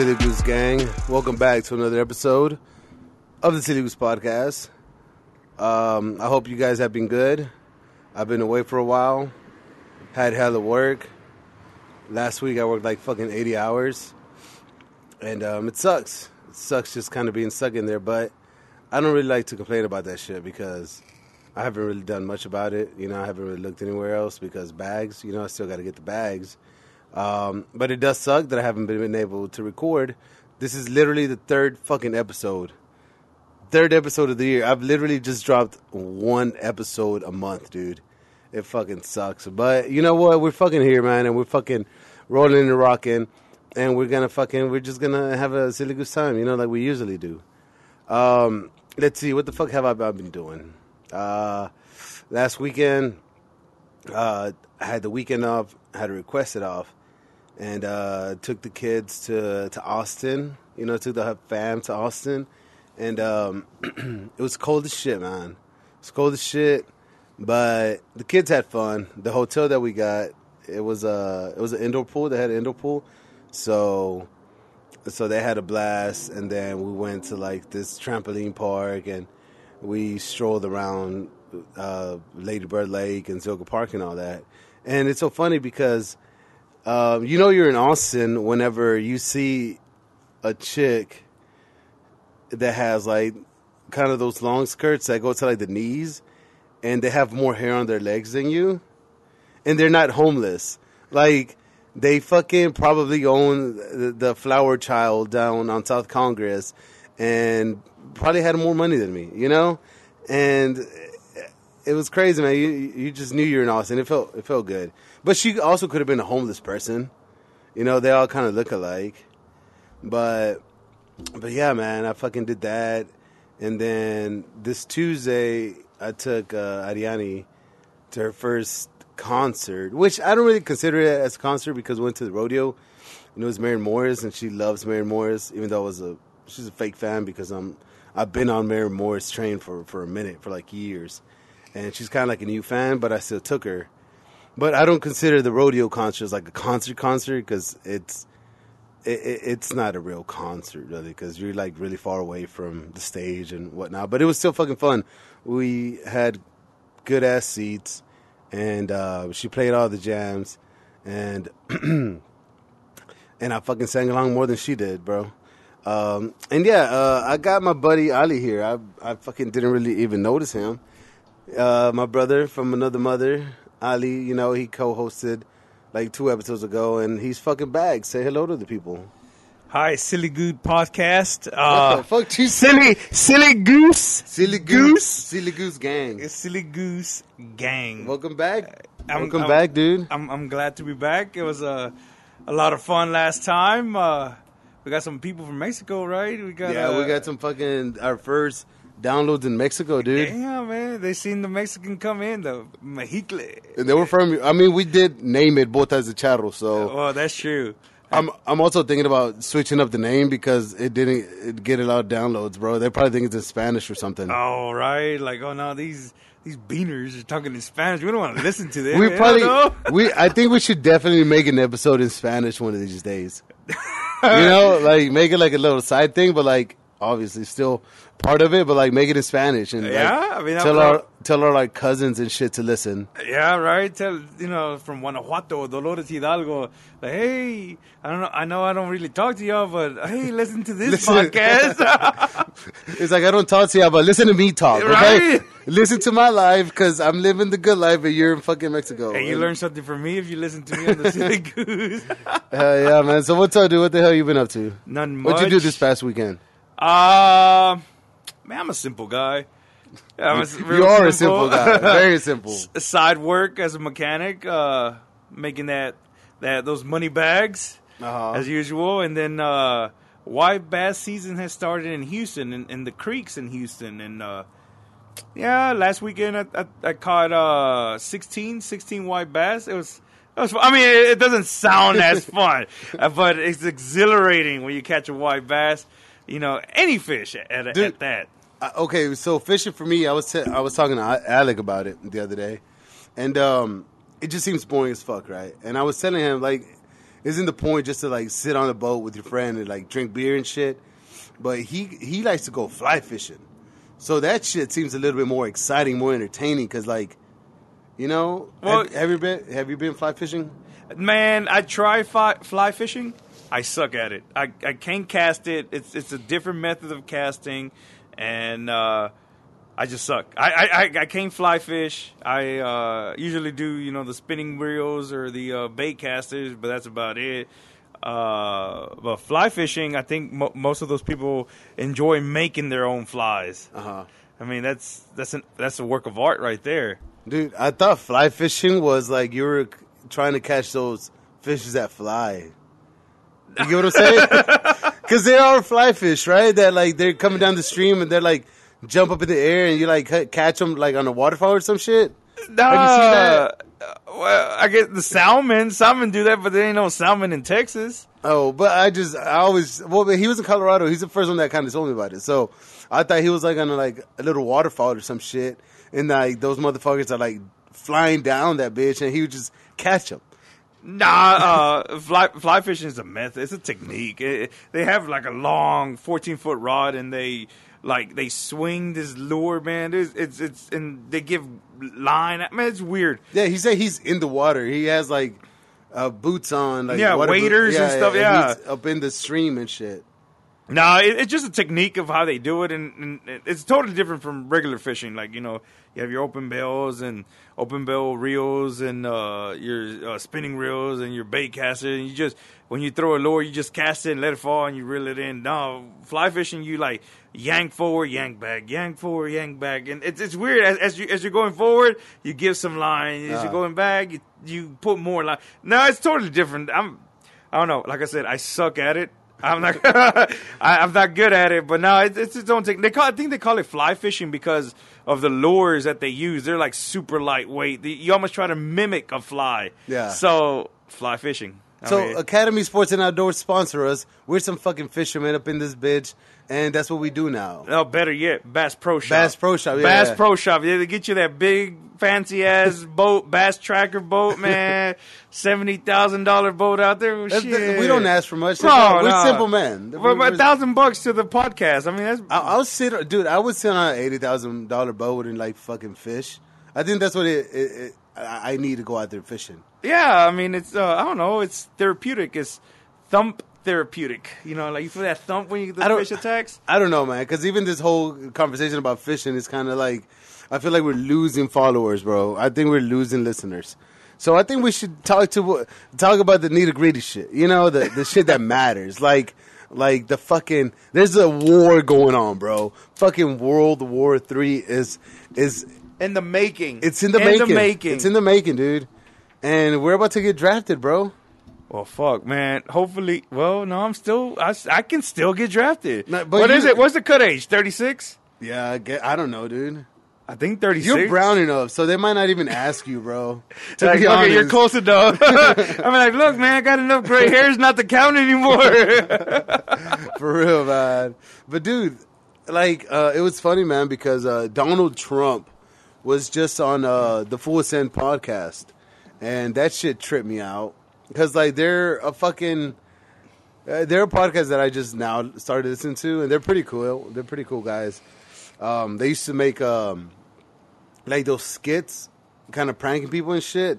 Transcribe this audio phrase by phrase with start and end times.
[0.00, 0.88] Up, Goose Gang?
[1.10, 2.58] Welcome back to another episode
[3.42, 4.70] of the Silly Goose Podcast.
[5.58, 7.50] Um, I hope you guys have been good.
[8.14, 9.30] I've been away for a while,
[10.12, 11.06] had hella work.
[12.08, 14.14] Last week I worked like fucking 80 hours,
[15.20, 16.30] and um, it sucks.
[16.48, 18.32] It sucks just kind of being stuck in there, but
[18.90, 21.02] I don't really like to complain about that shit because
[21.54, 22.90] I haven't really done much about it.
[22.96, 25.76] You know, I haven't really looked anywhere else because bags, you know, I still got
[25.76, 26.56] to get the bags.
[27.14, 30.14] Um, but it does suck that I haven't been able to record.
[30.58, 32.72] This is literally the third fucking episode.
[33.70, 34.64] Third episode of the year.
[34.64, 38.00] I've literally just dropped one episode a month, dude.
[38.52, 39.46] It fucking sucks.
[39.46, 40.40] But you know what?
[40.40, 41.86] We're fucking here, man, and we're fucking
[42.28, 43.28] rolling and rocking.
[43.76, 46.68] And we're gonna fucking, we're just gonna have a silly good time, you know, like
[46.68, 47.40] we usually do.
[48.08, 50.74] Um, let's see, what the fuck have I been doing?
[51.12, 51.68] Uh,
[52.30, 53.16] last weekend,
[54.12, 54.50] uh,
[54.80, 56.92] I had the weekend off, had to request it off
[57.60, 60.56] and uh, took the kids to to Austin.
[60.76, 62.46] You know, took the fam to Austin,
[62.98, 65.50] and um, it was cold as shit, man.
[65.50, 66.86] It was cold as shit,
[67.38, 69.08] but the kids had fun.
[69.16, 70.30] The hotel that we got,
[70.66, 72.30] it was a it was an indoor pool.
[72.30, 73.04] They had an indoor pool,
[73.50, 74.26] so
[75.06, 76.30] so they had a blast.
[76.30, 79.26] And then we went to like this trampoline park, and
[79.82, 81.28] we strolled around
[81.76, 84.44] uh, Lady Bird Lake and Zilker Park and all that.
[84.86, 86.16] And it's so funny because
[86.86, 89.78] um, you know you're in Austin whenever you see
[90.42, 91.24] a chick
[92.50, 93.34] that has like
[93.90, 96.22] kind of those long skirts that go to like the knees,
[96.82, 98.80] and they have more hair on their legs than you,
[99.64, 100.78] and they're not homeless.
[101.10, 101.56] Like
[101.94, 106.72] they fucking probably own the, the Flower Child down on South Congress,
[107.18, 107.82] and
[108.14, 109.78] probably had more money than me, you know,
[110.28, 110.78] and
[111.84, 112.54] it was crazy, man.
[112.56, 113.98] You you just knew you're in Austin.
[113.98, 114.92] It felt it felt good.
[115.22, 117.10] But she also could have been a homeless person.
[117.74, 119.26] You know, they all kind of look alike.
[120.02, 120.62] But
[121.34, 123.06] but yeah, man, I fucking did that.
[123.60, 127.44] And then this Tuesday, I took uh, Ariani
[128.12, 132.04] to her first concert, which I don't really consider it as a concert because we
[132.04, 132.74] went to the rodeo.
[133.34, 136.16] And it was Maren Morris, and she loves Maren Morris, even though I was a
[136.46, 137.76] she's a fake fan because I'm
[138.16, 141.20] I've been on Maren Morris train for for a minute for like years,
[141.74, 143.88] and she's kind of like a new fan, but I still took her.
[144.56, 148.26] But I don't consider the rodeo concert like a concert concert because it's
[149.04, 153.00] it, it's not a real concert really because you're like really far away from the
[153.00, 154.10] stage and whatnot.
[154.10, 155.04] But it was still fucking fun.
[155.44, 156.40] We had
[157.04, 158.02] good ass seats,
[158.52, 160.58] and uh, she played all the jams,
[161.04, 162.20] and and
[163.40, 165.32] I fucking sang along more than she did, bro.
[165.86, 168.62] Um, and yeah, uh, I got my buddy Ali here.
[168.62, 170.80] I I fucking didn't really even notice him.
[171.56, 174.22] Uh, my brother from another mother, Ali.
[174.22, 175.42] You know, he co-hosted
[175.92, 178.04] like two episodes ago, and he's fucking back.
[178.04, 179.04] Say hello to the people.
[179.68, 181.48] Hi, Silly Goose Podcast.
[181.52, 186.18] Uh, fuck, you silly, silly goose, silly goose, silly goose gang.
[186.18, 187.22] It's silly goose
[187.56, 188.04] gang.
[188.06, 188.86] Welcome back.
[189.08, 190.06] I'm- Welcome I'm- back, dude.
[190.10, 191.36] I'm I'm glad to be back.
[191.36, 191.92] It was a
[192.48, 193.94] a lot of fun last time.
[193.94, 194.34] Uh,
[194.84, 196.42] we got some people from Mexico, right?
[196.42, 198.66] We got Yeah, uh, we got some fucking our first
[199.00, 200.28] downloads in Mexico, dude.
[200.28, 203.40] Yeah, man, they seen the Mexican come in, the Mexicle.
[203.76, 204.38] And they were from.
[204.42, 207.74] I mean, we did name it Botas de Charro, so Oh, that's true.
[208.12, 211.84] I'm I'm also thinking about switching up the name because it didn't it get a
[211.84, 212.78] lot of downloads, bro.
[212.78, 214.28] They probably think it's in Spanish or something.
[214.30, 215.20] Oh, right.
[215.20, 216.12] Like, oh no, these
[216.42, 218.02] these beaners are talking in Spanish.
[218.02, 218.98] We don't want to listen to them.
[218.98, 222.80] we probably we I think we should definitely make an episode in Spanish one of
[222.80, 223.42] these days.
[223.68, 223.76] you
[224.22, 227.82] know, like make it like a little side thing, but like obviously still
[228.22, 230.78] part of it, but like make it in Spanish and like, Yeah, I mean, tell
[230.78, 233.08] our tell our like cousins and shit to listen.
[233.26, 233.94] Yeah, right.
[233.94, 236.70] Tell you know from Guanajuato, Dolores Hidalgo.
[237.02, 238.30] Like, hey, I don't know.
[238.32, 241.14] I know I don't really talk to y'all, but hey, listen to this Listen.
[241.14, 242.46] podcast.
[242.98, 244.90] It's like I don't talk to y'all, but listen to me talk, okay?
[245.38, 245.40] Right.
[245.66, 249.12] Listen to my life because I'm living the good life, and you're in fucking Mexico.
[249.12, 252.02] hey, you learn something from me if you listen to me on the Silly Goose.
[252.52, 253.22] Hell yeah, man.
[253.22, 253.80] So what's up, dude?
[253.80, 254.74] What the hell you been up to?
[254.84, 255.32] None much.
[255.34, 256.38] What'd you do this past weekend?
[256.78, 257.78] Uh,
[258.50, 259.46] man, I'm a simple guy.
[260.18, 261.78] I'm a You are a simple guy.
[261.78, 262.52] Very simple.
[262.52, 264.94] S- Side work as a mechanic, uh,
[265.30, 265.94] making that
[266.40, 268.32] that those money bags Uh-huh.
[268.32, 269.90] as usual, and then uh,
[270.24, 274.44] white bass season has started in Houston, in, in the creeks in Houston, and uh,
[275.34, 279.68] yeah, last weekend I, I, I caught uh, 16, 16 white bass.
[279.68, 280.00] It was.
[280.36, 280.54] It was.
[280.58, 282.66] I mean, it, doesn't sound as fun,
[282.98, 285.84] uh, but it's exhilarating when you catch a white bass.
[286.26, 287.84] You know, any fish at, at, Dude.
[287.84, 288.28] at that.
[288.60, 291.86] Uh, okay, so fishing for me, I was t- I was talking to Alec about
[291.86, 292.60] it the other day,
[293.16, 293.86] and um,
[294.20, 295.54] it just seems boring as fuck, right?
[295.64, 296.64] And I was telling him like,
[297.24, 299.88] isn't the point just to like sit on a boat with your friend and like
[299.88, 300.78] drink beer and shit?
[301.40, 303.38] But he he likes to go fly fishing,
[303.96, 306.68] so that shit seems a little bit more exciting, more entertaining.
[306.68, 307.16] Cause like,
[307.96, 310.50] you know, Well- have, have you been have you been fly fishing?
[310.96, 313.14] Man, I try fi- fly fishing.
[313.52, 314.22] I suck at it.
[314.36, 315.68] I, I can't cast it.
[315.72, 317.70] It's it's a different method of casting,
[318.20, 319.08] and uh,
[319.76, 320.34] I just suck.
[320.36, 322.12] I, I, I, I can't fly fish.
[322.22, 326.68] I uh, usually do you know the spinning reels or the uh, bait casters, but
[326.68, 327.48] that's about it.
[328.02, 333.06] Uh, but fly fishing, I think mo- most of those people enjoy making their own
[333.06, 333.68] flies.
[333.74, 334.04] Uh huh.
[334.38, 336.98] I mean, that's that's an, that's a work of art right there.
[337.26, 339.68] Dude, I thought fly fishing was like you were
[340.08, 341.10] trying to catch those
[341.42, 342.50] fishes that fly.
[343.58, 344.28] You get what I'm saying?
[345.10, 346.54] Because they are fly fish, right?
[346.54, 348.46] That like they're coming down the stream and they're like
[348.86, 351.58] jump up in the air and you like catch them like on a waterfall or
[351.58, 352.14] some shit.
[352.48, 353.64] Nah, seen that?
[353.80, 355.72] uh, well, I get the salmon.
[355.72, 358.06] Salmon do that, but there ain't no salmon in Texas.
[358.22, 360.86] Oh, but I just I always well he was in Colorado.
[360.86, 362.20] He's the first one that kind of told me about it.
[362.20, 362.52] So
[362.88, 365.58] I thought he was like on a, like a little waterfall or some shit,
[365.92, 367.40] and like those motherfuckers are like
[367.72, 370.20] flying down that bitch, and he would just catch them.
[370.82, 373.42] Nah, uh, fly fly fishing is a method.
[373.42, 374.20] It's a technique.
[374.20, 377.48] It- they have like a long fourteen foot rod, and they
[377.82, 379.92] like they swing this lure, man.
[379.94, 381.44] It's it's, it's and they give
[381.80, 382.46] line.
[382.52, 383.20] Man, it's weird.
[383.32, 384.64] Yeah, he said he's in the water.
[384.64, 385.34] He has like
[385.92, 388.54] uh, boots on, like Yeah, waders and stuff, yeah.
[388.54, 390.04] he's up in the stream and shit.
[390.70, 393.92] No, it, it's just a technique of how they do it, and, and it's totally
[393.94, 395.14] different from regular fishing.
[395.14, 395.62] Like you know,
[395.94, 397.24] you have your open bells and
[397.58, 401.92] open bell reels, and uh, your uh, spinning reels, and your bait caster.
[401.92, 402.36] And you just
[402.68, 404.84] when you throw a lure, you just cast it and let it fall, and you
[404.84, 405.42] reel it in.
[405.42, 407.02] No, fly fishing, you like
[407.32, 410.64] yank forward, yank back, yank forward, yank back, and it's it's weird.
[410.64, 413.28] As, as you as you're going forward, you give some line.
[413.30, 413.42] As Uh.
[413.42, 415.38] you're going back, you you put more line.
[415.64, 416.70] No, it's totally different.
[416.72, 416.98] I'm
[417.52, 417.82] I don't know.
[417.86, 419.10] Like I said, I suck at it.
[419.42, 419.76] I'm not.
[419.84, 422.80] I, I'm not good at it, but no, it's, it's its own thing.
[422.80, 423.04] They call.
[423.04, 424.74] I think they call it fly fishing because
[425.06, 426.44] of the lures that they use.
[426.44, 427.82] They're like super lightweight.
[427.82, 429.70] The- You almost try to mimic a fly.
[429.86, 430.10] Yeah.
[430.10, 431.60] So fly fishing.
[431.82, 434.04] I So mean, Academy Sports and Outdoors sponsor us.
[434.26, 436.14] We're some fucking fishermen up in this bitch,
[436.50, 437.64] and that's what we do now.
[437.66, 439.10] no, better yet, Bass Pro Shop.
[439.10, 439.82] Bass Pro Shop, yeah.
[439.84, 440.62] Bass Pro Shop.
[440.64, 444.96] Yeah, they get you that big fancy ass boat, Bass Tracker boat, man.
[445.30, 447.16] Seventy thousand dollar boat out there.
[447.28, 447.78] That's- Shit.
[447.78, 448.62] we don't ask for much.
[448.62, 449.24] No, we're no.
[449.24, 449.92] simple men.
[449.92, 451.86] We're- a thousand bucks to the podcast.
[451.86, 453.26] I mean, that's I, I'll sit, dude.
[453.26, 456.40] I would sit on an eighty thousand dollar boat and like fucking fish.
[456.74, 457.46] I think that's what it.
[457.52, 459.62] it, it I I need to go out there fishing.
[459.82, 462.34] Yeah, I mean it's uh, I don't know, it's therapeutic.
[462.36, 462.60] It's
[463.08, 464.30] thump therapeutic.
[464.44, 466.60] You know, like you feel that thump when you the fish attacks.
[466.68, 467.20] I don't know, man.
[467.22, 470.04] Because even this whole conversation about fishing is kind of like,
[470.50, 472.36] I feel like we're losing followers, bro.
[472.36, 473.76] I think we're losing listeners.
[474.18, 475.66] So I think we should talk to
[475.96, 477.30] talk about the nitty gritty shit.
[477.32, 479.00] You know, the the shit that matters.
[479.10, 479.34] Like
[479.70, 480.72] like the fucking.
[480.92, 482.72] There's a war going on, bro.
[482.96, 484.98] Fucking World War Three is
[485.36, 485.64] is
[486.00, 486.80] In the making.
[486.82, 487.48] it's in the in making.
[487.48, 487.92] The making.
[487.94, 488.88] It's in the making, dude.
[489.42, 491.12] And we're about to get drafted, bro.
[491.70, 492.62] Well, fuck, man.
[492.68, 494.36] Hopefully, well, no, I'm still.
[494.40, 496.08] I, I can still get drafted.
[496.08, 496.76] No, but what is you- it?
[496.76, 497.46] What's the cut age?
[497.46, 498.18] Thirty six.
[498.40, 499.86] Yeah, I, get, I don't know, dude.
[500.28, 500.94] I think thirty six.
[500.94, 503.42] You're brown enough, so they might not even ask you, bro.
[503.78, 504.50] To Like, be okay, you're honest.
[504.50, 505.18] close enough.
[505.84, 508.62] I'm like, look, man, I got enough gray hairs not to count anymore.
[510.18, 511.14] For real, man.
[511.48, 511.98] But dude,
[512.48, 515.48] like uh, it was funny, man, because uh, Donald Trump
[516.04, 518.66] was just on uh, the Full Send podcast,
[519.20, 520.74] and that shit tripped me out
[521.10, 522.76] because like they're a fucking.
[523.68, 527.10] Uh, they're a podcast that I just now started listening to, and they're pretty cool.
[527.10, 528.00] They're pretty cool guys.
[528.58, 530.10] Um, they used to make um,
[531.06, 532.08] like those skits,
[532.52, 533.78] kind of pranking people and shit.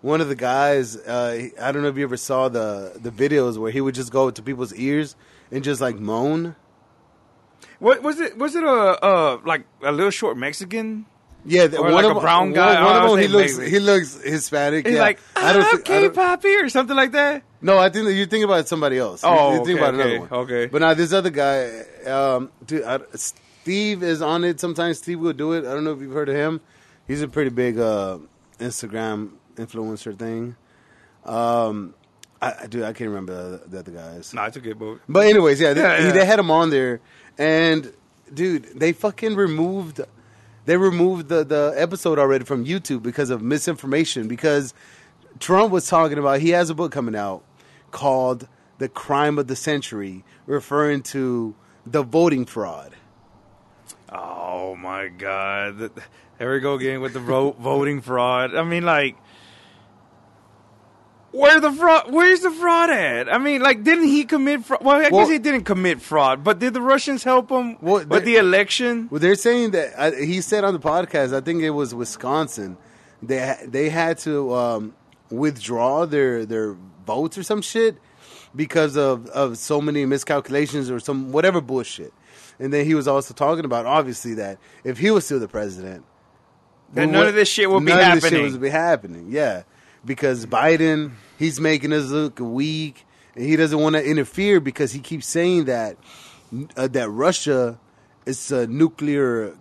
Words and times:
One 0.00 0.20
of 0.20 0.28
the 0.28 0.36
guys, 0.36 0.96
uh, 0.96 1.48
I 1.60 1.72
don't 1.72 1.82
know 1.82 1.88
if 1.88 1.96
you 1.96 2.04
ever 2.04 2.16
saw 2.16 2.48
the 2.48 2.98
the 3.00 3.10
videos 3.10 3.58
where 3.58 3.70
he 3.70 3.80
would 3.80 3.94
just 3.94 4.12
go 4.12 4.30
to 4.30 4.42
people's 4.42 4.72
ears 4.74 5.16
and 5.50 5.62
just 5.64 5.80
like 5.80 5.96
moan. 5.96 6.56
what 7.80 8.02
was 8.02 8.20
it? 8.20 8.38
Was 8.38 8.54
it 8.54 8.64
a 8.64 8.68
uh 8.68 9.38
like 9.44 9.66
a 9.82 9.92
little 9.92 10.10
short 10.10 10.36
Mexican? 10.36 11.06
Yeah, 11.48 11.66
the- 11.66 11.78
Or 11.78 11.84
one 11.84 11.92
like 11.94 12.04
of 12.04 12.16
a 12.16 12.20
brown 12.20 12.46
one- 12.48 12.52
guy? 12.52 12.74
One, 12.84 12.92
Oh, 12.94 12.98
I 12.98 13.04
of 13.04 13.10
them, 13.12 13.20
he 13.20 13.28
looks 13.28 13.58
maybe. 13.58 13.70
he 13.70 13.78
looks 13.80 14.20
Hispanic. 14.22 14.86
He's 14.86 14.94
yeah. 14.96 15.00
like, 15.00 15.18
I 15.34 15.52
don't, 15.54 15.64
thi- 15.86 15.92
I 15.94 16.00
don't, 16.02 16.14
Poppy, 16.14 16.54
or 16.56 16.68
something 16.68 16.94
like 16.96 17.12
that. 17.12 17.42
No, 17.62 17.78
I 17.78 17.88
think 17.88 18.04
that 18.06 18.14
you 18.14 18.26
think 18.26 18.44
about 18.44 18.68
somebody 18.68 18.98
else. 18.98 19.22
Oh, 19.24 19.54
you're 19.54 19.64
thinking 19.64 19.74
okay, 19.76 19.82
about 19.82 19.94
another 19.94 20.10
okay, 20.10 20.18
one. 20.18 20.40
okay. 20.40 20.66
But 20.66 20.80
now 20.82 20.94
this 20.94 21.12
other 21.12 21.30
guy, 21.30 21.80
um, 22.06 22.50
dude, 22.66 22.84
I, 22.84 23.00
Steve 23.14 24.02
is 24.02 24.22
on 24.22 24.44
it. 24.44 24.60
Sometimes 24.60 24.98
Steve 24.98 25.20
will 25.20 25.32
do 25.32 25.52
it. 25.54 25.64
I 25.64 25.72
don't 25.74 25.84
know 25.84 25.92
if 25.92 26.00
you've 26.00 26.12
heard 26.12 26.28
of 26.28 26.36
him. 26.36 26.60
He's 27.06 27.22
a 27.22 27.28
pretty 27.28 27.50
big 27.50 27.78
uh, 27.78 28.18
Instagram 28.60 29.30
influencer 29.56 30.16
thing. 30.16 30.54
Um, 31.24 31.94
I, 32.40 32.52
I 32.62 32.66
do. 32.66 32.82
I 32.84 32.92
can't 32.92 33.08
remember 33.10 33.58
the, 33.58 33.68
the 33.68 33.78
other 33.80 33.90
guys. 33.92 34.32
No, 34.34 34.42
it's 34.44 34.56
okay, 34.56 34.72
but 34.72 34.98
But 35.08 35.26
anyways, 35.26 35.60
yeah, 35.60 35.72
they, 35.72 35.80
Yeah, 35.80 36.00
yeah. 36.06 36.12
they 36.12 36.24
had 36.24 36.38
him 36.38 36.50
on 36.50 36.70
there, 36.70 37.00
and 37.36 37.92
dude, 38.32 38.64
they 38.78 38.92
fucking 38.92 39.34
removed, 39.34 40.00
they 40.68 40.76
removed 40.76 41.30
the 41.30 41.44
the 41.44 41.72
episode 41.76 42.18
already 42.18 42.44
from 42.44 42.66
YouTube 42.66 43.02
because 43.02 43.30
of 43.30 43.40
misinformation. 43.40 44.28
Because 44.28 44.74
Trump 45.40 45.72
was 45.72 45.88
talking 45.88 46.18
about 46.18 46.40
he 46.40 46.50
has 46.50 46.68
a 46.68 46.74
book 46.74 46.92
coming 46.92 47.16
out 47.16 47.42
called 47.90 48.46
"The 48.76 48.90
Crime 48.90 49.38
of 49.38 49.46
the 49.46 49.56
Century," 49.56 50.24
referring 50.44 51.02
to 51.04 51.54
the 51.86 52.02
voting 52.02 52.44
fraud. 52.44 52.94
Oh 54.12 54.76
my 54.76 55.08
god! 55.08 55.90
There 56.38 56.52
we 56.52 56.60
go 56.60 56.74
again 56.74 57.00
with 57.00 57.14
the 57.14 57.20
vo- 57.20 57.52
voting 57.52 58.02
fraud. 58.02 58.54
I 58.54 58.62
mean, 58.62 58.84
like, 58.84 59.16
where 61.32 61.60
the 61.60 61.72
fraud? 61.72 62.10
Where's 62.12 62.40
the 62.40 62.50
fraud 62.50 62.90
at? 62.90 63.32
I 63.32 63.38
mean, 63.38 63.60
like, 63.62 63.82
didn't 63.84 64.08
he 64.08 64.24
commit 64.24 64.64
fraud? 64.64 64.82
Well, 64.82 64.96
I 64.96 65.08
Well- 65.10 65.24
guess 65.24 65.30
he 65.30 65.38
didn't 65.38 65.64
commit 65.64 66.00
fraud, 66.00 66.42
but 66.44 66.58
did 66.58 66.74
the 66.74 66.80
Russians 66.82 67.24
help 67.24 67.50
him 67.50 67.76
Well, 67.80 68.04
with 68.06 68.24
the 68.24 68.36
election? 68.36 69.08
Well, 69.10 69.20
they're 69.20 69.34
saying 69.34 69.72
that 69.72 69.92
uh, 69.96 70.12
he 70.12 70.40
said 70.40 70.64
on 70.64 70.72
the 70.72 70.80
podcast. 70.80 71.34
I 71.34 71.40
think 71.40 71.62
it 71.62 71.70
was 71.70 71.94
Wisconsin. 71.94 72.76
They 73.22 73.38
ha- 73.38 73.58
they 73.66 73.88
had 73.88 74.18
to 74.18 74.54
um, 74.54 74.94
withdraw 75.30 76.06
their 76.06 76.46
their 76.46 76.76
votes 77.06 77.36
or 77.36 77.42
some 77.42 77.62
shit 77.62 77.96
because 78.54 78.96
of 78.96 79.26
of 79.28 79.58
so 79.58 79.80
many 79.80 80.06
miscalculations 80.06 80.90
or 80.90 81.00
some 81.00 81.32
whatever 81.32 81.60
bullshit. 81.60 82.12
And 82.60 82.72
then 82.72 82.84
he 82.86 82.94
was 82.94 83.06
also 83.06 83.34
talking 83.34 83.64
about 83.64 83.86
obviously 83.86 84.34
that 84.34 84.58
if 84.84 84.98
he 84.98 85.10
was 85.10 85.24
still 85.24 85.38
the 85.38 85.46
president, 85.48 86.04
Then 86.92 87.12
none 87.12 87.20
would- 87.20 87.28
of 87.28 87.34
this 87.34 87.48
shit 87.48 87.70
would 87.70 87.84
be 87.84 87.92
none 87.92 88.12
of 88.16 88.20
this 88.22 88.30
shit 88.30 88.50
would 88.52 88.60
be 88.60 88.68
happening. 88.70 89.26
Yeah, 89.30 89.62
because 90.04 90.46
Biden 90.46 91.12
he's 91.38 91.60
making 91.60 91.92
us 91.92 92.06
look 92.06 92.38
weak, 92.40 93.04
and 93.34 93.44
he 93.44 93.56
doesn't 93.56 93.78
want 93.78 93.94
to 93.96 94.04
interfere 94.04 94.60
because 94.60 94.92
he 94.92 95.00
keeps 95.00 95.26
saying 95.26 95.66
that 95.66 95.96
uh, 96.76 96.88
that 96.88 97.08
Russia 97.10 97.78
is 98.26 98.50
a 98.52 98.66
nuclear 98.66 99.54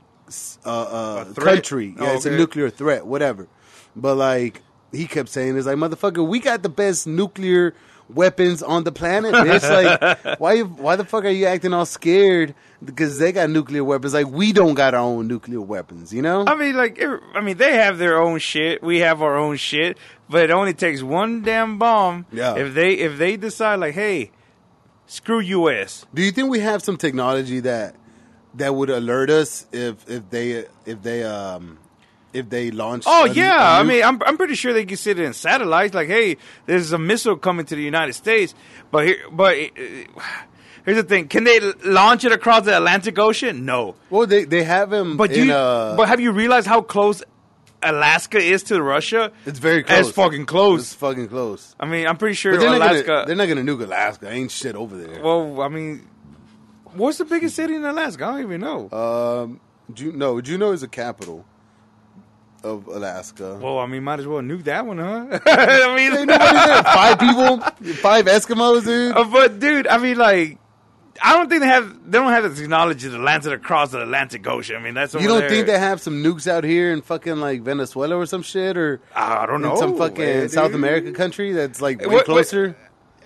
uh, 0.66 0.70
uh, 0.70 1.26
A 1.30 1.34
country. 1.34 1.96
Yeah, 1.98 2.12
Oh, 2.12 2.16
it's 2.16 2.26
a 2.26 2.32
nuclear 2.38 2.70
threat, 2.70 3.06
whatever. 3.06 3.48
But 3.96 4.16
like 4.16 4.62
he 4.92 5.06
kept 5.08 5.30
saying, 5.30 5.58
it's 5.58 5.68
like 5.68 5.78
motherfucker, 5.78 6.26
we 6.28 6.40
got 6.40 6.64
the 6.64 6.70
best 6.70 7.08
nuclear 7.08 7.74
weapons 8.10 8.64
on 8.64 8.84
the 8.84 8.92
planet, 8.92 9.34
bitch. 9.34 9.70
like, 10.24 10.40
why? 10.40 10.54
you- 10.54 10.66
Why 10.66 10.96
the 10.96 11.04
fuck 11.06 11.26
are 11.26 11.30
you 11.30 11.46
acting 11.46 11.74
all 11.74 11.86
scared? 11.86 12.56
Because 12.84 13.18
they 13.18 13.32
got 13.32 13.50
nuclear 13.50 13.84
weapons. 13.84 14.14
Like 14.14 14.28
we 14.28 14.54
don't 14.54 14.76
got 14.76 14.94
our 14.94 15.02
own 15.02 15.28
nuclear 15.28 15.62
weapons. 15.62 16.14
You 16.14 16.22
know? 16.22 16.46
I 16.46 16.56
mean, 16.56 16.76
like, 16.76 16.98
it- 17.00 17.20
I 17.34 17.42
mean, 17.42 17.58
they 17.58 17.74
have 17.74 17.98
their 17.98 18.22
own 18.22 18.40
shit. 18.40 18.84
We 18.84 19.00
have 19.00 19.22
our 19.22 19.36
own 19.38 19.58
shit, 19.58 19.98
but 20.30 20.44
it 20.44 20.52
only 20.52 20.74
takes 20.74 21.02
one 21.02 21.42
damn 21.42 21.78
bomb. 21.80 22.26
Yeah. 22.32 22.56
If 22.56 22.74
they 22.76 22.94
if 22.94 23.18
they 23.18 23.36
decide 23.38 23.80
like, 23.80 23.94
hey, 23.96 24.32
screw 25.08 25.40
U.S. 25.40 26.06
Do 26.14 26.22
you 26.22 26.32
think 26.32 26.50
we 26.50 26.60
have 26.60 26.84
some 26.84 26.98
technology 26.98 27.60
that 27.62 27.96
that 28.56 28.74
would 28.76 28.90
alert 28.90 29.30
us 29.30 29.66
if 29.72 30.08
if 30.10 30.30
they 30.30 30.66
if 30.86 31.02
they 31.02 31.24
um 31.24 31.80
if 32.38 32.50
they 32.50 32.72
launch? 32.72 33.04
Oh 33.06 33.26
a- 33.26 33.30
yeah, 33.30 33.78
a 33.78 33.80
I 33.80 33.84
mean, 33.84 34.04
I'm 34.04 34.22
I'm 34.24 34.38
pretty 34.38 34.56
sure 34.56 34.74
they 34.74 34.86
can 34.86 34.98
sit 34.98 35.20
in 35.20 35.34
satellites. 35.34 35.94
Like, 35.94 36.08
hey, 36.08 36.38
there's 36.66 36.92
a 36.94 36.98
missile 36.98 37.36
coming 37.38 37.66
to 37.66 37.76
the 37.76 37.82
United 37.84 38.14
States, 38.14 38.54
but 38.92 39.06
here, 39.08 39.18
but 39.32 39.56
uh, 39.58 40.22
here's 40.86 40.98
the 40.98 41.04
thing: 41.04 41.28
can 41.28 41.44
they 41.44 41.60
launch 41.84 42.24
it 42.24 42.32
across 42.32 42.66
the 42.66 42.78
Atlantic 42.78 43.18
Ocean? 43.20 43.66
No. 43.66 43.96
well, 44.10 44.26
they 44.28 44.46
they 44.46 44.64
have 44.64 44.92
him. 44.94 45.18
But 45.18 45.32
in, 45.32 45.48
you, 45.48 45.54
uh, 45.54 45.96
but 45.98 46.08
have 46.08 46.20
you 46.20 46.32
realized 46.32 46.68
how 46.68 46.82
close 46.82 47.24
Alaska 47.84 48.40
is 48.40 48.64
to 48.64 48.82
Russia? 48.82 49.32
it's 49.46 49.60
very 49.60 49.84
close. 49.84 50.08
It's 50.08 50.16
fucking 50.16 50.46
close. 50.46 50.82
It's 50.82 50.94
fucking 50.96 51.28
close. 51.30 51.76
I 51.80 51.86
mean, 51.86 52.08
I'm 52.08 52.18
pretty 52.18 52.36
sure 52.36 52.54
But 52.54 52.62
they're 52.62 52.70
not 52.80 52.82
Alaska. 52.92 53.08
gonna 53.08 53.26
they're 53.28 53.36
not 53.36 53.48
gonna 53.48 53.62
nuke 53.62 53.84
Alaska. 53.84 54.30
Ain't 54.32 54.52
shit 54.52 54.76
over 54.76 54.98
there. 54.98 55.22
well, 55.22 55.62
I 55.62 55.68
mean, 55.70 56.08
what's 56.94 57.18
the 57.20 57.26
biggest 57.26 57.56
city 57.56 57.76
in 57.76 57.86
Alaska? 57.86 58.26
I 58.26 58.32
don't 58.32 58.42
even 58.42 58.62
know. 58.62 58.90
Um, 58.92 59.60
Ju- 59.94 60.12
no, 60.12 60.42
Juneau 60.42 60.72
is 60.74 60.84
a 60.84 60.88
capital 60.90 61.46
of 62.64 62.88
Alaska. 62.88 63.60
well, 63.62 63.80
I 63.80 63.86
mean, 63.86 64.04
might 64.04 64.20
as 64.20 64.28
well 64.28 64.42
nuke 64.42 64.64
that 64.66 64.86
one, 64.86 64.98
huh? 64.98 65.40
I 65.46 65.96
mean, 65.96 66.14
Ain't 66.18 66.28
nobody 66.28 66.54
there. 66.58 66.84
Five 66.84 67.20
people, 67.20 67.60
five 67.96 68.26
Eskimos, 68.26 68.84
dude. 68.86 69.16
Uh, 69.16 69.24
but 69.26 69.60
dude, 69.60 69.88
I 69.88 69.98
mean, 69.98 70.18
like, 70.18 70.58
I 71.24 71.34
don't 71.36 71.50
think 71.50 71.62
they 71.62 71.68
have. 71.68 72.12
They 72.12 72.18
don't 72.18 72.32
have 72.32 72.44
the 72.44 72.60
technology 72.62 73.10
to 73.10 73.18
land 73.18 73.46
it 73.46 73.54
across 73.54 73.92
the 73.92 74.02
Atlantic 74.04 74.46
Ocean. 74.48 74.76
I 74.76 74.80
mean, 74.80 74.94
that's 74.94 75.14
You 75.16 75.28
don't 75.28 75.40
there. 75.40 75.50
think 75.50 75.66
they 75.68 75.80
have 75.80 76.00
some 76.02 76.24
nukes 76.24 76.48
out 76.48 76.64
here 76.64 76.92
in 76.94 77.02
fucking 77.02 77.38
like 77.38 77.62
Venezuela 77.64 78.16
or 78.18 78.26
some 78.28 78.44
shit, 78.44 78.78
or 78.78 79.02
I 79.16 79.46
don't 79.46 79.62
know. 79.62 79.72
in 79.74 79.78
some 79.78 79.98
fucking 79.98 80.24
man, 80.24 80.50
South 80.50 80.74
America 80.74 81.12
country 81.14 81.54
that's 81.54 81.82
like 81.82 82.00
way 82.02 82.06
What- 82.08 82.16
what- 82.16 82.26
closer? 82.26 82.76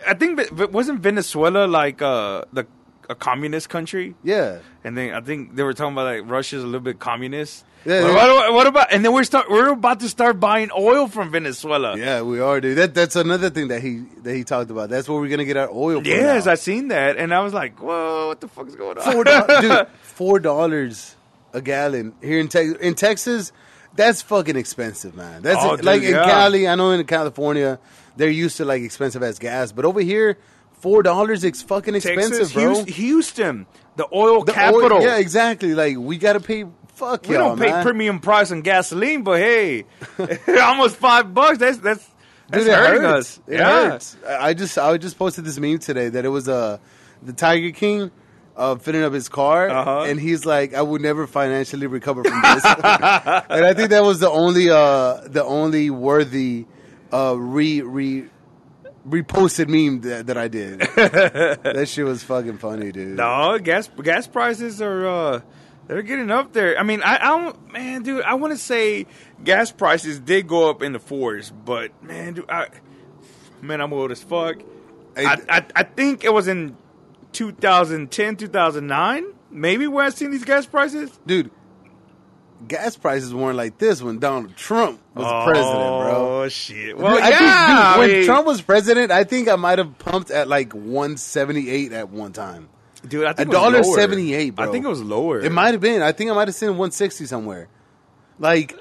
I 0.07 0.13
think, 0.15 0.39
Ve- 0.51 0.65
wasn't 0.65 1.01
Venezuela 1.01 1.67
like 1.67 2.01
uh, 2.01 2.43
the 2.53 2.65
a 3.09 3.13
communist 3.15 3.69
country? 3.69 4.15
Yeah. 4.23 4.59
And 4.83 4.97
then 4.97 5.13
I 5.13 5.19
think 5.21 5.55
they 5.55 5.63
were 5.63 5.73
talking 5.73 5.93
about 5.93 6.05
like 6.05 6.31
Russia's 6.31 6.63
a 6.63 6.65
little 6.65 6.79
bit 6.81 6.97
communist. 6.99 7.65
Yeah, 7.85 8.03
What, 8.03 8.13
what- 8.29 8.53
what 8.53 8.67
about? 8.67 8.87
And 8.93 9.03
then 9.03 9.11
we're 9.13 9.23
start. 9.23 9.49
We're 9.49 9.69
about 9.71 10.01
to 10.01 10.09
start 10.09 10.39
buying 10.39 10.69
oil 10.77 11.07
from 11.07 11.31
Venezuela. 11.31 11.97
Yeah, 11.97 12.21
we 12.21 12.39
are, 12.39 12.61
dude. 12.61 12.77
That 12.77 12.93
that's 12.93 13.15
another 13.15 13.49
thing 13.49 13.69
that 13.69 13.81
he 13.81 14.03
that 14.23 14.35
he 14.35 14.43
talked 14.43 14.69
about. 14.69 14.89
That's 14.89 15.09
where 15.09 15.19
we're 15.19 15.29
gonna 15.29 15.45
get 15.45 15.57
our 15.57 15.69
oil 15.71 15.99
from. 16.01 16.05
Yes, 16.05 16.45
now. 16.45 16.51
I 16.51 16.55
seen 16.55 16.89
that, 16.89 17.17
and 17.17 17.33
I 17.33 17.39
was 17.39 17.53
like, 17.53 17.79
"Whoa, 17.81 18.27
what 18.27 18.39
the 18.39 18.47
fuck 18.47 18.67
is 18.67 18.75
going 18.75 18.97
on?" 18.99 19.11
four 19.13 19.23
dollars, 19.23 19.61
dude. 19.61 19.87
Four 20.03 20.39
dollars 20.39 21.15
a 21.53 21.61
gallon 21.61 22.13
here 22.21 22.39
in 22.39 22.47
Texas. 22.49 22.77
In 22.81 22.93
Texas, 22.93 23.51
that's 23.95 24.21
fucking 24.21 24.55
expensive, 24.57 25.15
man. 25.15 25.41
That's 25.41 25.57
Oh, 25.63 25.75
dude, 25.75 25.85
like 25.85 26.03
in 26.03 26.11
yeah. 26.13 26.23
Cali. 26.25 26.67
I 26.67 26.75
know 26.75 26.91
in 26.91 27.03
California 27.05 27.79
they're 28.15 28.29
used 28.29 28.57
to 28.57 28.65
like 28.65 28.83
expensive 28.83 29.23
as 29.23 29.39
gas, 29.39 29.71
but 29.71 29.85
over 29.85 30.01
here, 30.01 30.37
four 30.81 31.01
dollars 31.01 31.43
is 31.43 31.63
fucking 31.63 31.95
expensive, 31.95 32.51
Texas, 32.51 32.53
bro. 32.53 32.83
Houston, 32.83 33.65
the 33.95 34.05
oil 34.13 34.43
The 34.43 34.51
oil- 34.51 34.55
capital. 34.81 35.01
yeah, 35.01 35.17
exactly. 35.17 35.73
Like 35.73 35.97
we 35.97 36.17
gotta 36.19 36.39
pay. 36.39 36.65
Fuck 37.01 37.27
we 37.27 37.33
don't 37.35 37.57
pay 37.59 37.71
man. 37.71 37.83
premium 37.83 38.19
price 38.19 38.51
on 38.51 38.61
gasoline, 38.61 39.23
but 39.23 39.39
hey, 39.39 39.85
almost 40.61 40.95
five 40.97 41.33
bucks. 41.33 41.57
That's 41.57 41.77
that's 41.79 42.07
that's 42.47 42.63
Dude, 42.65 42.73
hurting 42.73 43.01
hurts. 43.01 43.37
us. 43.37 43.39
It 43.47 43.53
yeah. 43.57 43.89
hurts. 43.91 44.17
I 44.27 44.53
just 44.53 44.77
I 44.77 44.97
just 44.97 45.17
posted 45.17 45.43
this 45.45 45.57
meme 45.57 45.79
today 45.79 46.09
that 46.09 46.23
it 46.25 46.29
was 46.29 46.47
uh, 46.47 46.77
the 47.23 47.33
Tiger 47.33 47.71
King 47.71 48.11
uh, 48.55 48.75
fitting 48.75 49.01
up 49.03 49.13
his 49.13 49.29
car, 49.29 49.67
Uh-huh. 49.69 50.01
and 50.03 50.19
he's 50.19 50.45
like, 50.45 50.73
"I 50.75 50.81
would 50.81 51.01
never 51.01 51.25
financially 51.27 51.87
recover 51.87 52.23
from 52.23 52.39
this." 52.41 52.63
and 52.65 53.65
I 53.65 53.73
think 53.73 53.89
that 53.89 54.03
was 54.03 54.19
the 54.19 54.29
only 54.29 54.69
uh, 54.69 55.21
the 55.27 55.43
only 55.43 55.89
worthy 55.89 56.65
uh, 57.11 57.35
re 57.37 57.81
re 57.81 58.25
reposted 59.09 59.67
meme 59.67 60.01
that, 60.01 60.27
that 60.27 60.37
I 60.37 60.47
did. 60.47 60.79
that 60.95 61.85
shit 61.87 62.05
was 62.05 62.23
fucking 62.23 62.59
funny, 62.59 62.91
dude. 62.91 63.17
No, 63.17 63.57
gas 63.57 63.89
gas 64.03 64.27
prices 64.27 64.81
are 64.81 65.07
uh 65.07 65.41
they're 65.91 66.01
getting 66.03 66.31
up 66.31 66.53
there. 66.53 66.79
I 66.79 66.83
mean, 66.83 67.01
I, 67.03 67.15
I 67.17 67.27
don't, 67.37 67.73
man, 67.73 68.01
dude. 68.03 68.23
I 68.23 68.35
want 68.35 68.53
to 68.53 68.57
say 68.57 69.07
gas 69.43 69.71
prices 69.73 70.21
did 70.21 70.47
go 70.47 70.69
up 70.69 70.81
in 70.81 70.93
the 70.93 70.99
fours, 70.99 71.51
but 71.65 71.91
man, 72.01 72.33
dude, 72.33 72.49
I, 72.49 72.67
man, 73.61 73.81
I'm 73.81 73.91
old 73.91 74.09
as 74.11 74.23
fuck. 74.23 74.55
I, 75.17 75.37
I 75.49 75.65
I 75.75 75.83
think 75.83 76.23
it 76.23 76.33
was 76.33 76.47
in 76.47 76.77
2010, 77.33 78.37
2009, 78.37 79.25
maybe 79.49 79.85
where 79.87 80.05
I 80.05 80.09
seen 80.11 80.31
these 80.31 80.45
gas 80.45 80.65
prices. 80.65 81.19
dude. 81.25 81.51
Gas 82.67 82.95
prices 82.95 83.33
weren't 83.33 83.57
like 83.57 83.79
this 83.79 84.03
when 84.03 84.19
Donald 84.19 84.55
Trump 84.55 85.01
was 85.15 85.25
president, 85.45 85.73
bro. 85.79 86.43
Oh 86.43 86.47
shit! 86.47 86.95
Well, 86.95 87.15
Dude, 87.15 87.23
I 87.23 87.29
yeah. 87.29 87.37
think, 87.37 87.49
dude, 87.49 87.49
I 87.49 87.97
when 87.97 88.09
mean- 88.11 88.25
Trump 88.25 88.45
was 88.47 88.61
president, 88.61 89.11
I 89.11 89.23
think 89.23 89.49
I 89.49 89.55
might 89.55 89.79
have 89.79 89.97
pumped 89.97 90.29
at 90.29 90.47
like 90.47 90.71
178 90.73 91.91
at 91.91 92.09
one 92.11 92.31
time. 92.33 92.69
Dude, 93.07 93.25
I 93.25 93.33
think 93.33 93.39
a 93.39 93.41
it 93.41 93.47
was 93.47 93.53
dollar 93.55 93.81
lower. 93.81 93.95
78. 93.99 94.53
I 94.57 94.67
think 94.71 94.85
it 94.85 94.89
was 94.89 95.01
lower. 95.01 95.39
It 95.39 95.51
might 95.51 95.73
have 95.73 95.81
been. 95.81 96.01
I 96.01 96.11
think 96.11 96.31
I 96.31 96.33
might 96.33 96.47
have 96.47 96.55
seen 96.55 96.69
160 96.69 97.25
somewhere. 97.25 97.67
Like, 98.39 98.77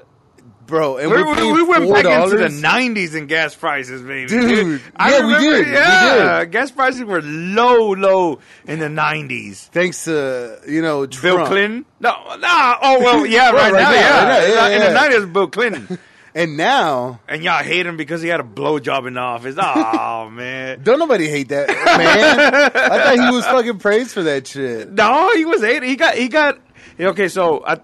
bro, 0.65 0.97
and 0.97 1.11
We, 1.11 1.21
we're 1.23 1.35
we, 1.35 1.51
we 1.53 1.63
went 1.63 1.83
$4? 1.85 1.93
back 2.03 2.23
into 2.23 2.37
the 2.37 2.47
'90s 2.47 3.15
in 3.15 3.27
gas 3.27 3.55
prices, 3.55 4.01
baby. 4.01 4.27
Dude, 4.29 4.81
I 4.95 5.11
yeah, 5.11 5.17
we 5.19 5.23
remember, 5.33 5.57
did, 5.57 5.65
we 5.67 5.73
Yeah, 5.73 6.39
did. 6.39 6.51
gas 6.51 6.71
prices 6.71 7.03
were 7.03 7.21
low, 7.21 7.91
low 7.93 8.39
in 8.65 8.79
the 8.79 8.87
'90s. 8.87 9.67
Thanks 9.69 10.05
to 10.05 10.59
you 10.67 10.81
know 10.81 11.05
Bill 11.07 11.45
Clinton? 11.45 11.85
No, 11.99 12.11
no. 12.39 12.75
Oh 12.81 12.99
well, 12.99 13.25
yeah, 13.25 13.51
right, 13.51 13.71
right 13.71 13.83
now, 13.83 13.91
now, 13.91 13.91
yeah. 13.91 14.23
right 14.23 14.55
now, 14.55 14.67
yeah, 14.67 14.87
in 14.87 14.93
the 14.93 14.99
'90s, 15.27 15.33
Bill 15.33 15.47
Clinton, 15.47 15.99
and 16.35 16.57
now 16.57 17.19
and 17.27 17.43
y'all 17.43 17.63
hate 17.63 17.85
him 17.85 17.97
because 17.97 18.21
he 18.21 18.29
had 18.29 18.39
a 18.39 18.43
blowjob 18.43 19.07
in 19.07 19.13
the 19.15 19.19
office. 19.19 19.55
Oh 19.61 20.29
man. 20.29 20.81
don't 20.83 20.99
nobody 20.99 21.27
hate 21.27 21.49
that 21.49 21.67
man. 21.67 22.71
I 22.75 22.97
thought 23.15 23.19
he 23.25 23.35
was 23.35 23.45
fucking 23.45 23.79
praised 23.79 24.11
for 24.11 24.23
that 24.23 24.47
shit. 24.47 24.91
No, 24.91 25.29
he 25.35 25.45
was 25.45 25.61
hated. 25.61 25.87
He 25.89 25.95
got 25.95 26.15
he 26.15 26.27
got 26.27 26.59
okay. 26.99 27.27
So 27.27 27.63
I, 27.65 27.79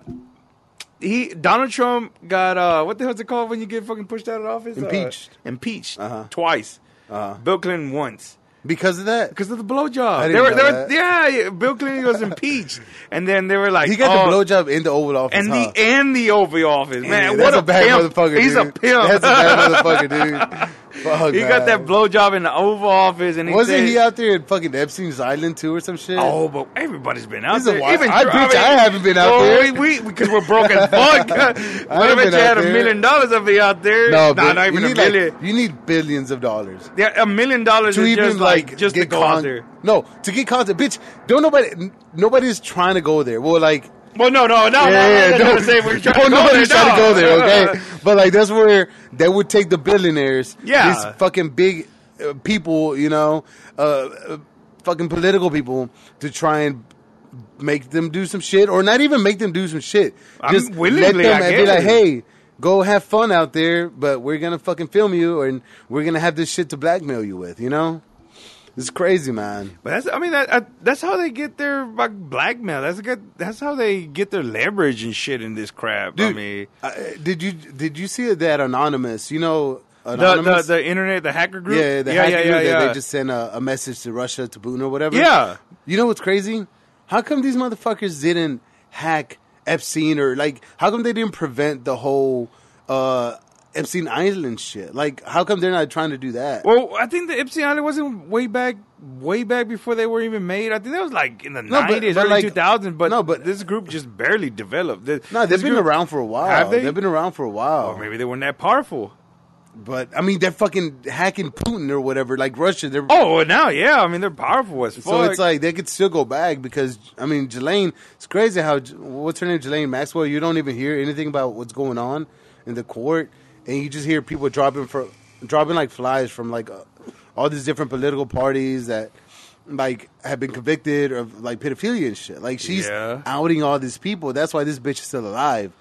he 0.99 1.29
Donald 1.29 1.71
Trump 1.71 2.13
got 2.27 2.57
uh 2.57 2.83
what 2.83 2.97
the 2.97 3.03
hell's 3.05 3.19
it 3.19 3.25
called 3.27 3.49
when 3.49 3.59
you 3.59 3.65
get 3.65 3.83
fucking 3.85 4.05
pushed 4.07 4.27
out 4.27 4.41
of 4.41 4.47
office? 4.47 4.77
Uh, 4.77 4.81
Impeached. 4.87 5.37
impeached 5.45 5.99
Uh-huh. 5.99 6.25
twice. 6.29 6.79
Uh-huh. 7.09 7.35
Bill 7.43 7.57
Clinton 7.59 7.91
once. 7.91 8.36
Because 8.65 8.99
of 8.99 9.05
that, 9.05 9.29
Because 9.29 9.49
of 9.51 9.57
the 9.59 9.63
blowjob. 9.63 10.05
I 10.07 10.27
They 10.27 10.41
were, 10.41 10.53
they 10.53 10.63
were, 10.63 10.87
yeah, 10.89 11.27
yeah, 11.27 11.49
Bill 11.51 11.75
Clinton 11.75 12.03
was 12.05 12.21
impeached, 12.21 12.81
and 13.11 13.25
then 13.27 13.47
they 13.47 13.55
were 13.55 13.71
like, 13.71 13.89
he 13.89 13.95
got 13.95 14.09
oh, 14.27 14.29
the 14.29 14.35
blowjob 14.45 14.69
in 14.75 14.83
the 14.83 14.89
Oval 14.89 15.15
Office. 15.15 15.37
and 15.39 15.47
huh? 15.49 15.71
the 15.73 15.79
and 15.81 16.15
the 16.15 16.31
Oval 16.31 16.65
Office, 16.65 17.01
man. 17.03 17.37
Yeah, 17.37 17.43
what 17.43 17.51
that's 17.51 17.57
a, 17.57 17.61
bad 17.61 17.87
pimp. 18.01 18.13
motherfucker. 18.13 18.39
He's 18.39 18.53
dude. 18.55 18.67
a 18.67 18.71
pimp. 18.71 19.07
That's 19.07 19.17
a 19.17 19.21
bad 19.21 19.71
motherfucker, 19.83 20.09
dude. 20.09 20.69
Fuck, 20.97 21.33
he 21.33 21.41
got 21.41 21.67
that 21.67 21.81
man. 21.81 21.87
blowjob 21.87 22.35
in 22.35 22.43
the 22.43 22.53
Oval 22.53 22.89
Office, 22.89 23.37
and 23.37 23.47
he 23.47 23.53
Wasn't 23.53 23.77
said, 23.77 23.87
he 23.87 23.99
out 23.99 24.15
there 24.15 24.35
at 24.35 24.47
fucking 24.47 24.73
Epstein's 24.73 25.19
Island 25.19 25.55
too, 25.55 25.75
or 25.75 25.79
some 25.79 25.95
shit? 25.95 26.17
Oh, 26.19 26.47
but 26.49 26.67
everybody's 26.75 27.27
been 27.27 27.45
out 27.45 27.55
He's 27.57 27.67
a 27.67 27.71
there. 27.73 27.81
wild- 27.81 28.01
I- 28.01 28.47
I 28.47 28.77
haven't 28.79 29.03
been 29.03 29.17
out 29.17 29.39
there. 29.41 29.71
We, 29.73 29.79
we 29.79 30.01
because 30.01 30.27
we're 30.29 30.45
broke 30.45 30.71
as 30.71 30.89
fuck. 30.89 31.29
what 31.29 32.09
haven't 32.09 32.27
if 32.27 32.33
had 32.33 32.57
a 32.57 32.63
million 32.63 32.99
dollars 33.01 33.31
of 33.31 33.43
me 33.45 33.59
out 33.59 33.83
there? 33.83 34.09
no, 34.09 34.33
nah, 34.33 34.53
not 34.53 34.73
you 34.73 34.79
even 34.79 34.83
a 34.83 34.87
need 34.87 34.97
million. 34.97 35.33
like 35.35 35.43
you 35.43 35.53
need 35.53 35.85
billions 35.85 36.31
of 36.31 36.41
dollars 36.41 36.89
yeah, 36.97 37.21
a 37.21 37.25
million 37.27 37.63
dollars 37.63 37.95
to 37.95 38.01
is 38.01 38.07
even 38.09 38.25
just 38.25 38.39
like, 38.47 38.77
just 38.77 38.95
to 38.95 39.01
get 39.01 39.09
go 39.09 39.21
con- 39.21 39.37
out 39.37 39.43
there. 39.43 39.65
No, 39.83 40.05
to 40.23 40.31
get 40.31 40.47
content, 40.47 40.77
bitch. 40.79 40.99
Don't 41.27 41.41
nobody, 41.41 41.69
n- 41.71 41.91
nobody's 42.13 42.59
trying 42.59 42.95
to 42.95 43.01
go 43.01 43.23
there. 43.23 43.39
Well, 43.41 43.59
like 43.61 43.89
Well, 44.15 44.31
no, 44.31 44.47
no, 44.47 44.67
no, 44.69 44.85
yeah, 44.87 44.89
no, 44.89 44.89
yeah, 44.89 45.37
no, 45.37 45.37
no, 45.37 45.53
no, 45.55 45.59
say 45.61 45.79
we're 45.81 45.99
trying 45.99 46.15
no, 46.17 46.23
to 46.23 46.29
go 46.29 46.43
nobody's 46.43 46.69
there, 46.69 46.77
trying 46.83 46.95
to 46.95 47.01
go 47.01 47.13
there, 47.13 47.67
okay? 47.69 47.81
but 48.03 48.17
like 48.17 48.33
that's 48.33 48.49
where 48.51 48.89
they 49.13 49.27
would 49.29 49.49
take 49.49 49.69
the 49.69 49.77
billionaires, 49.77 50.57
Yeah. 50.63 50.93
these 50.93 51.05
fucking 51.17 51.49
big 51.49 51.87
uh, 52.23 52.33
people, 52.43 52.97
you 52.97 53.09
know, 53.09 53.43
uh, 53.77 53.81
uh, 53.81 54.37
fucking 54.83 55.09
political 55.09 55.51
people, 55.51 55.89
to 56.21 56.31
try 56.31 56.61
and 56.61 56.83
make 57.59 57.89
them 57.91 58.09
do 58.09 58.25
some 58.25 58.39
shit, 58.41 58.69
or 58.69 58.81
not 58.83 59.01
even 59.01 59.21
make 59.21 59.37
them 59.37 59.51
do 59.51 59.67
some 59.67 59.81
shit. 59.81 60.15
I'm 60.41 60.53
Just 60.53 60.71
let 60.73 60.93
them 61.13 61.17
be 61.17 61.65
like, 61.65 61.83
hey. 61.83 62.23
Go 62.59 62.81
have 62.81 63.03
fun 63.03 63.31
out 63.31 63.53
there, 63.53 63.87
but 63.87 64.21
we're 64.21 64.39
gonna 64.39 64.57
fucking 64.57 64.87
film 64.87 65.13
you, 65.13 65.43
and 65.43 65.61
we're 65.89 66.03
gonna 66.03 66.19
have 66.19 66.35
this 66.35 66.49
shit 66.51 66.69
to 66.69 66.77
blackmail 66.77 67.23
you 67.23 67.37
with. 67.37 67.59
You 67.59 67.69
know, 67.69 68.01
it's 68.77 68.91
crazy, 68.91 69.31
man. 69.31 69.79
But 69.81 69.89
that's, 69.89 70.07
I 70.07 70.19
mean, 70.19 70.31
that, 70.31 70.49
uh, 70.51 70.61
that's 70.83 71.01
how 71.01 71.17
they 71.17 71.31
get 71.31 71.57
their 71.57 71.83
like, 71.83 72.11
blackmail. 72.11 72.83
That's 72.83 73.01
good. 73.01 73.23
That's 73.35 73.59
how 73.59 73.73
they 73.73 74.05
get 74.05 74.29
their 74.29 74.43
leverage 74.43 75.03
and 75.03 75.15
shit 75.15 75.41
in 75.41 75.55
this 75.55 75.71
crap. 75.71 76.19
I 76.19 76.31
mean, 76.31 76.67
uh, 76.83 76.91
did 77.21 77.41
you 77.41 77.53
did 77.53 77.97
you 77.97 78.07
see 78.07 78.31
that 78.31 78.61
anonymous? 78.61 79.31
You 79.31 79.39
know, 79.39 79.81
the, 80.03 80.11
anonymous. 80.11 80.67
the 80.67 80.73
the 80.73 80.85
internet, 80.85 81.23
the 81.23 81.31
hacker 81.31 81.59
group. 81.59 81.79
yeah, 81.79 82.03
the 82.03 82.13
yeah, 82.13 82.23
hacker 82.23 82.37
yeah, 82.37 82.43
group 82.43 82.45
yeah, 82.45 82.61
that 82.61 82.79
yeah. 82.81 82.87
they 82.87 82.93
just 82.93 83.09
sent 83.09 83.31
a, 83.31 83.57
a 83.57 83.61
message 83.61 84.01
to 84.01 84.13
Russia 84.13 84.47
to 84.47 84.59
Putin 84.59 84.81
or 84.81 84.89
whatever. 84.89 85.17
Yeah. 85.17 85.57
you 85.87 85.97
know 85.97 86.05
what's 86.05 86.21
crazy? 86.21 86.67
How 87.07 87.23
come 87.23 87.41
these 87.41 87.55
motherfuckers 87.55 88.21
didn't 88.21 88.61
hack 88.91 89.39
Epstein 89.65 90.19
or 90.19 90.35
like? 90.35 90.63
How 90.77 90.91
come 90.91 91.01
they 91.01 91.13
didn't 91.13 91.33
prevent 91.33 91.83
the 91.83 91.95
whole 91.95 92.51
uh, 92.87 93.37
Epstein 93.77 94.07
Island 94.07 94.59
shit? 94.59 94.93
Like, 94.95 95.23
how 95.23 95.43
come 95.43 95.59
they're 95.59 95.71
not 95.71 95.89
trying 95.89 96.09
to 96.11 96.17
do 96.17 96.33
that? 96.33 96.65
Well, 96.65 96.95
I 96.99 97.05
think 97.07 97.29
the 97.29 97.39
Epstein 97.39 97.65
Island 97.65 97.83
wasn't 97.85 98.27
way 98.29 98.47
back, 98.47 98.75
way 99.19 99.43
back 99.43 99.67
before 99.67 99.95
they 99.95 100.05
were 100.05 100.21
even 100.21 100.47
made. 100.47 100.71
I 100.71 100.79
think 100.79 100.93
that 100.95 101.01
was 101.03 101.13
like 101.13 101.45
in 101.45 101.53
the 101.53 101.61
nineties, 101.61 102.15
but 102.15 102.25
early 102.25 102.41
two 102.41 102.49
thousands. 102.49 102.95
But 102.97 103.11
no, 103.11 103.23
but- 103.23 103.43
this 103.43 103.63
group 103.63 103.87
just 103.89 104.15
barely 104.17 104.49
developed. 104.49 105.05
This, 105.05 105.31
no, 105.31 105.45
they've 105.45 105.61
been 105.61 105.73
group- 105.73 105.85
around 105.85 106.07
for 106.07 106.19
a 106.19 106.25
while. 106.25 106.47
Have 106.49 106.71
they? 106.71 106.81
They've 106.83 106.93
been 106.93 107.05
around 107.05 107.33
for 107.33 107.45
a 107.45 107.49
while. 107.49 107.87
Or 107.87 107.97
maybe 107.99 108.17
they 108.17 108.25
weren't 108.25 108.41
that 108.41 108.57
powerful. 108.57 109.13
But 109.79 110.09
I 110.17 110.21
mean, 110.21 110.39
they're 110.39 110.49
fucking 110.51 111.03
hacking 111.03 111.51
Putin 111.51 111.91
or 111.91 112.01
whatever. 112.01 112.35
Like 112.35 112.57
Russia, 112.57 112.89
they're 112.89 113.05
Oh, 113.11 113.43
now, 113.43 113.69
yeah. 113.69 114.01
I 114.01 114.07
mean, 114.07 114.21
they're 114.21 114.31
powerful 114.31 114.83
as 114.87 114.95
fuck. 114.95 115.03
So 115.03 115.23
it's 115.25 115.37
like 115.39 115.61
they 115.61 115.71
could 115.71 115.87
still 115.87 116.09
go 116.09 116.25
back 116.25 116.63
because 116.63 116.97
I 117.15 117.27
mean, 117.27 117.45
Ghislaine. 117.45 117.93
It's 118.15 118.25
crazy 118.25 118.59
how 118.59 118.79
what's 118.79 119.39
her 119.39 119.45
name, 119.45 119.57
Ghislaine 119.59 119.91
Maxwell. 119.91 120.25
You 120.25 120.39
don't 120.39 120.57
even 120.57 120.75
hear 120.75 120.97
anything 120.97 121.27
about 121.27 121.53
what's 121.53 121.73
going 121.73 121.99
on 121.99 122.25
in 122.65 122.73
the 122.73 122.83
court, 122.83 123.29
and 123.67 123.77
you 123.77 123.89
just 123.89 124.05
hear 124.05 124.21
people 124.21 124.49
dropping 124.49 124.87
for 124.87 125.07
dropping 125.45 125.75
like 125.75 125.91
flies 125.91 126.31
from 126.31 126.49
like 126.49 126.69
uh, 126.69 126.79
all 127.35 127.49
these 127.49 127.65
different 127.65 127.91
political 127.91 128.25
parties 128.25 128.87
that 128.87 129.11
like 129.67 130.09
have 130.23 130.39
been 130.39 130.51
convicted 130.51 131.11
of 131.11 131.41
like 131.41 131.59
pedophilia 131.59 132.07
and 132.07 132.17
shit. 132.17 132.41
Like 132.41 132.59
she's 132.59 132.87
Yeah. 132.87 133.21
outing 133.25 133.61
all 133.63 133.77
these 133.79 133.97
people. 133.97 134.33
That's 134.33 134.53
why 134.53 134.63
this 134.63 134.79
bitch 134.79 134.91
is 134.99 135.01
still 135.01 135.27
alive. 135.27 135.71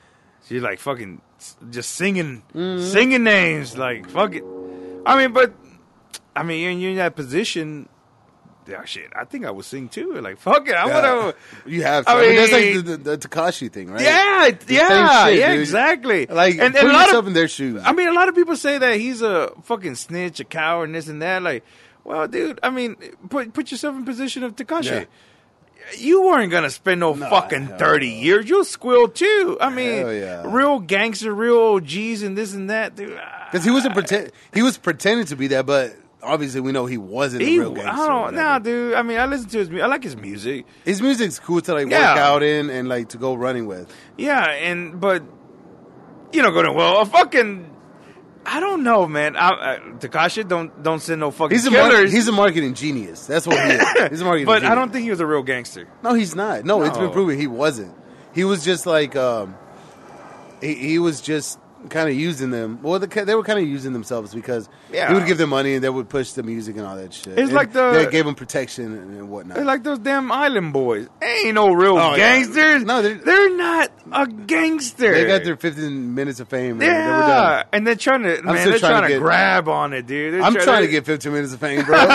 She's 0.49 0.63
like 0.63 0.79
fucking 0.81 1.21
s- 1.39 1.57
just 1.71 1.91
singing, 1.93 2.43
Mm-hmm. 2.55 2.85
singing 2.93 3.25
names. 3.25 3.77
Like 3.79 4.09
fuck 4.11 4.35
it. 4.35 4.45
I 5.07 5.17
mean, 5.17 5.33
but 5.33 5.55
I 6.35 6.43
mean, 6.43 6.63
you're, 6.63 6.73
you're 6.73 6.91
in 6.91 6.97
that 6.99 7.15
position. 7.17 7.89
Yeah, 8.69 8.85
shit. 8.85 9.13
I 9.15 9.25
think 9.25 9.45
I 9.47 9.51
would 9.51 9.65
sing 9.65 9.89
too. 9.89 10.15
Like 10.21 10.39
fuck 10.39 10.69
it. 10.69 10.75
I 10.75 10.87
Yeah. 10.87 11.03
gonna. 11.03 11.35
You 11.67 11.83
have 11.85 12.05
to. 12.05 12.11
I 12.11 12.17
I 12.17 12.21
mean, 12.27 12.37
that's 12.37 12.53
like 12.53 12.75
the, 12.75 12.81
the, 12.97 13.17
the 13.17 13.29
Tekashi 13.29 13.71
thing, 13.71 13.91
right? 13.91 14.01
Yeah, 14.03 14.51
The 14.51 14.75
yeah, 14.75 15.27
shit, 15.27 15.39
yeah, 15.39 15.53
dude. 15.53 15.61
exactly. 15.61 16.27
Like 16.27 16.59
and, 16.59 16.75
put 16.75 16.81
and 16.83 16.91
a 16.91 16.93
lot 16.93 17.07
yourself 17.07 17.23
of, 17.25 17.27
in 17.29 17.33
their 17.35 17.49
shoes. 17.49 17.83
I 17.85 17.93
mean, 17.93 18.09
a 18.09 18.13
lot 18.13 18.29
of 18.29 18.35
people 18.35 18.57
say 18.57 18.79
that 18.79 18.97
he's 18.99 19.23
a 19.23 19.53
fucking 19.63 19.95
snitch, 19.95 20.41
a 20.41 20.45
coward, 20.45 20.85
and 20.89 20.95
this 20.95 21.09
and 21.09 21.23
that. 21.23 21.43
Like, 21.43 21.65
well, 22.05 22.27
dude, 22.27 22.59
I 22.63 22.71
mean, 22.71 22.97
put 23.29 23.53
put 23.53 23.71
yourself 23.71 23.95
in 23.97 24.05
position 24.05 24.43
of 24.43 24.57
Tekashi. 24.57 24.85
Yeah. 24.91 25.05
You 25.99 26.23
weren't 26.23 26.51
gonna 26.51 26.71
spend 26.71 26.99
no, 26.99 27.15
fucking 27.15 27.67
hell 27.67 27.79
thirty 27.79 28.09
years. 28.09 28.49
You'll 28.49 28.65
squill 28.65 29.07
too. 29.09 29.57
I 29.61 29.71
mean, 29.71 30.07
yeah. 30.09 30.43
real 30.47 30.81
gangster, 30.81 31.33
real 31.33 31.59
OGs, 31.77 32.23
and 32.23 32.37
this 32.37 32.53
and 32.55 32.71
that, 32.71 32.97
dude. 32.97 33.21
Because 33.53 33.65
he 33.65 33.71
wasn't 33.71 33.95
pretend. 33.95 34.33
He 34.53 34.63
was 34.63 34.77
pretending 34.79 35.27
to 35.27 35.37
be 35.37 35.47
that, 35.49 35.65
but 35.67 35.95
obviously 36.27 36.61
we 36.61 36.73
know 36.73 36.87
he 36.87 36.99
wasn't 36.99 37.43
He, 37.43 37.57
a 37.57 37.61
real 37.61 37.73
gangster. 37.73 37.91
I 38.03 38.07
don't, 38.07 38.35
nah, 38.35 38.59
dude. 38.59 38.95
I 38.95 39.03
mean, 39.03 39.19
I 39.19 39.27
listen 39.27 39.49
to 39.51 39.59
his. 39.59 39.71
mu- 39.71 39.81
I 39.81 39.87
like 39.87 40.03
his 40.03 40.17
music. 40.17 40.67
His 40.85 41.01
music's 41.01 41.39
cool 41.39 41.61
to 41.63 41.73
like 41.75 41.89
Yeah. 41.89 42.13
work 42.15 42.19
out 42.19 42.43
in 42.43 42.69
and 42.71 42.89
like 42.89 43.11
to 43.11 43.19
go 43.19 43.35
running 43.35 43.67
with. 43.67 43.93
Yeah, 44.19 44.45
and 44.51 45.01
but 45.01 45.23
you 46.33 46.43
know, 46.43 46.51
going 46.51 46.75
well, 46.75 47.01
a 47.01 47.07
fucking. 47.07 47.73
I 48.49 48.61
don't 48.61 48.85
know, 48.85 49.09
man. 49.09 49.35
I, 49.37 49.49
I, 49.49 49.79
Tekashi 49.99 50.47
don't 50.47 50.83
don't 50.83 51.01
send 51.01 51.19
no 51.21 51.33
fucking 51.33 51.57
He's 51.57 51.67
a 51.67 51.71
mar- 51.73 52.07
he's 52.07 52.29
a 52.29 52.33
marketing 52.33 52.75
genius. 52.75 53.27
That's 53.27 53.45
what 53.47 53.57
he 53.59 53.73
is. 53.73 53.83
He's 54.11 54.21
a 54.21 54.25
marketing. 54.25 54.47
but 54.47 54.57
genius. 54.61 54.71
I 54.71 54.75
don't 54.77 54.93
think 54.93 55.03
he 55.05 55.11
was 55.11 55.19
a 55.19 55.27
real 55.27 55.43
gangster. 55.43 55.89
No, 56.05 56.15
he's 56.15 56.37
not. 56.37 56.65
No, 56.65 56.83
it's 56.83 56.97
been 56.97 57.11
proven 57.11 57.37
he 57.39 57.49
wasn't. 57.49 57.93
He 58.35 58.45
was 58.45 58.65
just 58.65 58.87
like 58.87 59.17
um, 59.17 59.57
he, 60.61 60.75
he 60.75 60.99
was 61.01 61.21
just 61.21 61.59
kind 61.89 62.09
of 62.09 62.15
using 62.17 62.51
them. 62.51 62.79
Well, 62.83 62.99
the, 62.99 63.07
they 63.25 63.35
were 63.35 63.43
kind 63.43 63.59
of 63.59 63.67
using 63.67 63.93
themselves 63.93 64.35
because 64.35 64.69
Yeah. 64.93 65.09
he 65.09 65.15
would 65.15 65.27
give 65.27 65.39
them 65.39 65.51
money 65.51 65.75
and 65.75 65.85
they 65.85 65.89
would 65.89 66.09
push 66.09 66.33
the 66.33 66.43
music 66.43 66.77
and 66.77 66.87
all 66.87 66.97
that 66.97 67.13
shit. 67.15 67.29
It's 67.39 67.41
And 67.49 67.53
like 67.53 67.73
the- 67.73 67.93
they 67.93 68.11
gave 68.11 68.25
them 68.25 68.35
protection 68.35 68.87
and, 68.97 69.17
and 69.19 69.29
whatnot. 69.31 69.57
They're 69.57 69.65
like 69.65 69.83
those 69.83 69.99
damn 69.99 70.31
island 70.33 70.73
boys. 70.73 71.09
They 71.21 71.43
Ain't 71.47 71.55
no 71.55 71.73
real 71.73 71.97
Oh, 71.99 72.11
yeah. 72.15 72.17
gangsters. 72.17 72.85
No, 72.85 73.03
they're- 73.03 73.15
they're, 73.15 73.57
not 73.57 73.91
a 74.13 74.27
gangster. 74.27 75.13
they 75.13 75.27
got 75.27 75.45
their 75.45 75.57
15 75.57 76.15
minutes 76.15 76.41
of 76.41 76.49
fame. 76.49 76.73
And 76.73 76.81
they 76.83 76.87
were 76.89 76.93
yeah, 76.93 77.27
done. 77.57 77.65
and 77.73 77.87
they're 77.87 77.95
trying 77.97 78.23
to 78.23 78.43
man. 78.43 78.57
still 78.59 78.71
They're 78.73 78.79
trying 78.79 78.91
trying, 78.91 79.03
to 79.03 79.09
to, 79.09 79.15
get- 79.15 79.23
grab 79.23 79.69
on 79.69 79.93
it, 79.93 80.07
dude. 80.07 80.35
They're 80.35 80.43
I'm 80.43 80.55
try- 80.55 80.65
trying 80.65 80.83
to 80.83 80.89
get 80.89 81.07
15 81.07 81.33
minutes 81.33 81.53
of 81.53 81.61
fame, 81.61 81.85
bro. 81.85 81.97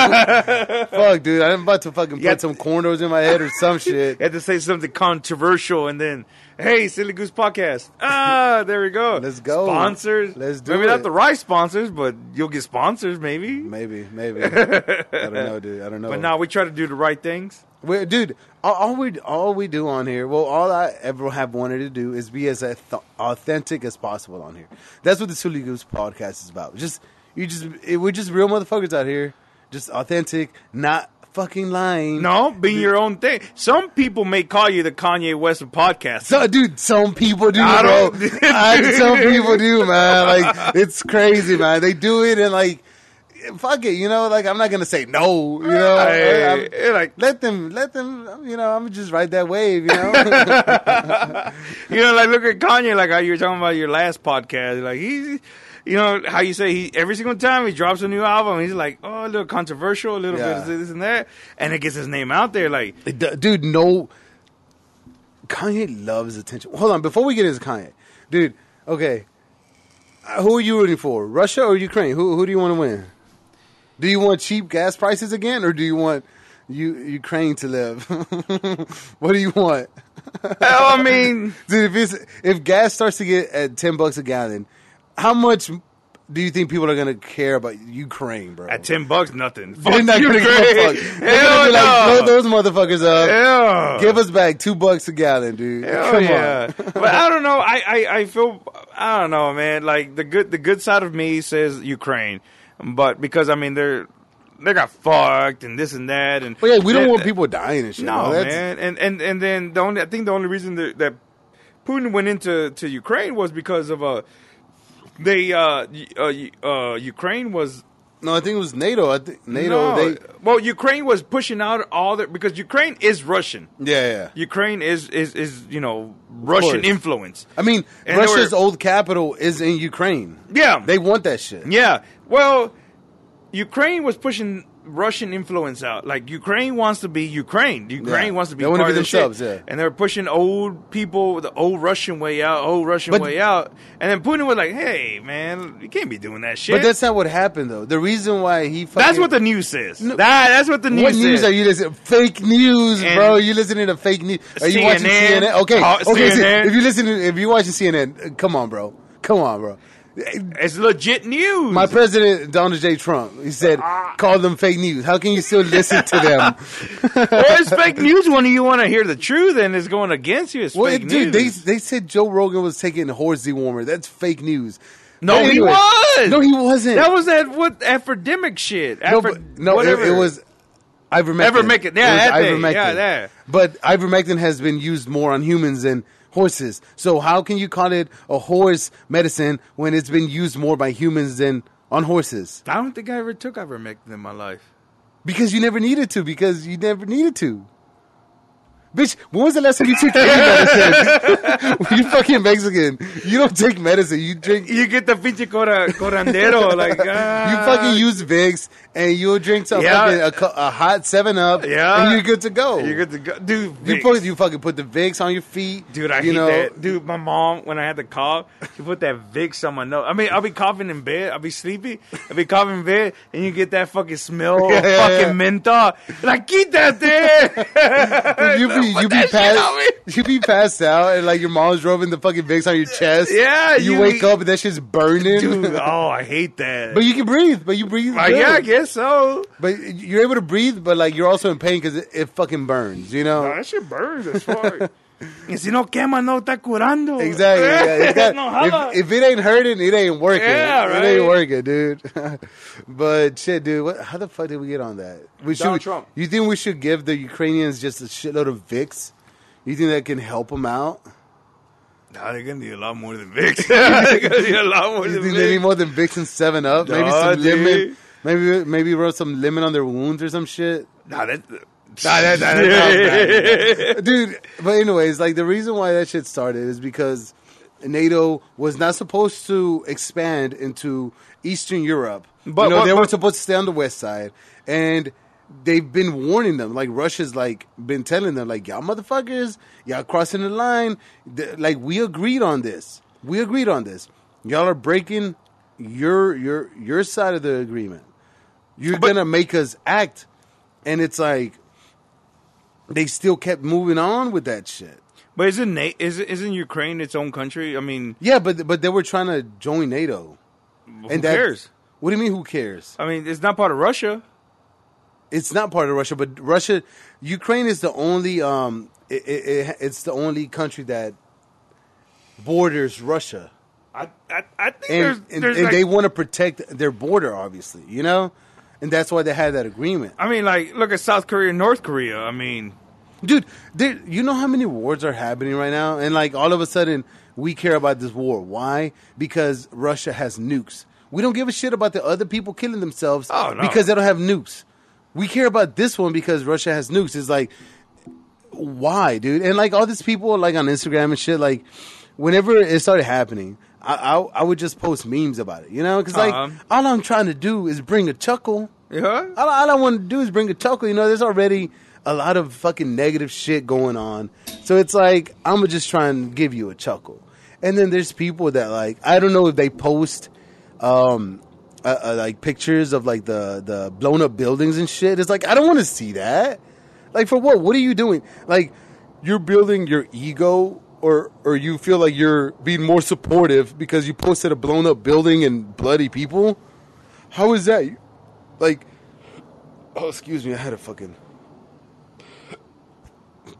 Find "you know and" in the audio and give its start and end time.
327.87-328.91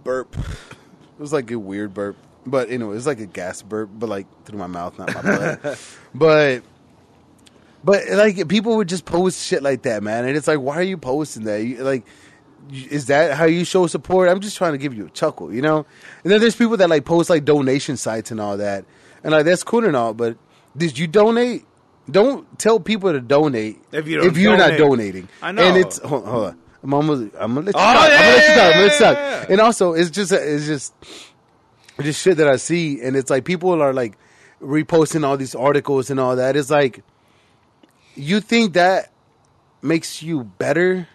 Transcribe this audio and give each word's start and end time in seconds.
burp. 0.04 0.36
It 0.38 1.20
was 1.20 1.34
like 1.34 1.52
a 1.52 1.60
weird 1.60 1.94
burp, 1.94 2.18
but 2.46 2.70
anyway, 2.70 2.92
it 2.92 2.96
was 2.96 3.08
like 3.08 3.20
a 3.20 3.26
gas 3.26 3.62
burp, 3.62 3.90
but 3.94 4.10
like 4.10 4.28
through 4.46 4.60
my 4.60 4.68
mouth, 4.68 4.98
not 4.98 5.14
my 5.14 5.22
butt. 5.22 5.90
but, 6.16 6.64
but 7.84 8.10
like 8.10 8.48
people 8.48 8.78
would 8.78 8.90
just 8.90 9.06
post 9.06 9.46
shit 9.46 9.62
like 9.62 9.84
that, 9.84 10.04
man, 10.04 10.26
and 10.26 10.36
it's 10.36 10.48
like, 10.48 10.60
why 10.60 10.78
are 10.78 10.84
you 10.84 10.98
posting 10.98 11.44
that? 11.44 11.64
You, 11.64 11.84
like, 11.84 12.06
is 12.72 13.08
that 13.08 13.34
how 13.34 13.46
you 13.46 13.66
show 13.66 13.88
support? 13.88 14.30
I'm 14.30 14.40
just 14.40 14.58
trying 14.58 14.74
to 14.74 14.78
give 14.78 14.94
you 14.94 15.08
a 15.08 15.10
chuckle, 15.10 15.54
you 15.54 15.62
know. 15.62 15.86
And 16.24 16.32
then 16.32 16.40
there's 16.40 16.56
people 16.56 16.78
that 16.78 16.90
like 16.90 17.06
post 17.06 17.30
like 17.30 17.46
donation 17.46 17.98
sites 17.98 18.32
and 18.32 18.40
all 18.40 18.58
that, 18.58 18.86
and 19.24 19.32
like 19.32 19.46
that's 19.46 19.64
cool 19.64 19.86
and 19.86 19.96
all, 19.96 20.14
but 20.14 20.38
did 20.76 20.98
you 20.98 21.08
donate? 21.08 21.66
don't 22.10 22.60
tell 22.60 22.80
people 22.80 23.12
to 23.12 23.22
donate 23.22 23.80
If 23.92 24.08
you 24.08 24.18
don't 24.18 24.28
if 24.28 24.38
you're 24.38 24.58
not 24.58 24.78
donating. 24.78 25.28
I 25.42 25.52
know. 25.52 25.64
And 25.64 25.78
it's 25.78 26.00
hold, 26.00 26.26
hold 26.26 26.46
on. 26.48 26.60
I'm 26.84 26.94
almost, 26.94 27.34
I'm 27.40 27.54
gonna 27.54 27.68
let 27.68 27.76
you 27.76 27.82
Oh, 27.82 27.94
talk. 27.94 27.96
I'm 27.96 28.10
gonna 28.10 28.28
let 28.28 28.48
you 28.48 28.54
talk. 28.54 28.64
I'm 28.64 28.72
gonna 28.72 28.82
let 28.82 28.94
you 28.94 29.00
talk. 29.06 29.16
yeah. 29.16 29.46
And 29.50 29.62
also, 29.62 29.94
it's 29.94 30.10
just 30.10 30.32
it's 30.32 30.66
just 30.66 30.94
it's 31.02 32.04
just 32.06 32.22
shit 32.22 32.38
that 32.38 32.48
I 32.48 32.56
see, 32.56 33.02
and 33.02 33.16
it's 33.16 33.30
like 33.30 33.46
people 33.46 33.82
are 33.82 33.94
like 33.94 34.18
reposting 34.62 35.26
all 35.26 35.38
these 35.38 35.54
articles 35.56 36.10
and 36.10 36.20
all 36.20 36.36
that. 36.38 36.56
It's 36.56 36.70
like 36.72 37.04
you 38.16 38.40
think 38.40 38.74
that 38.74 39.12
makes 39.82 40.22
you 40.24 40.44
better 40.44 41.08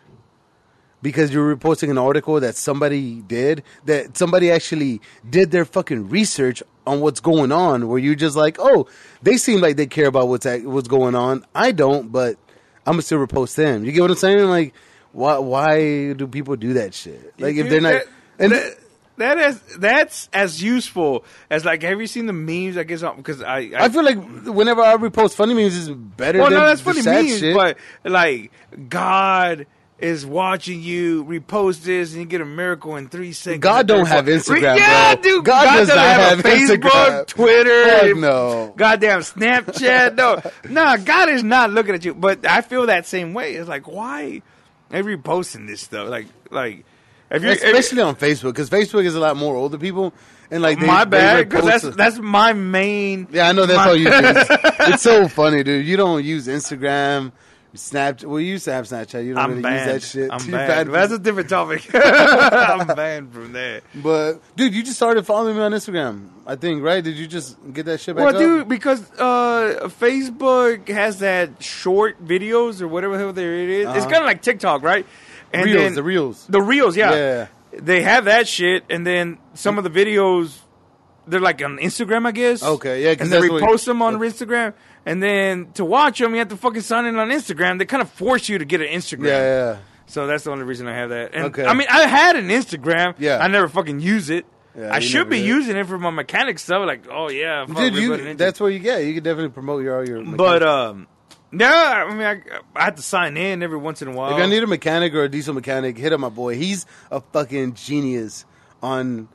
because 1.02 1.32
you're 1.32 1.54
reposting 1.56 1.90
an 1.90 1.98
article 1.98 2.40
that 2.40 2.56
somebody 2.56 3.20
did 3.22 3.62
that 3.84 4.16
somebody 4.16 4.50
actually 4.50 5.00
did 5.28 5.50
their 5.52 5.64
fucking 5.64 6.08
research 6.08 6.62
on 6.86 7.00
what's 7.00 7.20
going 7.20 7.52
on 7.52 7.86
where 7.86 7.98
you're 7.98 8.14
just 8.16 8.34
like 8.34 8.56
oh 8.58 8.88
they 9.22 9.36
seem 9.36 9.60
like 9.60 9.76
they 9.76 9.86
care 9.86 10.06
about 10.06 10.26
what's 10.26 10.46
ac- 10.46 10.66
what's 10.66 10.88
going 10.88 11.14
on 11.14 11.44
i 11.54 11.70
don't 11.70 12.10
but 12.10 12.36
i'm 12.86 12.94
gonna 12.94 13.02
still 13.02 13.24
repost 13.24 13.54
them 13.54 13.84
you 13.84 13.92
get 13.92 14.00
what 14.00 14.10
i'm 14.10 14.16
saying 14.16 14.48
like 14.48 14.74
why 15.16 15.38
why 15.38 16.12
do 16.12 16.26
people 16.26 16.56
do 16.56 16.74
that 16.74 16.92
shit 16.92 17.32
like 17.40 17.56
if 17.56 17.70
they're 17.70 17.80
not 17.80 18.02
and 18.38 18.52
that- 18.52 18.78
that 19.18 19.38
is 19.38 19.58
that's 19.78 20.28
as 20.30 20.62
useful 20.62 21.24
as 21.48 21.64
like. 21.64 21.82
Have 21.82 21.98
you 22.00 22.06
seen 22.06 22.26
the 22.26 22.34
memes? 22.34 22.76
I 22.76 22.82
guess 22.84 23.02
because 23.16 23.40
I, 23.40 23.60
I 23.60 23.84
I 23.84 23.88
feel 23.88 24.04
like 24.04 24.18
whenever 24.44 24.82
I 24.82 24.96
repost 24.96 25.34
funny 25.36 25.54
memes, 25.54 25.74
is 25.74 25.88
better 25.88 26.38
well, 26.40 26.50
than 26.50 26.58
no, 26.58 26.66
that's 26.66 26.82
funny 26.82 27.00
memes, 27.00 27.38
shit. 27.38 27.54
but 27.54 27.78
like 28.04 28.52
God 28.90 29.66
is 29.98 30.26
watching 30.26 30.82
you 30.82 31.24
repost 31.24 31.82
this 31.82 32.12
and 32.12 32.20
you 32.20 32.26
get 32.26 32.42
a 32.42 32.44
miracle 32.44 32.96
in 32.96 33.08
three 33.08 33.32
seconds. 33.32 33.62
God 33.62 33.86
don't 33.86 34.06
have 34.06 34.26
Instagram, 34.26 34.76
yeah, 34.76 35.14
bro. 35.14 35.22
dude. 35.22 35.44
God 35.46 35.64
does 35.64 35.88
doesn't 35.88 35.96
not 35.96 36.16
have 36.20 36.38
Facebook, 36.40 36.76
Instagram. 36.90 37.26
Twitter, 37.26 38.08
Fuck 38.08 38.16
no. 38.18 38.74
goddamn 38.76 39.20
Snapchat. 39.20 40.14
No, 40.14 40.42
nah, 40.70 40.98
God 40.98 41.30
is 41.30 41.42
not 41.42 41.70
looking 41.70 41.94
at 41.94 42.04
you. 42.04 42.12
But 42.12 42.46
I 42.46 42.60
feel 42.60 42.84
that 42.86 43.06
same 43.06 43.32
way. 43.32 43.54
It's 43.54 43.68
like 43.68 43.88
why 43.88 44.42
are 44.90 44.98
you 44.98 45.18
reposting 45.18 45.66
this 45.66 45.80
stuff? 45.82 46.08
Like, 46.08 46.26
like 46.50 46.84
if 47.30 47.42
if- 47.44 47.62
especially 47.62 48.02
on 48.02 48.16
Facebook 48.16 48.52
because 48.54 48.70
Facebook 48.70 49.04
is 49.04 49.14
a 49.14 49.20
lot 49.20 49.36
more 49.36 49.56
older 49.56 49.78
people 49.78 50.12
and 50.50 50.62
like 50.62 50.78
they, 50.78 50.86
my 50.86 51.04
bad 51.04 51.48
because 51.48 51.64
that's 51.64 51.96
that's 51.96 52.18
my 52.18 52.52
main. 52.52 53.26
Yeah, 53.32 53.48
I 53.48 53.52
know 53.52 53.66
that's 53.66 53.86
all 53.88 53.96
you 53.96 54.04
do. 54.10 54.56
It's 54.92 55.02
so 55.02 55.26
funny, 55.26 55.64
dude. 55.64 55.84
You 55.84 55.96
don't 55.96 56.24
use 56.24 56.46
Instagram, 56.46 57.32
Snapchat. 57.76 58.24
Well, 58.24 58.40
you 58.40 58.52
used 58.52 58.64
to 58.66 58.72
have 58.72 58.86
Snapchat. 58.86 59.24
You 59.24 59.34
don't 59.34 59.42
I'm 59.44 59.50
really 59.50 59.62
banned. 59.62 59.92
use 59.92 60.12
that 60.12 60.18
shit. 60.18 60.30
I'm 60.32 60.40
You're 60.48 60.58
banned. 60.58 60.68
banned 60.90 60.94
That's 60.94 61.12
a 61.12 61.18
different 61.18 61.48
topic. 61.48 61.88
I'm 61.94 62.86
banned 62.86 63.32
from 63.32 63.52
that. 63.52 63.82
But 63.94 64.40
dude, 64.56 64.74
you 64.74 64.82
just 64.82 64.96
started 64.96 65.24
following 65.24 65.56
me 65.56 65.62
on 65.62 65.72
Instagram. 65.72 66.28
I 66.46 66.56
think, 66.56 66.82
right? 66.82 67.02
Did 67.02 67.16
you 67.16 67.26
just 67.26 67.56
get 67.72 67.86
that 67.86 68.00
shit 68.00 68.14
back 68.16 68.24
Well, 68.26 68.34
up? 68.34 68.40
dude, 68.40 68.68
because 68.68 69.00
uh, 69.18 69.88
Facebook 70.00 70.88
has 70.88 71.18
that 71.20 71.62
short 71.62 72.24
videos 72.24 72.80
or 72.80 72.88
whatever 72.88 73.14
the 73.16 73.24
hell 73.24 73.32
there 73.32 73.54
it 73.54 73.68
is. 73.68 73.88
It's 73.88 73.98
Uh-huh. 73.98 74.04
kind 74.10 74.22
of 74.22 74.26
like 74.26 74.42
TikTok, 74.42 74.82
right? 74.82 75.04
And 75.52 75.64
reels, 75.64 75.76
then- 75.82 75.94
the 75.94 76.02
reels. 76.02 76.46
The 76.48 76.60
reels, 76.62 76.96
yeah. 76.96 77.14
Yeah. 77.14 77.46
They 77.72 78.02
have 78.02 78.24
that 78.24 78.48
shit, 78.48 78.84
and 78.88 79.06
then 79.06 79.38
some 79.54 79.76
of 79.76 79.84
the 79.84 79.90
videos, 79.90 80.56
they're 81.26 81.40
like 81.40 81.62
on 81.62 81.78
Instagram, 81.78 82.26
I 82.26 82.32
guess. 82.32 82.62
Okay, 82.62 83.04
yeah, 83.04 83.14
And 83.18 83.30
they 83.32 83.40
repost 83.40 83.84
them 83.86 84.02
on 84.02 84.18
Instagram, 84.18 84.74
and 85.04 85.22
then 85.22 85.72
to 85.74 85.84
watch 85.84 86.18
them, 86.18 86.32
you 86.32 86.38
have 86.38 86.48
to 86.48 86.56
fucking 86.56 86.82
sign 86.82 87.06
in 87.06 87.16
on 87.16 87.28
Instagram. 87.30 87.78
They 87.78 87.84
kind 87.84 88.02
of 88.02 88.10
force 88.10 88.48
you 88.48 88.58
to 88.58 88.64
get 88.64 88.80
an 88.80 88.88
Instagram. 88.88 89.26
Yeah, 89.26 89.72
yeah. 89.72 89.76
So 90.06 90.26
that's 90.28 90.44
the 90.44 90.52
only 90.52 90.64
reason 90.64 90.86
I 90.86 90.94
have 90.94 91.10
that. 91.10 91.34
And 91.34 91.46
Okay. 91.46 91.64
I 91.64 91.74
mean, 91.74 91.88
I 91.90 92.02
had 92.02 92.36
an 92.36 92.48
Instagram. 92.48 93.16
Yeah. 93.18 93.38
I 93.38 93.48
never 93.48 93.68
fucking 93.68 93.98
use 93.98 94.30
it. 94.30 94.46
Yeah, 94.78 94.94
I 94.94 95.00
should 95.00 95.28
be 95.30 95.38
did. 95.38 95.46
using 95.46 95.76
it 95.76 95.86
for 95.86 95.98
my 95.98 96.10
mechanic 96.10 96.58
stuff. 96.58 96.86
Like, 96.86 97.06
oh 97.10 97.30
yeah, 97.30 97.64
Dude, 97.64 97.94
you, 97.94 98.10
put 98.10 98.20
it 98.20 98.26
into- 98.26 98.44
that's 98.44 98.60
where 98.60 98.70
you 98.70 98.78
get. 98.78 99.04
You 99.04 99.14
can 99.14 99.22
definitely 99.24 99.48
promote 99.50 99.82
your 99.82 99.98
all 99.98 100.06
your. 100.06 100.22
But 100.22 100.62
um, 100.62 101.08
yeah, 101.50 102.04
I 102.06 102.12
mean, 102.14 102.22
I, 102.22 102.42
I 102.78 102.84
have 102.84 102.96
to 102.96 103.02
sign 103.02 103.36
in 103.38 103.62
every 103.62 103.78
once 103.78 104.02
in 104.02 104.08
a 104.08 104.12
while. 104.12 104.36
if 104.36 104.42
I 104.42 104.46
need 104.46 104.62
a 104.62 104.66
mechanic 104.66 105.14
or 105.14 105.24
a 105.24 105.28
diesel 105.30 105.54
mechanic, 105.54 105.96
hit 105.96 106.12
up 106.12 106.20
my 106.20 106.28
boy. 106.28 106.56
He's 106.56 106.84
a 107.10 107.20
fucking 107.20 107.72
genius 107.74 108.44
on. 108.82 109.28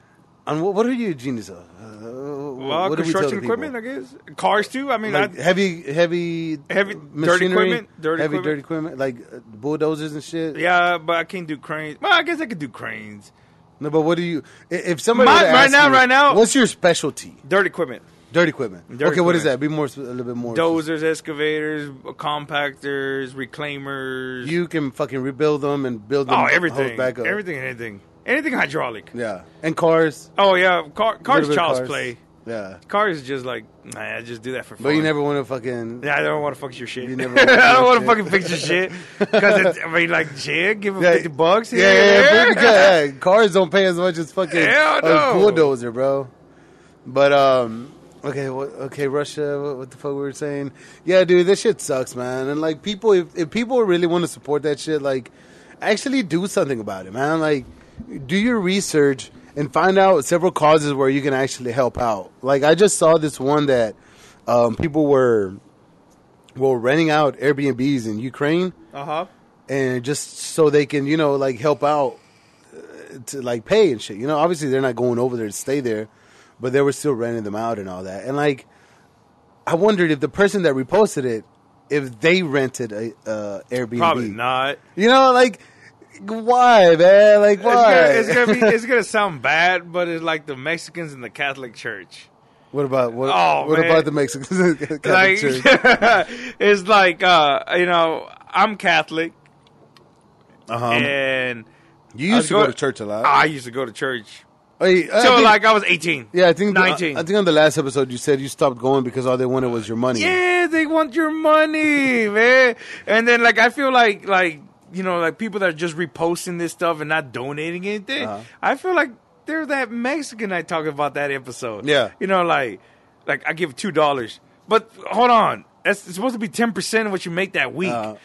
On 0.48 0.62
what, 0.62 0.74
what 0.74 0.86
are 0.86 0.94
you 0.94 1.10
a 1.12 1.14
genius 1.14 1.50
of? 1.50 1.64
Uh, 2.02 2.06
well, 2.06 2.90
what 2.90 2.92
we 2.92 2.96
construction 3.04 3.42
people? 3.42 3.54
equipment, 3.56 3.76
I 3.76 3.80
guess. 3.82 4.16
Cars 4.36 4.68
too. 4.68 4.92
I 4.92 4.98
mean, 4.98 5.14
like 5.14 5.38
I, 5.38 5.42
heavy, 5.44 5.84
heavy, 5.84 6.58
Heavy- 6.70 6.96
dirty 6.96 7.46
equipment, 7.48 7.90
dirty 8.02 8.22
heavy, 8.22 8.38
equipment. 8.38 8.44
dirty 8.44 8.60
equipment, 8.60 8.98
like 8.98 9.16
uh, 9.34 9.40
bulldozers 9.46 10.14
and 10.14 10.24
shit. 10.24 10.58
yeah, 10.58 10.98
but 10.98 11.18
I 11.18 11.24
can't 11.26 11.48
do 11.48 11.58
cranes. 11.58 12.00
Well, 12.02 12.12
I 12.12 12.24
guess 12.24 12.42
I 12.42 12.48
could 12.48 12.60
do 12.60 12.70
cranes. 12.70 13.32
No, 13.80 13.90
but 13.90 14.02
what 14.02 14.16
do 14.16 14.24
you? 14.24 14.44
If 14.70 15.02
somebody 15.02 15.30
My- 15.30 15.52
right 15.52 15.70
now- 15.72 15.88
you, 15.88 15.94
right 15.94 16.10
now- 16.10 16.36
what's 16.36 16.56
your 16.56 16.68
specialty? 16.68 17.36
Dirty 17.48 17.68
equipment. 17.68 18.02
Dirty 18.34 18.50
equipment. 18.50 18.88
Dirty 18.90 19.06
okay, 19.12 19.20
what 19.22 19.36
is 19.36 19.44
that? 19.44 19.60
Be 19.60 19.68
more, 19.68 19.88
a 19.88 20.00
little 20.00 20.24
bit 20.24 20.38
more. 20.38 20.56
Dozers, 20.56 21.04
excavators, 21.04 21.90
compactors, 22.16 23.34
reclaimers. 23.34 24.48
You 24.48 24.68
can 24.70 24.92
fucking 24.92 25.20
rebuild 25.20 25.62
them 25.62 25.86
and 25.86 26.08
build 26.08 26.28
them. 26.28 26.36
oh, 26.40 26.46
everything, 26.46 26.96
back 26.96 27.20
up. 27.20 27.26
everything, 27.26 27.58
anything, 27.58 28.00
anything 28.26 28.54
hydraulic. 28.54 29.12
Yeah, 29.14 29.44
and 29.64 29.76
cars. 29.76 30.30
Oh 30.38 30.56
yeah, 30.56 30.88
car, 30.94 31.18
cars, 31.18 31.54
child's 31.54 31.80
cars. 31.80 31.88
play. 31.88 32.18
Yeah, 32.44 32.80
Cars 32.88 33.18
is 33.18 33.28
just 33.28 33.46
like, 33.46 33.66
nah, 33.86 34.18
I 34.18 34.22
just 34.24 34.42
do 34.42 34.54
that 34.54 34.66
for 34.66 34.76
fun. 34.76 34.84
but 34.84 34.90
you 34.96 35.04
never 35.04 35.22
want 35.22 35.38
to 35.38 35.46
fucking. 35.46 36.02
Yeah, 36.04 36.18
I 36.18 36.22
don't 36.22 36.42
want 36.42 36.56
to 36.56 36.60
fuck 36.60 36.76
your 36.78 36.88
shit. 36.88 37.08
You 37.08 37.16
never 37.16 37.40
I 37.40 37.74
don't 37.74 37.86
want 37.86 38.00
to 38.02 38.06
fucking 38.08 38.26
fix 38.26 38.50
your 38.50 38.58
shit 38.58 38.92
because 39.20 39.78
I 39.78 39.88
mean, 39.88 40.10
like, 40.10 40.36
shit, 40.38 40.80
give 40.80 40.96
him 40.96 41.04
Yeah, 41.04 41.14
fifty 41.14 41.30
bucks. 41.30 41.72
Yeah, 41.72 41.94
yeah, 41.94 42.22
yeah, 42.22 42.50
because, 42.50 42.64
yeah, 42.64 43.12
cars 43.20 43.54
don't 43.54 43.72
pay 43.72 43.86
as 43.86 43.96
much 43.96 44.18
as 44.18 44.32
fucking 44.32 44.60
Hell 44.60 44.98
a 44.98 45.02
no. 45.04 45.34
bulldozer, 45.36 45.92
bro. 45.92 46.30
But 47.06 47.32
um, 47.32 47.94
okay, 48.24 48.50
what, 48.50 48.70
okay, 48.70 49.08
Russia. 49.08 49.62
What, 49.62 49.78
what 49.78 49.92
the 49.92 49.98
fuck 49.98 50.12
we 50.12 50.18
were 50.22 50.34
saying? 50.34 50.72
Yeah, 51.06 51.24
dude, 51.26 51.46
this 51.46 51.62
shit 51.62 51.80
sucks, 51.80 52.16
man. 52.16 52.48
And 52.48 52.60
like 52.60 52.82
people, 52.82 53.12
if, 53.12 53.38
if 53.38 53.52
people 53.52 53.84
really 53.84 54.08
want 54.08 54.24
to 54.24 54.28
support 54.28 54.64
that 54.64 54.80
shit, 54.80 55.04
like 55.04 55.32
actually 55.80 56.24
do 56.24 56.48
something 56.48 56.80
about 56.80 57.06
it, 57.06 57.14
man. 57.14 57.40
Like 57.40 57.66
do 58.26 58.38
your 58.38 58.60
research 58.60 59.32
and 59.56 59.72
find 59.72 59.98
out 59.98 60.26
several 60.26 60.52
causes 60.52 60.94
where 60.94 61.10
you 61.10 61.22
can 61.22 61.34
actually 61.34 61.72
help 61.72 61.98
out. 61.98 62.32
Like 62.42 62.64
I 62.64 62.76
just 62.76 62.98
saw 62.98 63.18
this 63.18 63.40
one 63.40 63.66
that 63.68 63.96
um, 64.48 64.76
people 64.76 65.08
were 65.08 65.54
were 66.56 66.78
renting 66.78 67.10
out 67.10 67.38
Airbnbs 67.38 68.06
in 68.08 68.20
Ukraine 68.20 68.74
Uh 68.94 69.06
huh. 69.06 69.26
and 69.70 70.04
just 70.04 70.38
so 70.38 70.70
they 70.70 70.86
can 70.86 71.06
you 71.06 71.16
know 71.16 71.36
like 71.36 71.60
help 71.60 71.82
out 71.84 72.18
uh, 72.76 73.20
to 73.28 73.42
like 73.42 73.64
pay 73.64 73.92
and 73.94 74.02
shit 74.02 74.18
you 74.18 74.28
know 74.28 74.38
obviously 74.38 74.68
they're 74.70 74.82
not 74.82 74.96
going 74.98 75.18
over 75.18 75.38
there 75.38 75.46
to 75.48 75.52
stay 75.54 75.80
there 75.80 76.10
but 76.60 76.74
they 76.74 76.82
were 76.82 76.92
still 76.92 77.14
renting 77.14 77.44
them 77.44 77.56
out 77.56 77.80
and 77.80 77.88
all 77.88 78.04
that 78.04 78.26
and 78.26 78.36
like 78.36 78.68
i 79.66 79.74
wondered 79.76 80.12
if 80.12 80.20
the 80.20 80.28
person 80.28 80.64
that 80.64 80.74
reposted 80.76 81.24
it 81.24 81.46
if 81.90 82.20
they 82.20 82.44
rented 82.44 82.92
a 82.92 83.12
uh, 83.26 83.62
airbnb 83.70 83.98
Probably 84.00 84.30
not. 84.30 84.78
you 84.98 85.08
know 85.08 85.32
like 85.32 85.62
why 86.20 86.96
man 86.96 87.42
like 87.42 87.60
It's 87.60 87.66
why 87.66 87.74
gonna, 87.74 88.20
it's 88.20 88.34
gonna 88.34 88.54
be. 88.54 88.60
It's 88.76 88.86
gonna 88.86 89.04
sound 89.04 89.42
bad, 89.42 89.92
but 89.92 90.08
it's 90.08 90.24
like 90.24 90.46
the 90.46 90.56
Mexicans 90.58 91.14
in 91.14 91.22
the 91.22 91.30
Catholic 91.30 91.74
Church. 91.76 92.28
what 92.72 92.86
about 92.86 93.14
what, 93.14 93.30
Oh, 93.34 93.68
what 93.68 93.80
man. 93.80 93.90
about 93.90 94.06
the 94.06 94.12
mexicans 94.12 94.78
Catholic 94.80 95.06
like, 95.06 95.38
Church? 95.40 95.62
it's 96.60 96.84
like 96.88 97.24
uh, 97.24 97.64
you 97.78 97.86
know, 97.86 98.30
I'm 98.50 98.76
Catholic, 98.78 99.34
uh-huh. 100.70 100.86
and 100.92 101.66
you 102.16 102.36
used 102.36 102.48
to 102.50 102.54
go- 102.56 102.68
to 102.68 102.74
church 102.74 103.00
a 103.00 103.06
lot 103.06 103.26
I 103.26 103.46
used 103.46 103.66
to 103.66 103.72
go 103.72 103.86
to 103.86 103.92
church. 103.92 104.44
Hey, 104.80 105.08
So 105.08 105.22
think- 105.36 105.44
like 105.44 105.64
I 105.66 105.74
was 105.74 105.84
18. 105.84 106.30
yeah 106.34 106.48
i 106.50 106.54
think 106.54 106.74
19. 106.74 107.16
I 107.16 107.22
think 107.24 107.38
on 107.38 107.46
the 107.46 107.52
last 107.52 107.78
episode 107.78 108.12
you 108.12 108.18
said 108.18 108.40
you 108.42 108.48
stopped 108.48 108.80
going 108.80 109.04
because 109.04 109.26
all 109.28 109.38
they 109.38 109.46
wanted 109.46 109.70
was 109.70 109.88
your 109.88 109.98
money 109.98 110.22
Yeah, 110.22 110.68
they 110.68 110.86
want 110.88 111.14
your 111.14 111.30
money, 111.32 112.28
man. 112.38 112.76
And 113.06 113.28
then 113.28 113.44
like 113.44 113.60
I 113.60 113.70
feel 113.70 113.92
like 113.94 114.28
like 114.28 114.60
you 114.94 115.04
know 115.04 115.20
like 115.20 115.38
people 115.38 115.60
that 115.62 115.70
are 115.70 115.74
just 115.74 115.96
reposting 115.96 116.60
this 116.60 116.72
stuff 116.72 117.00
and 117.00 117.10
not 117.10 117.32
donating 117.32 117.86
anything. 117.88 118.28
Uh-huh. 118.28 118.44
I 118.62 118.76
feel 118.76 118.96
like 118.96 119.12
they're 119.46 119.66
that 119.66 119.92
Mexican 119.92 120.52
I 120.52 120.62
talk 120.62 120.86
about 120.86 121.14
that 121.16 121.32
episode. 121.32 121.86
Yeah. 121.88 122.12
you 122.20 122.28
know 122.28 122.44
like 122.44 122.80
like 123.28 123.48
I 123.48 123.54
give 123.54 123.76
two 123.76 123.92
dollars, 123.92 124.40
but 124.68 124.90
hold 125.12 125.32
on, 125.32 125.66
that's 125.86 126.06
it's 126.08 126.16
supposed 126.16 126.34
to 126.34 126.40
be 126.40 126.48
ten 126.48 126.72
percent 126.74 127.06
of 127.08 127.12
what 127.12 127.26
you 127.26 127.32
make 127.32 127.54
that 127.54 127.74
week, 127.74 127.92
Uh, 127.92 128.16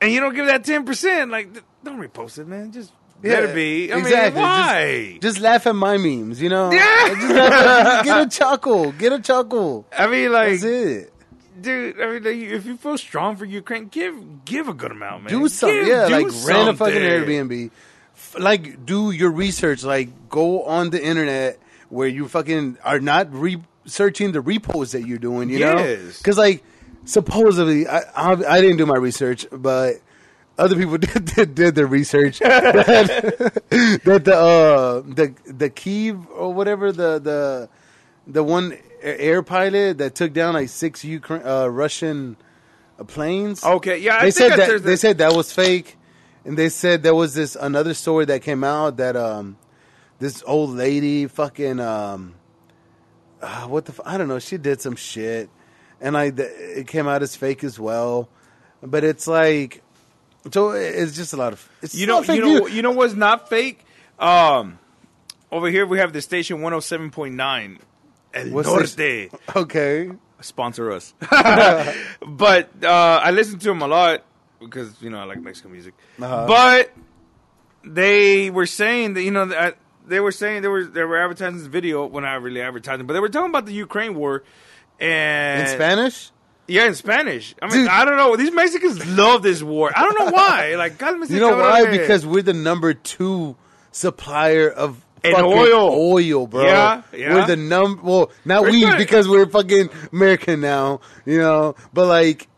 and 0.00 0.12
you 0.12 0.20
don't 0.20 0.34
give 0.34 0.46
that 0.46 0.64
ten 0.64 0.84
percent. 0.84 1.30
Like 1.30 1.52
th- 1.52 1.64
don't 1.84 1.98
repost 2.00 2.38
it, 2.38 2.46
man. 2.48 2.72
Just 2.72 2.92
it 3.22 3.54
be. 3.54 3.92
I 3.92 3.98
exactly. 3.98 4.02
mean, 4.02 4.24
Just- 4.24 4.36
why? 4.36 5.18
Just, 5.20 5.40
laugh 5.40 5.66
at 5.66 5.74
my 5.74 5.96
memes, 5.98 6.40
you 6.40 6.48
know. 6.48 6.70
Yeah. 6.70 7.08
Just 7.08 7.34
laugh 7.34 7.86
at- 8.00 8.04
get 8.04 8.20
a 8.20 8.28
chuckle. 8.38 8.92
Get 8.92 9.12
a 9.12 9.18
chuckle. 9.20 9.86
I 9.96 10.06
mean, 10.06 10.30
like, 10.30 10.60
That's 10.60 10.62
it. 10.62 11.12
Dude. 11.60 12.00
I 12.00 12.06
mean, 12.06 12.22
like, 12.24 12.36
if 12.36 12.66
you 12.66 12.76
feel 12.76 12.98
strong 12.98 13.36
for 13.36 13.44
Ukraine, 13.44 13.88
give 13.88 14.44
give 14.44 14.68
a 14.68 14.74
good 14.74 14.90
amount, 14.92 15.24
man. 15.24 15.32
Do 15.32 15.48
something. 15.48 15.76
Give- 15.78 15.88
yeah, 15.88 16.08
do 16.08 16.14
like 16.14 16.46
rent 16.46 16.68
a 16.70 16.74
fucking. 16.74 16.94
Airbnb. 16.94 17.70
F- 18.14 18.36
Like 18.38 18.84
do 18.86 19.10
your 19.10 19.30
research. 19.30 19.84
Like 19.84 20.28
go 20.28 20.62
on 20.64 20.90
the 20.90 21.02
internet 21.04 21.58
where 21.88 22.08
you 22.08 22.28
fucking 22.28 22.78
are 22.84 23.00
not 23.00 23.32
researching 23.32 24.32
the 24.32 24.40
repos 24.40 24.92
that 24.92 25.06
you're 25.06 25.18
doing. 25.18 25.48
You 25.50 25.60
know, 25.60 25.98
because 26.18 26.36
like 26.38 26.64
supposedly 27.04 27.86
I, 27.86 27.98
I 28.16 28.32
I 28.56 28.60
didn't 28.60 28.76
do 28.78 28.86
my 28.86 28.96
research, 28.96 29.46
but. 29.52 29.94
Other 30.60 30.74
people 30.74 30.98
did, 31.06 31.24
did, 31.24 31.54
did 31.54 31.74
their 31.76 31.86
research 31.86 32.38
that, 32.40 32.74
that 33.70 34.24
the 34.24 34.34
uh, 34.34 35.02
the 35.06 35.32
the 35.46 35.70
Kiev 35.70 36.26
or 36.30 36.52
whatever 36.52 36.90
the 36.90 37.20
the 37.20 37.68
the 38.26 38.42
one 38.42 38.76
air 39.02 39.42
pilot 39.42 39.98
that 39.98 40.14
took 40.14 40.32
down 40.32 40.54
like 40.54 40.68
six 40.68 41.04
Ukraine 41.04 41.42
uh, 41.44 41.66
Russian 41.66 42.36
uh, 42.98 43.04
planes. 43.04 43.64
Okay, 43.64 43.98
yeah, 43.98 44.16
I 44.16 44.24
they 44.24 44.30
said 44.30 44.50
that 44.58 44.68
that 44.68 44.82
they 44.82 44.96
said 44.96 45.18
that 45.18 45.34
was 45.34 45.52
fake, 45.52 45.96
and 46.44 46.56
they 46.56 46.68
said 46.68 47.02
there 47.02 47.14
was 47.14 47.34
this 47.34 47.56
another 47.56 47.94
story 47.94 48.24
that 48.26 48.42
came 48.42 48.64
out 48.64 48.96
that 48.98 49.16
um 49.16 49.56
this 50.18 50.42
old 50.46 50.70
lady 50.70 51.26
fucking 51.26 51.80
um 51.80 52.34
uh, 53.40 53.66
what 53.66 53.84
the 53.84 53.92
f- 53.92 54.00
I 54.04 54.18
don't 54.18 54.28
know 54.28 54.38
she 54.40 54.56
did 54.58 54.80
some 54.80 54.96
shit, 54.96 55.48
and 56.00 56.14
like 56.14 56.36
the, 56.36 56.80
it 56.80 56.86
came 56.88 57.06
out 57.06 57.22
as 57.22 57.36
fake 57.36 57.62
as 57.64 57.78
well, 57.78 58.28
but 58.82 59.04
it's 59.04 59.26
like 59.28 59.82
so 60.50 60.70
it's 60.70 61.14
just 61.16 61.32
a 61.32 61.36
lot 61.36 61.52
of 61.52 61.68
it's 61.82 61.94
You 61.94 62.06
know, 62.06 62.22
fake 62.22 62.36
you 62.36 62.42
know, 62.42 62.58
news. 62.64 62.72
you 62.74 62.82
know 62.82 62.92
what's 62.92 63.14
not 63.14 63.48
fake? 63.48 63.84
Um, 64.18 64.78
over 65.52 65.68
here 65.70 65.86
we 65.86 65.98
have 65.98 66.12
the 66.12 66.20
station 66.20 66.58
107.9 66.58 67.78
El 68.34 68.50
What's 68.50 68.68
Norte. 68.68 68.96
this? 68.96 69.32
okay 69.56 70.10
Sponsor 70.40 70.92
us. 70.92 71.14
but 72.26 72.70
uh, 72.84 73.20
I 73.22 73.32
listen 73.32 73.58
to 73.58 73.68
them 73.68 73.82
a 73.82 73.88
lot 73.88 74.22
because 74.60 75.00
you 75.02 75.10
know 75.10 75.18
I 75.18 75.24
like 75.24 75.40
Mexican 75.40 75.72
music. 75.72 75.94
Uh-huh. 76.20 76.46
But 76.46 76.92
they 77.84 78.50
were 78.50 78.66
saying 78.66 79.14
that 79.14 79.22
you 79.22 79.32
know 79.32 79.46
that 79.46 79.78
they 80.06 80.20
were 80.20 80.32
saying 80.32 80.62
they 80.62 80.68
were 80.68 80.84
they 80.84 81.02
were 81.02 81.18
advertising 81.18 81.58
this 81.58 81.66
video. 81.66 82.06
Well, 82.06 82.24
I 82.24 82.34
really 82.34 82.60
advertising, 82.60 83.06
but 83.06 83.14
they 83.14 83.20
were 83.20 83.28
talking 83.28 83.50
about 83.50 83.66
the 83.66 83.72
Ukraine 83.72 84.14
war. 84.14 84.44
And 85.00 85.62
in 85.62 85.74
Spanish. 85.74 86.30
Yeah, 86.66 86.86
in 86.86 86.94
Spanish. 86.94 87.54
I 87.62 87.66
mean, 87.66 87.80
Dude. 87.80 87.88
I 87.88 88.04
don't 88.04 88.16
know. 88.16 88.36
These 88.36 88.52
Mexicans 88.52 89.06
love 89.16 89.42
this 89.42 89.62
war. 89.62 89.90
I 89.96 90.02
don't 90.02 90.18
know 90.18 90.30
why. 90.30 90.74
Like, 90.74 90.98
cálmese, 90.98 91.30
You 91.30 91.40
know 91.40 91.56
why? 91.56 91.86
Because 91.90 92.26
we're 92.26 92.42
the 92.42 92.52
number 92.52 92.92
two 92.92 93.56
supplier 93.90 94.68
of 94.68 95.02
And 95.24 95.34
oil. 95.36 95.90
oil, 96.14 96.46
bro. 96.46 96.64
Yeah, 96.64 97.02
yeah. 97.12 97.34
We're 97.34 97.46
the 97.46 97.56
number. 97.56 98.02
Well, 98.02 98.30
not 98.44 98.62
We're 98.62 98.70
we 98.70 98.80
good. 98.80 98.98
because 98.98 99.28
we're 99.28 99.46
fucking 99.46 99.90
American 100.12 100.60
now, 100.60 101.00
you 101.26 101.38
know. 101.38 101.74
But 101.92 102.06
like 102.06 102.48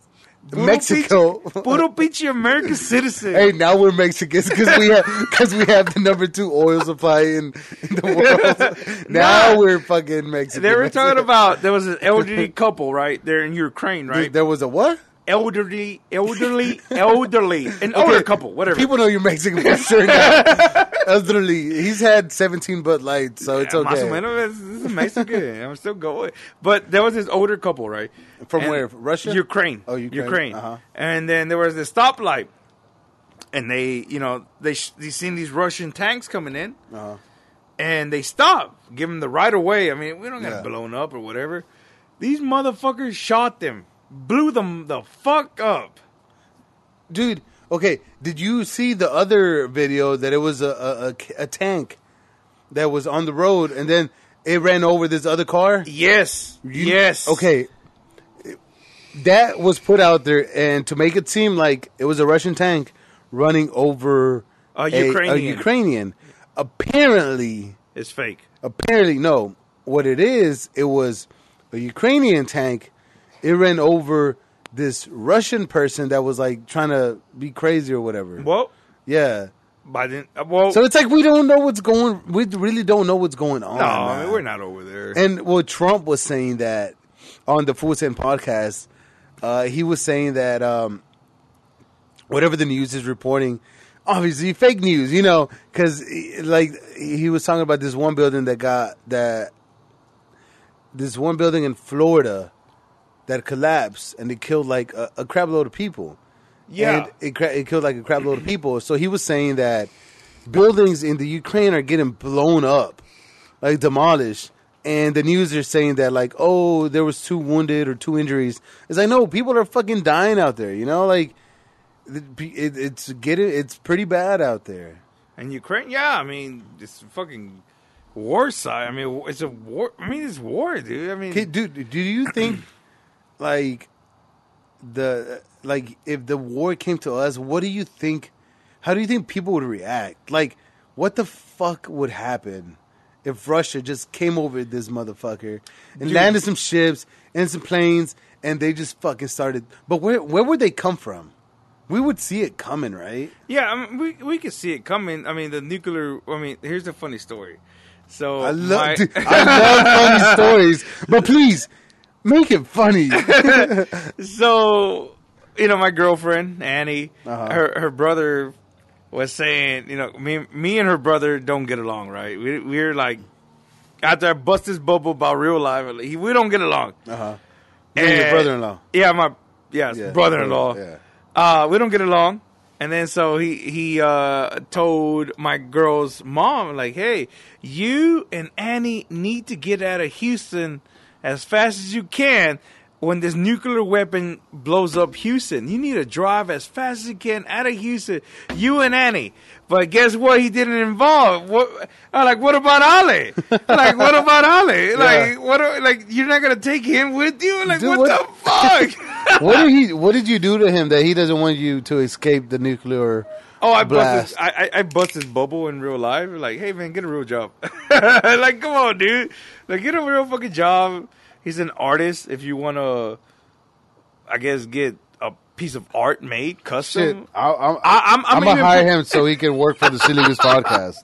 Mexico. 0.53 1.39
puro 1.39 1.89
pinche 1.91 2.29
American 2.29 2.75
citizen. 2.75 3.35
hey, 3.35 3.53
now 3.53 3.77
we're 3.77 3.93
Mexicans 3.93 4.49
because 4.49 4.77
we 4.79 4.89
have 4.89 5.05
because 5.31 5.55
we 5.55 5.65
have 5.67 5.95
the 5.95 6.01
number 6.01 6.27
two 6.27 6.53
oil 6.53 6.81
supply 6.81 7.21
in, 7.23 7.53
in 7.83 7.95
the 7.97 8.07
world. 8.17 9.07
now 9.09 9.53
Nah. 9.55 9.59
we're 9.59 9.79
fucking 9.79 10.29
Mexican. 10.29 10.63
They 10.63 10.75
were 10.75 10.89
talking 10.91 11.19
about 11.23 11.63
there 11.63 11.73
was 11.73 11.87
an 11.87 11.99
elderly 12.01 12.49
couple 12.49 12.93
right 12.93 13.25
there 13.25 13.45
in 13.45 13.53
Ukraine, 13.53 14.09
right? 14.09 14.33
There 14.33 14.45
was 14.45 14.61
a 14.63 14.69
what? 14.69 14.99
Elderly, 15.31 16.01
elderly, 16.13 16.81
elderly, 16.91 17.67
an 17.81 17.95
older 17.95 18.23
couple, 18.23 18.53
whatever. 18.53 18.77
People 18.77 18.97
know 18.99 19.07
you're 19.07 19.21
Mexican 19.21 19.63
for 19.63 19.77
sure. 19.77 20.07
now. 20.07 20.87
Elderly. 21.07 21.63
He's 21.83 22.01
had 22.01 22.33
17 22.33 22.83
Bud 22.83 23.03
Lights, 23.03 23.45
so 23.45 23.59
it's 23.61 23.73
Yeah, 23.75 23.81
más 23.81 23.99
o 24.03 24.07
okay. 24.07 24.09
menos, 24.21 24.59
this 24.59 24.85
is 24.85 24.93
Mexican. 24.93 25.63
I'm 25.63 25.77
still 25.77 25.95
going. 25.95 26.33
But 26.63 26.91
there 26.91 27.03
was 27.03 27.15
this 27.15 27.29
older 27.29 27.57
couple, 27.57 27.89
right? 27.89 28.11
From 28.49 28.63
And- 28.63 28.71
where? 28.71 28.87
Russia? 28.89 29.33
Ukraine. 29.33 29.83
Oh, 29.89 29.97
Ukraine. 29.97 30.25
Ukraine. 30.27 30.55
Uh-huh. 30.55 30.77
And 30.95 31.29
then 31.29 31.49
there 31.49 31.59
was 31.59 31.75
this 31.75 31.91
stoplight, 31.93 32.49
and 33.53 33.71
they, 33.71 34.05
you 34.09 34.19
know, 34.21 34.47
they 34.61 34.75
sh- 34.75 34.93
they 34.99 35.11
seen 35.11 35.35
these 35.35 35.51
Russian 35.51 35.93
tanks 35.93 36.29
coming 36.29 36.55
in, 36.57 36.75
Uh-huh. 36.93 37.17
and 37.79 38.13
they 38.13 38.23
stopped, 38.23 38.95
give 38.95 39.09
them 39.09 39.21
the 39.21 39.29
right 39.29 39.53
of 39.55 39.63
way. 39.63 39.91
I 39.91 39.95
mean, 39.95 40.21
we 40.21 40.29
don't 40.29 40.43
got 40.43 40.53
Yeah. 40.53 40.63
blown 40.63 40.95
up 40.95 41.15
or 41.15 41.21
whatever. 41.21 41.65
These 42.19 42.41
motherfuckers 42.41 43.15
shot 43.15 43.61
them, 43.61 43.87
blew 44.11 44.51
them 44.51 44.87
the 44.87 45.03
fuck 45.03 45.61
up. 45.61 46.01
Dude, 47.13 47.43
okay, 47.71 48.01
did 48.23 48.39
you 48.41 48.65
see 48.65 48.95
the 48.95 49.11
other 49.13 49.67
video 49.69 50.17
that 50.17 50.33
it 50.33 50.39
was 50.39 50.61
a, 50.61 50.69
a, 50.69 51.09
a, 51.09 51.43
a 51.45 51.47
tank 51.47 51.99
that 52.73 52.91
was 52.91 53.07
on 53.07 53.25
the 53.27 53.33
road 53.33 53.71
and 53.73 53.89
then 53.89 54.11
it 54.45 54.61
ran 54.61 54.85
over 54.85 55.09
this 55.09 55.27
other 55.27 55.45
car? 55.45 55.85
Yes, 55.87 56.59
You- 56.65 56.87
yes. 56.87 57.29
Okay. 57.29 57.67
That 59.25 59.59
was 59.59 59.81
put 59.81 59.99
out 59.99 60.23
there 60.25 60.47
and 60.57 60.87
to 60.87 60.95
make 60.95 61.17
it 61.17 61.29
seem 61.29 61.57
like 61.57 61.91
it 61.99 62.05
was 62.05 62.21
a 62.21 62.27
Russian 62.27 62.55
tank 62.55 62.93
running 63.33 63.69
over 63.73 64.45
A 64.77 64.89
Ukrainian. 64.89 65.57
Ukrainian. 65.57 66.15
Apparently, 66.57 67.75
it's 67.97 68.11
fake. 68.13 68.39
apparently 68.63 69.19
no. 69.19 69.57
What 69.85 70.07
it 70.07 70.21
is, 70.21 70.69
it 70.77 70.85
was 70.85 71.27
a 71.73 71.79
Ukrainian 71.79 72.47
tank. 72.47 72.93
It 73.43 73.53
ran 73.53 73.79
over 73.79 74.37
this 74.73 75.09
Russian 75.09 75.67
person 75.67 76.11
that 76.11 76.23
was 76.23 76.39
like 76.39 76.67
trying 76.67 76.91
to 76.91 77.19
be 77.39 77.51
crazy 77.51 77.93
or 77.93 78.01
whatever. 78.01 78.41
Well, 78.43 78.71
Yeah. 79.07 79.49
by 79.85 80.07
then, 80.07 80.27
uh, 80.37 80.45
well, 80.47 80.71
So 80.73 80.85
it's 80.85 80.95
like 80.95 81.09
we 81.09 81.23
don't 81.23 81.47
know 81.47 81.59
what's 81.59 81.81
going. 81.81 82.21
We 82.29 82.45
really 82.45 82.85
don't 82.85 83.07
know 83.07 83.17
what's 83.17 83.35
going 83.35 83.63
on. 83.65 83.79
no, 83.79 83.85
I 83.85 84.23
mean, 84.23 84.33
we're 84.33 84.43
not 84.43 84.61
over 84.61 84.85
there. 84.85 85.13
And 85.17 85.43
well, 85.43 85.63
Trump 85.63 86.05
was 86.05 86.21
saying 86.23 86.59
that 86.59 86.95
on 87.49 87.65
the 87.65 87.75
Full 87.75 87.95
Send 87.95 88.17
podcast. 88.17 88.87
Uh, 89.43 89.65
he 89.65 89.83
was 89.83 90.01
saying 90.01 90.35
that 90.35 90.63
um, 90.63 91.03
whatever 92.29 92.57
the 92.57 92.67
news 92.67 92.95
is 92.95 93.05
reporting, 93.07 93.59
obviously 94.07 94.53
fake 94.53 94.81
news. 94.81 95.13
You 95.13 95.23
know, 95.23 95.49
because 95.73 96.05
like 96.45 96.73
he 96.97 97.29
was 97.31 97.43
talking 97.45 97.63
about 97.63 97.81
this 97.81 97.95
one 97.97 98.15
building 98.15 98.45
that 98.45 98.57
got 98.59 98.97
that 99.09 99.51
this 100.95 101.17
one 101.17 101.37
building 101.37 101.65
in 101.65 101.75
Florida 101.75 102.53
that 103.31 103.45
collapsed 103.45 104.17
and 104.19 104.31
it 104.31 104.41
killed 104.41 104.67
like 104.67 104.93
a, 104.93 105.11
a 105.17 105.25
crap 105.25 105.49
load 105.49 105.67
of 105.67 105.73
people. 105.73 106.19
Yeah. 106.69 107.05
and 107.05 107.13
it, 107.21 107.35
cra- 107.35 107.53
it 107.53 107.67
killed 107.67 107.83
like 107.85 107.97
a 107.97 108.03
crap 108.03 108.23
load 108.25 108.39
of 108.39 108.45
people. 108.45 108.81
So 108.81 108.95
he 108.95 109.09
was 109.09 109.25
saying 109.25 109.57
that 109.57 109.89
buildings 110.49 111.03
in 111.03 111.17
the 111.17 111.27
Ukraine 111.27 111.75
are 111.75 111.83
getting 111.83 112.11
blown 112.11 112.65
up, 112.65 113.03
like 113.61 113.81
demolished. 113.81 114.51
And 114.85 115.15
the 115.15 115.23
news 115.23 115.55
are 115.55 115.63
saying 115.63 115.97
that 115.97 116.13
like, 116.13 116.33
oh, 116.39 116.89
there 116.89 117.05
was 117.05 117.23
two 117.23 117.37
wounded 117.37 117.87
or 117.89 117.95
two 117.95 118.19
injuries. 118.19 118.61
It's 118.89 118.99
like, 118.99 119.09
no, 119.09 119.27
people 119.27 119.57
are 119.59 119.65
fucking 119.65 120.03
dying 120.03 120.39
out 120.39 120.57
there. 120.57 120.73
You 120.73 120.87
know, 120.87 121.07
like 121.07 121.35
it, 122.07 122.25
it, 122.39 122.77
it's 122.79 123.13
getting 123.13 123.49
it's 123.49 123.77
pretty 123.77 124.05
bad 124.05 124.41
out 124.41 124.65
there. 124.65 125.03
And 125.37 125.53
Ukraine, 125.53 125.91
yeah, 125.91 126.19
I 126.19 126.23
mean, 126.23 126.65
it's 126.81 127.05
fucking 127.11 127.63
war 128.15 128.51
side. 128.51 128.89
I 128.89 128.91
mean, 128.91 129.23
it's 129.27 129.43
a 129.43 129.49
war. 129.49 129.93
I 129.99 130.09
mean, 130.09 130.27
it's 130.27 130.39
war, 130.39 130.81
dude. 130.81 131.11
I 131.11 131.15
mean, 131.15 131.33
dude, 131.51 131.91
do 131.91 132.01
you 132.01 132.31
think 132.33 132.61
like 133.41 133.89
the 134.93 135.43
like 135.63 135.99
if 136.07 136.27
the 136.27 136.37
war 136.37 136.75
came 136.77 136.99
to 136.99 137.15
us, 137.15 137.37
what 137.39 137.61
do 137.61 137.67
you 137.69 137.85
think? 137.85 138.31
How 138.81 138.95
do 138.95 139.01
you 139.01 139.07
think 139.07 139.29
people 139.29 139.53
would 139.55 139.65
react? 139.65 140.31
Like, 140.31 140.57
what 140.95 141.17
the 141.17 141.25
fuck 141.25 141.87
would 141.89 142.11
happen 142.11 142.77
if 143.25 143.47
Russia 143.49 143.83
just 143.83 144.11
came 144.13 144.39
over 144.39 144.65
this 144.65 144.89
motherfucker 144.89 145.61
and 145.95 146.03
Dude. 146.05 146.13
landed 146.13 146.43
some 146.43 146.55
ships 146.55 147.05
and 147.35 147.51
some 147.51 147.61
planes 147.61 148.15
and 148.43 148.59
they 148.61 148.73
just 148.73 149.01
fucking 149.01 149.29
started? 149.29 149.65
But 149.89 150.01
where 150.01 150.23
where 150.23 150.43
would 150.45 150.61
they 150.61 150.71
come 150.71 150.97
from? 150.97 151.33
We 151.89 152.01
would 152.01 152.21
see 152.21 152.43
it 152.43 152.57
coming, 152.57 152.93
right? 152.95 153.33
yeah, 153.49 153.73
I 153.73 153.75
mean, 153.75 153.99
we 153.99 154.13
we 154.15 154.39
could 154.39 154.53
see 154.53 154.73
it 154.73 154.85
coming. 154.85 155.27
I 155.27 155.33
mean, 155.33 155.51
the 155.51 155.61
nuclear. 155.61 156.21
I 156.29 156.39
mean, 156.39 156.57
here's 156.63 156.87
a 156.87 156.93
funny 156.93 157.19
story. 157.19 157.59
So 158.07 158.41
I 158.41 158.51
love 158.53 158.81
my- 158.87 158.95
dude, 158.95 159.11
I 159.17 159.45
love 159.45 159.83
funny 160.19 160.33
stories, 160.35 160.85
but 161.09 161.25
please 161.25 161.69
make 162.25 162.51
it 162.51 162.67
funny. 162.67 163.11
so 164.25 165.13
you 165.57 165.69
know 165.69 165.77
my 165.77 165.91
girlfriend 165.91 166.63
Annie, 166.63 167.11
Uh-huh. 167.27 167.53
her 167.53 167.73
her 167.81 167.91
brother 167.91 168.53
was 169.11 169.33
saying, 169.33 169.91
you 169.91 169.97
know, 169.97 170.13
me 170.19 170.47
me 170.53 170.79
and 170.79 170.89
her 170.89 170.99
brother 170.99 171.39
don't 171.39 171.67
get 171.67 171.79
along, 171.79 172.09
right? 172.09 172.39
We 172.39 172.59
we're 172.61 172.95
like 172.95 173.19
after 174.03 174.29
I 174.29 174.33
bust 174.33 174.65
this 174.65 174.79
bubble 174.79 175.11
about 175.13 175.35
real 175.37 175.59
life, 175.61 175.85
like, 175.95 176.17
we 176.19 176.33
don't 176.33 176.49
get 176.49 176.61
along. 176.61 176.95
Uh 177.07 177.17
huh. 177.17 177.37
You 177.97 178.05
and 178.05 178.17
your 178.19 178.31
brother-in-law. 178.31 178.79
Yeah, 178.93 179.13
my 179.13 179.33
yes, 179.73 179.97
Yeah, 179.97 180.11
brother-in-law. 180.13 180.77
yeah. 180.77 180.97
Uh, 181.35 181.67
we 181.69 181.77
don't 181.79 181.91
get 181.91 182.01
along. 182.01 182.41
And 182.79 182.91
then 182.91 183.09
so 183.09 183.37
he 183.37 183.57
he 183.57 184.01
uh, 184.01 184.61
told 184.71 185.33
my 185.37 185.59
girl's 185.59 186.25
mom 186.25 186.77
like, 186.77 186.95
"Hey, 186.95 187.29
you 187.61 188.27
and 188.33 188.49
Annie 188.57 189.07
need 189.11 189.49
to 189.49 189.57
get 189.57 189.83
out 189.83 190.01
of 190.01 190.11
Houston 190.15 190.81
as 191.23 191.45
fast 191.45 191.79
as 191.79 191.95
you 191.95 192.03
can. 192.05 192.59
When 192.99 193.21
this 193.21 193.35
nuclear 193.35 193.83
weapon 193.83 194.43
blows 194.53 194.95
up 194.95 195.15
Houston, 195.15 195.69
you 195.69 195.79
need 195.79 195.95
to 195.95 196.05
drive 196.05 196.51
as 196.51 196.67
fast 196.67 197.01
as 197.01 197.09
you 197.09 197.15
can 197.15 197.47
out 197.49 197.67
of 197.67 197.73
Houston. 197.73 198.21
You 198.55 198.83
and 198.83 198.95
Annie. 198.95 199.33
But 199.69 199.89
guess 199.89 200.15
what? 200.15 200.39
He 200.43 200.51
didn't 200.51 200.77
involve. 200.77 201.49
What? 201.49 201.89
I'm 202.13 202.27
like, 202.27 202.41
what 202.41 202.55
about 202.55 202.83
Ali? 202.83 203.33
like, 203.51 203.97
what 203.97 204.15
about 204.15 204.45
Ali? 204.45 204.95
Like, 204.97 205.41
what? 205.41 205.63
are- 205.63 205.81
Like, 205.81 206.09
you're 206.11 206.27
not 206.27 206.43
gonna 206.43 206.57
take 206.57 206.85
him 206.85 207.15
with 207.15 207.43
you? 207.43 207.65
Like, 207.67 207.81
Dude, 207.81 207.89
what, 207.97 208.01
what- 208.01 208.29
the 208.29 208.35
fuck? 208.95 209.41
what 209.41 209.57
did 209.63 209.71
he? 209.71 209.93
What 209.95 210.13
did 210.13 210.29
you 210.29 210.39
do 210.39 210.59
to 210.59 210.71
him 210.71 210.91
that 210.91 211.03
he 211.03 211.15
doesn't 211.15 211.41
want 211.41 211.57
you 211.57 211.81
to 211.81 212.01
escape 212.01 212.51
the 212.51 212.59
nuclear? 212.59 213.27
Oh, 213.63 213.73
I 213.73 213.85
blast? 213.85 214.15
bust 214.15 214.29
his, 214.29 214.37
I, 214.39 214.49
I 214.75 214.79
I 214.79 214.83
bust 214.83 215.15
his 215.15 215.25
bubble 215.25 215.69
in 215.69 215.81
real 215.81 215.99
life. 215.99 216.29
Like, 216.33 216.59
hey 216.59 216.73
man, 216.73 216.93
get 216.93 217.05
a 217.05 217.09
real 217.09 217.25
job. 217.25 217.51
like, 217.91 218.61
come 218.61 218.73
on, 218.75 218.99
dude. 218.99 219.33
Like, 219.69 219.83
get 219.83 219.95
a 219.95 220.01
real 220.03 220.25
fucking 220.27 220.53
job. 220.53 221.09
He's 221.45 221.59
an 221.59 221.71
artist. 221.71 222.29
If 222.29 222.43
you 222.43 222.57
want 222.57 222.77
to, 222.77 223.19
I 224.29 224.39
guess, 224.39 224.67
get 224.67 224.97
a 225.21 225.33
piece 225.57 225.75
of 225.75 225.85
art 225.95 226.23
made 226.23 226.57
Shit, 226.59 226.65
custom. 226.65 227.29
I, 227.35 227.51
I'm, 227.53 227.77
I- 227.83 227.99
I'm- 228.13 228.25
I'm 228.27 228.37
I'm 228.39 228.43
gonna 228.45 228.65
hire 228.65 228.87
him 228.87 229.05
so 229.05 229.27
he 229.27 229.37
can 229.37 229.57
work 229.59 229.77
for 229.79 229.91
the 229.91 229.99
Silly 229.99 230.23
Goose 230.25 230.39
podcast. 230.39 230.95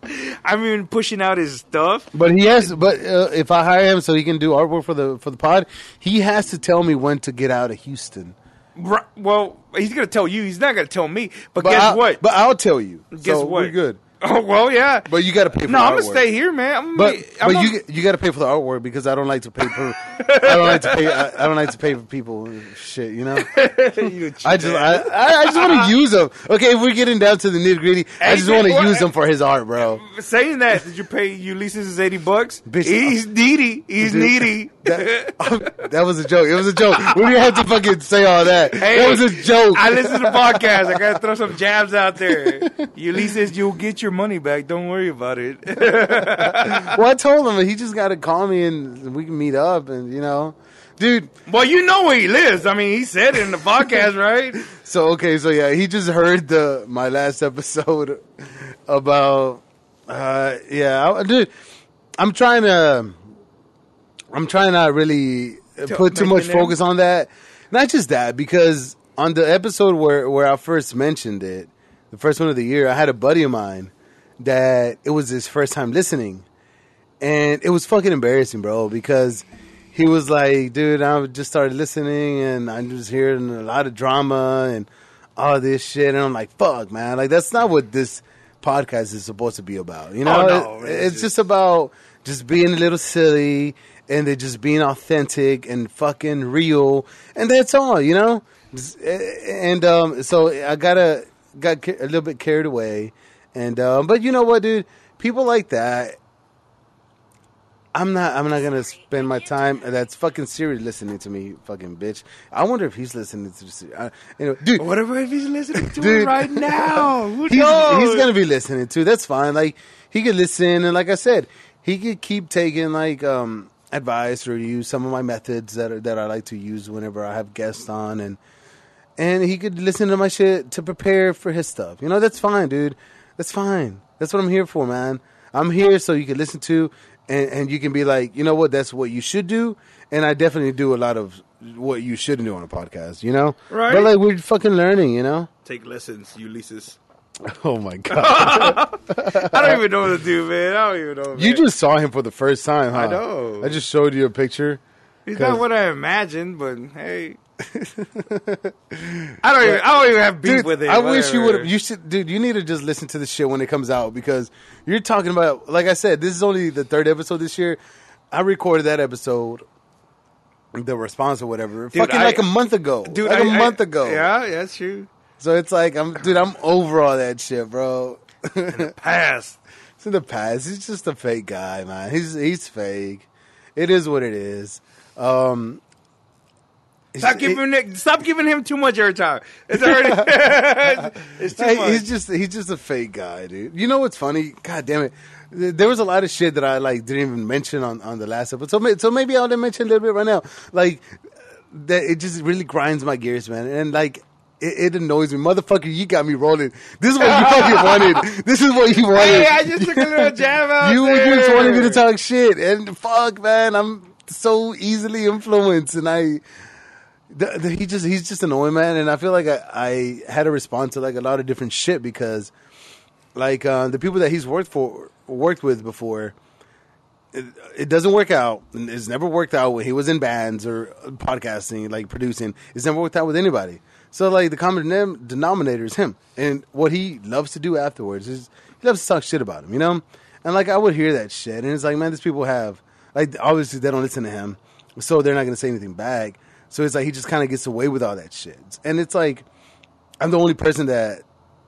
I'm 0.44 0.64
even 0.64 0.86
pushing 0.86 1.20
out 1.20 1.36
his 1.38 1.60
stuff. 1.60 2.08
But 2.14 2.32
he 2.32 2.44
has. 2.46 2.72
But 2.74 3.00
uh, 3.04 3.28
if 3.32 3.50
I 3.50 3.64
hire 3.64 3.84
him 3.92 4.00
so 4.00 4.14
he 4.14 4.24
can 4.24 4.38
do 4.38 4.50
artwork 4.50 4.84
for 4.84 4.94
the 4.94 5.18
for 5.18 5.30
the 5.30 5.36
pod, 5.36 5.66
he 5.98 6.20
has 6.20 6.50
to 6.50 6.58
tell 6.58 6.82
me 6.82 6.94
when 6.94 7.18
to 7.20 7.32
get 7.32 7.50
out 7.50 7.70
of 7.70 7.78
Houston 7.80 8.34
Well, 9.16 9.58
he's 9.76 9.92
gonna 9.92 10.06
tell 10.06 10.28
you. 10.28 10.42
He's 10.42 10.58
not 10.60 10.74
gonna 10.74 10.86
tell 10.86 11.08
me. 11.08 11.30
But, 11.54 11.64
But 11.64 11.70
guess 11.70 11.82
I, 11.82 11.94
what? 11.94 12.22
But 12.22 12.32
I'll 12.32 12.56
tell 12.56 12.80
you. 12.80 13.04
guess 13.10 13.38
so 13.38 13.46
what? 13.46 13.64
We're 13.64 13.70
good. 13.70 13.98
oh 14.30 14.40
well, 14.42 14.70
yeah. 14.70 15.00
But 15.08 15.24
you 15.24 15.32
got 15.32 15.44
to 15.44 15.50
pay 15.50 15.66
for 15.66 15.72
no, 15.72 15.78
the 15.78 15.84
I'm 15.84 15.90
gonna 15.94 16.02
artwork. 16.06 16.10
stay 16.10 16.32
here, 16.32 16.52
man. 16.52 16.76
I'm 16.76 16.96
But 16.96 17.16
but 17.40 17.62
you 17.62 17.80
you 17.88 18.02
got 18.02 18.12
to 18.12 18.18
pay 18.18 18.30
for 18.30 18.38
the 18.40 18.46
artwork 18.46 18.82
because 18.82 19.06
I 19.06 19.14
don't 19.14 19.28
like 19.28 19.42
to 19.42 19.50
pay 19.50 19.66
for 19.68 19.94
I 20.18 20.56
don't 20.56 20.66
like 20.66 20.80
to 20.82 20.94
pay 20.96 21.06
I, 21.12 21.44
I 21.44 21.46
don't 21.46 21.56
like 21.56 21.70
to 21.70 21.78
pay 21.78 21.94
for 21.94 22.02
people 22.02 22.48
shit 22.76 23.12
you 23.12 23.24
know 23.24 23.36
You 23.96 24.32
I 24.44 24.56
just 24.56 24.74
I, 24.74 24.94
I 24.96 25.34
I 25.40 25.44
just 25.46 25.56
want 25.56 25.84
to 25.90 25.96
use 25.96 26.10
them 26.10 26.30
okay 26.50 26.72
if 26.72 26.80
we're 26.80 26.94
getting 26.94 27.18
down 27.18 27.38
to 27.38 27.50
the 27.50 27.58
nitty 27.58 27.78
gritty 27.78 28.06
I 28.20 28.24
Hey, 28.30 28.36
just 28.36 28.50
want 28.50 28.66
to 28.66 28.82
use 28.82 28.98
them 28.98 29.12
for 29.12 29.26
his 29.26 29.40
art 29.42 29.66
bro 29.66 30.00
saying 30.20 30.58
that, 30.60 30.84
did 30.84 30.96
you 30.98 31.04
pay 31.04 31.34
Ulysses 31.34 32.00
eighty 32.00 32.16
bucks? 32.18 32.62
Bitch, 32.68 32.84
he's 32.86 33.26
uh, 33.26 33.30
needy. 33.30 33.84
He's 33.86 34.12
Dude, 34.12 34.22
needy. 34.22 34.70
that, 34.84 35.34
um, 35.40 35.68
that 35.90 36.04
was 36.04 36.18
a 36.18 36.26
joke 36.26 36.46
it 36.46 36.54
was 36.54 36.66
a 36.66 36.72
joke 36.72 36.96
we 37.16 37.22
didn't 37.22 37.40
have 37.42 37.54
to 37.56 37.64
fucking 37.64 38.00
say 38.00 38.24
all 38.24 38.44
that 38.44 38.74
Hey, 38.74 38.98
that 38.98 39.08
was 39.10 39.20
a 39.20 39.30
joke 39.42 39.76
I 39.78 39.90
listen 39.90 40.12
to 40.12 40.18
the 40.18 40.30
podcast. 40.30 40.86
I 40.86 40.98
gotta 40.98 41.18
throw 41.18 41.34
some 41.34 41.56
jabs 41.56 41.92
out 41.94 42.16
there. 42.16 42.60
Ulysses, 42.94 43.56
you'll 43.56 43.72
get 43.72 44.00
your 44.02 44.10
money 44.16 44.38
back. 44.38 44.66
Don't 44.66 44.88
worry 44.88 45.08
about 45.08 45.38
it. 45.38 45.58
well 45.66 47.06
I 47.06 47.14
told 47.14 47.46
him 47.46 47.66
he 47.66 47.74
just 47.74 47.94
got 47.94 48.08
to 48.08 48.16
call 48.16 48.46
me 48.46 48.64
and 48.64 49.14
we 49.14 49.24
can 49.24 49.36
meet 49.36 49.54
up 49.54 49.88
and 49.88 50.12
you 50.12 50.20
know 50.20 50.54
dude 50.96 51.28
well, 51.50 51.64
you 51.64 51.86
know 51.86 52.04
where 52.04 52.18
he 52.18 52.28
lives. 52.28 52.66
I 52.66 52.74
mean, 52.74 52.98
he 52.98 53.04
said 53.04 53.36
it 53.36 53.42
in 53.42 53.50
the 53.50 53.58
podcast, 53.58 54.16
right? 54.20 54.54
So 54.84 55.10
okay, 55.10 55.38
so 55.38 55.50
yeah, 55.50 55.72
he 55.72 55.86
just 55.86 56.08
heard 56.08 56.48
the 56.48 56.84
my 56.88 57.08
last 57.08 57.42
episode 57.42 58.20
about 58.88 59.62
uh 60.08 60.56
yeah, 60.70 61.12
I, 61.12 61.22
dude, 61.22 61.50
I'm 62.18 62.32
trying 62.32 62.62
to 62.62 63.14
I'm 64.32 64.46
trying 64.46 64.72
not 64.72 64.94
really 64.94 65.58
put 65.94 66.16
too 66.16 66.26
much 66.26 66.44
focus 66.44 66.80
on 66.80 66.96
that. 66.96 67.28
Not 67.70 67.88
just 67.88 68.08
that 68.10 68.36
because 68.36 68.96
on 69.18 69.34
the 69.34 69.48
episode 69.48 69.94
where 69.94 70.28
where 70.28 70.46
I 70.46 70.56
first 70.56 70.94
mentioned 70.94 71.42
it, 71.42 71.68
the 72.10 72.18
first 72.18 72.40
one 72.40 72.48
of 72.48 72.56
the 72.56 72.64
year, 72.64 72.88
I 72.88 72.94
had 72.94 73.08
a 73.08 73.14
buddy 73.14 73.42
of 73.42 73.50
mine 73.50 73.90
that 74.40 74.98
it 75.04 75.10
was 75.10 75.28
his 75.28 75.48
first 75.48 75.72
time 75.72 75.92
listening. 75.92 76.44
And 77.20 77.62
it 77.64 77.70
was 77.70 77.86
fucking 77.86 78.12
embarrassing, 78.12 78.60
bro, 78.60 78.88
because 78.88 79.44
he 79.92 80.06
was 80.06 80.28
like, 80.28 80.72
dude, 80.74 81.00
I 81.00 81.26
just 81.26 81.50
started 81.50 81.74
listening 81.74 82.40
and 82.40 82.70
I'm 82.70 82.90
just 82.90 83.10
hearing 83.10 83.48
a 83.50 83.62
lot 83.62 83.86
of 83.86 83.94
drama 83.94 84.70
and 84.70 84.90
all 85.36 85.58
this 85.60 85.82
shit. 85.84 86.14
And 86.14 86.18
I'm 86.22 86.34
like, 86.34 86.50
fuck, 86.58 86.92
man. 86.92 87.16
Like, 87.16 87.30
that's 87.30 87.52
not 87.54 87.70
what 87.70 87.92
this 87.92 88.20
podcast 88.60 89.14
is 89.14 89.24
supposed 89.24 89.56
to 89.56 89.62
be 89.62 89.76
about. 89.76 90.14
You 90.14 90.24
know, 90.24 90.42
Oh, 90.42 90.46
no, 90.80 90.84
It- 90.86 90.90
it's 90.90 91.12
it's 91.14 91.20
just 91.22 91.38
about 91.38 91.92
just 92.24 92.46
being 92.46 92.74
a 92.74 92.76
little 92.76 92.98
silly 92.98 93.74
and 94.08 94.26
then 94.26 94.38
just 94.38 94.60
being 94.60 94.82
authentic 94.82 95.66
and 95.66 95.90
fucking 95.90 96.44
real. 96.44 97.06
And 97.34 97.50
that's 97.50 97.74
all, 97.74 98.00
you 98.00 98.14
know? 98.14 98.42
And 99.48 99.84
um, 99.84 100.22
so 100.22 100.48
I 100.48 100.76
gotta, 100.76 101.24
got 101.58 101.86
a 101.88 101.92
little 102.02 102.20
bit 102.20 102.38
carried 102.38 102.66
away. 102.66 103.12
And, 103.56 103.80
um, 103.80 104.06
but 104.06 104.22
you 104.22 104.32
know 104.32 104.42
what, 104.42 104.62
dude? 104.62 104.84
People 105.18 105.44
like 105.44 105.70
that, 105.70 106.16
I'm 107.94 108.12
not. 108.12 108.36
I'm 108.36 108.50
not 108.50 108.62
gonna 108.62 108.84
spend 108.84 109.26
my 109.26 109.38
time. 109.38 109.80
That's 109.82 110.14
fucking 110.14 110.44
Siri 110.44 110.78
listening 110.78 111.18
to 111.20 111.30
me, 111.30 111.54
fucking 111.64 111.96
bitch. 111.96 112.24
I 112.52 112.64
wonder 112.64 112.84
if 112.84 112.94
he's 112.94 113.14
listening 113.14 113.50
to. 113.52 113.70
Siri. 113.70 113.94
I, 113.94 114.10
anyway, 114.38 114.58
dude, 114.62 114.82
Whatever 114.82 115.18
if 115.20 115.30
he's 115.30 115.48
listening 115.48 115.88
to 115.88 116.00
Dude. 116.02 116.26
right 116.26 116.50
now? 116.70 117.26
Who 117.26 117.46
he's, 117.46 117.58
knows? 117.58 118.02
he's 118.02 118.14
gonna 118.14 118.34
be 118.34 118.44
listening 118.44 118.88
too. 118.88 119.04
That's 119.04 119.24
fine. 119.24 119.54
Like 119.54 119.76
he 120.10 120.22
could 120.22 120.36
listen, 120.36 120.84
and 120.84 120.92
like 120.92 121.08
I 121.08 121.14
said, 121.14 121.46
he 121.80 121.96
could 121.96 122.20
keep 122.20 122.50
taking 122.50 122.92
like 122.92 123.24
um 123.24 123.70
advice 123.90 124.46
or 124.46 124.58
use 124.58 124.88
some 124.88 125.06
of 125.06 125.10
my 125.10 125.22
methods 125.22 125.76
that 125.76 125.90
are, 125.90 126.00
that 126.00 126.18
I 126.18 126.26
like 126.26 126.44
to 126.46 126.56
use 126.58 126.90
whenever 126.90 127.24
I 127.24 127.32
have 127.32 127.54
guests 127.54 127.88
on, 127.88 128.20
and 128.20 128.36
and 129.16 129.42
he 129.42 129.56
could 129.56 129.78
listen 129.78 130.10
to 130.10 130.18
my 130.18 130.28
shit 130.28 130.72
to 130.72 130.82
prepare 130.82 131.32
for 131.32 131.50
his 131.50 131.66
stuff. 131.66 132.02
You 132.02 132.10
know, 132.10 132.20
that's 132.20 132.38
fine, 132.38 132.68
dude. 132.68 132.94
That's 133.36 133.52
fine. 133.52 134.00
That's 134.18 134.32
what 134.32 134.42
I'm 134.42 134.50
here 134.50 134.66
for, 134.66 134.86
man. 134.86 135.20
I'm 135.52 135.70
here 135.70 135.98
so 135.98 136.12
you 136.12 136.26
can 136.26 136.38
listen 136.38 136.60
to, 136.60 136.90
and, 137.28 137.50
and 137.50 137.70
you 137.70 137.78
can 137.78 137.92
be 137.92 138.04
like, 138.04 138.36
you 138.36 138.44
know 138.44 138.54
what, 138.54 138.70
that's 138.70 138.92
what 138.92 139.10
you 139.10 139.20
should 139.20 139.46
do. 139.46 139.76
And 140.10 140.24
I 140.24 140.34
definitely 140.34 140.72
do 140.72 140.94
a 140.94 140.96
lot 140.96 141.16
of 141.16 141.42
what 141.74 142.02
you 142.02 142.16
shouldn't 142.16 142.46
do 142.46 142.54
on 142.54 142.62
a 142.62 142.68
podcast, 142.68 143.22
you 143.22 143.32
know? 143.32 143.54
Right. 143.70 143.92
But 143.92 144.02
like, 144.02 144.18
we're 144.18 144.38
fucking 144.38 144.72
learning, 144.72 145.14
you 145.14 145.22
know? 145.22 145.48
Take 145.64 145.86
lessons, 145.86 146.34
Ulysses. 146.36 146.98
Oh 147.64 147.76
my 147.76 147.98
God. 147.98 148.18
I 149.52 149.60
don't 149.60 149.78
even 149.78 149.90
know 149.90 150.08
what 150.08 150.18
to 150.18 150.24
do, 150.24 150.48
man. 150.48 150.74
I 150.74 150.88
don't 150.92 151.00
even 151.00 151.22
know. 151.22 151.36
you 151.36 151.54
just 151.54 151.78
saw 151.78 151.98
him 151.98 152.10
for 152.10 152.22
the 152.22 152.30
first 152.30 152.64
time, 152.64 152.92
huh? 152.92 152.98
I 153.00 153.06
know. 153.08 153.62
I 153.62 153.68
just 153.68 153.90
showed 153.90 154.14
you 154.14 154.24
a 154.24 154.30
picture. 154.30 154.80
He's 155.26 155.38
not 155.38 155.58
what 155.58 155.70
I 155.70 155.90
imagined, 155.90 156.58
but 156.58 156.78
hey. 156.94 157.36
I 157.58 159.52
don't 159.52 159.62
even. 159.62 159.80
I 159.80 159.92
don't 159.92 160.08
even 160.08 160.20
have 160.20 160.42
beef 160.42 160.56
Dude, 160.58 160.66
with 160.66 160.82
it. 160.82 160.88
I 160.90 160.98
wish 160.98 161.32
you 161.32 161.42
would 161.42 161.54
have. 161.54 161.66
You 161.66 161.78
should, 161.78 162.08
dude. 162.08 162.28
You 162.30 162.38
need 162.38 162.54
to 162.54 162.62
just 162.62 162.82
listen 162.82 163.08
to 163.08 163.18
the 163.18 163.26
shit 163.26 163.48
when 163.48 163.60
it 163.60 163.66
comes 163.68 163.90
out 163.90 164.14
because 164.14 164.50
you're 164.84 165.00
talking 165.00 165.30
about. 165.30 165.68
Like 165.68 165.86
I 165.86 165.94
said, 165.94 166.20
this 166.20 166.34
is 166.34 166.42
only 166.42 166.70
the 166.70 166.84
third 166.84 167.08
episode 167.08 167.38
this 167.38 167.58
year. 167.58 167.78
I 168.30 168.40
recorded 168.40 168.84
that 168.84 169.00
episode, 169.00 169.62
the 170.74 170.96
response 170.96 171.40
or 171.42 171.46
whatever, 171.46 171.88
Dude, 171.88 172.02
fucking 172.02 172.20
I- 172.20 172.24
like 172.24 172.38
a 172.38 172.42
month 172.42 172.72
ago, 172.72 173.04
Dude, 173.04 173.30
like 173.30 173.42
a 173.42 173.46
I- 173.46 173.54
I- 173.54 173.58
month 173.58 173.80
ago. 173.80 174.06
Yeah, 174.10 174.44
yeah, 174.44 174.50
that's 174.56 174.76
true. 174.76 175.06
So 175.38 175.54
it's 175.56 175.70
like 175.72 175.96
I'm, 175.96 176.14
dude. 176.14 176.36
I'm 176.36 176.56
over 176.62 177.00
all 177.02 177.16
that 177.16 177.40
shit, 177.40 177.70
bro. 177.70 178.18
In 178.54 178.64
the 178.78 178.92
past. 178.96 179.58
It's 179.96 180.06
in 180.06 180.12
the 180.12 180.20
past. 180.20 180.66
He's 180.68 180.86
just 180.86 181.06
a 181.06 181.14
fake 181.14 181.46
guy, 181.46 181.84
man. 181.84 182.10
He's 182.10 182.34
he's 182.34 182.68
fake. 182.68 183.28
It 183.74 183.90
is 183.90 184.08
what 184.08 184.22
it 184.22 184.32
is. 184.32 184.80
Um, 185.16 185.80
Stop 187.18 187.38
giving 187.38 187.72
it, 187.74 187.96
Stop 187.96 188.22
giving 188.22 188.46
him 188.46 188.64
too 188.64 188.76
much 188.76 188.96
airtime. 188.96 189.42
It's 189.68 189.82
already. 189.82 190.10
it's 191.40 191.54
too 191.54 191.64
Hey, 191.64 191.76
much. 191.76 191.90
he's 191.92 192.08
just 192.08 192.30
he's 192.30 192.48
just 192.48 192.70
a 192.70 192.76
fake 192.76 193.12
guy, 193.12 193.46
dude. 193.46 193.74
You 193.78 193.86
know 193.86 193.98
what's 193.98 194.16
funny? 194.16 194.54
God 194.62 194.86
damn 194.86 195.02
it. 195.02 195.12
There 195.50 195.88
was 195.88 195.98
a 196.00 196.04
lot 196.04 196.24
of 196.24 196.30
shit 196.30 196.54
that 196.54 196.64
I 196.64 196.78
like 196.78 197.04
didn't 197.04 197.22
even 197.22 197.46
mention 197.46 197.82
on, 197.84 198.02
on 198.02 198.18
the 198.18 198.26
last 198.26 198.52
episode. 198.52 198.82
So, 198.82 198.96
so 198.96 199.10
maybe 199.10 199.36
I'll 199.36 199.48
mention 199.56 199.86
a 199.86 199.90
little 199.90 200.00
bit 200.06 200.14
right 200.14 200.26
now. 200.26 200.42
Like 200.72 201.00
that, 201.72 202.02
it 202.02 202.16
just 202.20 202.42
really 202.42 202.64
grinds 202.64 203.04
my 203.04 203.16
gears, 203.16 203.48
man. 203.48 203.66
And 203.68 203.92
like 203.92 204.18
it, 204.60 204.94
it 204.94 204.96
annoys 204.96 205.32
me, 205.32 205.38
motherfucker. 205.38 205.92
You 205.94 206.04
got 206.06 206.26
me 206.26 206.34
rolling. 206.34 206.72
This 207.00 207.12
is 207.12 207.18
what 207.18 207.28
you 207.28 207.44
fucking 207.76 207.84
wanted. 208.14 208.44
This 208.44 208.60
is 208.60 208.72
what 208.72 208.96
you 208.96 209.04
wanted. 209.04 209.18
hey, 209.44 209.46
I 209.50 209.62
just 209.64 209.84
took 209.84 209.96
a 209.96 210.00
little 210.00 210.30
jab 210.32 210.70
out 210.70 210.92
you 210.92 211.06
there. 211.06 211.36
just 211.36 211.54
wanted 211.54 211.74
me 211.76 211.80
to 211.82 211.90
talk 211.90 212.18
shit, 212.18 212.58
and 212.58 212.96
fuck, 212.98 213.40
man, 213.40 213.76
I'm 213.76 214.14
so 214.26 214.74
easily 214.74 215.26
influenced, 215.26 215.94
and 215.94 216.08
I. 216.08 216.40
The, 217.36 217.58
the, 217.58 217.70
he 217.70 217.84
just 217.84 218.04
he's 218.04 218.28
just 218.28 218.42
annoying 218.42 218.72
man. 218.72 218.96
And 218.96 219.10
i 219.10 219.16
feel 219.16 219.30
like 219.30 219.46
I, 219.46 219.60
I 219.72 220.32
had 220.32 220.44
to 220.44 220.50
respond 220.50 220.92
to 220.92 221.00
like 221.00 221.16
a 221.16 221.20
lot 221.20 221.38
of 221.38 221.46
different 221.46 221.72
shit 221.72 222.00
because 222.02 222.50
like 223.34 223.66
uh, 223.66 223.88
the 223.88 223.98
people 223.98 224.20
that 224.20 224.30
he's 224.30 224.46
worked 224.46 224.70
for 224.70 225.10
worked 225.26 225.62
with 225.62 225.82
before 225.82 226.34
it, 227.32 227.88
doesn't 227.88 228.12
work 228.12 228.30
out. 228.30 228.62
It's 228.72 229.08
never 229.08 229.26
worked 229.26 229.54
out 229.54 229.70
when 229.70 229.84
he 229.84 229.92
was 229.92 230.08
in 230.08 230.18
bands 230.18 230.66
or 230.66 230.94
podcasting 231.06 231.90
like 231.90 232.08
producing. 232.08 232.54
It's 232.74 232.86
never 232.86 233.00
worked 233.00 233.16
out 233.16 233.26
with 233.26 233.36
anybody. 233.36 233.80
So 234.10 234.30
like 234.30 234.50
the 234.50 234.56
common 234.56 234.84
denom- 234.84 235.28
denominator 235.28 235.84
is 235.84 235.94
him. 235.94 236.16
And 236.36 236.64
what 236.72 236.92
he 236.92 237.18
loves 237.20 237.52
to 237.52 237.60
do 237.60 237.76
afterwards 237.76 238.28
is 238.28 238.48
he 238.80 238.86
loves 238.86 239.02
to 239.02 239.08
talk 239.08 239.22
shit 239.22 239.42
about 239.42 239.64
him 239.64 239.72
you 239.72 239.78
know? 239.78 240.02
And 240.44 240.54
like 240.54 240.68
i 240.68 240.76
would 240.76 240.94
hear 240.94 241.12
that 241.14 241.30
shit. 241.30 241.64
And 241.64 241.72
it's 241.72 241.84
like 241.84 241.96
man 241.96 242.10
these 242.10 242.20
people 242.20 242.44
have 242.44 242.80
like 243.14 243.36
obviously 243.40 243.80
they 243.80 243.90
don't 243.90 244.02
listen 244.02 244.24
to 244.24 244.30
him. 244.30 244.56
So 244.98 245.20
they're 245.20 245.34
not 245.34 245.42
going 245.42 245.52
to 245.52 245.56
say 245.56 245.68
anything 245.68 245.92
back 245.92 246.38
so 246.68 246.82
it's 246.82 246.94
like 246.94 247.04
he 247.04 247.12
just 247.12 247.28
kind 247.28 247.42
of 247.42 247.48
gets 247.48 247.66
away 247.66 247.88
with 247.88 248.02
all 248.02 248.16
that 248.16 248.32
shit 248.32 248.78
and 248.84 249.00
it's 249.00 249.14
like 249.14 249.44
i'm 250.20 250.30
the 250.30 250.38
only 250.38 250.54
person 250.54 250.86
that 250.86 251.22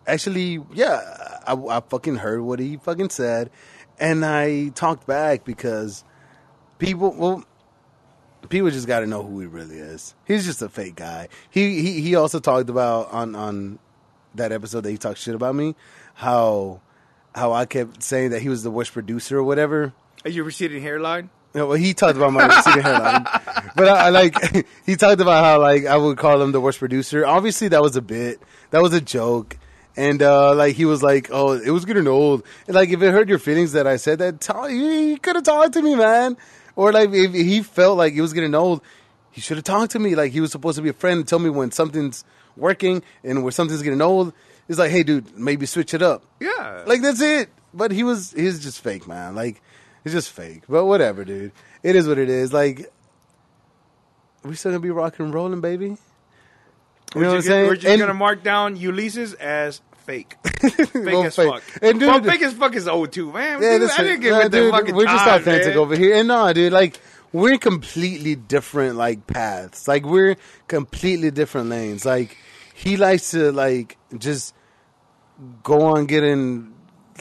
actually, 0.09 0.61
yeah, 0.73 1.41
I, 1.47 1.53
I 1.55 1.81
fucking 1.81 2.17
heard 2.17 2.41
what 2.41 2.59
he 2.59 2.79
fucking 2.79 3.11
said, 3.11 3.51
and 4.01 4.25
I 4.25 4.69
talked 4.71 5.07
back 5.07 5.45
because 5.45 6.03
people, 6.79 7.15
well, 7.17 7.45
people 8.49 8.71
just 8.71 8.87
got 8.87 9.01
to 9.01 9.07
know 9.07 9.23
who 9.23 9.41
he 9.41 9.47
really 9.47 9.77
is. 9.77 10.15
He's 10.25 10.45
just 10.47 10.63
a 10.63 10.69
fake 10.69 10.97
guy. 10.97 11.29
He 11.51 11.83
he 11.83 12.01
he 12.01 12.15
also 12.17 12.41
talked 12.41 12.71
about 12.71 13.13
on 13.13 13.37
on 13.37 13.79
that 14.35 14.51
episode 14.51 14.83
that 14.83 14.91
he 14.91 14.99
talked 14.99 15.19
shit 15.19 15.35
about 15.35 15.55
me, 15.55 15.77
how 16.15 16.81
how 17.35 17.53
I 17.53 17.67
kept 17.67 18.03
saying 18.03 18.31
that 18.31 18.43
he 18.43 18.49
was 18.49 18.63
the 18.63 18.71
worst 18.71 18.93
producer 18.93 19.39
or 19.39 19.45
whatever. 19.45 19.93
Are 20.25 20.31
you 20.31 20.43
receding 20.43 20.83
hairline? 20.83 21.31
No, 21.55 21.67
well, 21.67 21.77
he 21.79 21.95
talked 21.95 22.17
about 22.17 22.33
my 22.33 22.47
receding 22.57 22.83
hairline, 22.83 23.25
but 23.75 23.89
I, 23.89 24.07
I 24.07 24.09
like 24.11 24.67
he 24.87 24.97
talked 24.97 25.21
about 25.21 25.45
how 25.45 25.61
like 25.61 25.87
I 25.87 25.97
would 25.97 26.19
call 26.19 26.43
him 26.43 26.53
the 26.53 26.61
worst 26.61 26.79
producer. 26.79 27.27
Obviously, 27.27 27.69
that 27.69 27.83
was 27.83 27.97
a 27.97 28.03
bit, 28.03 28.41
that 28.71 28.83
was 28.83 28.93
a 28.93 29.01
joke, 29.01 29.57
and 29.97 30.23
uh, 30.23 30.55
like 30.55 30.77
he 30.77 30.85
was 30.85 31.03
like, 31.03 31.29
"Oh, 31.33 31.53
it 31.53 31.71
was 31.71 31.85
getting 31.85 32.07
old." 32.07 32.45
And 32.67 32.75
like 32.75 32.91
if 32.91 33.03
it 33.03 33.11
hurt 33.13 33.29
your 33.29 33.39
feelings 33.39 33.73
that 33.73 33.87
I 33.87 33.97
said 33.97 34.19
that, 34.19 34.41
tell, 34.41 34.69
you, 34.69 35.19
could 35.19 35.37
have 35.37 35.45
talked 35.45 35.73
to 35.75 35.83
me, 35.83 35.95
man. 35.95 36.37
Or 36.77 36.93
like 36.93 37.11
if 37.13 37.33
he 37.33 37.63
felt 37.63 37.99
like 37.99 38.13
it 38.13 38.21
was 38.21 38.33
getting 38.33 38.55
old, 38.55 38.83
he 39.31 39.41
should 39.41 39.57
have 39.57 39.65
talked 39.65 39.93
to 39.93 39.99
me. 39.99 40.15
Like 40.15 40.33
he 40.33 40.41
was 40.41 40.53
supposed 40.53 40.77
to 40.77 40.83
be 40.83 40.91
a 40.91 40.93
friend 40.93 41.19
and 41.19 41.27
tell 41.29 41.39
me 41.41 41.51
when 41.51 41.73
something's 41.73 42.25
working 42.57 43.03
and 43.25 43.43
when 43.43 43.53
something's 43.53 43.83
getting 43.83 44.01
old. 44.03 44.33
It's 44.69 44.79
like, 44.79 44.91
hey, 44.91 45.03
dude, 45.03 45.37
maybe 45.37 45.65
switch 45.65 45.95
it 45.95 46.03
up. 46.03 46.25
Yeah. 46.41 46.85
Like 46.87 47.01
that's 47.01 47.21
it. 47.21 47.49
But 47.73 47.91
he 47.91 48.05
was 48.05 48.33
he's 48.33 48.63
just 48.63 48.81
fake, 48.81 49.09
man. 49.09 49.35
Like 49.35 49.63
it's 50.05 50.15
just 50.15 50.31
fake. 50.33 50.63
But 50.69 50.85
whatever, 50.87 51.25
dude. 51.25 51.53
It 51.83 51.97
is 51.97 52.07
what 52.09 52.19
it 52.19 52.29
is. 52.29 52.53
Like 52.53 52.91
we 54.45 54.55
still 54.55 54.73
gonna 54.73 54.81
be 54.81 54.91
rocking 54.91 55.27
and 55.27 55.35
rolling, 55.35 55.61
baby. 55.61 55.97
You 57.15 57.21
know 57.21 57.21
what 57.21 57.25
I'm 57.25 57.31
We're 57.31 57.37
just, 57.37 57.47
saying? 57.49 57.67
we're 57.69 57.75
just 57.77 57.87
And- 57.87 58.01
gonna 58.01 58.15
mark 58.15 58.43
down 58.43 58.77
Ulysses 58.77 59.35
as 59.35 59.81
fake. 60.07 60.37
fake 60.61 60.95
Well, 60.95 61.25
as 61.25 61.37
fake. 61.37 61.51
fuck. 61.53 61.63
And 61.83 61.99
dude- 62.01 62.09
well, 62.09 62.23
fake 62.23 62.43
as 62.43 62.53
fuck 62.55 62.75
is 62.75 62.87
old 62.89 63.13
too, 63.13 63.33
man. 63.33 63.63
Yeah, 63.63 63.79
Dude, 63.79 63.91
I 63.91 63.97
didn't 64.03 64.21
get 64.21 64.31
nah, 64.33 64.39
with 64.45 64.53
dude, 64.53 64.71
fucking 64.73 64.95
We're 64.95 65.05
just 65.07 65.27
authentic 65.27 65.69
man. 65.69 65.77
over 65.79 65.97
here, 65.97 66.15
and 66.17 66.29
no, 66.29 66.53
dude, 66.53 66.73
like 66.73 66.99
we're 67.33 67.53
in 67.53 67.59
completely 67.59 68.35
different 68.35 68.97
like 68.97 69.27
paths. 69.27 69.87
Like 69.89 70.05
we're 70.05 70.37
completely 70.67 71.31
different 71.31 71.69
lanes. 71.69 72.05
Like 72.07 72.37
he 72.75 72.97
likes 72.97 73.31
to 73.33 73.53
like 73.53 73.97
just 74.17 74.55
go 75.63 75.83
on 75.83 76.07
getting 76.07 76.75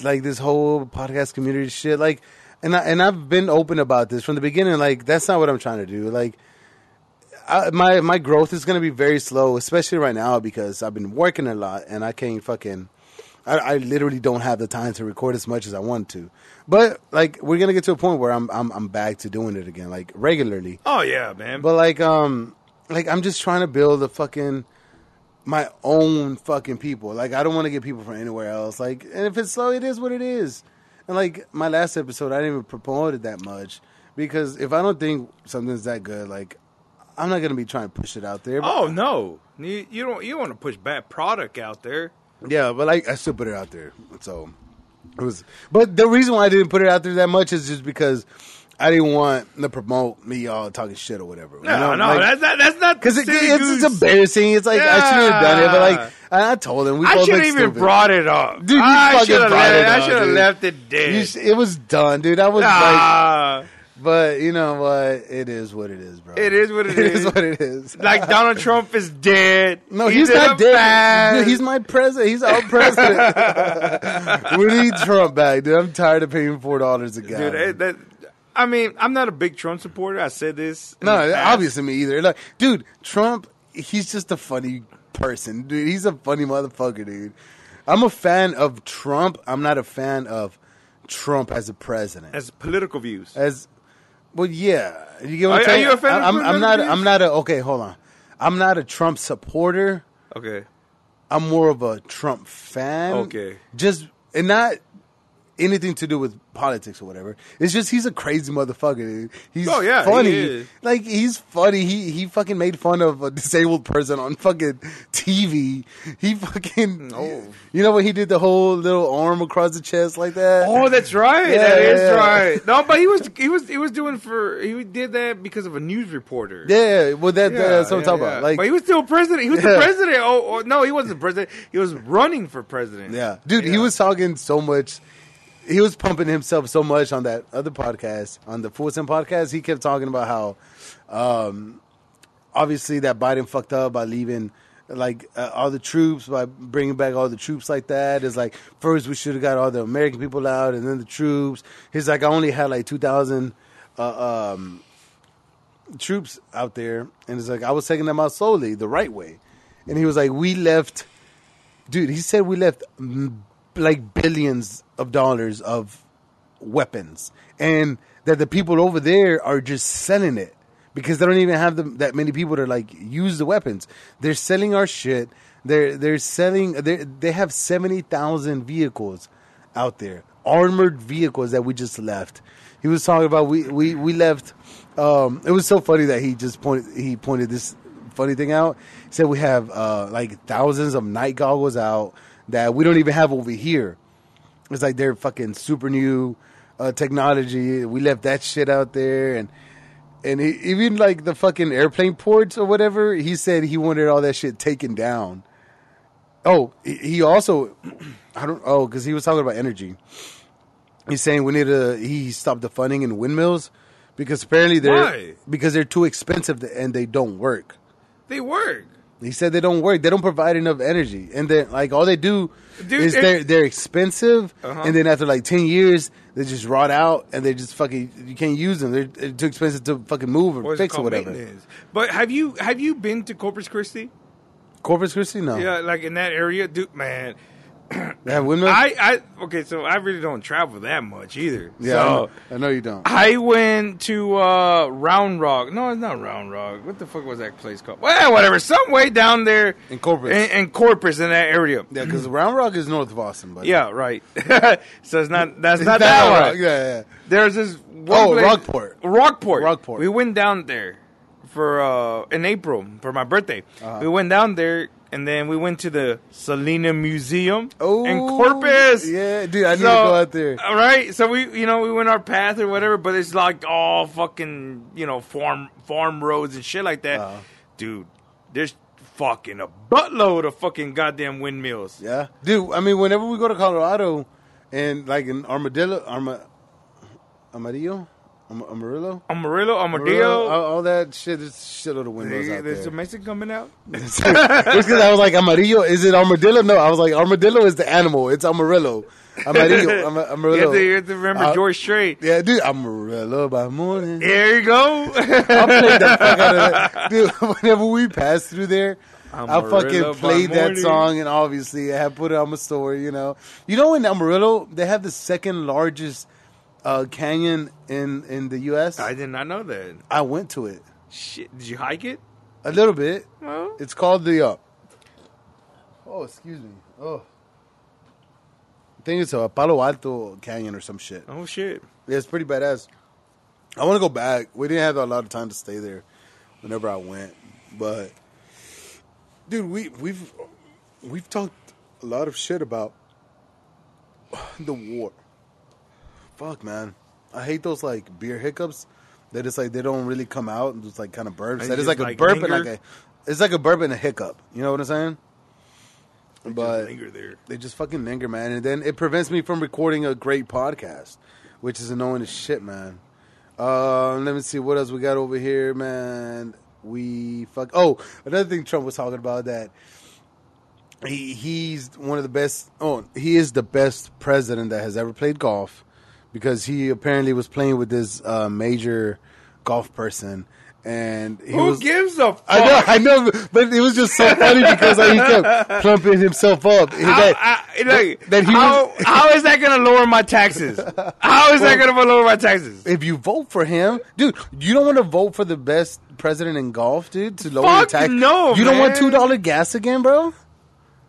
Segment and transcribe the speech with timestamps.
[0.03, 1.99] like this whole podcast community shit.
[1.99, 2.21] Like,
[2.63, 4.77] and I, and I've been open about this from the beginning.
[4.77, 6.09] Like that's not what I'm trying to do.
[6.09, 6.37] Like.
[7.49, 11.15] I, my my growth is gonna be very slow, especially right now because I've been
[11.15, 12.89] working a lot and I can't fucking
[13.47, 16.29] I, I literally don't have the time to record as much as I want to.
[16.67, 19.55] But like we're gonna get to a point where I'm I'm I'm back to doing
[19.55, 20.79] it again, like regularly.
[20.85, 21.61] Oh yeah, man.
[21.61, 22.55] But like um
[22.89, 24.65] like I'm just trying to build a fucking
[25.45, 27.13] my own fucking people.
[27.13, 28.79] Like I don't want to get people from anywhere else.
[28.79, 30.63] Like and if it's slow, it is what it is.
[31.07, 33.81] And like my last episode, I didn't even promote it that much
[34.15, 36.57] because if I don't think something's that good, like
[37.17, 38.59] I'm not gonna be trying to push it out there.
[38.63, 42.11] oh no, you, you don't you want to push bad product out there.
[42.47, 43.93] Yeah, but like I still put it out there.
[44.19, 44.53] So
[45.17, 47.67] it was but the reason why I didn't put it out there that much is
[47.67, 48.25] just because
[48.79, 51.59] I didn't want to promote me all talking shit or whatever.
[51.63, 54.51] No, no, that's not that's not because it, it's, it's embarrassing.
[54.53, 57.35] It's like I shouldn't have done it, but like I, told him we I should
[57.35, 57.79] have even stupid.
[57.79, 58.59] brought it up.
[58.59, 61.13] Dude, you I fucking should have brought left, it I should have left it dead.
[61.15, 62.39] You sh- it was done, dude.
[62.39, 63.63] I was like, Ah,
[63.99, 65.23] but you know what?
[65.31, 66.35] It is what it is, bro.
[66.37, 67.25] It is what it it is is.
[67.25, 67.97] what it is.
[67.97, 69.81] like Donald Trump is dead.
[69.89, 70.73] No, He he's not dead.
[70.73, 72.29] bad- he's my president.
[72.29, 73.17] He's our president.
[74.59, 75.79] we need Trump back, dude.
[75.79, 77.51] I'm tired of paying four dollars a gallon.
[77.53, 77.79] dude.
[77.79, 77.95] That,
[78.57, 80.19] I mean, I'm not a big Trump supporter.
[80.19, 80.95] I said this.
[81.01, 82.21] no, obviously me either.
[82.21, 84.83] Like, dude, Trump, he's just a funny
[85.13, 85.87] person, dude.
[85.87, 87.33] He's a funny motherfucker, dude.
[87.87, 89.37] I'm a fan of Trump.
[89.47, 90.59] I'm not a fan of
[91.07, 92.35] Trump as a president.
[92.35, 93.37] as political views.
[93.37, 93.67] As
[94.33, 95.05] well, yeah.
[95.23, 96.79] You get what I'm are you a fan of I'm, I'm not.
[96.79, 96.89] views?
[96.89, 97.31] I'm not a.
[97.31, 97.95] Okay, hold on.
[98.39, 100.03] I'm not a Trump supporter.
[100.35, 100.65] Okay.
[101.29, 103.13] I'm more of a Trump fan.
[103.13, 103.57] Okay.
[103.75, 104.75] Just and not
[105.59, 107.35] anything to do with politics or whatever.
[107.59, 109.29] It's just he's a crazy motherfucker.
[109.53, 110.31] He's Oh, yeah, funny.
[110.31, 110.67] he is.
[110.81, 111.85] Like he's funny.
[111.85, 114.79] He he fucking made fun of a disabled person on fucking
[115.11, 115.83] TV.
[116.19, 117.43] He fucking Oh.
[117.73, 120.65] You know when he did the whole little arm across the chest like that?
[120.67, 121.49] Oh, that's right.
[121.49, 122.09] Yeah, that is yeah.
[122.11, 122.67] right.
[122.67, 125.75] No, but he was he was he was doing for he did that because of
[125.75, 126.65] a news reporter.
[126.67, 128.27] Yeah, well that Yeah, that's what I'm talking yeah.
[128.29, 128.43] about.
[128.43, 129.43] Like but he was still president.
[129.43, 129.73] He was Yeah.
[129.73, 130.17] the president.
[130.21, 131.49] Oh, oh, no, he wasn't president.
[131.71, 133.13] He was running for president.
[133.13, 134.99] Yeah, dude, he was talking so much.
[135.67, 139.51] He was pumping himself so much on that other podcast, on the Full Send podcast.
[139.51, 140.55] He kept talking about how,
[141.09, 141.81] um,
[142.53, 144.51] obviously that Biden fucked up by leaving
[144.89, 148.23] like uh, all the troops by bringing back all the troops like that.
[148.23, 151.05] It's like first we should have got all the American people out and then the
[151.05, 151.63] troops.
[151.91, 153.53] He's like I only had like two thousand.
[153.99, 154.83] Uh, um,
[155.97, 159.39] troops out there and it's like I was taking them out slowly the right way
[159.87, 161.05] and he was like we left
[161.89, 162.83] dude he said we left
[163.75, 166.03] like billions of dollars of
[166.59, 167.31] weapons.
[167.59, 170.53] And that the people over there are just selling it.
[170.93, 173.87] Because they don't even have the, that many people to like use the weapons.
[174.19, 175.29] They're selling our shit.
[175.63, 179.29] They're they're selling they they have 70,000 vehicles
[179.75, 180.23] out there.
[180.43, 182.41] Armored vehicles that we just left.
[182.81, 184.53] He was talking about we we we left
[184.97, 187.75] um it was so funny that he just pointed he pointed this
[188.15, 188.75] funny thing out.
[189.05, 192.13] He said we have uh like thousands of night goggles out
[192.49, 193.97] that we don't even have over here
[194.71, 196.35] it's like they're fucking super new
[196.79, 197.85] uh, technology.
[197.85, 199.49] We left that shit out there, and
[200.23, 203.13] and he, even like the fucking airplane ports or whatever.
[203.13, 205.43] He said he wanted all that shit taken down.
[206.45, 207.75] Oh, he- also,
[208.35, 208.61] I don't.
[208.65, 209.95] Oh, because he was talking about energy.
[211.09, 211.97] He's saying we need to.
[211.97, 213.71] He stopped the funding in windmills
[214.17, 215.33] because apparently they're Why?
[215.49, 217.77] because they're too expensive and they don't work.
[218.27, 218.85] They work.
[219.21, 220.01] He said they don't work.
[220.03, 222.51] They don't provide enough energy, and then like all they do
[222.85, 224.83] Dude, is they're they're expensive, Uh-huh.
[224.85, 228.35] and then after like ten years, they just rot out, and they just fucking you
[228.35, 228.91] can't use them.
[228.91, 231.35] They're, they're too expensive to fucking move or What fix or whatever.
[231.93, 234.09] But have you have you been to Corpus Christi?
[234.83, 236.93] Corpus Christi, no, Yeah, like in that area, dude.
[236.95, 237.35] Man,
[238.23, 238.73] they have windmills.
[238.75, 239.63] I I okay.
[239.63, 241.71] So I really don't travel that much either.
[241.79, 243.01] yeah, So, I, know, I know you don't.
[243.07, 245.71] I went to uh, Round Rock.
[245.71, 246.85] No, it's not Round Rock.
[246.85, 248.01] What the fuck was that place called?
[248.01, 248.59] Well, whatever.
[248.59, 250.31] Some way down there In Corpus.
[250.31, 251.85] in, in Corpus, in that area.
[251.91, 254.21] yeah, because Round Rock is north of Austin, but Yeah, right.
[255.03, 255.61] so it's not.
[255.61, 256.41] That's not that one.
[256.41, 257.03] Rock, Yeah, yeah.
[257.29, 257.75] There's this.
[257.77, 258.97] One Oh, place- Rockport.
[259.03, 259.63] Rockport.
[259.63, 259.99] Rockport.
[259.99, 260.97] We went down there
[261.47, 263.63] for uh, in April for my birthday.
[263.81, 263.99] Uh-huh.
[264.01, 264.89] We went down there.
[265.11, 269.07] And then we went to the Selena Museum Oh, in Corpus.
[269.09, 270.57] Yeah, dude, I need to go out there.
[270.63, 273.63] All right, so we, you know, we went our path or whatever, but it's like
[273.65, 277.19] all fucking, you know, farm farm roads and shit like that.
[277.21, 277.37] Uh-huh.
[277.77, 278.07] Dude,
[278.53, 278.75] there's
[279.15, 282.01] fucking a buttload of fucking goddamn windmills.
[282.01, 282.73] Yeah, dude.
[282.73, 284.27] I mean, whenever we go to Colorado,
[284.71, 286.41] and like in Armadillo, Arma,
[287.53, 288.07] Amarillo,
[288.49, 291.39] Am- Amarillo, Amarillo, all, all that shit.
[291.39, 292.87] There's a shitload of windows Hey, out there's there.
[292.89, 293.69] a Mexican coming out.
[293.93, 295.81] It's because I was like Amarillo.
[295.81, 296.61] Is it Armadillo?
[296.61, 298.29] No, I was like Armadillo is the animal.
[298.29, 299.03] It's Amarillo.
[299.45, 299.91] Amarillo.
[300.07, 300.57] Am- You Amarillo.
[300.59, 302.19] have, to, you have to remember Uh, George Strait.
[302.21, 302.61] Yeah, dude.
[302.61, 304.19] Amarillo by morning.
[304.19, 305.11] There you go.
[305.15, 307.31] I played the fuck out of that, dude.
[307.61, 308.97] Whenever we pass through there,
[309.33, 310.81] I Amarillo fucking by played that morning.
[310.81, 313.03] song, and obviously I have put it on my story.
[313.03, 313.35] You know,
[313.67, 316.27] you know in Amarillo they have the second largest
[316.85, 318.99] uh, canyon in in the U.S.
[318.99, 319.95] I did not know that.
[320.09, 322.19] I went to it Shit, did you hike it?
[322.63, 323.25] a little bit.
[323.41, 324.41] Well, It's called the.
[324.45, 324.55] Uh,
[326.05, 326.71] oh, excuse me.
[326.99, 327.21] Oh,
[328.99, 331.23] I think it's a Palo Alto Canyon or some shit.
[331.29, 331.81] oh shit.
[332.07, 332.87] Yeah, it's pretty badass.
[333.77, 334.49] I want to go back.
[334.53, 336.03] We didn't have a lot of time to stay there
[336.61, 337.35] whenever I went,
[337.77, 338.11] but
[339.47, 340.33] dude, we we've
[341.03, 342.93] we've talked a lot of shit about
[344.59, 345.11] the war.
[346.37, 346.93] Fuck, man,
[347.33, 348.85] I hate those like beer hiccups.
[349.33, 351.61] That it's like they don't really come out and just like kind of burps.
[351.61, 352.79] They That is just, like a like, burp and like a
[353.25, 354.41] it's like a burp and a hiccup.
[354.53, 355.17] You know what I'm saying?
[356.43, 357.35] Just But linger there.
[357.47, 358.51] they just fucking linger, man.
[358.53, 361.17] And then it prevents me from recording a great podcast,
[361.59, 362.99] which is annoying as shit, man.
[363.59, 366.53] Uh, let me see what else we got over here, man.
[366.83, 367.71] We fuck.
[367.73, 369.71] Oh, another thing Trump was talking about that
[371.05, 372.69] he he's one of the best.
[372.79, 375.83] Oh, he is the best president that has ever played golf
[376.33, 379.19] because he apparently was playing with this uh, major
[379.63, 380.45] golf person,
[380.85, 381.79] and he Who was.
[381.79, 382.43] gives a fuck?
[382.47, 386.19] I know, I know, but it was just so funny because like, he kept plumping
[386.19, 386.93] himself up.
[386.93, 390.21] How, That- I, like, that he how, was- how is that going to lower my
[390.21, 390.79] taxes?
[391.19, 392.85] How is that going to lower my taxes?
[392.87, 396.57] if you vote for him, dude, you don't want to vote for the best president
[396.57, 398.13] in golf, dude, to lower Fuck your tax.
[398.13, 400.33] no, you don't want two dollar gas again, bro.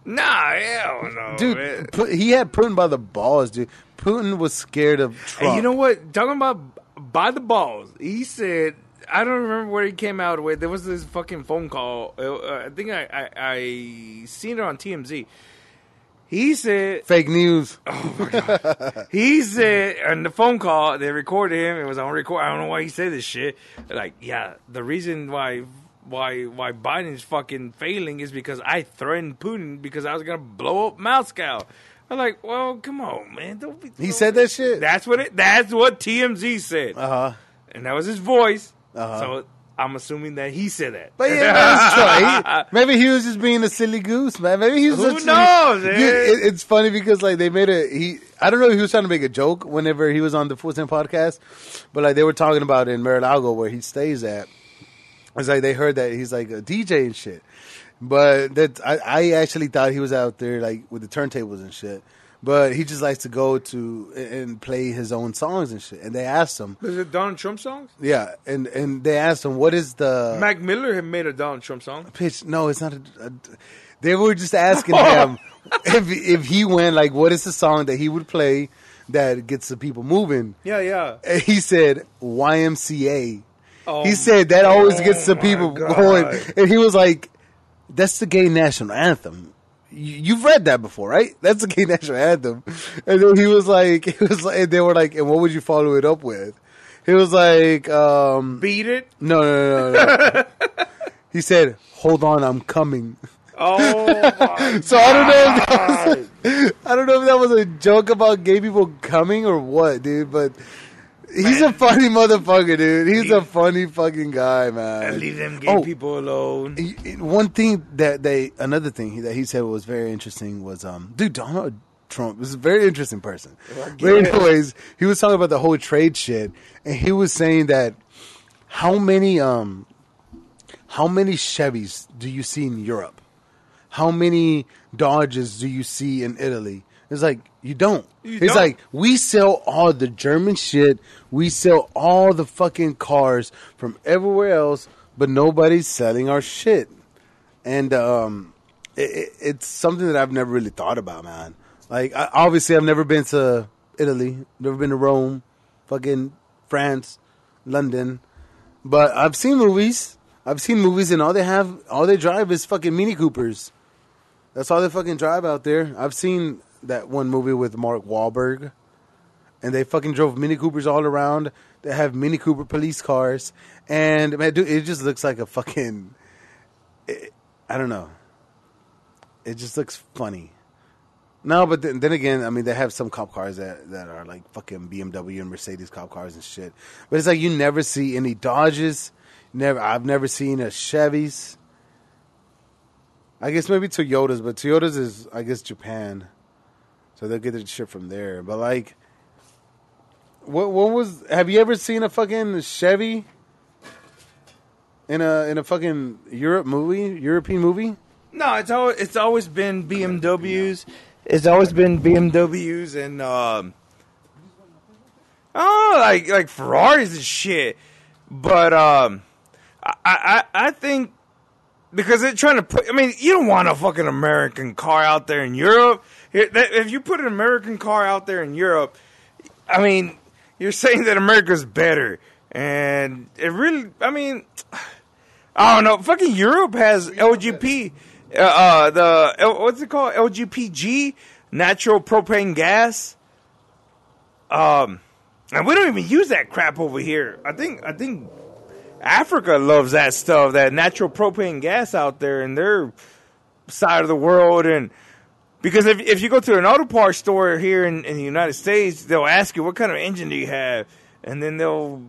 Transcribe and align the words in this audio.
Nah, 0.05 0.53
hell 0.55 1.11
no, 1.15 1.35
Dude, 1.37 1.57
man. 1.59 1.87
Pu- 1.93 2.07
he 2.07 2.31
had 2.31 2.51
Putin 2.53 2.75
by 2.75 2.87
the 2.87 2.97
balls, 2.99 3.51
dude. 3.51 3.69
Putin 3.99 4.39
was 4.39 4.55
scared 4.55 5.01
of 5.01 5.17
Trump. 5.27 5.43
And 5.43 5.57
you 5.57 5.63
know 5.63 5.73
what? 5.73 6.13
Talking 6.15 6.37
about 6.37 7.13
by 7.13 7.31
the 7.31 7.41
balls, 7.41 7.91
he 8.01 8.25
said. 8.25 8.77
I 9.11 9.25
don't 9.25 9.43
remember 9.43 9.73
where 9.73 9.87
he 9.87 9.93
came 9.93 10.21
out 10.21 10.43
with. 10.43 10.61
There 10.61 10.69
was 10.69 10.85
this 10.85 11.03
fucking 11.03 11.45
phone 11.45 11.71
call. 11.71 12.15
Uh, 12.19 12.67
I 12.67 12.69
think 12.69 12.91
I, 12.91 13.05
I 13.11 13.29
I 13.37 14.25
seen 14.27 14.59
it 14.59 14.61
on 14.61 14.77
TMZ. 14.77 15.25
He 16.29 16.55
said 16.55 17.07
fake 17.07 17.27
news. 17.27 17.79
he 19.11 19.41
said 19.43 19.97
on 20.07 20.25
the 20.25 20.31
phone 20.31 20.59
call 20.59 20.99
they 20.99 21.11
recorded 21.11 21.59
him. 21.59 21.79
It 21.79 21.89
was 21.89 21.97
on 21.97 22.13
record. 22.13 22.43
I 22.43 22.51
don't 22.51 22.59
know 22.59 22.67
why 22.67 22.83
he 22.83 22.91
said 22.91 23.13
this 23.13 23.25
shit. 23.25 23.57
Like, 23.89 24.13
yeah, 24.21 24.55
the 24.69 24.85
reason 24.85 25.31
why 25.31 25.65
why 26.05 26.45
why 26.45 26.73
Biden's 26.73 27.23
fucking 27.23 27.73
failing 27.73 28.21
is 28.21 28.31
because 28.31 28.61
I 28.61 28.83
threatened 28.83 29.41
Putin 29.41 29.81
because 29.81 30.05
I 30.05 30.13
was 30.13 30.23
gonna 30.23 30.37
blow 30.37 30.89
up 30.89 30.99
Moscow. 30.99 31.61
I'm 32.11 32.17
like, 32.19 32.43
well, 32.43 32.77
come 32.77 33.01
on, 33.01 33.35
man. 33.35 33.59
Don't 33.59 33.81
be. 33.81 33.91
He 33.99 34.13
said 34.13 34.35
that 34.37 34.51
shit. 34.51 34.81
That's 34.81 35.07
what 35.07 35.21
it. 35.21 35.37
That's 35.37 35.73
what 35.73 36.01
TMZ 36.01 36.61
said, 36.61 36.97
Uh 36.97 37.09
huh. 37.09 37.33
and 37.73 37.85
that 37.87 37.93
was 37.93 38.07
his 38.07 38.19
voice. 38.19 38.73
Uh-huh. 38.95 39.21
So 39.21 39.45
I'm 39.79 39.95
assuming 39.95 40.37
that 40.37 40.51
he 40.53 40.71
said 40.71 40.95
that. 40.95 41.13
But 41.17 41.31
yeah, 41.31 41.53
that's 41.53 41.95
true. 41.95 42.53
He- 42.53 42.65
maybe 42.73 42.99
he 43.01 43.09
was 43.11 43.25
just 43.25 43.41
being 43.41 43.63
a 43.63 43.69
silly 43.69 44.01
goose, 44.01 44.41
man. 44.41 44.59
Maybe 44.61 44.81
he 44.81 44.91
was. 44.91 44.99
Who 44.99 45.13
just- 45.13 45.27
knows, 45.27 45.85
man? 45.85 45.95
it- 45.95 46.47
it's 46.47 46.63
funny 46.63 46.91
because 46.91 47.21
like 47.23 47.37
they 47.39 47.51
made 47.51 47.69
a 47.69 47.87
he. 47.89 48.19
I 48.41 48.51
don't 48.51 48.61
know 48.61 48.69
if 48.69 48.75
he 48.75 48.81
was 48.81 48.91
trying 48.91 49.03
to 49.05 49.09
make 49.09 49.23
a 49.23 49.29
joke 49.29 49.65
whenever 49.65 50.11
he 50.11 50.21
was 50.21 50.35
on 50.35 50.49
the 50.49 50.57
Full 50.57 50.73
Time 50.73 50.89
podcast, 50.89 51.39
but 51.93 52.03
like 52.05 52.15
they 52.17 52.25
were 52.25 52.33
talking 52.33 52.63
about 52.63 52.89
in 52.89 53.03
Mar-a-Lago 53.03 53.53
where 53.53 53.69
he 53.69 53.81
stays 53.83 54.25
at. 54.25 54.49
It's 55.37 55.47
like 55.49 55.63
they 55.63 55.73
heard 55.75 55.97
that 55.97 56.11
he's 56.13 56.33
like 56.33 56.51
a 56.51 56.61
DJ 56.63 57.07
and 57.07 57.15
shit, 57.15 57.43
but 58.01 58.55
that 58.55 58.81
I, 58.85 58.99
I 59.05 59.31
actually 59.33 59.69
thought 59.69 59.93
he 59.93 60.01
was 60.01 60.13
out 60.13 60.39
there 60.39 60.61
like 60.61 60.85
with 60.91 61.03
the 61.03 61.09
turntables 61.09 61.61
and 61.61 61.73
shit. 61.73 62.03
But 62.41 62.73
he 62.73 62.85
just 62.85 63.03
likes 63.03 63.19
to 63.25 63.29
go 63.29 63.59
to 63.59 64.13
and 64.15 64.61
play 64.61 64.93
his 64.93 65.11
own 65.11 65.35
songs 65.35 65.73
and 65.73 65.83
shit. 65.83 66.01
And 66.03 66.15
they 66.15 66.25
asked 66.25 66.61
him, 66.61 66.77
Is 66.83 66.97
it 66.97 67.11
Donald 67.11 67.37
Trump 67.37 67.59
songs? 67.59 67.91
yeah, 68.01 68.35
and 68.47 68.69
and 68.69 69.03
they 69.03 69.19
asked 69.19 69.45
him, 69.45 69.57
what 69.57 69.75
is 69.75 69.95
the 69.95 70.37
Mac 70.39 70.61
Miller 70.61 70.95
had 70.95 71.05
made 71.05 71.27
a 71.27 71.33
Donald 71.33 71.63
Trump 71.63 71.83
song. 71.83 72.05
pitch. 72.13 72.45
No, 72.45 72.69
it's 72.69 72.81
not. 72.81 72.93
A, 72.93 73.01
a, 73.21 73.33
they 74.03 74.15
were 74.15 74.37
just 74.37 74.55
asking 74.55 74.95
him 75.17 75.39
if 75.85 76.09
if 76.09 76.45
he 76.45 76.65
went 76.65 76.95
like, 76.95 77.13
what 77.13 77.33
is 77.33 77.43
the 77.43 77.51
song 77.51 77.87
that 77.87 77.97
he 77.97 78.09
would 78.09 78.29
play 78.29 78.69
that 79.09 79.49
gets 79.49 79.67
the 79.67 79.77
people 79.77 80.05
moving? 80.05 80.55
Yeah, 80.63 80.79
yeah. 80.79 81.17
And 81.25 81.43
he 81.43 81.59
said 81.59 82.07
YMCA. 82.23 83.43
Oh, 83.89 84.05
he 84.05 84.13
said 84.13 84.51
that 84.51 84.65
always 84.65 85.01
gets 85.01 85.27
the 85.27 85.35
people 85.35 85.71
God. 85.71 85.97
going, 85.97 86.41
and 86.57 86.69
he 86.69 86.77
was 86.77 86.95
like, 86.95 87.31
"That's 87.89 88.19
the 88.19 88.27
gay 88.27 88.49
national 88.49 88.93
anthem." 88.93 89.53
You- 89.91 90.17
You've 90.35 90.45
read 90.45 90.67
that 90.67 90.83
before, 90.83 91.09
right? 91.09 91.35
That's 91.41 91.63
the 91.63 91.67
gay 91.69 91.85
national 91.95 92.17
anthem. 92.19 92.63
And 93.07 93.23
then 93.23 93.37
he 93.37 93.47
was 93.47 93.67
like, 93.67 94.05
he 94.19 94.25
was 94.25 94.45
like, 94.45 94.59
and 94.61 94.71
they 94.71 94.81
were 94.81 94.95
like, 94.95 95.15
and 95.15 95.29
what 95.29 95.41
would 95.41 95.53
you 95.53 95.61
follow 95.63 95.95
it 95.95 96.05
up 96.05 96.23
with? 96.23 96.55
He 97.07 97.15
was 97.15 97.33
like, 97.33 97.89
um, 97.89 98.61
Beat 98.61 98.87
it. 98.87 99.09
no, 99.21 99.41
no, 99.41 99.93
no, 99.93 99.93
no. 99.93 100.31
no. 100.33 100.45
he 101.33 101.41
said, 101.41 101.77
"Hold 101.95 102.23
on, 102.23 102.45
I'm 102.45 102.61
coming." 102.61 103.17
Oh, 103.61 104.07
So 104.83 104.97
I 104.99 105.13
don't 105.13 105.27
know. 105.27 105.45
If 105.57 105.67
that 105.67 106.07
was, 106.45 106.73
I 106.87 106.95
don't 106.97 107.07
know 107.07 107.21
if 107.23 107.27
that 107.27 107.39
was 107.39 107.51
a 107.53 107.65
joke 107.65 108.11
about 108.11 108.45
gay 108.45 108.61
people 108.61 108.93
coming 109.01 109.47
or 109.47 109.59
what, 109.59 110.03
dude. 110.03 110.31
But 110.31 110.53
he's 111.35 111.61
a 111.61 111.73
funny 111.73 112.09
motherfucker, 112.09 112.77
dude. 112.77 113.09
He's 113.09 113.31
a 113.31 113.43
funny 113.43 113.87
fucking 113.87 114.31
guy, 114.31 114.71
man. 114.71 115.19
leave 115.21 115.37
them 115.37 115.59
gay 115.59 115.69
Oh. 115.69 115.83
people 115.83 116.19
alone. 116.19 116.77
One 117.19 117.49
thing 117.51 117.87
that 117.95 118.23
they, 118.23 118.53
another 118.59 118.91
thing 118.91 119.23
that 119.23 119.35
he 119.35 119.45
said 119.45 119.63
was 119.63 119.85
very 119.85 120.13
interesting 120.13 120.65
was, 120.65 120.85
um, 120.85 121.13
dude, 121.17 121.33
Donald 121.35 121.75
Trump 122.09 122.41
is 122.41 122.55
a 122.55 122.59
very 122.59 122.87
interesting 122.89 123.21
person. 123.21 123.57
But 124.01 124.15
anyways, 124.15 124.75
he 124.99 125.05
was 125.05 125.21
talking 125.21 125.35
about 125.37 125.51
the 125.51 125.59
whole 125.59 125.77
trade 125.79 126.17
shit, 126.17 126.51
and 126.85 126.95
he 126.95 127.13
was 127.13 127.33
saying 127.33 127.67
that 127.67 127.95
how 128.67 128.99
many, 128.99 129.41
um, 129.41 129.87
how 130.87 131.07
many 131.09 131.33
Chevys 131.35 132.07
do 132.19 132.29
you 132.29 132.43
see 132.43 132.67
in 132.67 132.85
Europe? 132.85 133.21
How 133.91 134.11
many 134.11 134.67
Dodges 134.95 135.59
do 135.61 135.69
you 135.69 135.83
see 135.83 136.23
in 136.23 136.37
Italy? 136.39 136.85
It's 137.11 137.23
like 137.23 137.41
you 137.63 137.75
don't. 137.75 138.07
You 138.23 138.37
it's 138.37 138.47
don't. 138.47 138.57
like 138.57 138.79
we 138.93 139.17
sell 139.17 139.63
all 139.67 139.93
the 139.93 140.09
German 140.09 140.57
shit. 140.57 140.99
We 141.31 141.49
sell 141.49 141.91
all 141.95 142.35
the 142.35 142.45
fucking 142.45 142.97
cars 142.97 143.51
from 143.77 143.99
everywhere 144.05 144.53
else, 144.53 144.89
but 145.17 145.31
nobody's 145.31 145.87
selling 145.87 146.29
our 146.29 146.43
shit. 146.43 146.91
And 147.65 147.93
um, 147.95 148.53
it, 148.97 149.11
it, 149.11 149.33
it's 149.41 149.67
something 149.67 150.07
that 150.07 150.17
I've 150.17 150.33
never 150.33 150.51
really 150.51 150.71
thought 150.71 150.99
about, 150.99 151.25
man. 151.25 151.55
Like, 151.89 152.15
I, 152.15 152.29
obviously, 152.33 152.77
I've 152.77 152.83
never 152.83 153.05
been 153.05 153.25
to 153.25 153.69
Italy, 153.99 154.39
never 154.61 154.77
been 154.77 154.91
to 154.91 154.97
Rome, 154.97 155.43
fucking 155.87 156.33
France, 156.69 157.19
London, 157.65 158.21
but 158.85 159.17
I've 159.17 159.37
seen 159.37 159.57
movies. 159.57 160.17
I've 160.45 160.61
seen 160.61 160.79
movies, 160.79 161.11
and 161.11 161.21
all 161.21 161.33
they 161.33 161.43
have, 161.43 161.79
all 161.91 162.07
they 162.07 162.17
drive 162.17 162.51
is 162.53 162.65
fucking 162.65 162.95
Mini 162.95 163.15
Coopers. 163.15 163.73
That's 164.55 164.71
all 164.71 164.81
they 164.81 164.89
fucking 164.89 165.19
drive 165.19 165.45
out 165.45 165.65
there. 165.65 165.95
I've 165.97 166.15
seen 166.15 166.61
that 166.83 167.09
one 167.09 167.29
movie 167.29 167.53
with 167.53 167.77
Mark 167.77 168.05
Wahlberg, 168.05 168.73
and 169.63 169.75
they 169.75 169.85
fucking 169.85 170.13
drove 170.13 170.39
Mini 170.39 170.57
Coopers 170.57 170.87
all 170.87 171.01
around. 171.01 171.51
They 171.83 171.95
have 171.95 172.15
Mini 172.15 172.39
Cooper 172.39 172.65
police 172.65 173.03
cars, 173.03 173.53
and 173.89 174.37
man, 174.39 174.55
dude, 174.55 174.69
it 174.69 174.83
just 174.83 175.03
looks 175.03 175.25
like 175.25 175.39
a 175.39 175.47
fucking. 175.47 176.15
It, 177.07 177.33
I 177.69 177.79
don't 177.79 177.89
know. 177.89 178.11
It 179.45 179.57
just 179.57 179.77
looks 179.77 179.97
funny. 180.15 180.53
No, 181.45 181.67
but 181.67 181.83
then, 181.83 182.01
then 182.01 182.13
again, 182.13 182.45
I 182.45 182.51
mean, 182.51 182.65
they 182.65 182.75
have 182.75 182.93
some 182.93 183.11
cop 183.11 183.33
cars 183.33 183.57
that, 183.57 183.91
that 183.91 184.09
are 184.09 184.25
like 184.25 184.51
fucking 184.53 184.89
BMW 184.89 185.41
and 185.41 185.49
Mercedes 185.49 185.89
cop 185.89 186.11
cars 186.11 186.35
and 186.35 186.43
shit. 186.43 186.73
But 187.09 187.17
it's 187.19 187.27
like 187.27 187.41
you 187.41 187.51
never 187.51 187.83
see 187.83 188.17
any 188.17 188.35
Dodges. 188.35 189.13
Never, 189.53 189.81
I've 189.81 190.05
never 190.05 190.29
seen 190.29 190.61
a 190.61 190.67
Chevys. 190.67 191.57
I 193.41 193.53
guess 193.53 193.69
maybe 193.69 193.89
Toyotas, 193.89 194.43
but 194.43 194.57
Toyotas 194.57 194.99
is 194.99 195.29
I 195.33 195.43
guess 195.43 195.63
Japan, 195.63 196.27
so 197.19 197.27
they'll 197.27 197.39
get 197.39 197.53
their 197.53 197.67
shit 197.67 197.89
from 197.89 198.09
there. 198.09 198.43
But 198.43 198.59
like, 198.59 198.95
what 200.45 200.71
what 200.71 200.91
was? 200.93 201.25
Have 201.29 201.51
you 201.51 201.61
ever 201.61 201.75
seen 201.75 202.03
a 202.05 202.09
fucking 202.09 202.61
Chevy 202.61 203.25
in 205.09 205.21
a 205.21 205.45
in 205.47 205.59
a 205.59 205.65
fucking 205.65 206.19
Europe 206.31 206.67
movie, 206.67 207.21
European 207.21 207.61
movie? 207.61 207.97
No, 208.31 208.55
it's 208.55 208.71
always 208.71 208.97
it's 208.99 209.17
always 209.17 209.49
been 209.49 209.89
BMWs. 209.89 210.85
It's 211.25 211.47
always 211.47 211.73
been 211.73 212.01
BMWs 212.01 212.95
and 212.95 213.21
um, 213.21 213.75
oh, 215.57 215.97
like 215.99 216.29
like 216.29 216.49
Ferraris 216.49 217.15
and 217.15 217.23
shit. 217.23 217.77
But 218.31 218.73
um, 218.73 219.23
I 219.83 219.97
I 220.05 220.45
I 220.55 220.71
think 220.71 221.13
because 221.93 222.21
they're 222.21 222.33
trying 222.33 222.57
to 222.57 222.63
put. 222.63 222.89
I 222.89 222.93
mean, 222.93 223.13
you 223.19 223.33
don't 223.33 223.47
want 223.47 223.69
a 223.69 223.75
fucking 223.75 224.07
American 224.07 224.75
car 224.75 225.03
out 225.03 225.27
there 225.27 225.43
in 225.43 225.55
Europe. 225.55 226.05
If 226.33 226.91
you 226.91 227.01
put 227.01 227.21
an 227.21 227.27
American 227.27 227.79
car 227.79 228.05
out 228.05 228.27
there 228.27 228.43
in 228.43 228.55
Europe, 228.55 228.97
I 229.69 229.83
mean, 229.83 230.19
you're 230.59 230.73
saying 230.73 231.05
that 231.05 231.17
America's 231.17 231.65
better, 231.65 232.19
and 232.53 233.29
it 233.37 233.49
really. 233.49 233.91
I 234.01 234.11
mean, 234.11 234.45
I 235.57 235.75
don't 235.75 235.85
know. 235.85 235.99
Fucking 235.99 236.35
Europe 236.35 236.75
has 236.75 237.11
LGP. 237.11 237.93
Uh, 238.35 238.41
uh, 238.41 238.91
the 238.91 239.57
what's 239.59 239.81
it 239.81 239.89
called? 239.89 240.15
LGPG, 240.15 241.15
natural 241.51 242.01
propane 242.01 242.55
gas. 242.55 243.17
Um, 244.51 245.01
and 245.53 245.67
we 245.67 245.75
don't 245.75 245.89
even 245.89 246.09
use 246.09 246.29
that 246.29 246.51
crap 246.51 246.79
over 246.79 246.99
here. 246.99 247.39
I 247.45 247.53
think 247.53 247.85
I 247.85 247.93
think 247.93 248.29
Africa 249.01 249.57
loves 249.59 249.93
that 249.93 250.15
stuff, 250.15 250.53
that 250.53 250.73
natural 250.73 251.09
propane 251.09 251.61
gas 251.61 251.95
out 251.95 252.21
there 252.21 252.43
in 252.43 252.55
their 252.55 252.93
side 253.69 254.03
of 254.03 254.09
the 254.09 254.17
world. 254.17 254.67
And 254.67 254.91
because 255.61 255.87
if, 255.87 256.01
if 256.01 256.21
you 256.21 256.29
go 256.29 256.41
to 256.41 256.59
an 256.59 256.65
auto 256.65 256.85
parts 256.85 257.19
store 257.19 257.59
here 257.59 257.85
in, 257.85 258.05
in 258.05 258.17
the 258.17 258.23
United 258.23 258.53
States, 258.53 259.05
they'll 259.05 259.27
ask 259.27 259.57
you, 259.57 259.65
what 259.65 259.77
kind 259.77 259.91
of 259.91 259.99
engine 259.99 260.29
do 260.29 260.37
you 260.37 260.47
have? 260.47 260.87
And 261.25 261.43
then 261.43 261.57
they'll, 261.57 262.03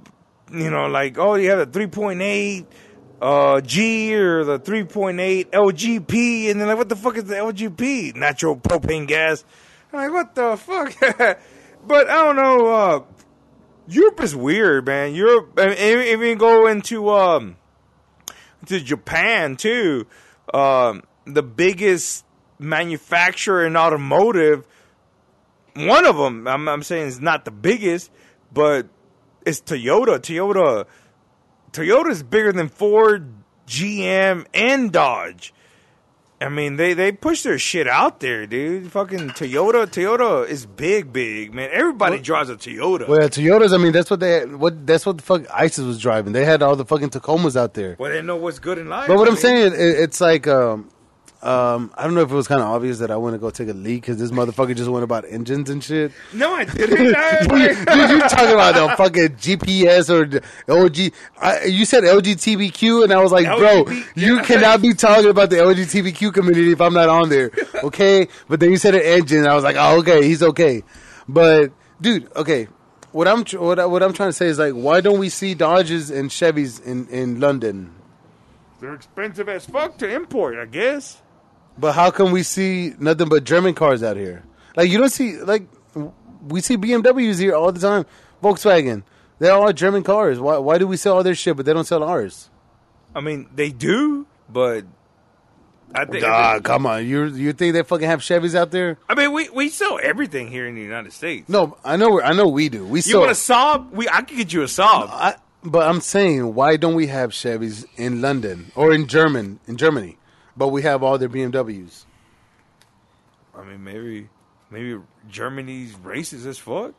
you 0.52 0.70
know, 0.70 0.88
like, 0.88 1.18
oh, 1.18 1.36
you 1.36 1.50
have 1.50 1.60
a 1.60 1.66
3.8 1.66 2.66
uh, 3.22 3.62
G 3.62 4.16
or 4.16 4.44
the 4.44 4.60
3.8 4.60 5.50
LGP. 5.50 6.52
And 6.52 6.60
they're 6.60 6.68
like, 6.68 6.78
what 6.78 6.90
the 6.90 6.96
fuck 6.96 7.18
is 7.18 7.26
the 7.26 7.36
LGP? 7.36 8.16
Natural 8.16 8.56
propane 8.56 9.08
gas. 9.08 9.44
I'm 9.92 10.00
like, 10.00 10.12
what 10.12 10.36
the 10.36 10.56
fuck? 10.56 10.96
but 11.88 12.10
I 12.10 12.24
don't 12.24 12.36
know. 12.36 12.68
Uh, 12.68 13.04
Europe 13.88 14.22
is 14.22 14.36
weird, 14.36 14.86
man. 14.86 15.16
Europe, 15.16 15.54
if 15.58 16.20
you 16.20 16.36
go 16.36 16.68
into 16.68 17.10
um, 17.10 17.58
to 18.68 18.80
Japan 18.80 19.56
too, 19.56 20.06
um, 20.54 21.02
the 21.26 21.42
biggest 21.42 22.24
manufacturer 22.60 23.66
in 23.66 23.76
automotive, 23.76 24.68
one 25.76 26.06
of 26.06 26.18
them, 26.18 26.48
I'm, 26.48 26.68
I'm 26.68 26.84
saying 26.84 27.08
is 27.08 27.22
not 27.22 27.46
the 27.46 27.52
biggest, 27.52 28.12
but 28.54 28.88
it's 29.46 29.62
Toyota. 29.62 30.20
Toyota, 30.20 30.86
Toyota 31.72 32.10
is 32.10 32.24
bigger 32.24 32.52
than 32.52 32.70
Ford, 32.70 33.32
GM, 33.68 34.46
and 34.54 34.92
Dodge. 34.92 35.54
I 36.42 36.48
mean, 36.48 36.78
they 36.78 36.94
they 36.94 37.12
push 37.12 37.44
their 37.44 37.60
shit 37.60 37.86
out 37.86 38.22
there, 38.22 38.48
dude. 38.48 38.90
Fucking 38.94 39.32
Toyota, 39.32 39.86
Toyota 39.88 40.48
is 40.48 40.66
big, 40.66 41.12
big 41.12 41.54
man. 41.54 41.70
Everybody 41.74 42.16
what? 42.16 42.24
drives 42.24 42.50
a 42.50 42.56
Toyota. 42.56 43.10
Well, 43.10 43.28
Toyotas. 43.28 43.74
I 43.74 43.78
mean, 43.78 43.92
that's 43.92 44.10
what 44.10 44.22
they 44.22 44.46
what 44.46 44.88
that's 44.88 45.06
what 45.06 45.18
the 45.18 45.24
fuck 45.24 45.46
ISIS 45.54 45.84
was 45.84 46.00
driving. 46.00 46.32
They 46.32 46.46
had 46.46 46.64
all 46.64 46.78
the 46.78 46.86
fucking 46.86 47.10
Tacomas 47.10 47.58
out 47.58 47.74
there. 47.74 47.98
Well, 48.00 48.12
they 48.12 48.22
know 48.22 48.38
what's 48.38 48.60
good 48.60 48.78
in 48.78 48.88
life. 48.88 49.10
But 49.10 49.18
what 49.18 49.28
I 49.28 49.32
am 49.32 49.38
saying, 49.38 49.74
it, 49.74 49.80
it's 49.80 50.22
like 50.22 50.48
um, 50.48 50.90
um, 51.42 51.94
I 51.96 52.04
don't 52.04 52.16
know 52.16 52.22
if 52.22 52.32
it 52.32 52.36
was 52.36 52.50
kind 52.50 52.62
of 52.62 52.68
obvious 52.68 53.00
that 53.00 53.12
I 53.12 53.16
went 53.16 53.34
to 53.34 53.38
go 53.38 53.50
take 53.50 53.70
a 53.70 53.74
leak 53.74 54.02
because 54.02 54.18
this 54.18 54.30
motherfucker 54.30 54.76
just 54.76 54.90
went 54.90 55.06
about 55.06 55.24
engines 55.24 55.70
and 55.70 55.82
shit. 55.82 56.12
No, 56.34 56.54
I 56.54 56.66
didn't. 56.66 56.98
dude, 56.98 58.10
you 58.10 58.20
talking 58.20 58.54
about 58.54 58.76
the 58.76 58.94
fucking 58.98 59.30
GPS 59.38 60.10
or 60.10 60.26
LG? 60.68 61.14
I, 61.40 61.64
you 61.64 61.86
said 61.86 62.04
LGBTQ, 62.04 63.06
and 63.06 63.14
I 63.14 63.22
was 63.24 63.32
like, 63.32 63.46
bro, 63.46 63.86
you 64.16 64.42
cannot 64.42 64.82
be 64.82 64.94
talking 64.94 65.30
about 65.30 65.50
the 65.50 65.58
LGBTQ 65.58 66.34
community 66.34 66.74
if 66.74 66.82
I'm 66.82 66.94
not 66.94 67.08
on 67.08 67.30
there, 67.30 67.52
okay? 67.84 68.28
but 68.50 68.60
then 68.60 68.72
you 68.72 68.78
said 68.78 68.96
an 68.96 69.02
engine, 69.02 69.48
I 69.48 69.56
was 69.56 69.64
like, 69.64 69.78
oh, 69.80 70.00
okay, 70.00 70.24
he's 70.24 70.44
okay. 70.44 70.84
But 71.30 71.72
dude, 72.02 72.30
okay, 72.36 72.68
what 73.14 73.30
I'm 73.30 73.46
what, 73.46 73.80
I, 73.80 73.86
what 73.86 74.04
I'm 74.04 74.12
trying 74.12 74.30
to 74.30 74.34
say 74.34 74.48
is 74.48 74.60
like, 74.60 74.74
why 74.74 75.00
don't 75.00 75.20
we 75.20 75.30
see 75.30 75.54
Dodges 75.54 76.12
and 76.12 76.30
Chevys 76.30 76.84
in 76.84 77.08
in 77.08 77.40
London? 77.40 77.96
They're 78.80 78.94
expensive 78.94 79.50
as 79.50 79.66
fuck 79.66 79.98
to 80.00 80.10
import, 80.10 80.58
I 80.58 80.66
guess. 80.66 81.22
But 81.80 81.94
how 81.94 82.12
come 82.12 82.32
we 82.32 82.44
see 82.44 82.94
nothing 83.00 83.30
but 83.30 83.44
German 83.44 83.74
cars 83.74 84.04
out 84.04 84.18
here? 84.18 84.44
Like 84.76 84.90
you 84.90 84.98
don't 84.98 85.10
see 85.10 85.38
like 85.38 85.64
we 86.48 86.62
see 86.62 86.78
BMWs 86.78 87.40
here 87.40 87.56
all 87.56 87.72
the 87.72 87.80
time. 87.80 88.06
Volkswagen, 88.44 89.04
they're 89.40 89.54
all 89.54 89.72
German 89.74 90.04
cars. 90.04 90.40
Why 90.40 90.58
why 90.58 90.78
do 90.78 90.88
we 90.88 90.98
sell 90.98 91.16
all 91.18 91.24
their 91.24 91.36
shit 91.36 91.56
but 91.56 91.66
they 91.66 91.74
don't 91.74 91.86
sell 91.86 92.04
ours? 92.04 92.50
I 93.16 93.22
mean, 93.22 93.50
they 93.56 93.70
do, 93.72 94.28
but 94.50 94.86
I 95.94 96.06
think. 96.06 96.24
Ah, 96.24 96.60
come 96.60 96.86
on. 96.86 97.06
You 97.08 97.26
you 97.26 97.54
think 97.54 97.74
they 97.74 97.84
fucking 97.84 98.08
have 98.08 98.20
Chevys 98.20 98.56
out 98.56 98.72
there? 98.72 98.98
I 99.08 99.16
mean, 99.16 99.32
we, 99.32 99.50
we 99.50 99.70
sell 99.70 100.00
everything 100.02 100.50
here 100.50 100.68
in 100.68 100.76
the 100.76 100.82
United 100.82 101.14
States. 101.14 101.50
No, 101.50 101.78
I 101.84 101.98
know. 101.98 102.22
I 102.22 102.34
know 102.34 102.48
we 102.48 102.70
do. 102.70 102.86
We 102.86 103.02
you 103.02 103.20
want 103.20 103.32
a 103.32 103.34
Saab? 103.34 103.92
We 103.92 104.08
I 104.08 104.22
can 104.22 104.38
get 104.38 104.54
you 104.54 104.62
a 104.62 104.66
Saab. 104.66 105.10
I, 105.10 105.36
but 105.64 105.88
I'm 105.88 106.02
saying, 106.02 106.54
why 106.54 106.78
don't 106.78 106.96
we 106.96 107.08
have 107.08 107.32
Chevys 107.32 107.86
in 107.98 108.22
London 108.22 108.72
or 108.76 108.94
in 108.94 109.08
German 109.08 109.60
in 109.68 109.78
Germany? 109.78 110.18
But 110.60 110.68
we 110.68 110.82
have 110.82 111.02
all 111.02 111.18
their 111.18 111.30
BMWs. 111.30 112.04
I 113.56 113.64
mean, 113.64 113.84
maybe 113.84 114.30
maybe 114.70 115.00
Germany's 115.30 115.94
racist 115.94 116.46
as 116.46 116.60
fuck. 116.60 116.94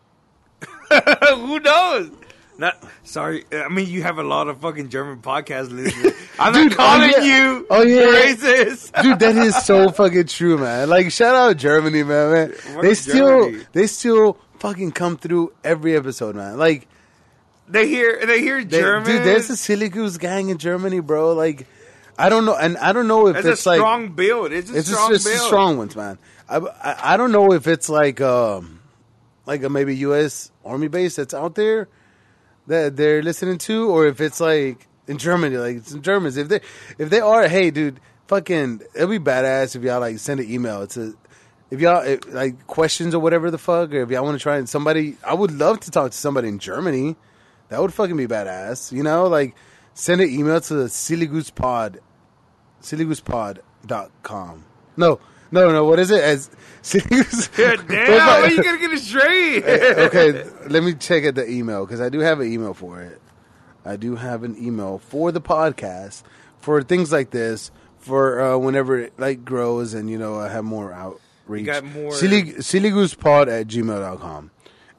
Who 1.34 1.60
knows? 1.60 2.10
Not 2.56 2.82
sorry. 3.04 3.44
I 3.52 3.68
mean, 3.68 3.88
you 3.88 4.02
have 4.02 4.18
a 4.18 4.22
lot 4.22 4.48
of 4.48 4.60
fucking 4.60 4.88
German 4.88 5.20
podcast 5.20 5.70
listeners. 5.70 6.14
I'm 6.38 6.52
Dude, 6.54 6.70
not 6.70 6.76
calling 6.76 7.12
oh, 7.14 7.20
yeah. 7.20 7.48
you 7.48 7.66
oh, 7.70 7.82
yeah. 7.82 8.32
racist. 8.32 9.02
Dude, 9.02 9.18
that 9.18 9.36
is 9.36 9.56
so 9.64 9.90
fucking 9.90 10.26
true, 10.26 10.58
man. 10.58 10.88
Like, 10.88 11.10
shout 11.12 11.34
out 11.34 11.56
Germany, 11.58 12.02
man. 12.02 12.32
man. 12.32 12.54
What 12.74 12.82
they 12.82 12.94
still, 12.94 13.44
Germany? 13.44 13.64
they 13.72 13.86
still 13.86 14.38
fucking 14.58 14.92
come 14.92 15.16
through 15.16 15.52
every 15.64 15.96
episode, 15.96 16.34
man. 16.34 16.58
Like, 16.58 16.88
they 17.68 17.88
hear, 17.88 18.26
they 18.26 18.40
hear 18.40 18.62
German. 18.64 19.06
Dude, 19.06 19.24
there's 19.24 19.48
a 19.48 19.56
Silly 19.56 19.88
Goose 19.88 20.18
gang 20.18 20.48
in 20.48 20.58
Germany, 20.58 21.00
bro. 21.00 21.32
Like, 21.34 21.66
I 22.18 22.28
don't 22.28 22.44
know, 22.44 22.56
and 22.56 22.76
I 22.78 22.92
don't 22.92 23.08
know 23.08 23.28
if 23.28 23.36
it's, 23.36 23.46
it's 23.46 23.66
like 23.66 23.78
strong 23.78 24.12
build. 24.12 24.52
It's 24.52 24.70
a 24.70 24.76
it's 24.78 24.88
strong 24.88 25.10
just, 25.10 25.24
build. 25.24 25.36
It's 25.36 25.46
strong 25.46 25.78
ones, 25.78 25.96
man. 25.96 26.18
I, 26.48 26.58
I, 26.58 27.14
I 27.14 27.16
don't 27.16 27.32
know 27.32 27.52
if 27.52 27.66
it's 27.66 27.88
like 27.88 28.20
um 28.20 28.80
like 29.46 29.62
a 29.62 29.68
maybe 29.68 29.96
U.S. 29.96 30.50
Army 30.64 30.88
base 30.88 31.16
that's 31.16 31.34
out 31.34 31.54
there 31.54 31.88
that 32.66 32.96
they're 32.96 33.22
listening 33.22 33.58
to, 33.58 33.90
or 33.90 34.06
if 34.06 34.20
it's 34.20 34.40
like 34.40 34.86
in 35.06 35.18
Germany, 35.18 35.56
like 35.56 35.76
it's 35.76 35.92
in 35.92 36.02
Germans. 36.02 36.36
If 36.36 36.48
they 36.48 36.60
if 36.98 37.10
they 37.10 37.20
are, 37.20 37.48
hey, 37.48 37.70
dude, 37.70 38.00
fucking, 38.28 38.82
it'd 38.94 39.10
be 39.10 39.18
badass 39.18 39.74
if 39.76 39.82
y'all 39.82 40.00
like 40.00 40.18
send 40.18 40.40
an 40.40 40.50
email. 40.50 40.82
It's 40.82 40.96
a 40.96 41.14
if 41.70 41.80
y'all 41.80 42.02
if, 42.02 42.32
like 42.32 42.66
questions 42.66 43.14
or 43.14 43.20
whatever 43.20 43.50
the 43.50 43.58
fuck, 43.58 43.92
or 43.92 44.02
if 44.02 44.10
y'all 44.10 44.24
want 44.24 44.38
to 44.38 44.42
try 44.42 44.58
and 44.58 44.68
somebody, 44.68 45.16
I 45.24 45.34
would 45.34 45.52
love 45.52 45.80
to 45.80 45.90
talk 45.90 46.12
to 46.12 46.16
somebody 46.16 46.48
in 46.48 46.58
Germany. 46.58 47.16
That 47.68 47.80
would 47.80 47.94
fucking 47.94 48.16
be 48.16 48.26
badass, 48.26 48.92
you 48.92 49.02
know, 49.02 49.28
like 49.28 49.54
send 50.00 50.20
an 50.22 50.30
email 50.30 50.60
to 50.62 50.74
the 50.74 50.88
Silly 50.88 51.26
Goose 51.26 51.50
Pod 51.50 52.00
sillygoosepod.com. 52.82 54.64
No, 54.96 55.20
no, 55.50 55.72
no. 55.72 55.84
What 55.84 55.98
is 55.98 56.10
it? 56.10 56.24
As 56.24 56.50
sillygoose. 56.82 57.50
Yeah, 57.58 57.76
damn, 57.86 58.20
how 58.20 58.44
you 58.46 58.62
gonna 58.62 58.78
get 58.78 58.92
it 58.92 59.00
straight? 59.00 59.62
okay, 59.64 60.44
let 60.68 60.82
me 60.82 60.94
check 60.94 61.24
at 61.24 61.34
the 61.34 61.46
email 61.48 61.84
because 61.84 62.00
I 62.00 62.08
do 62.08 62.20
have 62.20 62.40
an 62.40 62.50
email 62.50 62.72
for 62.72 63.02
it. 63.02 63.20
I 63.84 63.96
do 63.96 64.16
have 64.16 64.42
an 64.42 64.56
email 64.58 64.98
for 64.98 65.32
the 65.32 65.40
podcast 65.40 66.22
for 66.60 66.82
things 66.82 67.12
like 67.12 67.30
this 67.30 67.70
for 67.98 68.40
uh, 68.40 68.56
whenever 68.56 68.98
it 68.98 69.12
like 69.18 69.44
grows 69.44 69.92
and 69.92 70.08
you 70.08 70.16
know 70.18 70.38
I 70.38 70.48
have 70.48 70.64
more 70.64 70.92
outreach. 70.92 71.60
You 71.60 71.66
got 71.66 71.84
more 71.84 72.12
Silly, 72.12 72.42
sillygoosepod 72.54 73.48
at 73.60 73.66
gmail.com. 73.66 74.50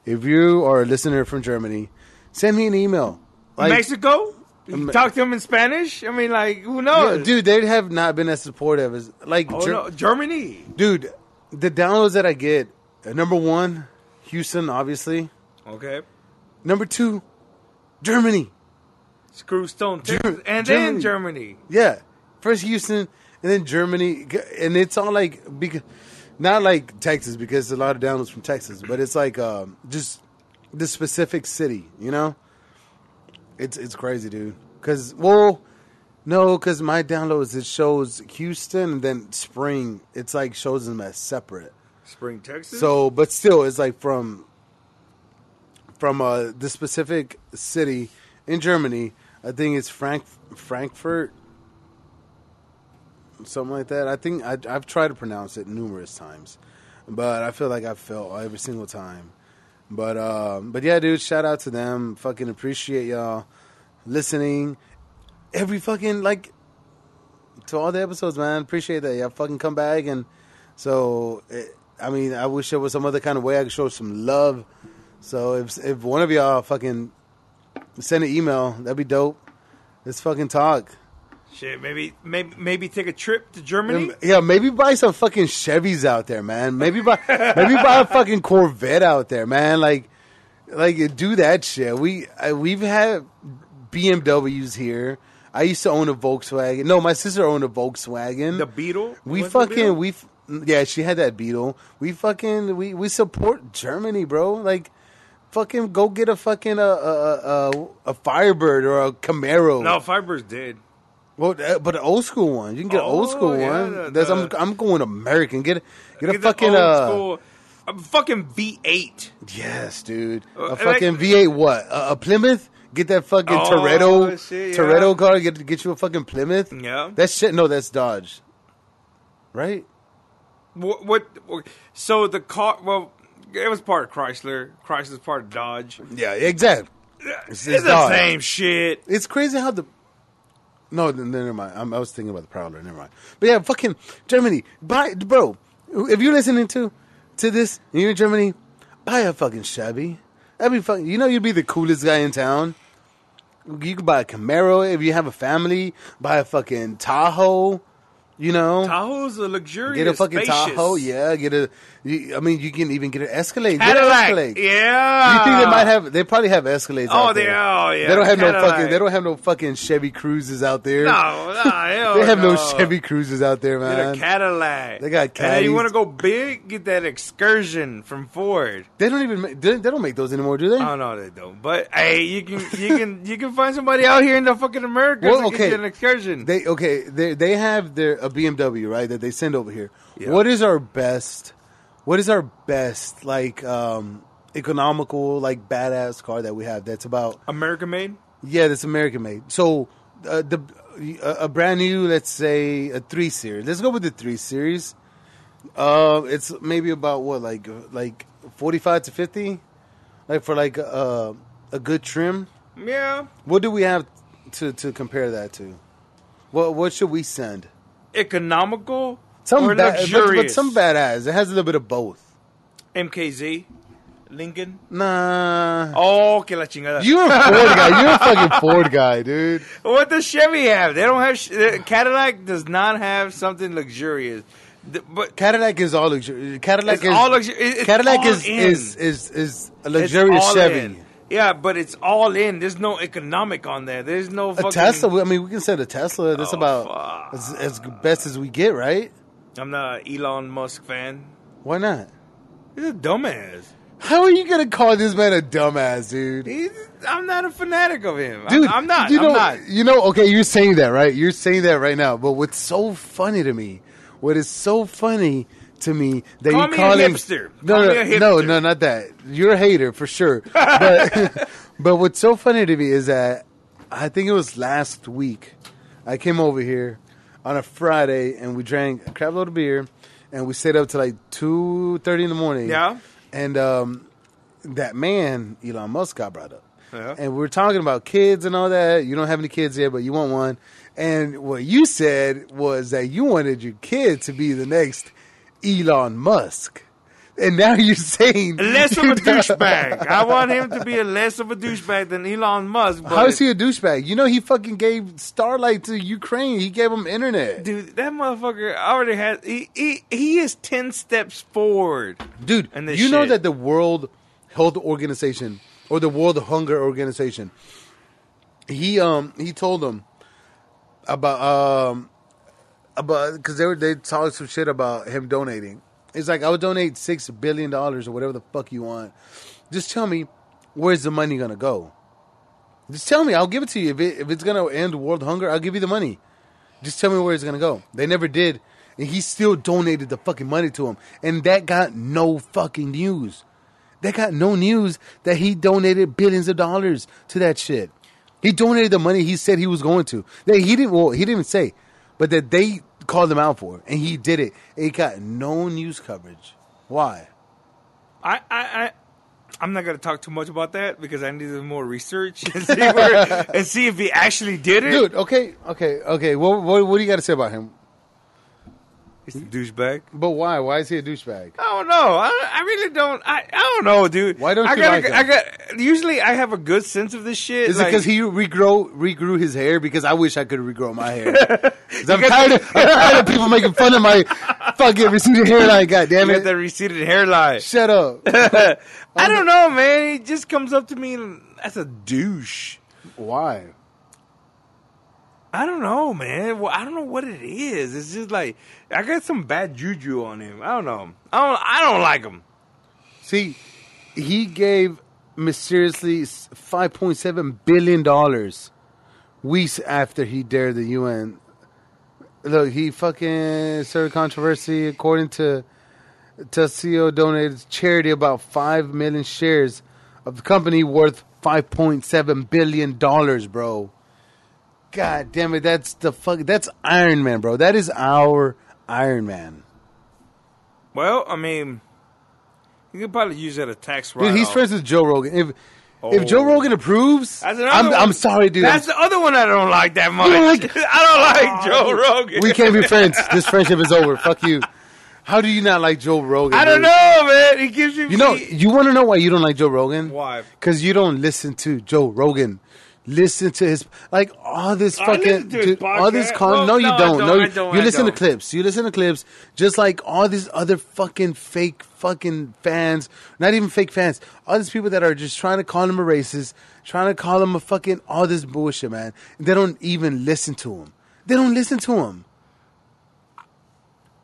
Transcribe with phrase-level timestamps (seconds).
[0.04, 1.90] If you are a listener from Germany,
[2.30, 3.20] send me an email.
[3.56, 4.34] Like, Mexico?
[4.72, 6.02] You talk to them in Spanish?
[6.04, 7.18] I mean, like, who knows?
[7.18, 9.90] Yeah, dude, they have not been as supportive as like oh, Ger- no.
[9.90, 10.64] Germany.
[10.76, 11.12] Dude,
[11.50, 12.68] the downloads that I get,
[13.04, 13.86] uh, number one,
[14.22, 15.30] Houston, obviously.
[15.66, 16.00] Okay.
[16.64, 17.22] Number two,
[18.02, 18.50] Germany.
[19.32, 20.66] Screw Stone, Ger- and Germany.
[20.66, 21.56] then Germany.
[21.70, 22.00] Yeah,
[22.40, 23.08] first Houston,
[23.42, 24.26] and then Germany,
[24.58, 25.82] and it's all like because
[26.38, 30.20] not like Texas because a lot of downloads from Texas, but it's like um, just
[30.72, 32.36] the specific city, you know.
[33.58, 34.54] It's it's crazy, dude.
[34.80, 35.60] Because well,
[36.24, 40.00] no, because my downloads it shows Houston and then Spring.
[40.14, 41.72] It's like shows them as separate.
[42.04, 42.78] Spring, Texas.
[42.78, 44.44] So, but still, it's like from
[45.98, 48.10] from uh, the specific city
[48.46, 49.12] in Germany.
[49.44, 50.24] I think it's Frank
[50.54, 51.32] Frankfurt,
[53.44, 54.08] something like that.
[54.08, 56.58] I think I, I've tried to pronounce it numerous times,
[57.08, 59.32] but I feel like I've failed every single time.
[59.94, 62.16] But um, but yeah, dude, shout out to them.
[62.16, 63.46] Fucking appreciate y'all
[64.06, 64.78] listening
[65.52, 66.50] every fucking like
[67.66, 68.62] to all the episodes, man.
[68.62, 69.14] Appreciate that.
[69.14, 70.24] Y'all fucking come back and
[70.76, 71.42] so.
[71.50, 73.90] It, I mean, I wish there was some other kind of way I could show
[73.90, 74.64] some love.
[75.20, 77.12] So if if one of y'all fucking
[78.00, 79.38] send an email, that'd be dope.
[80.06, 80.96] Let's fucking talk.
[81.54, 84.10] Shit, maybe maybe maybe take a trip to Germany.
[84.22, 86.78] Yeah, maybe buy some fucking Chevys out there, man.
[86.78, 89.80] Maybe buy maybe buy a fucking Corvette out there, man.
[89.80, 90.08] Like
[90.68, 91.98] like do that shit.
[91.98, 93.26] We I, we've had
[93.90, 95.18] BMWs here.
[95.54, 96.86] I used to own a Volkswagen.
[96.86, 98.56] No, my sister owned a Volkswagen.
[98.56, 99.16] The Beetle.
[99.24, 99.94] we Was fucking Beetle?
[99.96, 100.14] we
[100.64, 101.76] yeah, she had that Beetle.
[102.00, 104.54] We fucking we we support Germany, bro.
[104.54, 104.90] Like
[105.50, 109.82] fucking go get a fucking a a, a, a Firebird or a Camaro.
[109.82, 110.78] no Firebird's dead.
[111.36, 112.76] Well, uh, but an old school one.
[112.76, 113.92] You can get an old Oh, school yeah, one.
[114.04, 115.62] the- That's, I'm I'm going American.
[115.62, 115.82] Get a,
[116.20, 117.40] get a Get fucking old uh school,
[117.88, 119.30] a fucking V8.
[119.54, 120.44] yes, dude.
[120.56, 121.86] Uh, A like- fucking V8 what?
[121.90, 122.68] A, a Plymouth?
[122.94, 124.76] Get that fucking Oh, Toretto shit, yeah.
[124.76, 125.40] Toretto car.
[125.40, 126.70] Get get you a fucking Plymouth.
[126.72, 127.10] Yeah.
[127.14, 127.54] That's shit.
[127.54, 128.42] No, that's Dodge.
[129.54, 129.84] Right?
[130.74, 131.26] What, what?
[131.94, 132.78] So the car.
[132.82, 133.10] Well,
[133.54, 134.70] it was part of Chrysler.
[134.86, 136.00] Chrysler's part of Dodge.
[136.14, 136.88] Yeah, exactly.
[137.48, 138.12] It's, it's the Dodge.
[138.16, 139.02] same shit.
[139.06, 139.84] It's crazy how the.
[140.92, 141.72] No, n- never mind.
[141.74, 142.82] I'm, I was thinking about the Prowler.
[142.82, 143.10] Never mind.
[143.40, 143.96] But yeah, fucking
[144.28, 144.62] Germany.
[144.80, 145.56] Buy, bro.
[145.92, 146.92] If you're listening to
[147.38, 148.54] to this, and you're in Germany,
[149.04, 150.18] buy a fucking Chevy.
[150.58, 151.06] That'd be fucking.
[151.06, 152.74] You know, you'd be the coolest guy in town.
[153.66, 155.94] You could buy a Camaro if you have a family.
[156.20, 157.80] Buy a fucking Tahoe.
[158.42, 159.96] You know, Tahoe's a luxurious.
[159.96, 160.96] get a fucking spacious Tahoe.
[160.96, 161.70] Yeah, get a.
[162.02, 163.78] you- I mean, you can even get an Escalade.
[163.78, 164.24] Get an Cadillac.
[164.24, 164.58] Escalade.
[164.58, 165.32] Yeah.
[165.38, 166.12] You think they might have?
[166.12, 167.08] They probably have Escalades.
[167.10, 167.88] Oh, out they- are.
[167.88, 168.90] oh, yeah, They don't have no fucking.
[168.90, 171.04] They don't have no fucking Chevy Cruises out there.
[171.04, 171.12] No,
[171.64, 172.54] no, hell they have no.
[172.54, 174.14] no Chevy Cruises out there, man.
[174.14, 175.00] Get a Cadillac.
[175.02, 176.66] They got And then you want to go big?
[176.66, 178.86] Get that Excursion from Ford.
[178.98, 179.40] they don't even.
[179.40, 180.78] Make, they, they don't make those anymore, do they?
[180.82, 181.62] Oh no, they don't.
[181.62, 184.82] But hey, you can you can you can find somebody out here in the fucking
[184.84, 185.72] America Well, okay.
[185.72, 186.44] an excursion.
[186.44, 187.02] They okay.
[187.02, 189.90] They they have their BMW right that they send over here.
[190.18, 190.30] Yeah.
[190.30, 191.52] What is our best?
[192.04, 194.22] What is our best like um
[194.54, 196.84] economical like badass car that we have?
[196.84, 198.16] That's about American made.
[198.42, 199.50] Yeah, that's American made.
[199.52, 199.88] So
[200.28, 200.60] uh, the
[201.22, 203.66] a, a brand new, let's say a three series.
[203.66, 204.94] Let's go with the three series.
[205.76, 208.26] Uh, it's maybe about what like like
[208.56, 209.60] forty five to fifty,
[210.28, 211.36] like for like a
[211.70, 212.48] a good trim.
[212.76, 214.06] Yeah, What do we have
[214.52, 215.78] to to compare that to?
[216.50, 217.68] What what should we send?
[218.14, 220.44] Economical Some or ba- but, luxurious.
[220.44, 221.26] but some badass.
[221.26, 222.20] It has a little bit of both.
[222.94, 223.64] MKZ,
[224.30, 224.78] Lincoln.
[224.90, 225.92] Nah.
[225.96, 227.02] Oh, que la chingada.
[227.04, 228.02] You're a Ford guy.
[228.02, 228.18] You're a
[228.50, 229.62] fucking Ford guy, dude.
[229.82, 230.94] What does Chevy have?
[230.94, 231.38] They don't have.
[231.38, 231.50] sh-
[231.86, 234.42] Cadillac does not have something luxurious.
[234.90, 236.58] The- But Cadillac is all luxury.
[236.58, 240.80] Cadillac is all luxu- it- it's Cadillac all is, is is is a luxurious Chevy.
[240.80, 241.04] in.
[241.32, 242.58] Yeah, but it's all in.
[242.58, 244.02] There's no economic on there.
[244.02, 245.20] There's no A Tesla.
[245.20, 246.36] I mean, we can send a Tesla.
[246.36, 249.10] That's Oh, about as, as best as we get, right?
[249.58, 251.24] I'm not an Elon Musk fan.
[251.62, 252.08] Why not?
[252.74, 253.64] He's a dumbass.
[253.98, 256.46] How are you gonna call this man a dumbass, dude?
[256.46, 256.70] He's,
[257.06, 258.44] I'm not a fanatic of him.
[258.48, 259.10] Dude, I'm, I'm not.
[259.10, 259.68] You know, I'm not.
[259.68, 260.02] you know.
[260.08, 261.14] Okay, you're saying that, right?
[261.14, 262.16] You're saying that right now.
[262.16, 263.80] But what's so funny to me?
[264.20, 265.46] What is so funny
[265.82, 267.50] to me that Call you me call a him hipster.
[267.62, 268.46] No, Call no, me a no, hipster.
[268.46, 269.06] no, not that.
[269.26, 270.42] You're a hater for sure.
[270.52, 273.46] But, but what's so funny to me is that
[273.90, 275.54] I think it was last week.
[276.06, 276.98] I came over here
[277.44, 279.86] on a Friday and we drank a crap load of beer
[280.32, 282.68] and we stayed up till like two thirty in the morning.
[282.68, 282.98] Yeah.
[283.32, 284.06] and um,
[284.64, 286.62] that man Elon Musk got brought up.
[286.92, 287.14] Yeah.
[287.18, 289.06] And we were talking about kids and all that.
[289.06, 290.58] You don't have any kids yet, but you want one.
[290.96, 295.10] And what you said was that you wanted your kid to be the next
[295.64, 296.82] Elon Musk.
[297.38, 300.06] And now you're saying Less of a douchebag.
[300.06, 303.02] I want him to be a less of a douchebag than Elon Musk.
[303.02, 304.06] But How is he a douchebag?
[304.06, 306.60] You know he fucking gave Starlink to Ukraine.
[306.60, 307.64] He gave him internet.
[307.64, 309.38] Dude, that motherfucker already has.
[309.42, 312.18] He, he, he is 10 steps forward.
[312.44, 314.10] Dude, And you know that the World
[314.48, 317.50] Health Organization or the World Hunger Organization,
[318.68, 320.04] he um he told them
[321.08, 322.10] about um
[322.96, 325.82] about because they were they talked some shit about him donating.
[326.14, 329.12] It's like I would donate six billion dollars or whatever the fuck you want.
[329.70, 330.26] Just tell me
[330.74, 331.92] where's the money gonna go.
[332.90, 333.90] Just tell me, I'll give it to you.
[333.90, 336.18] If it, if it's gonna end world hunger, I'll give you the money.
[336.82, 337.82] Just tell me where it's gonna go.
[337.94, 338.60] They never did,
[338.98, 343.44] and he still donated the fucking money to him, and that got no fucking news.
[344.02, 347.90] That got no news that he donated billions of dollars to that shit.
[348.42, 350.24] He donated the money he said he was going to.
[350.46, 350.90] That he didn't.
[350.90, 351.72] Well, he didn't say,
[352.22, 354.52] but that they called him out for, and he did it.
[354.76, 356.54] It got no news coverage.
[356.86, 357.26] Why?
[358.22, 358.92] I, I, I
[359.60, 362.76] I'm not gonna talk too much about that because I need more research and see,
[362.76, 364.92] where, and see if he actually did it.
[364.92, 366.36] Dude, okay, okay, okay.
[366.36, 367.72] What, what, what do you got to say about him?
[369.24, 370.02] He's a douchebag.
[370.12, 370.58] But why?
[370.58, 371.52] Why is he a douchebag?
[371.58, 371.94] I don't know.
[372.16, 373.22] I, I really don't.
[373.24, 374.40] I, I don't know, dude.
[374.40, 375.12] Why don't I you gotta, like him?
[375.14, 375.78] I got.
[375.80, 377.68] Usually, I have a good sense of this shit.
[377.70, 379.78] Is it like- because he regrow regrew his hair?
[379.78, 381.32] Because I wish I could regrow my hair.
[381.92, 384.24] 'Cause I'm tired, of, I'm tired of people making fun of my
[384.76, 385.86] fucking receding hairline.
[385.86, 386.40] God damn you it!
[386.44, 387.60] that receded hairline?
[387.60, 388.22] Shut up.
[388.26, 390.12] I don't know, man.
[390.14, 392.78] He just comes up to me and that's a douche.
[393.16, 393.66] Why?
[395.52, 396.58] I don't know, man.
[396.60, 397.94] Well, I don't know what it is.
[397.94, 398.56] It's just like
[398.90, 400.62] I got some bad juju on him.
[400.62, 401.12] I don't know.
[401.32, 401.60] I don't.
[401.62, 402.42] I don't like him.
[403.20, 403.56] See,
[404.14, 404.98] he gave
[405.36, 408.70] mysteriously five point seven billion dollars
[409.42, 411.38] weeks after he dared the UN.
[412.44, 414.86] Look, he fucking started controversy.
[414.86, 415.64] According to
[416.46, 419.82] Tessio, donated charity about five million shares
[420.24, 423.92] of the company worth five point seven billion dollars, bro.
[424.92, 426.40] God damn it, that's the fuck.
[426.40, 427.56] That's Iron Man, bro.
[427.56, 428.56] That is our
[428.88, 429.62] Iron Man.
[430.94, 431.80] Well, I mean,
[432.92, 435.34] you could probably use that as tax Dude, he's friends with Joe Rogan.
[435.34, 435.52] If
[436.04, 436.44] if Joe Oh.
[436.44, 437.92] Rogan approves, I'm.
[437.94, 438.64] I'm sorry, dude.
[438.64, 440.30] That's the other one I don't like that much.
[440.30, 442.40] don't like- I don't like oh, Joe Rogan.
[442.42, 443.16] we can't be friends.
[443.32, 444.16] This friendship is over.
[444.16, 444.60] Fuck you.
[445.24, 446.58] How do you not like Joe Rogan?
[446.58, 446.82] I don't dude?
[446.82, 447.58] know, man.
[447.60, 448.08] He gives you.
[448.08, 450.10] You know, you want to know why you don't like Joe Rogan?
[450.10, 450.42] Why?
[450.58, 452.58] Because you don't listen to Joe Rogan.
[453.04, 456.52] Listen to his like all this fucking listen to his dude, all this con.
[456.52, 457.18] Well, no, you no, don't.
[457.18, 458.54] don't, No, I don't, you listen to clips.
[458.54, 459.24] You listen to clips.
[459.56, 463.08] Just like all these other fucking fake fucking fans.
[463.40, 464.20] Not even fake fans.
[464.46, 467.42] All these people that are just trying to call him a racist, trying to call
[467.42, 469.12] him a fucking all this bullshit, man.
[469.40, 470.92] They don't even listen to him.
[471.26, 472.24] They don't listen to him.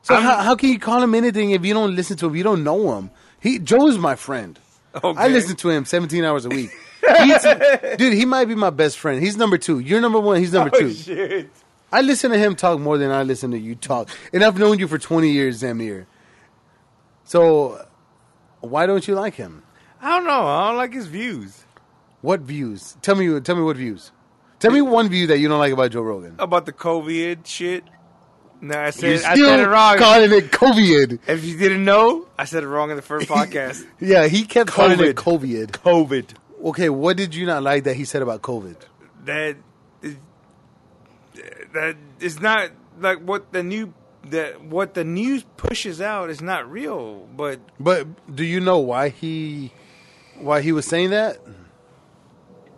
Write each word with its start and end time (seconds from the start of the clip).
So 0.03 0.15
I'm- 0.15 0.23
how, 0.23 0.37
how 0.37 0.55
can 0.55 0.71
you 0.71 0.79
call 0.79 1.03
him 1.03 1.15
anything 1.17 1.51
if 1.51 1.65
you 1.65 1.75
don't 1.75 1.97
listen 1.97 2.17
to 2.19 2.27
him? 2.27 2.33
If 2.33 2.37
you 2.39 2.45
don't 2.45 2.63
know 2.63 2.97
him. 2.97 3.11
He 3.41 3.59
Joe 3.59 3.89
is 3.89 3.99
my 3.99 4.15
friend. 4.15 4.59
Okay. 4.95 5.21
I 5.21 5.29
listen 5.29 5.55
to 5.57 5.71
him 5.71 5.85
17 5.85 6.25
hours 6.25 6.45
a 6.45 6.49
week. 6.49 6.71
He's, 7.01 7.43
dude, 7.99 8.13
he 8.15 8.25
might 8.25 8.47
be 8.47 8.55
my 8.55 8.71
best 8.71 8.99
friend. 8.99 9.23
He's 9.23 9.37
number 9.37 9.59
two. 9.59 9.79
You're 9.79 10.01
number 10.01 10.21
one. 10.21 10.39
He's 10.39 10.53
number 10.53 10.71
Oh, 10.75 10.79
two. 10.81 10.93
shit. 10.93 11.51
I 11.91 12.03
listen 12.03 12.31
to 12.33 12.39
him 12.39 12.55
talk 12.55 12.79
more 12.81 12.99
than 12.99 13.11
I 13.11 13.23
listen 13.23 13.51
to 13.53 13.59
you 13.59 13.75
talk. 13.75 14.11
And 14.33 14.45
I've 14.45 14.59
known 14.59 14.79
you 14.79 14.87
for 14.89 14.99
20 14.99 15.31
years, 15.31 15.63
Zamir. 15.63 16.07
So 17.25 17.85
why 18.61 18.87
don't 18.87 19.07
you 19.07 19.15
like 19.15 19.35
him? 19.35 19.63
I 20.01 20.17
don't 20.19 20.27
know. 20.27 20.47
I 20.47 20.69
don't 20.69 20.77
like 20.77 20.93
his 20.93 21.07
views 21.07 21.65
What 22.21 22.41
views? 22.41 22.97
Tell 23.03 23.15
me. 23.17 23.41
Tell 23.41 23.57
me 23.57 23.63
what 23.63 23.77
views. 23.77 24.13
Tell 24.61 24.71
me 24.73 24.81
one 24.81 25.09
view 25.09 25.29
that 25.29 25.39
you 25.39 25.49
don't 25.49 25.59
like 25.61 25.73
about 25.73 25.93
Joe 25.93 26.03
Rogan. 26.03 26.35
about 26.39 26.67
the 26.67 26.73
COVID 26.73 27.47
shit. 27.47 27.85
No, 28.61 28.77
I 28.77 28.91
said 28.91 29.23
I 29.25 29.37
said 29.37 29.61
it 29.61 29.69
wrong. 29.69 29.99
calling 29.99 30.33
it 30.33 30.51
COVID. 30.51 31.21
If 31.29 31.45
you 31.45 31.57
didn't 31.57 31.85
know, 31.85 32.27
I 32.37 32.45
said 32.45 32.65
it 32.65 32.67
wrong 32.67 32.91
in 32.91 32.97
the 32.97 33.03
first 33.03 33.29
podcast. 33.31 33.87
Yeah, 34.01 34.27
he 34.27 34.45
kept 34.45 34.71
calling 34.71 34.99
it 35.01 35.15
COVID. 35.17 35.67
COVID. 35.71 36.31
Okay, 36.65 36.89
what 36.89 37.17
did 37.17 37.35
you 37.35 37.47
not 37.47 37.63
like 37.63 37.85
that 37.85 37.95
he 37.97 38.05
said 38.05 38.23
about 38.23 38.43
COVID? 38.43 38.77
That 39.25 39.57
is, 40.03 40.17
that 41.73 41.97
is 42.21 42.41
not 42.41 42.71
like 43.01 43.19
what 43.21 43.53
the 43.53 43.63
new 43.63 43.95
that 44.31 44.63
what 44.63 44.95
the 44.95 45.05
news 45.05 45.45
pushes 45.57 46.01
out 46.01 46.31
is 46.31 46.41
not 46.43 46.71
real. 46.71 47.27
But 47.37 47.61
But 47.79 48.07
do 48.35 48.45
you 48.45 48.61
know 48.61 48.79
why 48.79 49.09
he 49.11 49.73
why 50.39 50.61
he 50.61 50.73
was 50.73 50.87
saying 50.87 51.11
that? 51.11 51.39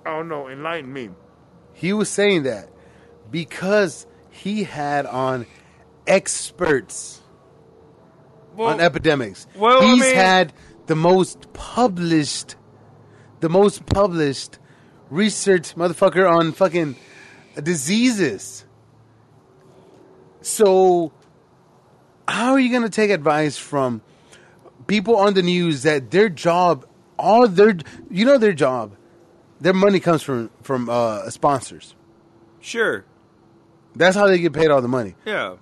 I 0.05 0.11
don't 0.11 0.29
know. 0.29 0.49
Enlighten 0.49 0.93
me. 0.93 1.11
He 1.73 1.93
was 1.93 2.09
saying 2.11 2.43
that 2.45 2.69
because 3.31 4.07
he 4.31 4.65
had 4.65 5.07
on 5.07 5.47
experts 6.07 7.21
Well, 8.57 8.69
on 8.69 8.81
epidemics. 8.81 9.47
well, 9.57 9.81
I 9.83 9.87
He's 9.87 10.01
mean- 10.03 10.15
had 10.15 10.53
the 10.87 10.97
most 10.97 11.53
published 11.53 12.57
the 13.41 13.49
most 13.49 13.87
published 13.87 14.59
research 15.11 15.75
motherfucker 15.75 16.31
on 16.31 16.53
fucking 16.53 16.97
diseases. 17.63 18.65
So 20.43 21.13
how 22.29 22.53
are 22.53 22.61
you 22.61 22.71
going 22.71 22.83
to 22.83 22.91
take 22.91 23.11
advice 23.11 23.59
from 23.59 24.03
people 24.87 25.17
on 25.17 25.35
the 25.35 25.43
news 25.43 25.83
that 25.83 26.11
their 26.11 26.29
job 26.29 26.87
all 27.19 27.47
their 27.47 27.77
you 28.11 28.25
know 28.25 28.39
their 28.39 28.53
job 28.53 28.97
their 29.61 29.75
money 29.75 30.01
comes 30.01 30.23
from 30.23 30.51
from 30.63 30.89
uh, 30.89 31.29
sponsors. 31.31 31.95
sure. 32.61 33.05
That's 33.95 34.17
how 34.17 34.29
they 34.29 34.39
get 34.39 34.53
paid 34.53 34.71
all 34.71 34.81
the 34.81 34.89
money. 34.89 35.17
Yeah. 35.27 35.57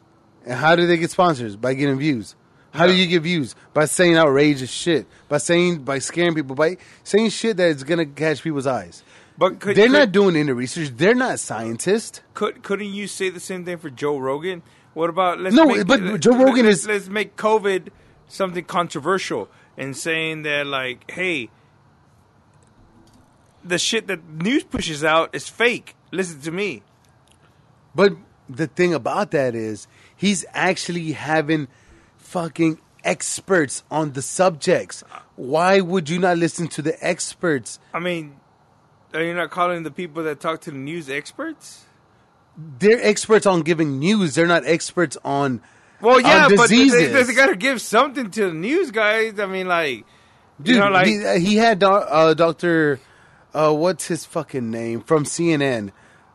And 0.45 0.55
how 0.55 0.77
do 0.77 0.87
they 0.87 0.99
get 0.99 1.11
sponsors? 1.11 1.57
By 1.57 1.73
getting 1.75 1.99
views. 1.99 2.37
How 2.79 2.87
do 2.87 2.95
you 2.95 3.07
get 3.07 3.23
views? 3.23 3.55
By 3.75 3.85
saying 3.87 4.17
outrageous 4.17 4.71
shit. 4.71 5.07
By 5.29 5.39
saying 5.39 5.79
by 5.85 5.99
scaring 5.99 6.35
people. 6.35 6.55
By 6.55 6.77
saying 7.05 7.31
shit 7.31 7.57
that 7.57 7.69
is 7.69 7.85
gonna 7.85 8.07
catch 8.07 8.43
people's 8.43 8.67
eyes. 8.67 9.03
But 9.37 9.61
could, 9.61 9.77
They're 9.77 9.87
could, 9.87 9.93
not 9.93 10.13
doing 10.13 10.35
any 10.37 10.53
research. 10.53 10.91
They're 10.97 11.15
not 11.15 11.39
scientists. 11.41 12.21
Could 12.35 12.63
couldn't 12.63 12.93
you 12.93 13.07
say 13.07 13.29
the 13.31 13.41
same 13.41 13.65
thing 13.65 13.79
for 13.79 13.91
Joe 13.91 14.19
Rogan? 14.19 14.63
What 14.95 15.11
about 15.11 15.39
let's 15.41 15.55
No, 15.55 15.67
make, 15.67 15.87
but 15.87 16.01
let- 16.01 16.21
Joe 16.21 16.33
Rogan 16.37 16.67
let's- 16.67 16.81
is- 16.81 16.89
let's 16.89 17.09
make 17.09 17.37
COVID 17.37 17.89
something 18.27 18.65
controversial 18.65 19.49
and 19.77 19.97
saying 19.97 20.43
that 20.43 20.67
like, 20.67 21.09
hey, 21.11 21.51
the 23.65 23.79
shit 23.79 24.07
that 24.09 24.29
news 24.29 24.65
pushes 24.65 25.05
out 25.05 25.35
is 25.35 25.49
fake. 25.49 25.95
Listen 26.11 26.41
to 26.41 26.51
me. 26.51 26.83
But 27.95 28.15
the 28.49 28.67
thing 28.67 28.95
about 28.95 29.31
that 29.33 29.55
is 29.55 29.87
he's 30.17 30.45
actually 30.55 31.13
having 31.13 31.69
fucking 32.29 32.79
experts 33.05 33.83
on 33.91 34.13
the 34.13 34.23
subjects. 34.23 35.03
Why 35.37 35.81
would 35.81 36.11
you 36.11 36.19
not 36.19 36.37
listen 36.37 36.69
to 36.69 36.83
the 36.83 36.95
experts? 37.05 37.79
I 37.95 38.01
mean, 38.01 38.37
are 39.15 39.23
you 39.23 39.35
not 39.35 39.51
calling 39.51 39.83
the 39.83 39.91
people 39.91 40.23
that 40.25 40.39
talk 40.41 40.61
to 40.63 40.71
the 40.71 40.77
news 40.77 41.09
experts? 41.09 41.87
They're 42.57 43.03
experts 43.03 43.47
on 43.47 43.63
giving 43.63 43.99
news. 43.99 44.35
They're 44.35 44.47
not 44.47 44.67
experts 44.67 45.17
on 45.25 45.63
Well, 46.03 46.21
yeah, 46.21 46.47
on 46.47 46.57
but 46.57 46.69
they, 46.69 46.89
they, 46.89 47.23
they 47.23 47.35
got 47.35 47.47
to 47.47 47.57
give 47.57 47.81
something 47.81 48.31
to 48.33 48.49
the 48.49 48.55
news 48.55 48.91
guys. 48.91 49.39
I 49.41 49.47
mean, 49.47 49.69
like, 49.69 50.05
Dude, 50.61 50.75
you 50.75 50.81
know, 50.81 50.91
like 50.91 51.07
he, 51.07 51.25
uh, 51.25 51.39
he 51.39 51.57
had 51.57 51.79
doc- 51.79 52.09
uh, 52.11 52.35
Doctor, 52.35 53.01
uh, 53.55 53.73
what's 53.73 54.07
his 54.09 54.27
fucking 54.27 54.71
name 54.71 55.01
from 55.01 55.25
CNN, 55.25 55.93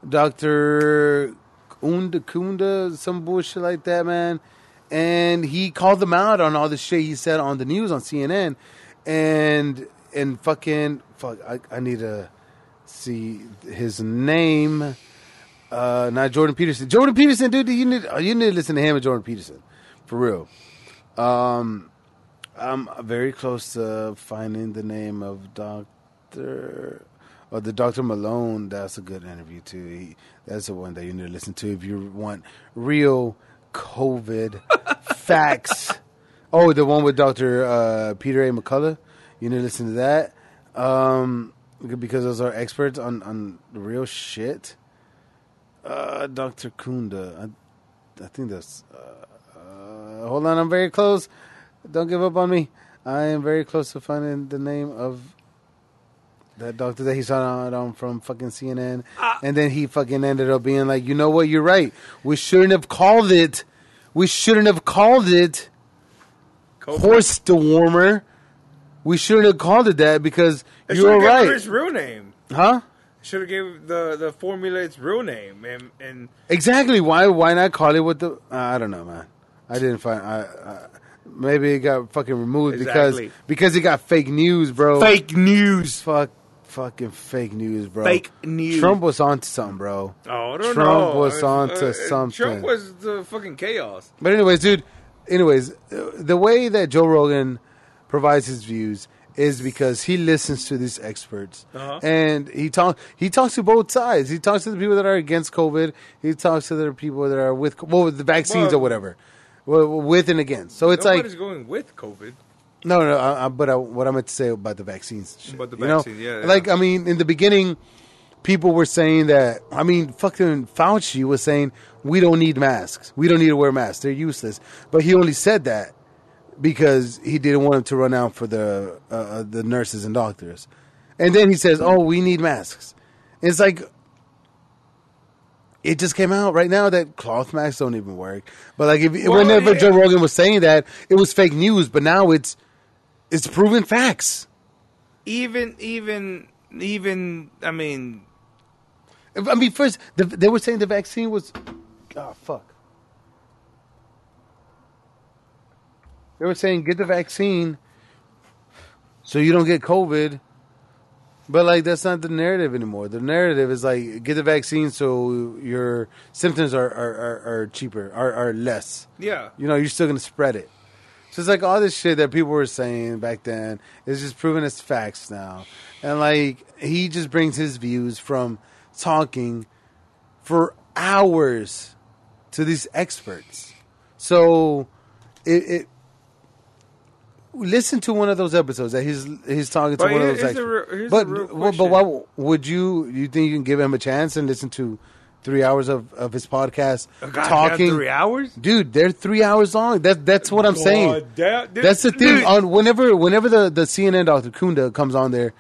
Doctor 0.07 1.35
Unda 1.83 2.21
Kunda, 2.21 2.95
some 2.95 3.25
bullshit 3.25 3.61
like 3.61 3.83
that, 3.83 4.05
man. 4.05 4.39
And 4.93 5.43
he 5.43 5.71
called 5.71 5.99
them 5.99 6.13
out 6.13 6.39
on 6.39 6.55
all 6.55 6.69
the 6.69 6.77
shit 6.77 7.01
he 7.01 7.15
said 7.15 7.39
on 7.39 7.57
the 7.57 7.65
news 7.65 7.91
on 7.91 7.99
CNN, 7.99 8.55
and 9.07 9.87
and 10.13 10.39
fucking 10.41 11.01
fuck, 11.17 11.39
I, 11.47 11.59
I 11.71 11.79
need 11.79 11.99
to 11.99 12.29
see 12.85 13.41
his 13.67 14.01
name. 14.01 14.95
Uh, 15.71 16.11
not 16.13 16.29
Jordan 16.29 16.55
Peterson. 16.55 16.87
Jordan 16.87 17.15
Peterson, 17.15 17.49
dude, 17.49 17.69
you 17.69 17.85
need 17.85 18.05
you 18.19 18.35
need 18.35 18.51
to 18.51 18.53
listen 18.53 18.75
to 18.75 18.81
him 18.83 18.95
and 18.95 19.01
Jordan 19.03 19.23
Peterson, 19.23 19.63
for 20.05 20.19
real. 20.19 20.47
Um, 21.17 21.89
I'm 22.55 22.87
very 23.03 23.31
close 23.31 23.73
to 23.73 24.13
finding 24.15 24.73
the 24.73 24.83
name 24.83 25.23
of 25.23 25.55
Doctor 25.55 27.03
or 27.49 27.61
the 27.61 27.73
Doctor 27.73 28.03
Malone. 28.03 28.69
That's 28.69 28.99
a 28.99 29.01
good 29.01 29.23
interview 29.23 29.61
too. 29.61 29.87
He, 29.87 30.15
that's 30.45 30.67
the 30.67 30.75
one 30.75 30.93
that 30.93 31.05
you 31.05 31.13
need 31.13 31.25
to 31.25 31.31
listen 31.31 31.55
to 31.55 31.73
if 31.73 31.83
you 31.83 32.11
want 32.13 32.43
real 32.75 33.35
COVID 33.73 34.61
facts. 35.15 35.91
Oh, 36.51 36.71
the 36.71 36.85
one 36.85 37.03
with 37.03 37.15
Doctor 37.15 37.65
uh, 37.65 38.13
Peter 38.19 38.43
A. 38.47 38.51
McCullough. 38.51 38.97
You 39.39 39.49
need 39.49 39.57
to 39.57 39.63
listen 39.63 39.87
to 39.87 39.91
that 39.93 40.33
um, 40.75 41.53
because 41.99 42.23
those 42.23 42.39
are 42.39 42.53
experts 42.53 42.97
on 42.97 43.23
on 43.23 43.59
real 43.73 44.05
shit. 44.05 44.75
Uh, 45.83 46.27
Doctor 46.27 46.69
Kunda. 46.69 47.49
I, 47.49 48.23
I 48.23 48.27
think 48.27 48.49
that's. 48.51 48.83
Uh, 48.93 49.59
uh, 49.59 50.27
hold 50.27 50.45
on, 50.45 50.57
I'm 50.57 50.69
very 50.69 50.89
close. 50.89 51.27
Don't 51.89 52.07
give 52.07 52.21
up 52.21 52.37
on 52.37 52.49
me. 52.49 52.69
I 53.05 53.23
am 53.23 53.43
very 53.43 53.65
close 53.65 53.91
to 53.91 53.99
finding 53.99 54.47
the 54.47 54.59
name 54.59 54.91
of 54.91 55.32
that 56.57 56.77
doctor 56.77 57.03
that 57.03 57.15
he 57.15 57.21
saw 57.23 57.65
on, 57.65 57.73
on 57.73 57.93
from 57.93 58.19
fucking 58.21 58.49
CNN, 58.49 59.03
and 59.41 59.57
then 59.57 59.69
he 59.71 59.87
fucking 59.87 60.23
ended 60.23 60.49
up 60.49 60.63
being 60.63 60.87
like, 60.87 61.03
you 61.05 61.15
know 61.15 61.29
what, 61.29 61.47
you're 61.49 61.61
right. 61.63 61.93
We 62.23 62.35
shouldn't 62.35 62.71
have 62.71 62.87
called 62.87 63.31
it. 63.31 63.63
We 64.13 64.27
shouldn't 64.27 64.67
have 64.67 64.85
called 64.85 65.27
it 65.27 65.69
COVID. 66.81 66.99
horse 66.99 67.39
dewormer. 67.39 68.21
We 69.03 69.17
shouldn't 69.17 69.47
have 69.47 69.57
called 69.57 69.87
it 69.87 69.97
that 69.97 70.21
because 70.23 70.63
They 70.87 70.95
you 70.95 71.03
were 71.05 71.15
it 71.15 71.25
right, 71.25 71.47
Its 71.49 71.65
real 71.67 71.91
name. 71.91 72.33
huh? 72.51 72.81
Should 73.21 73.41
have 73.41 73.49
gave 73.49 73.87
the 73.87 74.17
the 74.17 74.33
formula 74.33 74.79
its 74.79 74.99
real 74.99 75.23
name, 75.23 75.63
and 75.63 75.91
and 76.01 76.27
Exactly. 76.49 76.99
Why? 76.99 77.27
Why 77.27 77.53
not 77.53 77.71
call 77.71 77.95
it 77.95 78.01
what 78.01 78.19
the? 78.19 78.31
Uh, 78.31 78.37
I 78.51 78.77
don't 78.77 78.91
know, 78.91 79.05
man. 79.05 79.25
I 79.69 79.75
didn't 79.75 79.99
find. 79.99 80.21
I, 80.21 80.41
I 80.41 80.87
maybe 81.25 81.73
it 81.73 81.79
got 81.79 82.11
fucking 82.11 82.35
removed 82.35 82.75
Exactly. 82.81 83.27
because 83.27 83.33
because 83.47 83.75
it 83.77 83.81
got 83.81 84.01
fake 84.01 84.27
news, 84.27 84.71
bro. 84.73 84.99
fake 84.99 85.35
news. 85.37 86.01
Fuck. 86.01 86.31
Fucking 86.73 87.11
fake 87.11 87.53
news, 87.53 87.87
bro. 87.87 88.03
Fake 88.03 88.31
news. 88.43 88.79
Trump 88.79 89.01
was 89.01 89.19
onto 89.19 89.45
something, 89.45 89.77
bro. 89.77 90.15
Oh, 90.27 90.53
I 90.53 90.57
don't 90.57 90.73
Trump 90.73 91.13
know. 91.13 91.19
was 91.19 91.43
onto 91.43 91.87
uh, 91.87 91.93
something. 91.93 92.35
Trump 92.45 92.61
was 92.63 92.93
the 92.95 93.23
fucking 93.23 93.57
chaos. 93.57 94.11
But 94.21 94.33
anyways, 94.33 94.59
dude. 94.59 94.83
Anyways, 95.27 95.71
uh, 95.91 96.11
the 96.15 96.35
way 96.35 96.69
that 96.69 96.89
Joe 96.89 97.05
Rogan 97.05 97.59
provides 98.07 98.45
his 98.47 98.63
views 98.63 99.07
is 99.35 99.61
because 99.61 100.03
he 100.03 100.17
listens 100.17 100.65
to 100.65 100.77
these 100.77 100.99
experts 100.99 101.65
Uh-huh. 101.73 101.99
and 102.03 102.49
he 102.49 102.69
talk 102.69 102.97
he 103.15 103.29
talks 103.29 103.55
to 103.55 103.63
both 103.63 103.89
sides. 103.91 104.29
He 104.29 104.37
talks 104.39 104.63
to 104.65 104.71
the 104.71 104.77
people 104.77 104.95
that 104.95 105.05
are 105.05 105.15
against 105.15 105.51
COVID. 105.53 105.93
He 106.21 106.33
talks 106.33 106.67
to 106.69 106.75
the 106.75 106.91
people 106.93 107.27
that 107.29 107.37
are 107.39 107.53
with 107.53 107.81
well, 107.83 108.03
with 108.05 108.17
the 108.17 108.23
vaccines 108.23 108.67
Well- 108.67 108.75
or 108.75 108.79
whatever, 108.79 109.15
well, 109.65 109.87
with 109.87 110.27
and 110.29 110.39
against. 110.39 110.77
So 110.77 110.89
it's 110.91 111.05
like 111.05 111.17
Nobody's 111.17 111.35
going 111.35 111.67
with 111.67 111.95
COVID. 111.95 112.33
No, 112.83 112.99
no. 112.99 113.17
I, 113.17 113.45
I, 113.45 113.49
but 113.49 113.69
I, 113.69 113.75
what 113.75 114.07
I 114.07 114.11
meant 114.11 114.27
to 114.27 114.33
say 114.33 114.49
about 114.49 114.77
the 114.77 114.83
vaccines, 114.83 115.37
shit, 115.39 115.55
About 115.55 115.71
the 115.71 115.77
vaccine, 115.77 116.19
yeah, 116.19 116.39
yeah. 116.39 116.45
Like 116.45 116.67
I 116.67 116.75
mean, 116.75 117.07
in 117.07 117.17
the 117.17 117.25
beginning, 117.25 117.77
people 118.43 118.71
were 118.71 118.85
saying 118.85 119.27
that. 119.27 119.61
I 119.71 119.83
mean, 119.83 120.11
fucking 120.11 120.67
Fauci 120.67 121.23
was 121.23 121.41
saying 121.41 121.71
we 122.03 122.19
don't 122.19 122.39
need 122.39 122.57
masks. 122.57 123.13
We 123.15 123.27
don't 123.27 123.39
need 123.39 123.47
to 123.47 123.55
wear 123.57 123.71
masks. 123.71 123.99
They're 123.99 124.11
useless. 124.11 124.59
But 124.91 125.03
he 125.03 125.13
only 125.13 125.33
said 125.33 125.63
that 125.65 125.93
because 126.59 127.19
he 127.23 127.39
didn't 127.39 127.61
want 127.61 127.73
them 127.73 127.83
to 127.85 127.95
run 127.95 128.13
out 128.13 128.35
for 128.35 128.47
the 128.47 128.99
uh, 129.11 129.15
uh, 129.15 129.43
the 129.43 129.63
nurses 129.63 130.05
and 130.05 130.13
doctors. 130.13 130.67
And 131.19 131.33
then 131.33 131.49
he 131.49 131.55
says, 131.55 131.81
"Oh, 131.81 131.99
we 131.99 132.21
need 132.21 132.39
masks." 132.39 132.95
It's 133.41 133.59
like 133.59 133.81
it 135.83 135.99
just 135.99 136.15
came 136.15 136.31
out 136.31 136.53
right 136.53 136.69
now 136.69 136.89
that 136.89 137.15
cloth 137.17 137.53
masks 137.53 137.79
don't 137.79 137.95
even 137.95 138.15
work. 138.15 138.49
But 138.77 138.87
like, 138.87 139.01
if, 139.01 139.11
Well, 139.11 139.39
whenever 139.39 139.73
yeah. 139.73 139.79
Joe 139.79 139.89
Rogan 139.89 140.21
was 140.21 140.31
saying 140.31 140.61
that, 140.61 140.87
it 141.09 141.15
was 141.15 141.33
fake 141.33 141.53
news. 141.53 141.89
But 141.89 142.03
now 142.03 142.31
it's 142.31 142.55
it's 143.33 143.47
proven 143.47 143.83
facts. 143.83 144.47
Even, 145.25 145.75
even, 145.79 146.47
even. 146.79 147.49
I 147.63 147.71
mean, 147.71 148.21
I 149.35 149.55
mean, 149.55 149.71
first 149.71 149.97
the, 150.15 150.25
they 150.25 150.49
were 150.49 150.59
saying 150.59 150.77
the 150.77 150.85
vaccine 150.85 151.31
was, 151.31 151.51
oh 152.15 152.35
fuck. 152.43 152.63
They 156.39 156.45
were 156.45 156.55
saying 156.55 156.83
get 156.83 156.97
the 156.97 157.05
vaccine 157.05 157.77
so 159.23 159.39
you 159.39 159.51
don't 159.51 159.65
get 159.65 159.81
COVID. 159.81 160.39
But 161.49 161.65
like 161.65 161.83
that's 161.83 162.05
not 162.05 162.21
the 162.21 162.29
narrative 162.29 162.75
anymore. 162.75 163.07
The 163.07 163.19
narrative 163.19 163.71
is 163.71 163.83
like 163.83 164.23
get 164.23 164.35
the 164.35 164.43
vaccine 164.43 164.91
so 164.91 165.57
your 165.61 166.07
symptoms 166.31 166.73
are 166.73 166.87
are, 166.87 167.13
are, 167.13 167.53
are 167.53 167.67
cheaper, 167.67 168.11
are, 168.13 168.31
are 168.31 168.53
less. 168.53 169.07
yeah. 169.17 169.49
You 169.57 169.67
know, 169.67 169.75
you're 169.75 169.89
still 169.89 170.07
gonna 170.07 170.19
spread 170.19 170.55
it. 170.55 170.69
It's 171.37 171.47
like 171.47 171.63
all 171.63 171.79
this 171.81 171.97
shit 171.97 172.17
that 172.17 172.31
people 172.31 172.49
were 172.51 172.65
saying 172.65 173.19
back 173.19 173.43
then 173.43 173.79
is 174.05 174.21
just 174.21 174.37
proven 174.37 174.63
as 174.63 174.79
facts 174.79 175.31
now. 175.31 175.65
And 176.01 176.19
like 176.19 176.65
he 176.79 177.09
just 177.09 177.31
brings 177.31 177.55
his 177.55 177.77
views 177.77 178.19
from 178.19 178.59
talking 178.97 179.65
for 180.43 180.75
hours 180.95 181.95
to 182.51 182.63
these 182.63 182.87
experts. 182.93 183.73
So 184.17 184.87
it, 185.45 185.63
it 185.63 185.87
listen 187.53 187.99
to 188.01 188.13
one 188.13 188.29
of 188.29 188.37
those 188.37 188.55
episodes 188.55 188.93
that 188.93 189.03
he's 189.03 189.27
he's 189.47 189.69
talking 189.69 189.97
to 189.97 190.03
But 190.03 190.11
one 190.11 190.21
of 190.21 190.27
those 190.27 190.43
experts. 190.43 190.91
real- 190.91 191.09
but 191.09 191.27
the 191.27 191.33
real 191.33 191.55
well, 191.55 191.71
but 191.71 191.85
why 191.89 192.21
would 192.37 192.67
you 192.67 193.07
you 193.07 193.27
think 193.27 193.49
you 193.49 193.55
can 193.55 193.63
give 193.63 193.79
him 193.79 193.93
a 193.93 193.99
chance 193.99 194.37
and 194.37 194.47
listen 194.47 194.69
to 194.71 194.99
three 195.43 195.63
hours 195.63 195.89
of, 195.89 196.13
of 196.13 196.31
his 196.33 196.47
podcast 196.47 197.07
goddamn 197.19 197.43
talking 197.43 197.89
three 197.89 198.09
hours. 198.09 198.53
Dude, 198.55 198.93
they're 198.93 199.11
three 199.11 199.43
hours 199.43 199.75
long. 199.75 200.01
That 200.01 200.25
that's 200.25 200.51
what 200.51 200.65
I'm 200.65 200.75
saying. 200.75 201.11
Goddamn- 201.11 201.73
dude, 201.73 201.83
That's 201.83 202.01
the 202.03 202.11
thing. 202.11 202.19
dude. 202.37 202.43
On 202.45 202.69
whenever 202.69 203.15
whenever 203.15 203.49
the, 203.49 203.69
the 203.69 203.81
CNN 203.83 204.25
Dr. 204.25 204.49
Kunda 204.51 204.93
comes 204.93 205.15
on 205.15 205.31
there, 205.31 205.53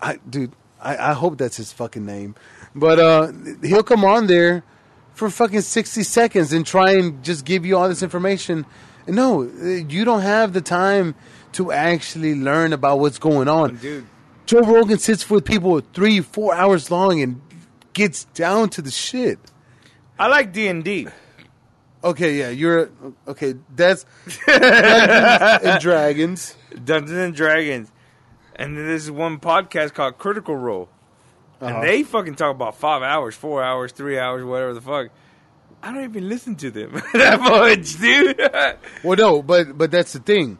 I 0.00 0.18
dude, 0.28 0.52
I, 0.80 1.10
I 1.10 1.12
hope 1.14 1.38
that's 1.38 1.56
his 1.56 1.72
fucking 1.72 2.04
name. 2.04 2.34
But 2.74 2.98
uh 2.98 3.32
he'll 3.62 3.82
come 3.82 4.04
on 4.04 4.26
there 4.26 4.62
for 5.14 5.28
fucking 5.30 5.62
sixty 5.62 6.02
seconds 6.02 6.52
and 6.52 6.66
try 6.66 6.92
and 6.92 7.22
just 7.24 7.44
give 7.44 7.66
you 7.66 7.76
all 7.76 7.88
this 7.88 8.02
information. 8.02 8.64
And 9.06 9.16
no, 9.16 9.42
you 9.42 10.04
don't 10.04 10.20
have 10.22 10.52
the 10.52 10.60
time 10.60 11.14
to 11.52 11.72
actually 11.72 12.34
learn 12.34 12.72
about 12.72 13.00
what's 13.00 13.18
going 13.18 13.48
on. 13.48 13.76
dude. 13.76 14.06
Joe 14.46 14.60
Rogan 14.60 14.98
sits 14.98 15.28
with 15.30 15.44
people 15.44 15.80
three, 15.92 16.20
four 16.20 16.54
hours 16.54 16.90
long 16.90 17.20
and 17.22 17.40
gets 17.92 18.24
down 18.26 18.68
to 18.70 18.82
the 18.82 18.90
shit. 18.90 19.38
I 20.18 20.26
like 20.28 20.52
D 20.52 20.68
and 20.68 20.84
D. 20.84 21.08
Okay, 22.02 22.38
yeah, 22.38 22.48
you're 22.50 22.90
okay. 23.28 23.54
That's 23.76 24.06
Dungeons 24.46 25.64
and 25.64 25.80
Dragons. 25.80 26.56
Dungeons 26.84 27.18
and 27.18 27.34
Dragons, 27.34 27.90
and 28.56 28.76
then 28.76 28.86
there's 28.86 29.10
one 29.10 29.38
podcast 29.38 29.92
called 29.94 30.16
Critical 30.18 30.56
Role, 30.56 30.88
Uh-huh. 31.60 31.74
and 31.74 31.82
they 31.86 32.02
fucking 32.02 32.36
talk 32.36 32.54
about 32.54 32.76
five 32.76 33.02
hours, 33.02 33.34
four 33.34 33.62
hours, 33.62 33.92
three 33.92 34.18
hours, 34.18 34.44
whatever 34.44 34.72
the 34.72 34.80
fuck. 34.80 35.08
I 35.82 35.92
don't 35.92 36.04
even 36.04 36.28
listen 36.28 36.54
to 36.56 36.70
them 36.70 36.92
that 37.14 37.40
much, 37.40 37.98
dude. 37.98 38.38
Well, 39.04 39.16
no, 39.16 39.42
but 39.42 39.76
but 39.76 39.90
that's 39.90 40.12
the 40.12 40.20
thing. 40.20 40.58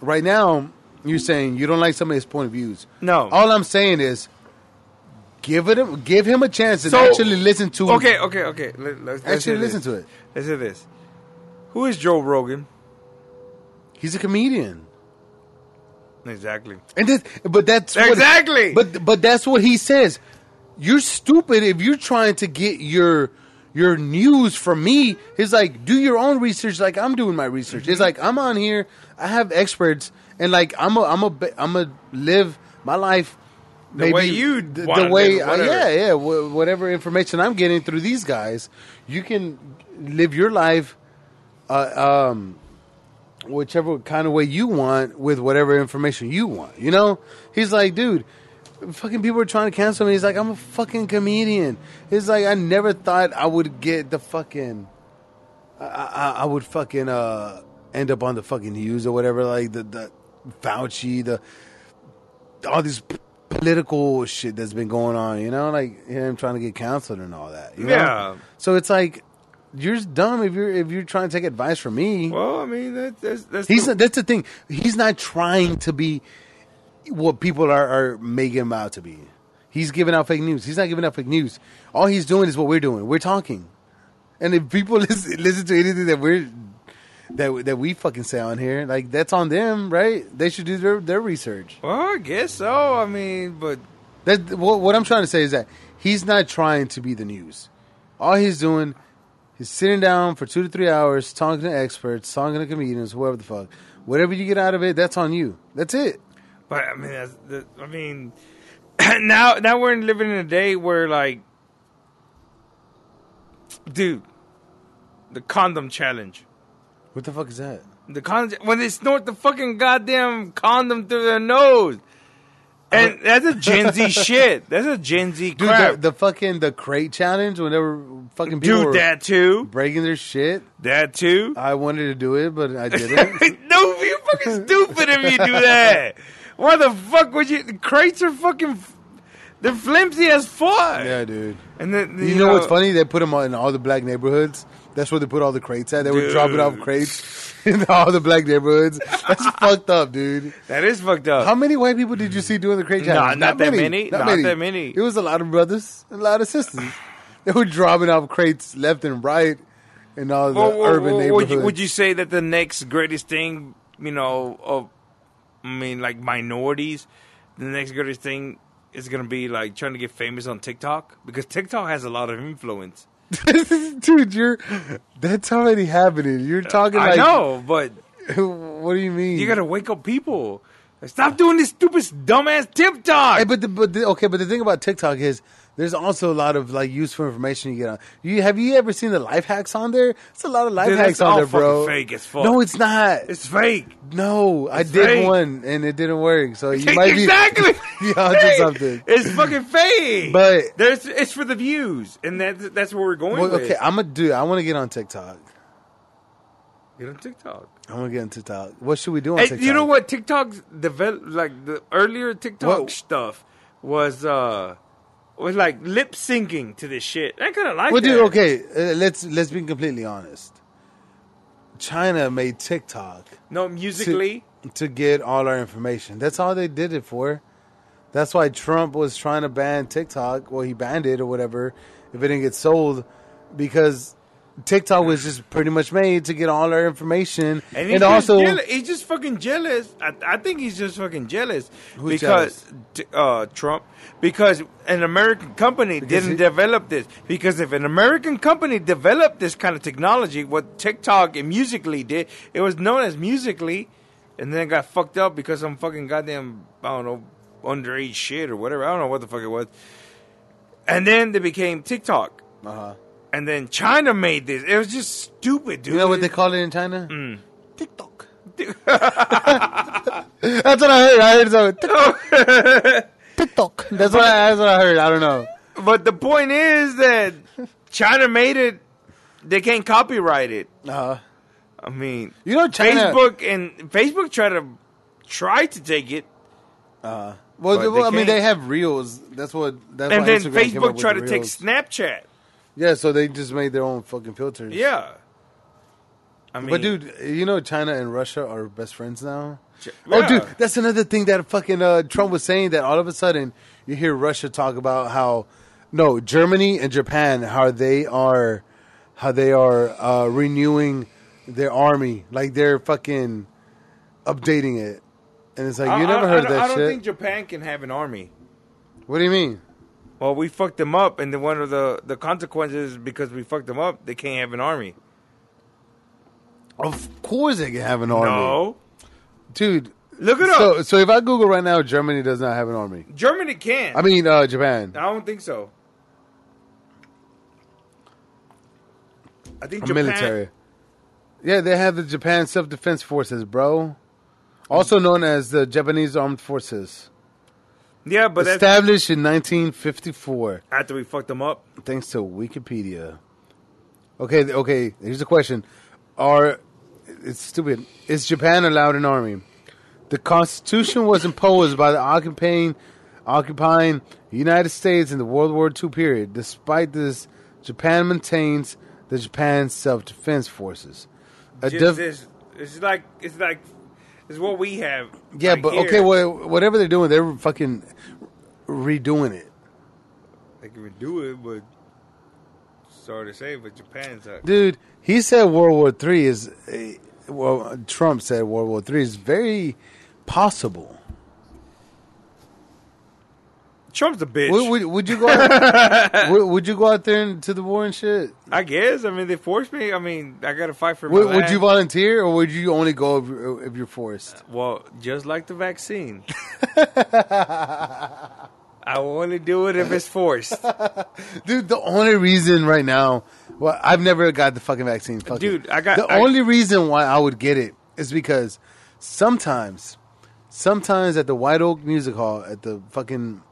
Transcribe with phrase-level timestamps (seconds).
[0.00, 0.70] Right now,
[1.04, 2.86] you're saying you don't like somebody's point of views.
[3.00, 3.28] no.
[3.30, 4.28] All I'm saying is,
[5.42, 7.90] give it, give him a chance and So- actually listen to.
[7.90, 7.92] It.
[7.94, 8.72] Okay, okay, okay.
[8.78, 9.84] Let, let's, let's actually listen this.
[9.84, 10.06] to it.
[10.34, 10.86] Let's hear this.
[11.70, 12.66] Who is Joe Rogan?
[13.98, 14.86] He's a comedian,
[16.26, 16.76] Exactly.
[16.96, 18.72] and that, but that's what- Exactly.
[18.72, 20.18] but but that's what he says.
[20.78, 23.30] You're stupid if you're trying to get your
[23.74, 25.16] your news from me.
[25.36, 27.88] He's like, do your own research, like I'm doing my research.
[27.88, 28.02] It's mm-hmm.
[28.02, 28.86] like I'm on here.
[29.18, 33.36] I have experts, and like I'm a I'm a I'm a live my life
[33.94, 37.82] The way you the, the way it, uh, yeah yeah wh- whatever information I'm getting
[37.82, 38.68] through these guys,
[39.06, 39.58] you can
[39.98, 40.96] live your life.
[41.68, 42.58] Uh, um,
[43.46, 46.78] whichever kind of way you want with whatever information you want.
[46.78, 47.18] You know,
[47.54, 48.24] he's like, dude,
[48.92, 50.12] fucking people are trying to cancel me.
[50.12, 51.76] He's like, I'm a fucking comedian.
[52.10, 54.88] He's like I never thought I would get the fucking.
[55.80, 57.62] I, I, I would fucking uh
[57.94, 59.44] end up on the fucking news or whatever.
[59.44, 60.10] Like the the
[60.60, 61.40] Fauci, the
[62.68, 63.02] all these
[63.54, 65.40] political shit that's been going on.
[65.40, 67.78] You know, like him trying to get canceled and all that.
[67.78, 67.90] you know?
[67.90, 68.36] Yeah.
[68.58, 69.24] So it's like
[69.74, 72.30] you're dumb if you're if you're trying to take advice from me.
[72.30, 74.44] Well, I mean, that, that's that's He's the- not, that's the thing.
[74.68, 76.22] He's not trying to be
[77.08, 79.18] what people are, are making him out to be.
[79.70, 80.64] He's giving out fake news.
[80.64, 81.58] He's not giving out fake news.
[81.94, 83.06] All he's doing is what we're doing.
[83.06, 83.66] We're talking.
[84.38, 86.48] And if people listen, listen to anything that we're
[87.30, 90.26] that that we fucking say on here, like that's on them, right?
[90.36, 91.78] They should do their their research.
[91.82, 92.94] well, I guess so.
[92.94, 93.78] I mean, but
[94.24, 95.66] That what, what I'm trying to say is that
[95.98, 97.68] he's not trying to be the news.
[98.20, 98.94] All he's doing
[99.58, 103.36] is sitting down for two to three hours, talking to experts, talking to comedians, whoever
[103.36, 103.68] the fuck.
[104.04, 105.56] Whatever you get out of it, that's on you.
[105.74, 106.20] That's it.
[106.68, 108.32] But I mean, that's, that, I mean,
[109.20, 111.40] now now we're living in a day where like,
[113.92, 114.22] dude,
[115.32, 116.44] the condom challenge.
[117.12, 117.82] What the fuck is that?
[118.08, 121.98] The condom when they snort the fucking goddamn condom through their nose.
[122.90, 124.68] And uh, that's a Gen Z shit.
[124.68, 125.92] That's a Gen Z Dude, crap.
[125.92, 129.64] the, the fucking the crate challenge whenever fucking people Dude, that too.
[129.64, 130.62] breaking their shit.
[130.80, 131.54] That too.
[131.56, 133.66] I wanted to do it, but I didn't.
[133.68, 136.16] no, you're fucking stupid if you do that.
[136.56, 137.62] Why the fuck would you?
[137.62, 138.78] The crates are fucking.
[139.62, 141.04] They're flimsy as fuck.
[141.04, 141.56] yeah, dude.
[141.78, 142.90] And then You, know, what's funny?
[142.92, 144.66] They put them in all the black neighborhoods.
[144.94, 146.04] That's where they put all the crates at.
[146.04, 146.32] They were Dude.
[146.32, 148.98] dropping off crates in all the black neighborhoods.
[149.26, 150.52] That's fucked up, dude.
[150.66, 151.46] That is fucked up.
[151.46, 153.38] How many white people did you see doing the crate challenge?
[153.38, 154.10] not that many.
[154.10, 154.90] Not that many.
[154.94, 156.84] It was a lot of brothers, and a lot of sisters.
[157.44, 159.58] they were dropping off crates left and right
[160.16, 161.50] in all the Well, well, urban well, neighborhoods.
[161.50, 164.90] would you, would you say that the next greatest thing, you know, of,
[165.64, 167.06] I mean, like minorities,
[167.56, 168.58] the next greatest thing
[168.92, 172.30] is gonna be like trying to get famous on TikTok because TikTok has a lot
[172.30, 173.06] of influence.
[174.00, 174.58] dude, you're
[175.20, 176.40] that's already happening.
[176.40, 177.92] You're talking I like know, but
[178.36, 179.38] What do you mean?
[179.38, 180.62] you gotta wake up people.
[181.04, 183.38] Stop doing this stupid dumbass TikTok.
[183.38, 185.42] Hey, but the, but the, okay, but the thing about TikTok is
[185.76, 187.98] there's also a lot of like useful information you get on.
[188.22, 190.14] You have you ever seen the life hacks on there?
[190.30, 191.86] It's a lot of life Dude, hacks on there, bro.
[191.86, 192.44] fake as fuck.
[192.44, 193.22] No, it's not.
[193.28, 193.86] it's fake.
[194.12, 195.26] no, I did fake.
[195.26, 196.56] one and it didn't work.
[196.56, 197.72] So you might be exactly.
[198.02, 199.02] you onto something.
[199.06, 200.32] It's fucking fake.
[200.32, 203.40] But- there's it's for the views, and that's that's where we're going.
[203.40, 203.62] Well, with.
[203.62, 204.32] okay, I'm gonna do.
[204.32, 205.38] I want to get on TikTok.
[206.98, 207.68] Get on TikTok.
[207.88, 208.72] I want to get on TikTok.
[208.80, 209.64] What should we do on Hey, TikTok?
[209.66, 210.06] you know what?
[210.06, 212.90] TikTok's develop like the earlier TikTok What?
[212.90, 213.44] stuff
[213.80, 214.76] was uh
[215.36, 217.34] was like lip syncing to this shit.
[217.40, 218.06] I kind of like Well, that.
[218.08, 220.60] dude, okay, uh, let's let's be completely honest.
[221.78, 224.44] China made TikTok No, musically.
[224.62, 226.18] to, to get all our information.
[226.18, 227.42] That's all they did it for.
[228.12, 230.50] That's why Trump was trying to ban TikTok.
[230.50, 231.74] Well, he banned it or whatever
[232.12, 233.04] if it didn't get sold
[233.56, 234.14] because
[234.66, 238.64] TikTok was just pretty much made to get all our information And and, also jealous.
[238.66, 239.94] he's just fucking jealous.
[240.00, 241.70] I, I think he's just fucking jealous
[242.04, 243.82] because t- uh, Trump,
[244.20, 247.06] because an American company Because didn't he- develop this.
[247.26, 252.28] Because if an American company developed this kind of technology, what TikTok and Musically did,
[252.52, 253.88] it was known as Musically,
[254.38, 257.22] and then it got fucked up because some fucking goddamn I don't know
[257.64, 258.84] underage shit or whatever.
[258.84, 259.66] I don't know what the fuck it was.
[260.86, 262.42] And then they became TikTok.
[262.66, 262.94] uh-huh.
[263.32, 264.62] And then China made this.
[264.62, 265.94] It was just stupid, dude.
[265.94, 267.08] you know what they call it in China?
[267.10, 267.38] Mm.
[267.76, 268.28] TikTok.
[268.56, 268.74] That's
[270.82, 271.20] what I heard.
[271.20, 273.08] I heard so TikTok.
[273.36, 273.88] TikTok.
[273.90, 274.98] That's what I, that's what I heard.
[274.98, 275.46] I don't know.
[275.82, 277.34] But the point is that
[277.90, 278.80] China made it.
[279.42, 280.68] They can't copyright it.
[280.86, 281.18] Uh,
[281.82, 283.12] I mean, you know China.
[283.12, 284.66] Facebook and Facebook try to
[285.26, 286.24] try to take it,
[287.02, 289.18] Uh, well, well I mean, they have reels.
[289.30, 289.76] That's what.
[289.96, 292.24] That's and then Instagram Facebook tried the to take Snapchat.
[292.76, 294.74] Yeah, so they just made their own fucking filters.
[294.74, 295.12] Yeah,
[296.54, 299.58] I mean, but dude, you know China and Russia are best friends now.
[299.80, 302.70] Ch- Oh, dude, that's another thing that fucking uh, Trump was saying.
[302.70, 303.52] That all of a sudden
[303.86, 305.46] you hear Russia talk about how
[305.92, 308.62] no Germany and Japan how they are
[309.16, 311.06] how they are uh, renewing
[311.48, 313.46] their army, like they're fucking
[314.24, 315.02] updating it.
[315.56, 316.88] And it's like you never I- heard I, that I don't shit.
[316.88, 318.30] think Japan can have an army.
[319.06, 319.60] what do you mean?
[320.22, 323.66] Well, we fucked them up, and then one of the the consequences because we fucked
[323.66, 324.94] them up, they can't have an army.
[326.78, 328.76] Of course they can have an army, No,
[329.52, 329.90] dude.
[330.20, 330.58] look it up.
[330.58, 333.04] So, so if I Google right now, Germany does not have an army.
[333.16, 333.96] Germany can.
[333.96, 334.92] I mean, uh, Japan.
[334.96, 335.70] I don't think so.
[339.60, 340.50] I think Japan, military.
[341.42, 343.96] Yeah, they have the Japan Self Defense Forces, bro.
[344.70, 347.10] Also known as the Japanese Armed Forces.
[348.04, 351.64] Yeah, but Established in 1954, after we fucked them up.
[351.84, 353.18] thanks to Wikipedia.
[354.18, 354.94] Okay, okay.
[355.02, 355.64] Here's a question:
[356.18, 356.60] Are
[357.24, 357.86] it's stupid?
[358.08, 359.42] Is Japan allowed an army?
[360.10, 362.74] The Constitution was imposed by the occupying
[363.26, 364.00] occupying
[364.30, 366.32] United States in the World War II period.
[366.32, 367.28] Despite this,
[367.62, 368.76] Japan maintains
[369.08, 371.06] the Japan Self Defense Forces.
[371.62, 372.26] A div- this,
[372.58, 373.60] it's like it's like
[374.32, 375.10] it's what we have.
[375.38, 375.86] yeah, like but here.
[375.86, 377.82] okay, well, whatever they're doing, they're fucking
[378.66, 379.50] redoing it.
[380.62, 381.62] They can redo it, but
[382.88, 386.94] sorry to say, but Japan's a, Dude, he said World War Three is, eh,
[387.28, 389.76] well, Trump said World War Three is very
[390.24, 390.98] possible.
[393.92, 394.50] Trump's a bitch.
[394.50, 395.28] Would, would, would you go?
[395.28, 398.30] Out, would, would you go out there into the war and shit?
[398.50, 399.04] I guess.
[399.04, 399.92] I mean, they forced me.
[399.92, 402.72] I mean, I got to fight for my Would, would you volunteer, or would you
[402.72, 404.36] only go if, you're- if you're forced?
[404.36, 406.24] Uh, well, just like the vaccine.
[408.84, 410.60] I will only do it if it's forced.
[411.46, 413.22] Dude, the only reason right now,
[413.58, 415.20] well, I've never got the fucking vaccine.
[415.20, 415.70] Fuck Dude, it.
[415.70, 418.58] I got- the I- only reason why I would get it is because
[418.98, 419.98] sometimes,
[420.48, 423.42] sometimes at the White Oak Music Hall at the fucking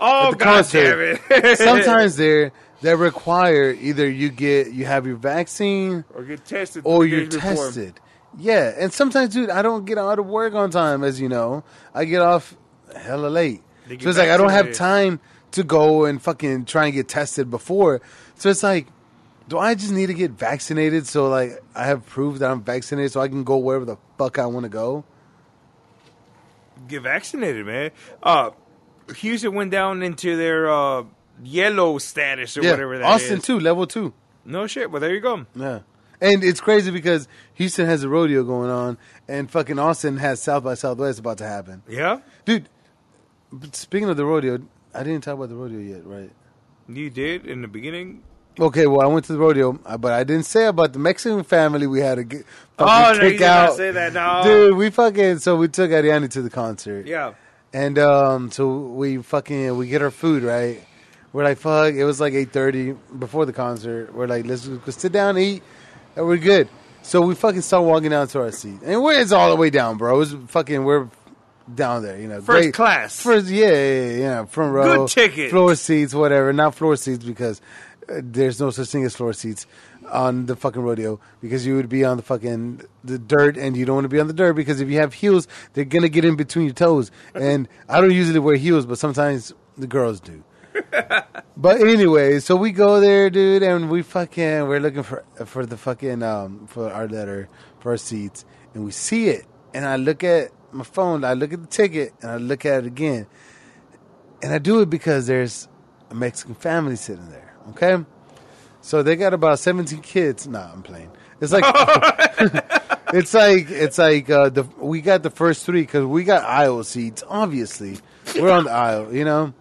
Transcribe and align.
Oh, 0.00 0.32
God 0.32 0.38
concert. 0.38 1.20
damn 1.28 1.44
it. 1.44 1.58
sometimes 1.58 2.16
there 2.16 2.52
they 2.80 2.94
require 2.94 3.70
either 3.72 4.08
you 4.08 4.28
get 4.30 4.72
you 4.72 4.84
have 4.84 5.06
your 5.06 5.16
vaccine 5.16 6.04
or 6.14 6.22
get 6.22 6.44
tested. 6.44 6.82
or 6.86 7.04
you're 7.04 7.26
before. 7.26 7.40
tested. 7.40 8.00
Yeah, 8.38 8.74
and 8.76 8.92
sometimes, 8.92 9.32
dude, 9.32 9.50
I 9.50 9.62
don't 9.62 9.84
get 9.84 9.98
out 9.98 10.18
of 10.18 10.26
work 10.26 10.54
on 10.54 10.70
time, 10.70 11.02
as 11.02 11.20
you 11.20 11.28
know. 11.28 11.64
I 11.94 12.04
get 12.04 12.20
off 12.20 12.56
hella 12.96 13.28
late, 13.28 13.62
so 13.88 13.94
it's 13.94 14.18
like 14.18 14.28
I 14.28 14.36
don't 14.36 14.50
have 14.50 14.72
time 14.74 15.18
to 15.52 15.64
go 15.64 16.04
and 16.04 16.20
fucking 16.22 16.66
try 16.66 16.84
and 16.84 16.94
get 16.94 17.08
tested 17.08 17.50
before. 17.50 18.00
So 18.36 18.50
it's 18.50 18.62
like, 18.62 18.86
do 19.48 19.58
I 19.58 19.74
just 19.74 19.92
need 19.92 20.06
to 20.06 20.14
get 20.14 20.32
vaccinated 20.32 21.06
so 21.06 21.28
like 21.28 21.60
I 21.74 21.86
have 21.86 22.06
proof 22.06 22.38
that 22.38 22.50
I'm 22.50 22.62
vaccinated 22.62 23.12
so 23.12 23.20
I 23.20 23.28
can 23.28 23.44
go 23.44 23.56
wherever 23.56 23.84
the 23.84 23.96
fuck 24.18 24.38
I 24.38 24.46
want 24.46 24.64
to 24.64 24.70
go? 24.70 25.04
Get 26.86 27.02
vaccinated, 27.02 27.66
man. 27.66 27.90
Uh, 28.22 28.50
Houston 29.16 29.54
went 29.54 29.70
down 29.70 30.02
into 30.02 30.36
their 30.36 30.70
uh, 30.70 31.04
yellow 31.42 31.98
status 31.98 32.56
or 32.56 32.62
yeah, 32.62 32.72
whatever 32.72 32.98
that 32.98 33.04
Austin 33.06 33.38
is. 33.38 33.44
too, 33.44 33.58
level 33.60 33.86
two. 33.86 34.12
No 34.44 34.66
shit. 34.66 34.90
Well, 34.90 35.00
there 35.00 35.14
you 35.14 35.20
go. 35.20 35.46
Yeah. 35.54 35.80
And 36.20 36.42
it's 36.42 36.60
crazy 36.60 36.90
because 36.90 37.28
Houston 37.54 37.86
has 37.86 38.02
a 38.02 38.08
rodeo 38.08 38.42
going 38.42 38.70
on, 38.70 38.98
and 39.28 39.48
fucking 39.50 39.78
Austin 39.78 40.16
has 40.16 40.42
South 40.42 40.64
by 40.64 40.74
Southwest 40.74 41.20
about 41.20 41.38
to 41.38 41.46
happen. 41.46 41.82
Yeah, 41.88 42.20
Dude, 42.44 42.68
but 43.52 43.76
speaking 43.76 44.08
of 44.08 44.16
the 44.16 44.24
rodeo, 44.24 44.58
I 44.92 45.04
didn't 45.04 45.22
talk 45.22 45.34
about 45.34 45.48
the 45.48 45.54
rodeo 45.54 45.78
yet, 45.78 46.04
right? 46.04 46.30
you 46.88 47.08
did 47.10 47.46
in 47.46 47.62
the 47.62 47.68
beginning. 47.68 48.22
Okay, 48.58 48.88
well, 48.88 49.02
I 49.02 49.06
went 49.06 49.26
to 49.26 49.32
the 49.32 49.38
rodeo, 49.38 49.78
uh, 49.86 49.96
but 49.96 50.10
I 50.12 50.24
didn't 50.24 50.46
say 50.46 50.66
about 50.66 50.92
the 50.92 50.98
Mexican 50.98 51.44
family 51.44 51.86
we 51.86 52.00
had 52.00 52.16
to 52.16 52.24
get 52.24 52.44
Oh, 52.80 52.86
fucking 52.86 53.18
no, 53.20 53.24
you 53.26 53.32
kick 53.34 53.42
out. 53.42 53.76
say 53.76 53.90
that. 53.92 54.12
No. 54.14 54.40
Dude, 54.42 54.76
we 54.76 54.90
fucking 54.90 55.38
so 55.38 55.54
we 55.54 55.68
took 55.68 55.92
Ariane 55.92 56.28
to 56.28 56.42
the 56.42 56.50
concert. 56.50 57.06
Yeah. 57.06 57.34
And 57.72 57.98
um, 57.98 58.50
so 58.50 58.68
we 58.78 59.18
fucking 59.18 59.76
we 59.76 59.88
get 59.88 60.02
our 60.02 60.10
food 60.10 60.42
right. 60.42 60.82
We're 61.32 61.44
like 61.44 61.58
fuck. 61.58 61.92
It 61.94 62.04
was 62.04 62.20
like 62.20 62.32
eight 62.32 62.52
thirty 62.52 62.92
before 63.18 63.44
the 63.46 63.52
concert. 63.52 64.14
We're 64.14 64.26
like 64.26 64.46
let's 64.46 64.66
go 64.66 64.90
sit 64.90 65.12
down 65.12 65.36
eat, 65.38 65.62
and 66.16 66.26
we're 66.26 66.38
good. 66.38 66.68
So 67.02 67.20
we 67.22 67.34
fucking 67.34 67.60
start 67.60 67.84
walking 67.84 68.10
down 68.10 68.28
to 68.28 68.40
our 68.40 68.50
seat, 68.52 68.80
and 68.84 69.02
we're 69.02 69.20
it's 69.20 69.32
all 69.32 69.50
the 69.50 69.56
way 69.56 69.70
down, 69.70 69.98
bro. 69.98 70.20
It's 70.20 70.34
fucking 70.48 70.84
we're 70.84 71.08
down 71.74 72.02
there, 72.02 72.18
you 72.18 72.28
know, 72.28 72.36
First 72.40 72.46
great- 72.46 72.74
class. 72.74 73.20
First, 73.22 73.48
yeah, 73.48 73.66
yeah, 73.68 73.74
yeah, 74.10 74.16
yeah, 74.18 74.44
front 74.46 74.72
row, 74.72 75.06
Good 75.06 75.08
ticket. 75.10 75.50
floor 75.50 75.74
seats, 75.74 76.14
whatever. 76.14 76.50
Not 76.54 76.74
floor 76.74 76.96
seats 76.96 77.22
because 77.24 77.60
uh, 78.08 78.20
there's 78.22 78.58
no 78.58 78.70
such 78.70 78.88
thing 78.88 79.04
as 79.04 79.14
floor 79.14 79.34
seats 79.34 79.66
on 80.10 80.46
the 80.46 80.56
fucking 80.56 80.82
rodeo 80.82 81.20
because 81.40 81.66
you 81.66 81.76
would 81.76 81.88
be 81.88 82.04
on 82.04 82.16
the 82.16 82.22
fucking 82.22 82.82
the 83.04 83.18
dirt 83.18 83.56
and 83.56 83.76
you 83.76 83.84
don't 83.84 83.96
want 83.96 84.04
to 84.04 84.08
be 84.08 84.20
on 84.20 84.26
the 84.26 84.32
dirt 84.32 84.54
because 84.54 84.80
if 84.80 84.88
you 84.88 84.98
have 84.98 85.14
heels, 85.14 85.48
they're 85.72 85.84
gonna 85.84 86.08
get 86.08 86.24
in 86.24 86.36
between 86.36 86.66
your 86.66 86.74
toes. 86.74 87.10
And 87.34 87.68
I 87.88 88.00
don't 88.00 88.12
usually 88.12 88.38
wear 88.38 88.56
heels, 88.56 88.86
but 88.86 88.98
sometimes 88.98 89.52
the 89.76 89.86
girls 89.86 90.20
do. 90.20 90.44
but 91.56 91.80
anyway, 91.80 92.40
so 92.40 92.56
we 92.56 92.72
go 92.72 93.00
there, 93.00 93.30
dude, 93.30 93.62
and 93.62 93.90
we 93.90 94.02
fucking 94.02 94.66
we're 94.68 94.80
looking 94.80 95.02
for 95.02 95.24
for 95.44 95.66
the 95.66 95.76
fucking 95.76 96.22
um 96.22 96.66
for 96.66 96.92
our 96.92 97.08
letter 97.08 97.48
for 97.80 97.92
our 97.92 97.96
seats, 97.96 98.44
and 98.74 98.84
we 98.84 98.90
see 98.90 99.28
it, 99.28 99.46
and 99.74 99.84
I 99.84 99.96
look 99.96 100.24
at 100.24 100.50
my 100.72 100.84
phone, 100.84 101.24
I 101.24 101.34
look 101.34 101.52
at 101.52 101.60
the 101.60 101.68
ticket, 101.68 102.12
and 102.20 102.30
I 102.30 102.36
look 102.36 102.66
at 102.66 102.84
it 102.84 102.86
again, 102.86 103.26
and 104.42 104.52
I 104.52 104.58
do 104.58 104.80
it 104.80 104.90
because 104.90 105.26
there's 105.26 105.68
a 106.10 106.14
Mexican 106.14 106.54
family 106.54 106.96
sitting 106.96 107.28
there. 107.30 107.54
Okay, 107.70 108.04
so 108.80 109.02
they 109.02 109.16
got 109.16 109.34
about 109.34 109.58
seventeen 109.58 110.00
kids. 110.00 110.46
Nah, 110.46 110.72
I'm 110.72 110.82
playing. 110.82 111.10
It's 111.40 111.52
like 111.52 111.64
it's 113.14 113.34
like 113.34 113.70
it's 113.70 113.98
like 113.98 114.28
uh, 114.30 114.48
the 114.48 114.64
we 114.78 115.00
got 115.00 115.22
the 115.22 115.30
first 115.30 115.64
three 115.64 115.82
because 115.82 116.04
we 116.04 116.24
got 116.24 116.44
aisle 116.44 116.82
seats. 116.84 117.22
Obviously, 117.28 117.98
we're 118.36 118.50
on 118.50 118.64
the 118.64 118.72
aisle. 118.72 119.14
You 119.14 119.24
know, 119.24 119.54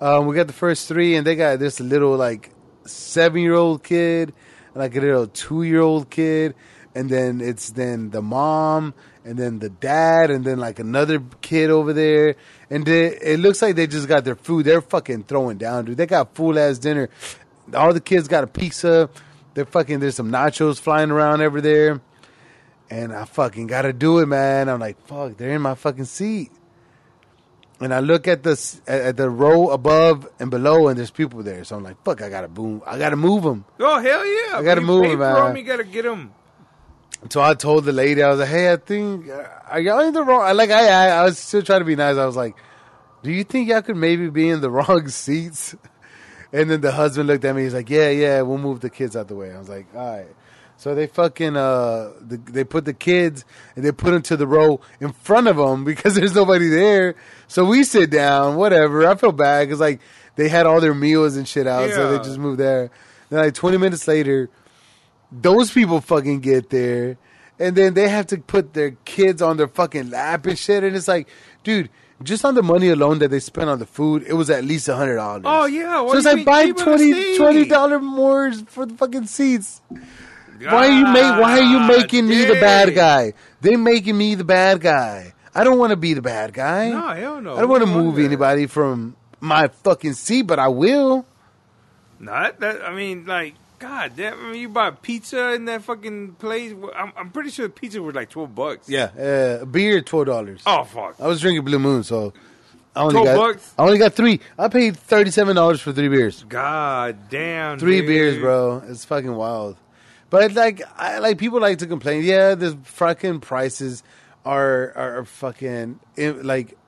um, 0.00 0.26
we 0.26 0.34
got 0.34 0.46
the 0.46 0.52
first 0.52 0.88
three, 0.88 1.16
and 1.16 1.26
they 1.26 1.36
got 1.36 1.58
this 1.58 1.80
little 1.80 2.16
like 2.16 2.50
seven 2.84 3.40
year 3.40 3.54
old 3.54 3.82
kid, 3.82 4.32
and 4.74 4.76
like 4.76 4.94
a 4.96 5.00
little 5.00 5.26
two 5.26 5.62
year 5.62 5.80
old 5.80 6.10
kid, 6.10 6.54
and 6.94 7.08
then 7.08 7.40
it's 7.40 7.70
then 7.70 8.10
the 8.10 8.22
mom, 8.22 8.94
and 9.24 9.38
then 9.38 9.58
the 9.58 9.70
dad, 9.70 10.30
and 10.30 10.44
then 10.44 10.58
like 10.58 10.78
another 10.78 11.22
kid 11.40 11.70
over 11.70 11.92
there, 11.92 12.36
and 12.70 12.84
they, 12.84 13.06
it 13.16 13.40
looks 13.40 13.62
like 13.62 13.76
they 13.76 13.86
just 13.86 14.08
got 14.08 14.24
their 14.24 14.36
food. 14.36 14.66
They're 14.66 14.82
fucking 14.82 15.24
throwing 15.24 15.58
down, 15.58 15.86
dude. 15.86 15.96
They 15.96 16.06
got 16.06 16.34
full 16.34 16.58
ass 16.58 16.78
dinner. 16.78 17.08
All 17.72 17.92
the 17.92 18.00
kids 18.00 18.28
got 18.28 18.44
a 18.44 18.46
pizza. 18.46 19.08
They're 19.54 19.64
fucking. 19.64 20.00
There's 20.00 20.16
some 20.16 20.30
nachos 20.30 20.80
flying 20.80 21.10
around 21.10 21.40
over 21.40 21.60
there, 21.60 22.00
and 22.90 23.12
I 23.14 23.24
fucking 23.24 23.68
gotta 23.68 23.92
do 23.92 24.18
it, 24.18 24.26
man. 24.26 24.68
I'm 24.68 24.80
like, 24.80 25.00
fuck, 25.06 25.36
they're 25.36 25.54
in 25.54 25.62
my 25.62 25.74
fucking 25.74 26.04
seat. 26.06 26.50
And 27.80 27.92
I 27.92 28.00
look 28.00 28.28
at 28.28 28.42
the 28.42 28.80
at 28.86 29.16
the 29.16 29.28
row 29.28 29.70
above 29.70 30.28
and 30.38 30.50
below, 30.50 30.88
and 30.88 30.98
there's 30.98 31.10
people 31.10 31.42
there. 31.42 31.64
So 31.64 31.76
I'm 31.76 31.82
like, 31.82 32.02
"Fuck! 32.04 32.22
I 32.22 32.30
gotta 32.30 32.46
boom! 32.48 32.82
I 32.86 32.98
gotta 32.98 33.16
move 33.16 33.42
them." 33.42 33.64
Oh 33.80 34.00
hell 34.00 34.24
yeah! 34.24 34.58
I 34.58 34.62
gotta 34.62 34.80
You 34.80 34.86
move 34.86 35.02
them, 35.02 35.18
for 35.18 35.58
You 35.58 35.64
gotta 35.64 35.84
get 35.84 36.04
them. 36.04 36.32
So 37.30 37.42
I 37.42 37.54
told 37.54 37.84
the 37.84 37.92
lady, 37.92 38.22
I 38.22 38.28
was 38.28 38.38
like, 38.38 38.48
"Hey, 38.48 38.72
I 38.72 38.76
think 38.76 39.28
uh, 39.28 39.44
are 39.68 39.80
y'all 39.80 40.00
in 40.00 40.14
the 40.14 40.22
wrong?" 40.22 40.42
I 40.42 40.52
Like 40.52 40.70
I, 40.70 40.86
I, 40.86 41.06
I 41.08 41.24
was 41.24 41.38
still 41.38 41.62
trying 41.62 41.80
to 41.80 41.84
be 41.84 41.96
nice. 41.96 42.16
I 42.16 42.26
was 42.26 42.36
like, 42.36 42.54
"Do 43.24 43.32
you 43.32 43.42
think 43.42 43.68
y'all 43.68 43.82
could 43.82 43.96
maybe 43.96 44.30
be 44.30 44.48
in 44.48 44.60
the 44.60 44.70
wrong 44.76 45.08
seats?" 45.08 45.74
And 46.54 46.70
then 46.70 46.80
the 46.80 46.92
husband 46.92 47.26
looked 47.26 47.44
at 47.44 47.56
me. 47.56 47.64
He's 47.64 47.74
like, 47.74 47.90
"Yeah, 47.90 48.10
yeah, 48.10 48.40
we'll 48.42 48.58
move 48.58 48.78
the 48.80 48.88
kids 48.88 49.16
out 49.16 49.26
the 49.26 49.34
way." 49.34 49.52
I 49.52 49.58
was 49.58 49.68
like, 49.68 49.86
"All 49.94 50.18
right." 50.18 50.28
So 50.76 50.94
they 50.94 51.08
fucking 51.08 51.56
uh, 51.56 52.12
the, 52.20 52.36
they 52.36 52.62
put 52.62 52.84
the 52.84 52.94
kids 52.94 53.44
and 53.74 53.84
they 53.84 53.90
put 53.90 54.12
them 54.12 54.22
to 54.22 54.36
the 54.36 54.46
row 54.46 54.80
in 55.00 55.12
front 55.12 55.48
of 55.48 55.56
them 55.56 55.84
because 55.84 56.14
there's 56.16 56.34
nobody 56.34 56.68
there. 56.68 57.16
So 57.48 57.64
we 57.64 57.82
sit 57.82 58.10
down, 58.10 58.54
whatever. 58.54 59.04
I 59.06 59.16
feel 59.16 59.32
bad 59.32 59.66
because 59.66 59.80
like 59.80 60.00
they 60.36 60.48
had 60.48 60.64
all 60.64 60.80
their 60.80 60.94
meals 60.94 61.36
and 61.36 61.46
shit 61.46 61.66
out, 61.66 61.90
so 61.90 62.12
they 62.12 62.24
just 62.24 62.38
moved 62.38 62.60
there. 62.60 62.90
Then 63.30 63.40
like 63.40 63.54
20 63.54 63.76
minutes 63.78 64.06
later, 64.06 64.48
those 65.32 65.72
people 65.72 66.00
fucking 66.00 66.40
get 66.40 66.70
there 66.70 67.18
and 67.58 67.76
then 67.76 67.94
they 67.94 68.08
have 68.08 68.26
to 68.28 68.38
put 68.38 68.74
their 68.74 68.92
kids 69.04 69.40
on 69.42 69.56
their 69.56 69.68
fucking 69.68 70.10
lap 70.10 70.46
and 70.46 70.58
shit 70.58 70.84
and 70.84 70.94
it's 70.94 71.08
like 71.08 71.28
dude 71.62 71.90
just 72.24 72.44
on 72.44 72.54
the 72.54 72.62
money 72.62 72.88
alone 72.88 73.18
that 73.20 73.30
they 73.30 73.40
spent 73.40 73.70
on 73.70 73.78
the 73.78 73.86
food 73.86 74.24
it 74.26 74.32
was 74.32 74.50
at 74.50 74.64
least 74.64 74.88
a 74.88 74.96
hundred 74.96 75.16
dollars. 75.16 75.42
Oh, 75.44 75.66
yeah, 75.66 76.00
what 76.00 76.12
so 76.12 76.18
it's 76.18 76.26
like 76.26 76.44
buy 76.44 76.66
keep 76.66 76.76
it 76.76 76.80
a 76.80 76.84
20 76.84 77.12
seat? 77.12 77.36
20 77.36 77.64
dollar 77.66 78.00
more 78.00 78.52
for 78.52 78.86
the 78.86 78.94
fucking 78.94 79.26
seats. 79.26 79.80
Why 80.60 80.88
are 80.88 80.98
you 80.98 81.06
make 81.06 81.42
why 81.42 81.58
are 81.58 81.62
you 81.62 81.78
God 81.78 81.88
making 81.88 82.26
me 82.26 82.44
the 82.44 82.54
bad 82.54 82.94
guy? 82.94 83.34
They're 83.60 83.78
making 83.78 84.16
me 84.16 84.34
the 84.34 84.44
bad 84.44 84.80
guy. 84.80 85.34
I 85.54 85.62
don't 85.62 85.78
want 85.78 85.90
to 85.90 85.96
be 85.96 86.14
the 86.14 86.22
bad 86.22 86.52
guy. 86.52 86.90
No, 86.90 87.08
hell 87.08 87.40
no. 87.40 87.56
i 87.56 87.60
don't 87.60 87.70
want 87.70 87.84
to 87.84 87.90
move 87.90 88.18
anybody 88.18 88.66
from 88.66 89.16
my 89.40 89.68
fucking 89.68 90.14
seat 90.14 90.42
but 90.42 90.58
i 90.58 90.68
will. 90.68 91.26
Not 92.18 92.60
that. 92.60 92.82
I 92.82 92.94
mean, 92.94 93.26
like, 93.26 93.54
God 93.84 94.12
damn. 94.16 94.38
I 94.40 94.52
mean, 94.52 94.60
you 94.62 94.68
buy 94.70 94.90
pizza 94.92 95.52
in 95.52 95.66
that 95.66 95.82
fucking 95.82 96.36
place. 96.36 96.72
I'm, 96.96 97.12
I'm 97.16 97.30
pretty 97.30 97.50
sure 97.50 97.66
the 97.68 97.72
pizza 97.72 98.00
was 98.00 98.14
like 98.14 98.30
twelve 98.30 98.54
bucks. 98.54 98.88
yeah 98.88 99.04
uh, 99.04 99.64
beer 99.66 100.00
$12 100.00 100.62
Oh 100.66 100.84
fuck. 100.84 101.16
i 101.20 101.26
was 101.26 101.40
drinking 101.42 101.64
blue 101.66 101.78
moon 101.78 102.02
so 102.02 102.32
I 102.96 103.02
only 103.02 103.12
12 103.12 103.26
got 103.26 103.36
bucks? 103.36 103.74
I 103.78 103.82
only 103.82 103.98
got 103.98 104.14
three. 104.14 104.40
I 104.58 104.68
paid 104.68 104.96
thirty 104.96 105.30
seven 105.30 105.54
dollars 105.56 105.80
for 105.82 105.92
three 105.92 106.08
beers. 106.08 106.44
God 106.48 107.28
damn. 107.28 107.78
Three 107.78 107.98
dude. 107.98 108.06
beers, 108.06 108.38
bro. 108.38 108.82
It's 108.88 109.04
fucking 109.04 109.34
wild. 109.34 109.76
But 110.30 110.54
like, 110.54 110.80
I 110.96 111.18
like 111.18 111.36
people 111.38 111.60
like 111.60 111.78
to 111.78 111.86
complain. 111.86 112.24
Yeah, 112.24 112.54
the 112.54 112.78
fucking 112.84 113.40
prices 113.40 114.02
are 114.44 114.92
are 114.96 115.24
fucking 115.24 115.98
like, 116.16 116.78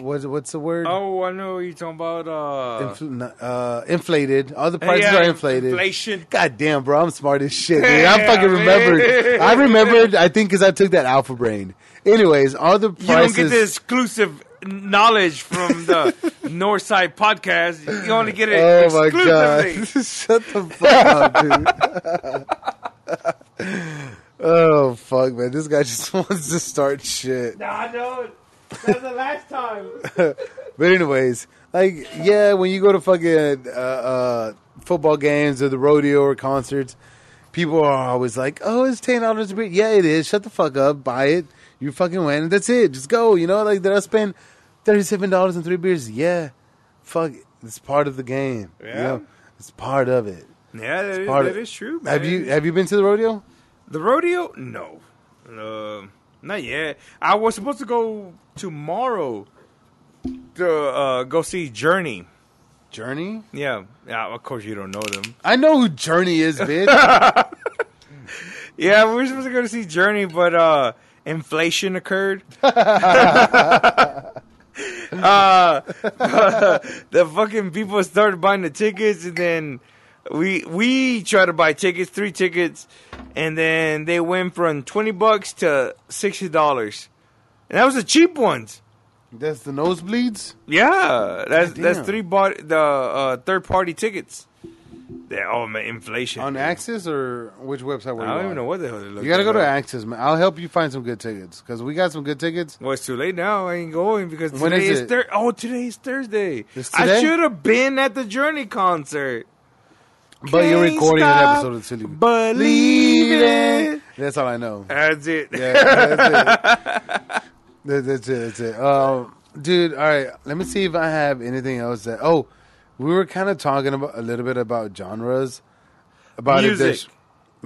what's 0.00 0.24
what's 0.26 0.52
the 0.52 0.58
word? 0.60 0.86
Oh, 0.88 1.22
I 1.22 1.32
know 1.32 1.54
what 1.54 1.60
you're 1.60 1.72
talking 1.74 1.94
about. 1.96 2.26
Uh, 2.28 2.94
Infl- 2.94 3.32
uh, 3.40 3.84
inflated. 3.86 4.52
All 4.52 4.70
the 4.70 4.78
prices 4.78 5.04
yeah, 5.12 5.18
are 5.18 5.22
inflated. 5.24 5.70
Inflation. 5.70 6.26
God 6.30 6.56
damn, 6.56 6.84
bro, 6.84 7.02
I'm 7.02 7.10
smart 7.10 7.42
as 7.42 7.52
shit. 7.52 7.82
Dude. 7.82 7.90
I 7.90 7.98
Yeah, 8.00 8.26
fucking 8.26 8.52
man. 8.52 8.58
remembered. 8.60 9.40
I 9.40 9.52
remembered. 9.62 10.14
I 10.14 10.28
think 10.28 10.48
because 10.50 10.62
I 10.62 10.70
took 10.70 10.90
that 10.92 11.06
alpha 11.06 11.34
brain. 11.34 11.74
Anyways, 12.06 12.54
all 12.54 12.78
the 12.78 12.90
prices. 12.92 13.08
You 13.08 13.14
don't 13.16 13.34
get 13.36 13.48
the 13.56 13.62
exclusive 13.62 14.42
knowledge 14.66 15.42
from 15.42 15.86
the 15.86 16.14
Northside 16.44 17.14
podcast. 17.14 17.84
You 18.06 18.12
only 18.12 18.32
get 18.32 18.48
it 18.48 18.58
Oh 18.60 18.88
my 18.98 19.10
god! 19.10 19.86
Shut 20.04 20.42
the 20.52 20.64
fuck 20.64 21.06
up, 21.06 22.46
dude. 23.58 23.68
oh 24.40 24.94
fuck, 24.94 25.32
man! 25.34 25.50
This 25.50 25.68
guy 25.68 25.82
just 25.82 26.12
wants 26.14 26.48
to 26.50 26.60
start 26.60 27.04
shit. 27.04 27.58
Nah, 27.58 27.66
I 27.72 27.92
know. 28.72 28.78
That's 28.86 29.00
the 29.00 29.12
last 29.12 29.48
time. 29.48 29.86
But 30.78 30.92
anyways, 30.92 31.48
like 31.72 32.06
yeah, 32.22 32.52
when 32.52 32.70
you 32.70 32.80
go 32.80 32.92
to 32.92 33.00
fucking 33.00 33.66
uh, 33.66 33.70
uh, 33.80 34.52
football 34.84 35.16
games 35.16 35.60
or 35.60 35.68
the 35.68 35.76
rodeo 35.78 36.20
or 36.22 36.36
concerts, 36.36 36.94
people 37.50 37.82
are 37.82 38.10
always 38.10 38.36
like, 38.36 38.60
"Oh, 38.62 38.84
it's 38.84 39.00
ten 39.00 39.22
dollars 39.22 39.50
a 39.50 39.56
beer." 39.56 39.64
Yeah, 39.66 39.90
it 39.90 40.04
is. 40.04 40.28
Shut 40.28 40.44
the 40.44 40.50
fuck 40.50 40.76
up. 40.76 41.02
Buy 41.02 41.24
it. 41.26 41.46
You 41.80 41.90
fucking 41.90 42.24
win. 42.24 42.48
That's 42.48 42.68
it. 42.68 42.92
Just 42.92 43.08
go. 43.08 43.34
You 43.34 43.48
know, 43.48 43.64
like 43.64 43.82
did 43.82 43.90
I 43.92 43.98
spend 43.98 44.34
thirty 44.84 45.02
seven 45.02 45.30
dollars 45.30 45.56
on 45.56 45.64
three 45.64 45.76
beers? 45.76 46.08
Yeah. 46.08 46.50
Fuck. 47.02 47.32
It. 47.32 47.44
It's 47.64 47.80
part 47.80 48.06
of 48.06 48.16
the 48.16 48.22
game. 48.22 48.70
you 48.80 48.86
Yeah. 48.86 49.02
know? 49.02 49.22
It's 49.58 49.72
part 49.72 50.08
of 50.08 50.28
it. 50.28 50.46
Yeah, 50.72 51.02
that, 51.02 51.20
is, 51.22 51.26
that 51.26 51.46
of- 51.46 51.56
is 51.56 51.72
true. 51.72 51.98
Man. 52.02 52.12
Have 52.12 52.24
you 52.24 52.44
have 52.44 52.64
you 52.64 52.72
been 52.72 52.86
to 52.86 52.94
the 52.96 53.02
rodeo? 53.02 53.42
the 53.88 53.98
rodeo? 54.00 54.52
No, 54.56 55.00
uh, 55.48 56.06
not 56.42 56.62
yet. 56.62 56.98
I 57.20 57.34
was 57.34 57.54
supposed 57.54 57.78
to 57.78 57.86
go 57.86 58.34
tomorrow 58.56 59.46
to 60.54 60.70
uh, 60.70 61.24
go 61.24 61.42
see 61.42 61.68
Journey. 61.68 62.26
Journey? 62.90 63.42
Yeah, 63.52 63.84
yeah. 64.06 64.26
Of 64.34 64.42
course, 64.42 64.64
you 64.64 64.74
don't 64.74 64.90
know 64.90 65.00
them. 65.00 65.34
I 65.44 65.56
know 65.56 65.80
who 65.80 65.88
Journey 65.88 66.40
is, 66.40 66.58
bitch. 66.60 66.88
Yeah, 68.78 69.06
we 69.06 69.14
were 69.16 69.26
supposed 69.26 69.48
to 69.48 69.52
go 69.52 69.62
to 69.62 69.68
see 69.68 69.84
Journey, 69.84 70.26
but 70.26 70.54
uh, 70.54 70.92
inflation 71.26 71.96
occurred. 71.96 72.44
uh, 72.62 72.70
the 77.10 77.30
fucking 77.34 77.72
people 77.72 78.02
started 78.04 78.40
buying 78.40 78.62
the 78.62 78.70
tickets, 78.70 79.24
and 79.24 79.36
then 79.36 79.80
we 80.30 80.64
we 80.64 81.22
tried 81.22 81.46
to 81.46 81.52
buy 81.52 81.72
tickets, 81.72 82.10
three 82.10 82.32
tickets, 82.32 82.86
and 83.36 83.56
then 83.56 84.04
they 84.04 84.20
went 84.20 84.54
from 84.54 84.82
twenty 84.82 85.10
bucks 85.12 85.52
to 85.54 85.94
sixty 86.08 86.48
dollars, 86.48 87.08
and 87.70 87.78
that 87.78 87.84
was 87.84 87.94
the 87.94 88.04
cheap 88.04 88.36
ones. 88.36 88.82
That's 89.32 89.60
the 89.60 89.72
nosebleeds. 89.72 90.54
Yeah, 90.66 91.44
that's 91.48 91.72
God 91.72 91.82
that's 91.84 91.98
three 92.00 92.22
bought 92.22 92.66
the 92.66 92.78
uh, 92.78 93.36
third 93.38 93.64
party 93.64 93.92
tickets. 93.94 94.46
Yeah, 95.30 95.50
oh 95.50 95.66
man, 95.66 95.84
inflation 95.84 96.40
On 96.42 96.54
AXS 96.54 97.06
or 97.06 97.52
which 97.60 97.82
website 97.82 98.16
were 98.16 98.22
I 98.22 98.24
you 98.24 98.28
don't 98.28 98.38
on? 98.38 98.44
even 98.46 98.56
know 98.56 98.64
what 98.64 98.80
the 98.80 98.88
hell 98.88 98.98
they 99.00 99.06
look. 99.08 99.22
You 99.24 99.30
gotta 99.30 99.44
go 99.44 99.52
to. 99.52 99.58
AXS, 99.58 100.06
man. 100.06 100.18
I'll 100.20 100.36
help 100.36 100.58
you 100.58 100.68
find 100.68 100.90
some 100.90 101.02
good 101.02 101.20
tickets 101.20 101.60
because 101.60 101.82
we 101.82 101.92
got 101.94 102.12
some 102.12 102.24
good 102.24 102.40
tickets. 102.40 102.78
Well, 102.80 102.92
it's 102.92 103.04
too 103.04 103.16
late 103.16 103.34
now. 103.34 103.68
I 103.68 103.74
ain't 103.76 103.92
going 103.92 104.28
because 104.30 104.52
When 104.52 104.70
today 104.70 104.84
is 104.86 104.90
is, 104.90 105.00
it? 105.02 105.08
Thur- 105.10 105.26
Oh, 105.32 105.50
today 105.50 105.86
is 105.86 105.96
Thursday. 105.96 106.64
It's 106.74 106.92
I 106.94 107.20
should 107.20 107.40
have 107.40 107.62
been 107.62 107.98
at 107.98 108.14
the 108.14 108.24
Journey 108.24 108.64
concert. 108.64 109.46
But 110.40 110.64
you're 110.66 110.84
Can't 110.84 110.94
recording 110.94 111.24
an 111.24 111.30
episode 111.48 111.74
of 111.74 111.84
Silly. 111.84 112.06
believing. 112.06 114.00
That's 114.16 114.36
all 114.36 114.46
I 114.46 114.56
know. 114.56 114.84
That's 114.88 115.26
it. 115.26 115.48
Yeah, 115.52 115.72
that's 115.72 116.12
it. 116.12 117.42
That- 117.84 118.04
that's 118.04 118.28
it. 118.28 118.40
That's 118.40 118.60
it. 118.60 118.78
Um, 118.78 119.34
dude, 119.60 119.94
all 119.94 119.98
right. 120.00 120.28
Let 120.44 120.56
me 120.56 120.64
see 120.64 120.84
if 120.84 120.94
I 120.94 121.08
have 121.08 121.40
anything 121.42 121.78
else 121.78 122.04
that. 122.04 122.18
Oh, 122.22 122.46
we 122.98 123.06
were 123.12 123.24
kind 123.26 123.48
of 123.48 123.58
talking 123.58 123.94
about 123.94 124.16
a 124.18 124.22
little 124.22 124.44
bit 124.44 124.56
about 124.58 124.96
genres. 124.96 125.62
About 126.36 126.62
Music. 126.62 127.00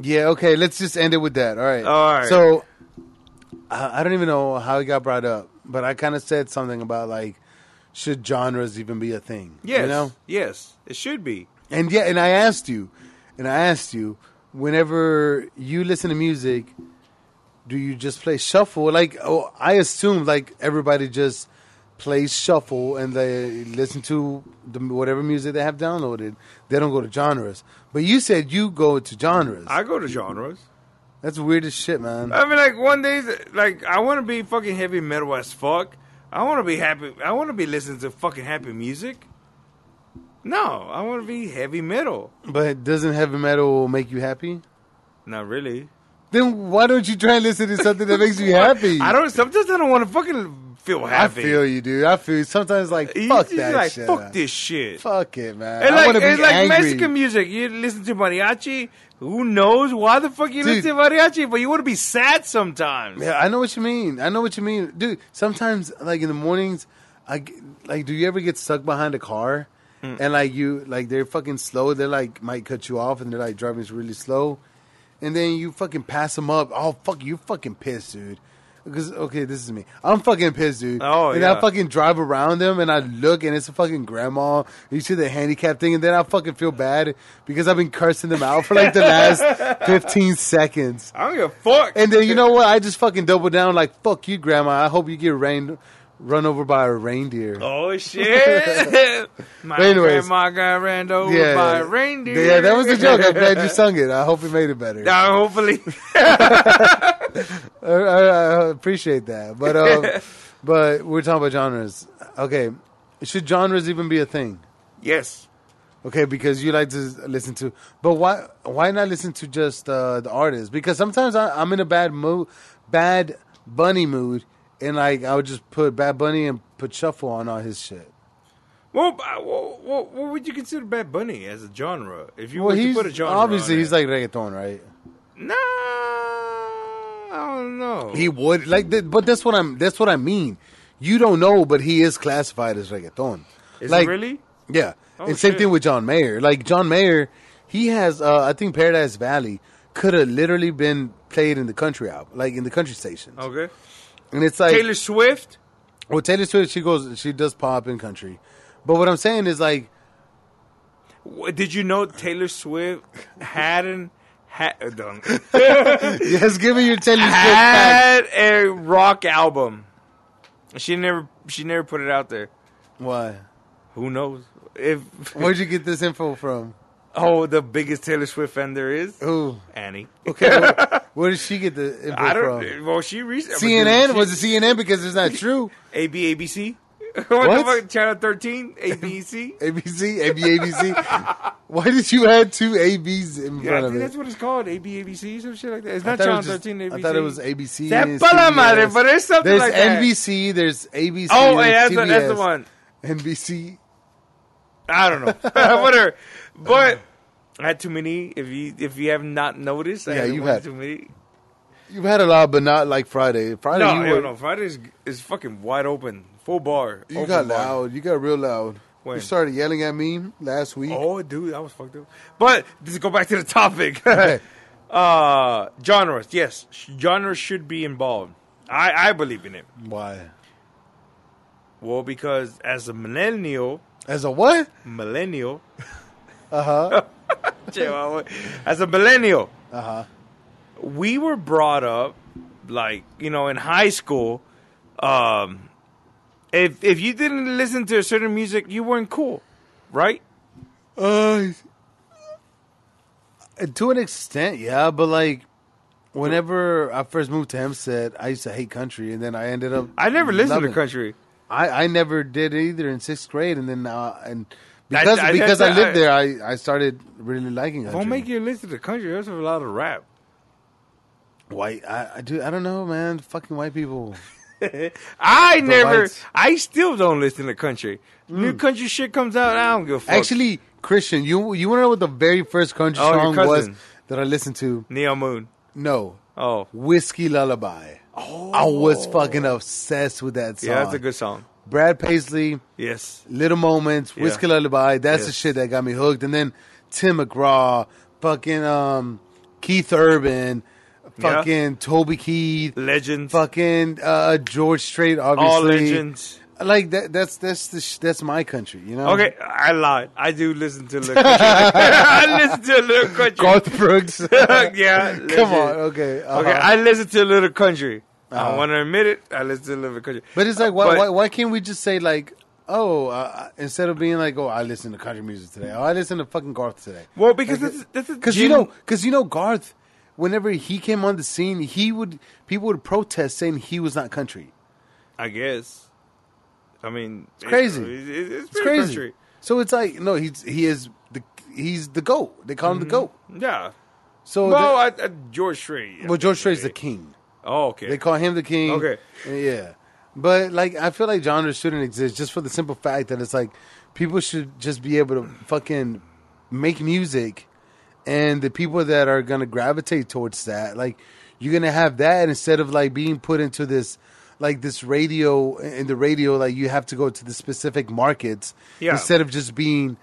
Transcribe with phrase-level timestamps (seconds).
[0.01, 0.27] Yeah.
[0.29, 0.57] Okay.
[0.57, 1.59] Let's just end it with that.
[1.59, 1.85] All right.
[1.85, 2.29] All right.
[2.29, 2.65] So,
[3.71, 6.49] I I don't even know how it got brought up, but I kind of said
[6.49, 7.37] something about like,
[7.93, 9.59] should genres even be a thing?
[9.65, 9.83] Yes.
[9.83, 10.13] You know.
[10.27, 10.75] Yes.
[10.87, 11.49] It should be.
[11.73, 12.91] And yeah, and I asked you,
[13.39, 14.17] and I asked you,
[14.53, 16.67] whenever you listen to music,
[17.67, 18.93] do you just play shuffle?
[18.93, 21.49] Like, oh, I assume like everybody just
[21.99, 26.35] plays shuffle and they listen to the, whatever music they have downloaded.
[26.69, 27.63] They don't go to genres.
[27.93, 29.67] But you said you go to genres.
[29.69, 30.59] I go to genres.
[31.21, 32.33] That's weird as shit, man.
[32.33, 33.23] I mean, like one day,
[33.55, 35.97] like I want to be fucking heavy metal as fuck.
[36.33, 37.15] I want to be happy.
[37.25, 39.25] I want to be listening to fucking happy music.
[40.45, 42.33] No, I want to be heavy metal.
[42.45, 44.61] But doesn't heavy metal make you happy?
[45.27, 45.89] Not really.
[46.33, 49.01] Then why don't you try and listen to something that makes you happy?
[49.01, 49.31] I don't.
[49.31, 51.41] Sometimes I don't want to fucking feel happy.
[51.43, 52.05] I feel you, dude.
[52.05, 52.45] I feel you.
[52.45, 54.07] Sometimes like You fuck just that like, shit.
[54.07, 55.01] Fuck this shit.
[55.01, 55.83] Fuck it, man.
[55.83, 56.79] It's I like, want to be it's like angry.
[56.79, 57.49] Mexican music.
[57.49, 58.89] You listen to mariachi.
[59.21, 60.77] Who knows why the fuck you Dude.
[60.85, 61.49] listen to mariachi?
[61.49, 63.23] But you want to be sad sometimes.
[63.23, 64.19] Yeah, I know what you mean.
[64.19, 65.19] I know what you mean, dude.
[65.31, 66.87] Sometimes, like in the mornings,
[67.29, 67.53] I g-
[67.87, 68.07] like.
[68.07, 69.69] Do you ever get stuck behind a car
[70.03, 70.17] Hmm.
[70.19, 71.95] and like you like they're fucking slow?
[71.95, 74.59] They're like might cut you off and they're like driving really slow,
[75.21, 76.71] and then you fucking pass them up.
[76.75, 78.39] Oh fuck, you fucking pissed, dude.
[78.85, 79.85] Because okay, this is me.
[80.03, 81.03] I'm fucking pissed, dude.
[81.05, 81.53] Oh, and yeah.
[81.53, 84.65] I fucking drive around them and I look and it's a fucking grandma.
[84.91, 87.15] You see the handicap thing, and then I fucking feel bad
[87.47, 91.13] because I've been cursing them out for like the last 15 seconds.
[91.15, 91.93] I don't give a fuck.
[91.95, 92.67] And then you know what?
[92.67, 94.71] I just fucking double down like fuck you, grandma.
[94.71, 95.79] I hope you get rain,
[96.23, 97.59] run over by a reindeer.
[97.61, 99.29] oh shit!
[99.63, 100.27] My But anyways.
[100.29, 102.45] grandma got ran over by a reindeer.
[102.45, 103.21] Yeah, that was the joke.
[103.25, 104.09] I'm glad you sung it.
[104.11, 105.03] I hope it made it better.
[105.03, 105.81] Now, hopefully,
[106.15, 107.15] I,
[107.83, 109.59] I, I appreciate that.
[109.59, 110.07] But um,
[110.65, 112.07] but we're talking about genres.
[112.39, 112.71] Okay,
[113.23, 114.61] should genres even be a thing?
[115.01, 115.49] yes.
[116.05, 116.97] Okay, because you like to
[117.29, 117.73] listen to,
[118.03, 120.73] but why why not listen to just uh, the artist?
[120.73, 122.49] Because sometimes I, I'm in a bad mood,
[122.91, 123.37] bad
[123.69, 124.45] bunny mood,
[124.83, 128.11] and like I would just put Bad Bunny and put shuffle on all his shit.
[128.93, 132.27] Well, uh, what, what, what would you consider Bad Bunny as a genre?
[132.37, 134.83] If you Well, were to put a genre, obviously he's like reggaeton, right?
[135.37, 135.55] nah.
[137.35, 138.13] I don't know.
[138.15, 139.79] He would like, but that's what I'm.
[139.79, 140.59] That's what I mean.
[140.99, 143.45] You don't know, but he is classified as reggaeton.
[143.81, 144.41] Is like, it really?
[144.71, 145.59] Yeah, Oh, and same shit.
[145.61, 146.41] thing with John Mayer.
[146.41, 147.29] Like John Mayer,
[147.67, 148.21] he has.
[148.21, 149.61] Uh, I think Paradise Valley
[149.95, 153.39] could have literally been played in the country album, like in the country stations.
[153.39, 153.73] Okay.
[154.33, 155.59] And it's like Taylor Swift.
[156.09, 158.41] Well, Taylor Swift, she goes, she does pop and country,
[158.85, 159.89] but what I'm saying is like,
[161.23, 163.05] What- Did you know Taylor Swift
[163.41, 164.11] hadn't
[164.49, 165.15] had uh,
[166.21, 167.31] yes, give me your Taylor Swift.
[167.33, 169.87] had a rock album?
[170.77, 172.51] She never she never put it out there.
[172.99, 173.37] Why?
[173.95, 174.45] Who knows?
[174.75, 175.01] If
[175.35, 176.75] Where'd you get this info from?
[177.15, 179.57] Oh, the biggest Taylor Swift fan there is, Who?
[179.75, 180.07] Annie.
[180.27, 182.63] Okay, where, where did she get the info I don't.
[182.67, 182.87] from?
[182.87, 184.15] Well, she reached CNN?
[184.15, 185.71] Was it CNN because it's not true?
[185.93, 186.77] AB ABC?
[187.15, 187.59] what, What?
[187.59, 187.89] the fuck?
[187.91, 188.75] Channel thirteen?
[188.81, 189.59] ABC?
[189.59, 193.99] ABC, AB, Why did you add two ABs in Yeah, I front of think it?
[194.07, 194.69] that's what it's called.
[194.69, 195.95] AB ABC, some shit like that.
[195.97, 196.79] It's I not thought it Channel was just- thirteen.
[196.79, 196.95] ABC.
[196.99, 197.89] I thought it was ABC.
[197.91, 198.55] Sepa and la CBS.
[198.55, 199.99] madre, but it's something There's like that.
[200.03, 200.55] NBC.
[200.55, 201.29] There's ABC.
[201.31, 202.39] Oh, there's yeah, that's, the, that's the CBS.
[202.39, 202.67] one.
[203.05, 203.79] NBC.
[204.89, 205.81] I don't know.
[205.83, 206.15] Whatever.
[206.57, 207.01] But
[207.59, 208.29] I had too many.
[208.37, 211.09] If you if you have not noticed, I Yeah, had you've one had- too many.
[211.91, 213.55] You've had a lot, but not like Friday.
[213.57, 214.35] Friday, No, you, hell were, no.
[214.37, 217.05] Friday is, is fucking wide open, full bar.
[217.11, 217.59] you open got bar.
[217.59, 217.93] loud.
[217.93, 218.81] You got real loud.
[219.03, 219.17] When?
[219.17, 220.91] You started yelling at me last week.
[220.95, 222.09] Oh, dude, I was fucked up.
[222.39, 224.01] But let's go back to the topic.
[224.07, 224.41] Okay.
[224.91, 226.67] uh, genres, yes,
[226.99, 228.33] genres should be involved.
[228.71, 229.67] I I believe in it.
[229.85, 230.31] Why?
[231.83, 234.69] Well, because as a millennial, As a what?
[234.85, 235.61] millennial,
[236.61, 238.23] Uh huh.
[238.67, 240.05] as a millennial, Uh huh.
[240.83, 242.15] we were brought up
[242.69, 244.41] like you know in high school
[245.03, 245.69] um
[246.53, 249.41] if if you didn't listen to a certain music you weren't cool
[249.91, 250.21] right
[250.97, 251.49] Uh,
[253.75, 255.43] to an extent, yeah, but like,
[256.13, 259.73] whenever I first moved to Hempstead, I used to hate country, and then I ended
[259.73, 259.89] up.
[259.97, 261.15] i never listened loving to country
[261.51, 264.55] I, I never did either in sixth grade, and then uh, and I-
[265.01, 268.01] because I- because I- I, lived there, I, I started really liking country.
[268.01, 270.05] don't make you listen to the country there's a lot of rap
[271.53, 271.85] white.
[271.87, 272.43] I, I do.
[272.43, 273.19] I don't know, man.
[273.19, 274.15] Fucking white people.
[275.19, 276.23] i never whites.
[276.37, 277.99] i still don't listen to country
[278.29, 278.59] new mm.
[278.61, 281.83] country shit comes out i don't give a fuck Actually, Christian, you you want to
[281.83, 283.71] know what the very first country Oh, song was
[284.07, 284.85] that I listened to?
[284.89, 287.97] Neon Moon No, oh Whiskey Lullaby.
[288.15, 288.53] Oh.
[288.53, 289.11] I was oh.
[289.11, 290.71] fucking obsessed with that song.
[290.71, 294.25] yeah that's a good song Brad Paisley, yes Little Moments, Yeah.
[294.25, 294.99] Whiskey Lullaby.
[294.99, 296.23] That's the shit that got me hooked.
[296.23, 296.53] And then
[296.91, 297.87] Tim McGraw,
[298.21, 299.21] fucking um,
[299.61, 300.63] Keith Urban,
[301.21, 305.19] fucking Toby Keith, legends fucking uh, George Strait.
[305.19, 307.13] Obviously, all legends Like that.
[307.13, 308.81] That's that's the sh- that's my country.
[308.87, 309.11] You know.
[309.11, 310.11] Okay, I lied.
[310.17, 311.33] I do listen to little country.
[311.39, 313.37] I listen to little country.
[313.37, 314.21] Garth Brooks.
[314.33, 315.71] yeah, Come on.
[315.91, 316.23] Okay.
[316.23, 316.41] uh-huh.
[316.41, 318.03] Okay, I listen to little country.
[318.33, 318.57] I Uh-huh.
[318.57, 319.23] want to admit it.
[319.31, 320.23] I listen to a little country.
[320.35, 322.33] But it's like, why, But- why, why can't we just say like,
[322.69, 325.93] oh, uh, instead of being like, oh, I listen to country music today, oh, I
[325.93, 327.05] listen to fucking Garth today.
[327.17, 329.75] Well, because this, is- this is Because you know, because you know, Garth,
[330.17, 334.11] whenever he came on the scene, he would people would protest saying he was not
[334.11, 334.53] country.
[335.19, 335.89] I guess.
[336.83, 337.83] I mean, it's crazy.
[337.83, 338.87] It's, it's, It's pretty crazy.
[338.95, 339.13] Country.
[339.41, 341.23] So it's like, no, he's he is the
[341.55, 342.47] he's the goat.
[342.47, 343.13] They call him the goat.
[343.37, 343.73] Yeah.
[344.25, 344.53] So Mm-hmm.
[344.53, 345.99] well, the- I, I, George Strait.
[346.05, 346.75] I well, George Strait's the right?
[346.75, 347.12] king.
[347.45, 347.89] Oh, okay.
[347.89, 348.71] They call him the king.
[348.73, 348.99] Okay.
[349.29, 349.75] Yeah.
[350.15, 353.33] But like I feel like genres shouldn't exist just for the simple fact that it's
[353.35, 353.51] like
[353.95, 356.03] people should just be able to fucking
[356.51, 357.49] make music
[358.07, 360.99] and the people that are gonna gravitate towards that, like
[361.39, 363.97] you're gonna have that instead of like being put into this
[364.39, 368.55] like this radio in the radio like you have to go to the specific markets
[368.81, 368.93] Yeah.
[368.93, 369.97] instead of just being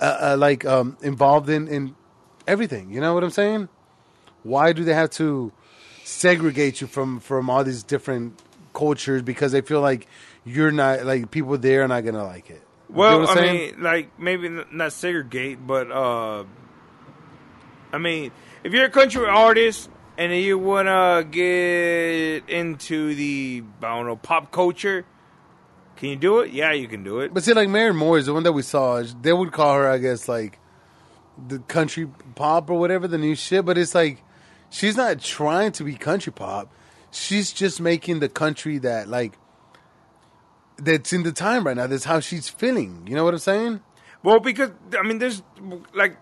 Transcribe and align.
uh, 0.00 0.04
uh, 0.32 0.36
like 0.38 0.64
um 0.66 0.96
involved 1.02 1.48
in 1.48 1.68
in 1.68 1.94
everything 2.46 2.90
you 2.90 3.00
know 3.00 3.14
what 3.14 3.24
i'm 3.24 3.30
saying 3.30 3.68
why 4.42 4.72
do 4.74 4.84
they 4.84 4.92
have 4.92 5.08
to 5.10 5.52
segregate 6.04 6.80
you 6.80 6.86
from 6.86 7.20
from 7.20 7.48
all 7.50 7.64
these 7.64 7.82
different 7.82 8.40
cultures 8.74 9.22
because 9.22 9.52
they 9.52 9.60
feel 9.60 9.80
like 9.80 10.06
you're 10.44 10.72
not 10.72 11.04
like 11.04 11.30
people 11.30 11.56
there 11.58 11.82
are 11.84 11.88
not 11.88 12.04
gonna 12.04 12.24
like 12.24 12.50
it. 12.50 12.62
Well, 12.88 13.20
You 13.20 13.26
know 13.26 13.30
I 13.30 13.34
saying? 13.34 13.54
mean, 13.74 13.82
like 13.82 14.18
maybe 14.18 14.48
not 14.70 14.92
segregate, 14.92 15.64
but 15.66 15.90
uh, 15.90 16.44
I 17.92 17.98
mean, 17.98 18.32
if 18.64 18.72
you're 18.72 18.84
a 18.86 18.90
country 18.90 19.26
artist 19.26 19.88
and 20.18 20.32
you 20.32 20.58
wanna 20.58 21.24
get 21.30 22.48
into 22.48 23.14
the 23.14 23.62
I 23.82 23.96
don't 23.96 24.06
know 24.06 24.16
pop 24.16 24.50
culture, 24.50 25.04
can 25.96 26.08
you 26.10 26.16
do 26.16 26.40
it? 26.40 26.52
Yeah, 26.52 26.72
you 26.72 26.88
can 26.88 27.04
do 27.04 27.20
it. 27.20 27.32
but 27.32 27.44
see, 27.44 27.54
like 27.54 27.68
Maren 27.68 27.96
Morris 27.96 28.22
is 28.22 28.26
the 28.26 28.34
one 28.34 28.42
that 28.42 28.52
we 28.52 28.62
saw. 28.62 29.02
They 29.02 29.32
would 29.32 29.52
call 29.52 29.74
her, 29.74 29.88
I 29.88 29.98
guess, 29.98 30.28
like 30.28 30.58
the 31.48 31.60
country 31.60 32.08
pop 32.34 32.68
or 32.70 32.78
whatever 32.78 33.06
the 33.08 33.18
new 33.18 33.34
shit. 33.34 33.64
But 33.64 33.78
it's 33.78 33.94
like 33.94 34.22
she's 34.72 34.96
not 34.96 35.20
trying 35.20 35.70
to 35.72 35.84
be 35.84 35.94
country 35.94 36.32
pop. 36.32 36.72
She's 37.12 37.52
just 37.52 37.80
making 37.80 38.18
the 38.18 38.28
country 38.28 38.78
that 38.78 39.06
like 39.06 39.38
that's 40.78 41.12
in 41.12 41.22
the 41.22 41.30
time 41.32 41.64
right 41.64 41.76
now. 41.76 41.86
That's 41.86 42.04
how 42.04 42.18
she's 42.20 42.48
feeling. 42.48 43.04
You 43.06 43.14
know 43.14 43.22
what 43.24 43.34
I'm 43.34 43.38
saying? 43.40 43.80
Well, 44.24 44.40
because 44.40 44.70
I 44.98 45.02
mean, 45.02 45.18
there's 45.18 45.42
like, 45.94 46.16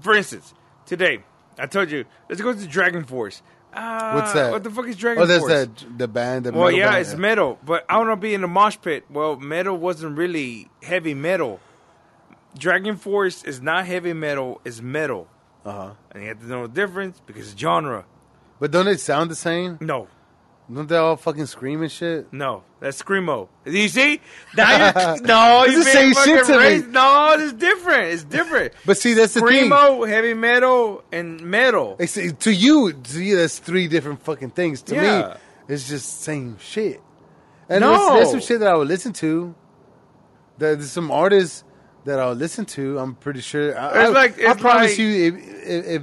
for 0.00 0.14
instance, 0.14 0.54
today 0.86 1.22
I 1.58 1.66
told 1.66 1.90
you 1.90 2.04
let's 2.28 2.40
go 2.40 2.52
to 2.52 2.66
Dragon 2.66 3.04
Force. 3.04 3.42
Uh, 3.74 4.12
What's 4.12 4.32
that? 4.34 4.52
What 4.52 4.64
the 4.64 4.70
fuck 4.70 4.86
is 4.86 4.96
Dragon 4.96 5.22
Oh, 5.22 5.26
that's 5.26 5.40
Force? 5.40 5.52
that 5.52 5.98
the 5.98 6.06
band. 6.08 6.44
The 6.44 6.52
Well, 6.52 6.70
yeah, 6.70 6.90
band. 6.90 7.00
it's 7.00 7.14
metal, 7.14 7.58
but 7.64 7.86
I 7.88 7.96
want 7.98 8.10
to 8.10 8.16
be 8.16 8.34
in 8.34 8.42
the 8.42 8.48
mosh 8.48 8.76
pit. 8.82 9.04
Well, 9.08 9.36
metal 9.36 9.76
wasn't 9.78 10.18
really 10.18 10.68
heavy 10.82 11.14
metal. 11.14 11.58
Dragon 12.58 12.96
Force 12.96 13.42
is 13.44 13.62
not 13.62 13.86
heavy 13.86 14.12
metal; 14.12 14.60
it's 14.64 14.82
metal, 14.82 15.26
Uh-huh. 15.64 15.92
and 16.10 16.22
you 16.22 16.28
have 16.28 16.40
to 16.40 16.46
know 16.46 16.66
the 16.66 16.72
difference 16.72 17.20
because 17.26 17.52
it's 17.52 17.60
genre. 17.60 18.04
But 18.58 18.70
don't 18.70 18.86
they 18.86 18.96
sound 18.96 19.30
the 19.30 19.34
same? 19.36 19.78
No, 19.80 20.08
Don't 20.72 20.88
they 20.88 20.96
all 20.96 21.16
fucking 21.16 21.46
scream 21.46 21.82
and 21.82 21.90
shit? 21.90 22.32
no, 22.32 22.62
that's 22.80 23.02
screamo. 23.02 23.48
You 23.66 23.88
see? 23.88 24.20
Now 24.56 25.14
you 25.16 25.20
no, 25.22 25.62
It's 25.64 25.72
you 25.72 25.78
the 25.84 25.90
same 25.90 26.12
shit 26.14 26.46
to 26.46 26.58
me. 26.58 26.86
No, 26.90 27.36
it's 27.38 27.52
different. 27.52 28.04
It's 28.14 28.24
different. 28.24 28.72
But 28.86 28.96
see, 28.98 29.14
that's 29.14 29.34
the 29.34 29.40
thing. 29.40 29.70
screamo, 29.70 30.08
heavy 30.08 30.34
metal, 30.34 31.02
and 31.12 31.40
metal. 31.42 31.96
It's, 31.98 32.14
to 32.14 32.52
you, 32.52 32.92
to 32.92 33.22
you, 33.22 33.36
that's 33.36 33.58
three 33.58 33.88
different 33.88 34.22
fucking 34.22 34.50
things. 34.50 34.82
To 34.82 34.94
Yeah. 34.94 35.28
me, 35.28 35.34
it's 35.74 35.88
just 35.88 36.22
same 36.22 36.58
shit. 36.58 37.00
And 37.68 37.80
No. 37.82 37.90
there's, 37.96 38.12
there's 38.14 38.30
some 38.30 38.40
shit 38.40 38.60
that 38.60 38.68
I 38.68 38.76
would 38.76 38.88
listen 38.88 39.12
to. 39.14 39.54
There's 40.58 40.90
some 40.90 41.10
artists 41.10 41.64
that 42.04 42.18
I'll 42.18 42.32
listen 42.34 42.64
to. 42.66 42.98
I'm 42.98 43.14
pretty 43.14 43.40
sure. 43.40 43.78
I, 43.78 43.88
It's 43.88 43.96
I- 44.10 44.12
like- 44.12 44.40
I 44.44 44.54
promise 44.54 44.90
like- 44.92 44.98
you, 44.98 45.08
if, 45.08 45.34
if, 45.66 45.86
if 45.86 46.02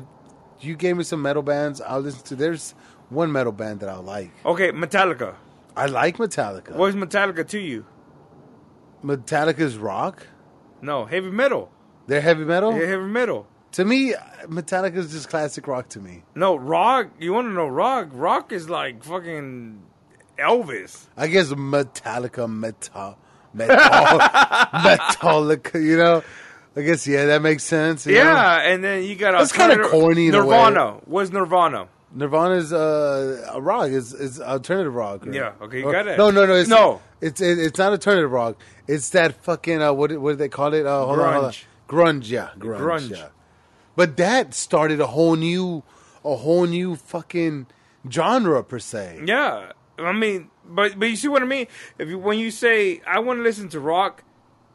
you 0.62 0.76
gave 0.76 0.98
me 0.98 1.04
some 1.04 1.22
metal 1.22 1.42
bands, 1.44 1.82
I'll 1.82 2.00
listen 2.02 2.24
to. 2.26 2.36
There's 2.36 2.74
one 3.10 3.32
metal 3.32 3.52
band 3.52 3.80
that 3.82 3.90
I 3.90 3.98
like. 3.98 4.32
Okay, 4.46 4.72
Metallica. 4.72 5.36
I 5.76 5.86
like 5.86 6.18
Metallica. 6.18 6.76
What's 6.76 6.96
Metallica 6.96 7.48
to 7.50 7.60
you? 7.60 7.86
Metallica's 9.04 9.78
rock. 9.78 10.28
No, 10.82 11.06
heavy 11.06 11.30
metal. 11.32 11.72
They're 12.08 12.22
heavy 12.22 12.44
metal. 12.44 12.74
Yeah, 12.78 12.86
heavy 12.88 13.04
metal. 13.04 13.48
To 13.74 13.86
me, 13.86 14.14
Metallica's 14.46 15.12
just 15.12 15.30
classic 15.30 15.68
rock 15.68 15.90
to 15.90 16.00
me. 16.00 16.24
No, 16.36 16.56
rock. 16.56 17.10
You 17.20 17.34
want 17.34 17.48
to 17.48 17.54
know 17.54 17.68
rock? 17.68 18.10
Rock 18.12 18.52
is 18.52 18.70
like 18.70 19.04
fucking 19.04 19.82
Elvis. 20.40 21.06
I 21.16 21.28
guess 21.28 21.50
Metallica, 21.50 22.50
metal, 22.50 23.18
metal, 23.54 23.76
Metallica. 24.74 25.82
You 25.84 25.98
know, 25.98 26.24
I 26.76 26.82
guess 26.82 27.08
yeah, 27.08 27.26
that 27.26 27.42
makes 27.42 27.64
sense. 27.64 28.06
you 28.06 28.16
know? 28.16 28.24
Yeah, 28.24 28.62
and 28.62 28.84
then 28.84 29.04
you 29.04 29.16
got 29.16 29.32
That's 29.38 29.52
kinda 29.52 29.74
alternative- 29.84 29.92
corny 29.92 30.28
in 30.28 30.36
a 30.36 30.46
way. 30.46 30.56
Nirvana. 30.58 30.98
What's 31.06 31.32
Nirvana? 31.32 31.88
Nirvana's 32.12 32.74
uh, 32.74 33.52
a 33.54 33.62
rock. 33.62 33.90
It's, 33.90 34.14
it's 34.14 34.40
alternative 34.40 34.94
rock. 34.96 35.26
right? 35.26 35.36
Yeah, 35.36 35.52
okay, 35.62 35.80
you 35.80 35.86
Or- 35.86 35.92
got 35.92 36.08
it. 36.08 36.18
No, 36.18 36.32
no, 36.32 36.46
no. 36.46 36.56
It's, 36.56 36.70
No. 36.70 37.02
it's 37.22 37.40
it, 37.42 37.60
it's 37.60 37.78
not 37.78 37.92
alternative 37.92 38.32
rock. 38.32 38.58
It's 38.88 39.10
that 39.12 39.36
fucking 39.44 39.82
uh, 39.82 39.94
what 39.94 40.12
what 40.20 40.32
do 40.32 40.36
they 40.38 40.50
call 40.50 40.74
it? 40.74 40.86
Uh, 40.86 41.06
hold 41.06 41.20
on, 41.20 41.34
hold 41.34 41.46
on. 41.46 41.52
Grunge. 41.52 41.64
Grunge, 41.88 42.30
yeah, 42.30 42.50
grunge, 42.58 42.80
Grunge. 42.80 43.12
yeah. 43.12 43.28
But 43.96 44.18
that 44.18 44.54
started 44.54 45.02
a 45.02 45.08
whole 45.08 45.36
new, 45.36 45.84
a 46.24 46.36
whole 46.36 46.66
new 46.66 46.96
fucking 46.96 47.66
genre 48.10 48.64
per 48.64 48.80
se. 48.80 49.22
Yeah, 49.26 49.72
I 49.98 50.12
mean, 50.14 50.50
but 50.70 50.98
but 51.00 51.10
you 51.10 51.16
see 51.16 51.28
what 51.28 51.42
I 51.42 51.46
mean? 51.46 51.68
If 51.98 52.10
you, 52.10 52.18
when 52.20 52.40
you 52.40 52.52
say 52.52 53.02
I 53.06 53.20
want 53.20 53.40
to 53.40 53.44
listen 53.44 53.70
to 53.70 53.80
rock, 53.80 54.24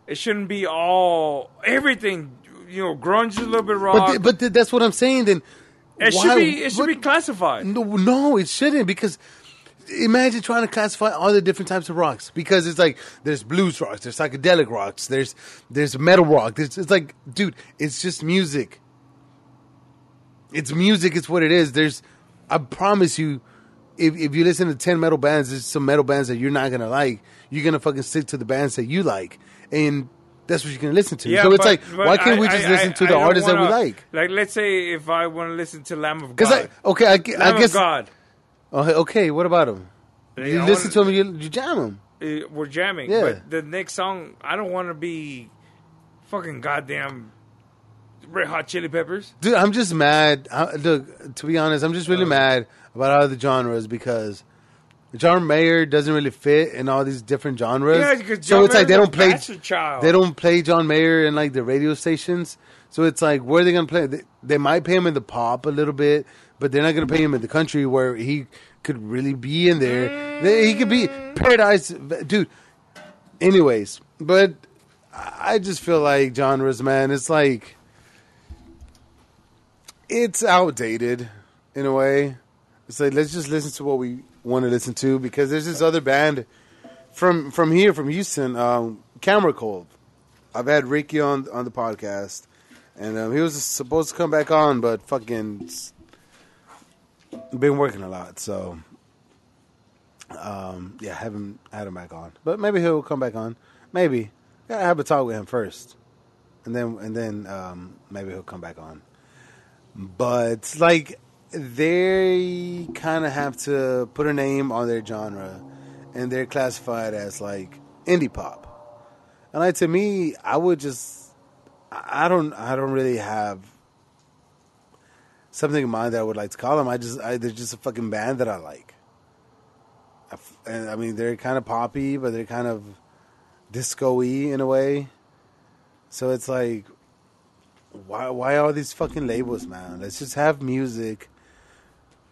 it 0.07 0.17
shouldn't 0.17 0.49
be 0.49 0.67
all 0.67 1.51
everything. 1.65 2.37
You 2.69 2.83
know, 2.85 2.97
grunge 2.97 3.31
is 3.33 3.39
a 3.39 3.43
little 3.47 3.63
bit 3.63 3.77
rock. 3.77 3.95
But 3.97 4.07
th- 4.09 4.23
but 4.23 4.39
th- 4.41 4.53
that's 4.53 4.73
what 4.73 4.83
I'm 4.83 4.93
saying. 4.93 5.27
Then 5.27 5.43
it 6.01 6.15
why- 6.15 6.23
should 6.23 6.37
be 6.37 6.63
it 6.65 6.71
should 6.73 6.79
what- 6.81 6.87
be 6.89 6.97
classified. 6.97 7.67
No, 7.67 7.83
no, 7.83 8.37
it 8.37 8.49
shouldn't 8.49 8.87
because 8.87 9.19
imagine 10.01 10.41
trying 10.41 10.63
to 10.63 10.69
classify 10.69 11.11
all 11.11 11.31
the 11.33 11.43
different 11.43 11.69
types 11.69 11.91
of 11.91 11.97
rocks 11.97 12.31
because 12.35 12.67
it's 12.67 12.79
like 12.79 12.97
there's 13.23 13.43
blues 13.43 13.81
rocks, 13.81 14.01
there's 14.01 14.17
psychedelic 14.17 14.71
rocks, 14.71 15.07
there's 15.09 15.35
there's 15.71 15.99
metal 15.99 16.25
rock. 16.25 16.55
There's, 16.57 16.79
it's 16.79 16.91
like, 16.91 17.15
dude, 17.33 17.55
it's 17.79 18.01
just 18.01 18.23
music. 18.23 18.81
It's 20.53 20.73
music. 20.73 21.17
It's 21.17 21.29
what 21.29 21.43
it 21.43 21.53
is. 21.53 21.73
There's, 21.73 22.03
I 22.49 22.59
promise 22.59 23.19
you, 23.19 23.41
if 23.99 24.17
if 24.17 24.35
you 24.35 24.45
listen 24.45 24.69
to 24.69 24.75
ten 24.75 25.01
metal 25.01 25.19
bands, 25.19 25.51
there's 25.51 25.65
some 25.67 25.85
metal 25.85 26.05
bands 26.05 26.29
that 26.29 26.37
you're 26.37 26.51
not 26.51 26.71
gonna 26.71 26.89
like. 26.89 27.23
You're 27.51 27.65
gonna 27.65 27.81
fucking 27.81 28.03
stick 28.03 28.27
to 28.27 28.37
the 28.37 28.45
bands 28.45 28.77
that 28.77 28.85
you 28.87 29.03
like, 29.03 29.39
and 29.71 30.09
that's 30.47 30.65
what 30.65 30.73
you're 30.73 30.83
gonna 30.83 30.95
listen 30.95 31.19
to. 31.19 31.29
Yeah, 31.29 31.43
so 31.43 31.53
it's 31.53 31.59
but- 31.59 31.67
like, 31.67 31.81
but 31.97 32.07
why 32.07 32.17
can't 32.17 32.41
we 32.41 32.49
just 32.49 32.67
I- 32.67 32.71
listen 32.71 32.91
I- 32.91 32.93
to 32.95 33.05
I 33.05 33.09
the 33.09 33.15
artists 33.17 33.49
that 33.49 33.59
we 33.61 33.67
like? 33.69 34.05
Like, 34.13 34.31
let's 34.31 34.53
say 34.53 34.93
if 34.93 35.09
I 35.09 35.27
want 35.29 35.51
to 35.51 35.55
listen 35.55 35.83
to 35.85 35.97
Lamb 35.97 36.23
of 36.23 36.37
God, 36.37 36.53
I 36.85 36.89
okay, 36.89 37.07
I, 37.07 37.13
I 37.15 37.19
guess 37.19 37.71
of 37.71 37.73
God, 37.75 38.11
Oh, 38.73 38.83
okay, 39.03 39.31
what 39.31 39.47
about 39.47 39.67
them? 39.69 39.89
Yeah, 40.37 40.47
You 40.47 40.61
I 40.63 40.67
listen 40.67 40.91
wanna- 41.01 41.13
to 41.13 41.23
them, 41.23 41.37
you, 41.37 41.43
you 41.45 41.49
jam 41.49 41.77
them. 41.77 42.01
uh, 42.21 42.49
we're 42.51 42.67
jamming. 42.67 43.11
Yeah. 43.11 43.21
But 43.23 43.51
the 43.51 43.63
next 43.63 43.93
song, 43.95 44.35
I 44.41 44.57
don't 44.57 44.73
want 44.73 44.89
to 44.89 44.95
be 44.95 45.49
fucking 46.27 46.61
goddamn 46.61 47.31
Red 48.29 48.49
Hot 48.49 48.67
Chili 48.67 48.89
Peppers. 48.89 49.33
Dude, 49.41 49.55
I'm 49.55 49.71
just 49.73 49.95
mad. 49.95 50.49
I, 50.51 50.75
look, 50.77 51.35
to 51.37 51.47
be 51.47 51.57
honest, 51.59 51.85
I'm 51.85 51.93
just 51.93 52.09
Uh. 52.09 52.13
really 52.13 52.25
mad 52.25 52.67
about 52.95 53.11
all 53.23 53.29
the 53.29 53.39
genres 53.39 53.87
because 53.87 54.45
John 55.17 55.47
Mayer 55.47 55.87
doesn't 55.87 56.13
really 56.13 56.31
fit 56.31 56.75
in 56.75 56.89
all 56.89 57.05
these 57.05 57.23
different 57.23 57.59
genres. 57.59 57.99
Yeah, 57.99 58.15
because 58.15 58.47
so 58.47 58.57
John 58.57 58.65
it's 58.65 58.75
like 58.75 58.87
they 58.89 58.97
don't 58.97 59.13
play. 59.13 59.37
child. 59.63 60.03
They 60.03 60.13
don't 60.13 60.37
play 60.37 60.63
John 60.63 60.87
Mayer 60.87 61.25
in 61.27 61.35
like 61.35 61.53
the 61.53 61.63
radio 61.63 61.95
stations. 61.95 62.57
So 62.91 63.03
it's 63.05 63.23
like 63.23 63.43
where 63.43 63.63
are 63.63 63.65
they 63.65 63.73
gonna 63.73 63.87
play? 63.87 64.07
They, 64.07 64.23
they 64.43 64.59
might 64.59 64.85
pay 64.85 64.95
him 64.97 65.07
in 65.07 65.15
the 65.15 65.21
pop 65.21 65.67
a 65.67 65.71
little 65.71 65.95
bit, 65.95 66.27
but 66.59 66.73
they're 66.73 66.83
not 66.83 66.93
gonna 66.93 67.07
pay 67.07 67.23
him 67.23 67.35
in 67.35 67.41
the 67.43 67.49
country 67.49 67.87
where 67.87 68.15
he 68.17 68.47
could 68.83 69.03
really 69.03 69.35
be 69.35 69.69
in 69.69 69.79
there. 69.79 70.43
They- 70.43 70.67
He 70.67 70.75
could 70.75 70.89
be 70.89 71.09
Paradise, 71.35 71.89
dude. 71.89 72.49
Anyways, 73.41 74.01
but 74.21 74.55
I 75.13 75.59
just 75.59 75.81
feel 75.81 76.01
like 76.01 76.35
genres, 76.37 76.83
man. 76.83 77.11
It's 77.11 77.31
like 77.31 77.77
it's 80.09 80.45
outdated 80.45 81.29
in 81.75 81.87
a 81.87 81.93
way. 81.93 82.37
It's 82.89 83.01
like 83.01 83.15
let's 83.15 83.33
just 83.33 83.49
listen 83.49 83.73
to 83.73 83.85
what 83.85 83.99
we 83.99 84.21
want 84.43 84.65
to 84.65 84.71
listen 84.71 84.95
to 84.95 85.19
because 85.19 85.51
there's 85.51 85.65
this 85.65 85.81
other 85.81 86.01
band 86.01 86.45
from 87.13 87.51
from 87.51 87.73
here 87.73 87.95
from 87.95 88.09
Houston, 88.09 88.57
um, 88.57 89.03
Camera 89.21 89.53
Cold. 89.53 89.87
I've 90.55 90.67
had 90.67 90.87
Ricky 90.87 91.21
on 91.21 91.49
on 91.51 91.65
the 91.65 91.71
podcast, 91.71 92.47
and 92.97 93.17
um, 93.17 93.33
he 93.33 93.41
was 93.41 93.63
supposed 93.63 94.11
to 94.11 94.15
come 94.15 94.31
back 94.31 94.51
on, 94.51 94.81
but 94.81 95.03
fucking 95.03 95.71
been 97.59 97.79
working 97.79 98.03
a 98.03 98.09
lot, 98.09 98.39
so 98.39 98.79
um, 100.39 100.97
yeah, 101.01 101.15
haven't 101.15 101.59
had 101.73 101.87
him 101.87 101.95
back 101.95 102.13
on. 102.13 102.33
But 102.45 102.61
maybe 102.61 102.81
he'll 102.81 103.03
come 103.03 103.21
back 103.21 103.35
on. 103.35 103.57
Maybe 103.93 104.31
gotta 104.69 104.85
have 104.85 104.99
a 104.99 105.05
talk 105.05 105.27
with 105.27 105.37
him 105.37 105.47
first, 105.47 105.97
and 106.65 106.75
then 106.75 106.99
and 107.01 107.17
then 107.17 107.47
um, 107.47 107.95
maybe 108.11 108.31
he'll 108.31 108.43
come 108.43 108.61
back 108.61 108.79
on. 108.79 109.03
But 109.95 110.75
like 110.79 111.19
they 111.55 112.89
kind 112.95 113.25
of 113.25 113.33
have 113.33 113.57
to 113.59 114.09
put 114.15 114.27
a 114.27 114.33
name 114.33 114.73
on 114.73 114.89
their 114.89 115.05
genre, 115.05 115.63
and 116.15 116.31
they're 116.31 116.47
classified 116.47 117.15
as 117.15 117.41
like 117.41 117.79
indie 118.07 118.33
pop. 118.33 118.65
And 119.53 119.61
like 119.61 119.77
to 119.77 119.89
me, 119.89 120.35
I 120.43 120.57
would 120.57 120.81
just 120.81 121.33
I 121.93 122.29
don't 122.29 122.53
I 122.55 122.77
don't 122.77 122.91
really 122.91 123.19
have 123.19 123.61
something 125.51 125.85
in 125.85 125.91
mind 125.91 126.15
that 126.15 126.21
I 126.21 126.23
would 126.23 126.37
like 126.37 126.51
to 126.51 126.57
call 126.57 126.77
them. 126.77 126.89
I 126.89 126.97
just 126.97 127.21
I, 127.21 127.37
they're 127.37 127.51
just 127.51 127.73
a 127.73 127.77
fucking 127.77 128.11
band 128.11 128.39
that 128.39 128.49
I 128.49 128.57
like. 128.57 128.95
And 130.67 130.91
I 130.91 130.97
mean 130.97 131.15
they're 131.15 131.37
kind 131.37 131.57
of 131.57 131.65
poppy, 131.65 132.17
but 132.17 132.33
they're 132.33 132.45
kind 132.45 132.67
of 132.67 132.85
disco-y 133.71 134.25
in 134.53 134.61
a 134.61 134.67
way. 134.67 135.09
So 136.11 136.31
it's 136.31 136.49
like 136.49 136.87
why 138.07 138.29
why 138.31 138.57
all 138.57 138.73
these 138.73 138.93
fucking 138.93 139.27
labels, 139.27 139.67
man? 139.67 140.01
Let's 140.01 140.19
just 140.19 140.35
have 140.35 140.61
music 140.61 141.29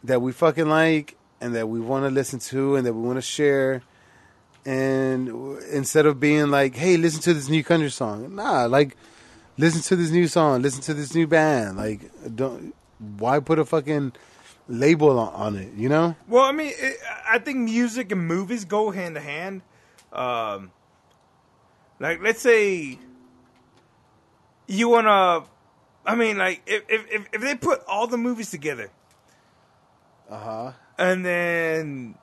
that 0.05 0.20
we 0.20 0.33
fucking 0.33 0.69
like 0.69 1.16
and 1.41 1.55
that 1.55 1.69
we 1.69 1.81
want 1.81 2.05
to 2.05 2.11
listen 2.11 2.39
to 2.39 2.77
and 2.77 2.87
that 2.87 2.93
we 2.93 3.03
want 3.03 3.19
to 3.19 3.23
share. 3.23 3.83
And 4.65 5.29
instead 5.73 6.07
of 6.07 6.20
being 6.20 6.51
like, 6.51 6.77
"Hey, 6.77 6.97
listen 6.97 7.20
to 7.23 7.35
this 7.35 7.49
new 7.49 7.65
country 7.65 7.91
song," 7.91 8.35
nah, 8.37 8.66
like, 8.66 8.97
listen 9.59 9.83
to 9.83 9.97
this 9.97 10.11
new 10.11 10.29
song, 10.29 10.62
listen 10.62 10.83
to 10.83 10.95
this 10.95 11.15
new 11.15 11.27
band. 11.27 11.77
Like, 11.77 12.11
don't 12.35 12.74
why 13.19 13.41
put 13.41 13.59
a 13.59 13.65
fucking 13.65 14.12
label 14.69 15.19
on, 15.19 15.35
on 15.35 15.57
it? 15.57 15.73
You 15.74 15.89
know? 15.89 16.15
Well, 16.29 16.45
I 16.45 16.53
mean, 16.53 16.73
it, 16.77 16.99
I 17.29 17.39
think 17.39 17.59
music 17.59 18.12
and 18.12 18.27
movies 18.27 18.65
go 18.65 18.91
hand 18.91 19.16
to 19.16 19.20
hand. 19.20 19.62
Um, 20.12 20.70
like, 21.99 22.23
let's 22.23 22.41
say 22.41 22.99
you 24.66 24.89
wanna. 24.89 25.45
I 26.05 26.15
mean, 26.15 26.39
like, 26.39 26.62
if 26.66 26.85
if, 26.89 27.29
if 27.33 27.41
they 27.41 27.55
put 27.55 27.83
all 27.87 28.07
the 28.07 28.19
movies 28.19 28.51
together, 28.51 28.91
Uh 30.33 30.39
huh. 30.39 30.73
and 30.99 31.25
then 31.27 32.15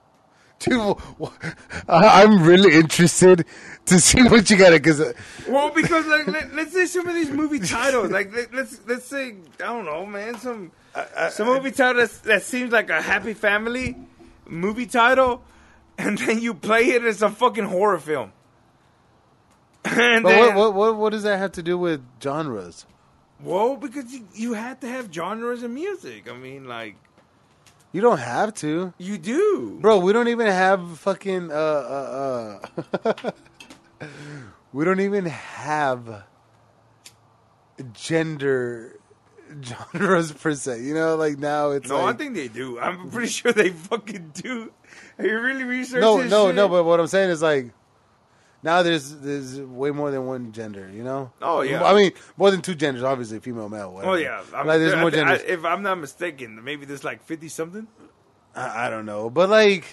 Dude, 0.59 0.97
wh- 1.21 1.29
I- 1.87 2.23
I'm 2.23 2.43
really 2.43 2.73
interested 2.73 3.45
to 3.85 3.99
see 3.99 4.23
what 4.23 4.49
you 4.49 4.57
got 4.57 4.73
it 4.73 4.83
because 4.83 5.13
well, 5.47 5.69
because 5.69 6.05
like 6.07 6.27
let, 6.27 6.53
let's 6.59 6.73
say 6.73 6.85
some 6.85 7.07
of 7.07 7.13
these 7.13 7.29
movie 7.29 7.59
titles, 7.59 8.11
like 8.11 8.33
let, 8.33 8.53
let's 8.53 8.81
let's 8.87 9.05
say 9.05 9.35
I 9.61 9.67
don't 9.67 9.85
know, 9.85 10.05
man, 10.05 10.37
some 10.39 10.71
some 11.29 11.47
movie 11.47 11.71
title 11.71 12.01
that's, 12.01 12.17
that 12.21 12.41
seems 12.43 12.71
like 12.71 12.89
a 12.89 13.01
happy 13.01 13.33
family 13.33 13.95
movie 14.47 14.87
title, 14.87 15.43
and 15.97 16.17
then 16.17 16.39
you 16.41 16.53
play 16.53 16.85
it 16.89 17.03
as 17.03 17.21
a 17.21 17.29
fucking 17.29 17.65
horror 17.65 17.99
film. 17.99 18.33
And 19.85 20.23
But 20.23 20.29
then, 20.29 20.55
what, 20.55 20.73
what 20.73 20.73
what 20.73 20.95
what 20.97 21.09
does 21.11 21.23
that 21.23 21.37
have 21.37 21.53
to 21.53 21.63
do 21.63 21.77
with 21.77 22.01
genres? 22.21 22.85
Well, 23.41 23.77
because 23.77 24.11
you, 24.11 24.27
you 24.33 24.53
have 24.53 24.81
to 24.81 24.87
have 24.89 25.13
genres 25.13 25.63
of 25.63 25.71
music. 25.71 26.29
I 26.29 26.35
mean, 26.35 26.65
like 26.67 26.95
You 27.91 28.01
don't 28.01 28.19
have 28.19 28.53
to, 28.55 28.93
you 28.99 29.17
do. 29.17 29.77
bro. 29.81 29.97
We 29.99 30.13
don't 30.13 30.27
even 30.27 30.45
have 30.47 30.99
fucking 30.99 31.51
uh 31.51 31.55
uh. 31.55 32.59
uh 33.03 33.31
we 34.73 34.85
don't 34.85 34.99
even 34.99 35.25
have 35.25 36.23
gender 37.93 38.95
genres 39.63 40.31
per 40.31 40.53
se. 40.53 40.83
You 40.83 40.93
know, 40.93 41.15
like 41.15 41.39
now 41.39 41.71
it's 41.71 41.89
No, 41.89 41.97
like, 42.03 42.15
I 42.15 42.17
think 42.17 42.35
they 42.35 42.47
do. 42.47 42.79
I'm 42.79 43.09
pretty 43.09 43.27
sure 43.31 43.51
they 43.51 43.69
fucking 43.69 44.31
do. 44.35 44.71
Are 45.17 45.25
you 45.25 45.39
really 45.39 45.63
researching? 45.63 46.01
no, 46.01 46.21
this 46.21 46.29
no, 46.29 46.47
shit? 46.47 46.55
no. 46.55 46.69
But 46.69 46.83
what 46.83 46.99
I'm 46.99 47.07
saying 47.07 47.29
is 47.31 47.41
like. 47.41 47.71
Now 48.61 48.83
there's 48.83 49.15
there's 49.15 49.59
way 49.59 49.91
more 49.91 50.11
than 50.11 50.25
one 50.25 50.51
gender, 50.51 50.89
you 50.93 51.03
know. 51.03 51.31
Oh, 51.41 51.61
yeah. 51.61 51.81
I 51.83 51.93
mean 51.93 52.11
more 52.35 52.51
than 52.51 52.61
two 52.61 52.75
genders, 52.75 53.03
obviously 53.03 53.39
female, 53.39 53.69
male. 53.69 53.93
Whatever. 53.93 54.11
Oh 54.11 54.15
yeah, 54.15 54.43
I'm, 54.53 54.67
like 54.67 54.79
there's 54.79 54.93
I- 54.93 54.99
more 54.99 55.07
I- 55.07 55.11
genders. 55.11 55.41
if 55.47 55.63
I'm 55.63 55.81
not 55.81 55.97
mistaken, 55.97 56.61
maybe 56.63 56.85
there's 56.85 57.03
like 57.05 57.23
fifty 57.23 57.47
something. 57.47 57.87
I, 58.55 58.87
I 58.87 58.89
don't 58.89 59.05
know, 59.05 59.29
but 59.29 59.49
like, 59.49 59.85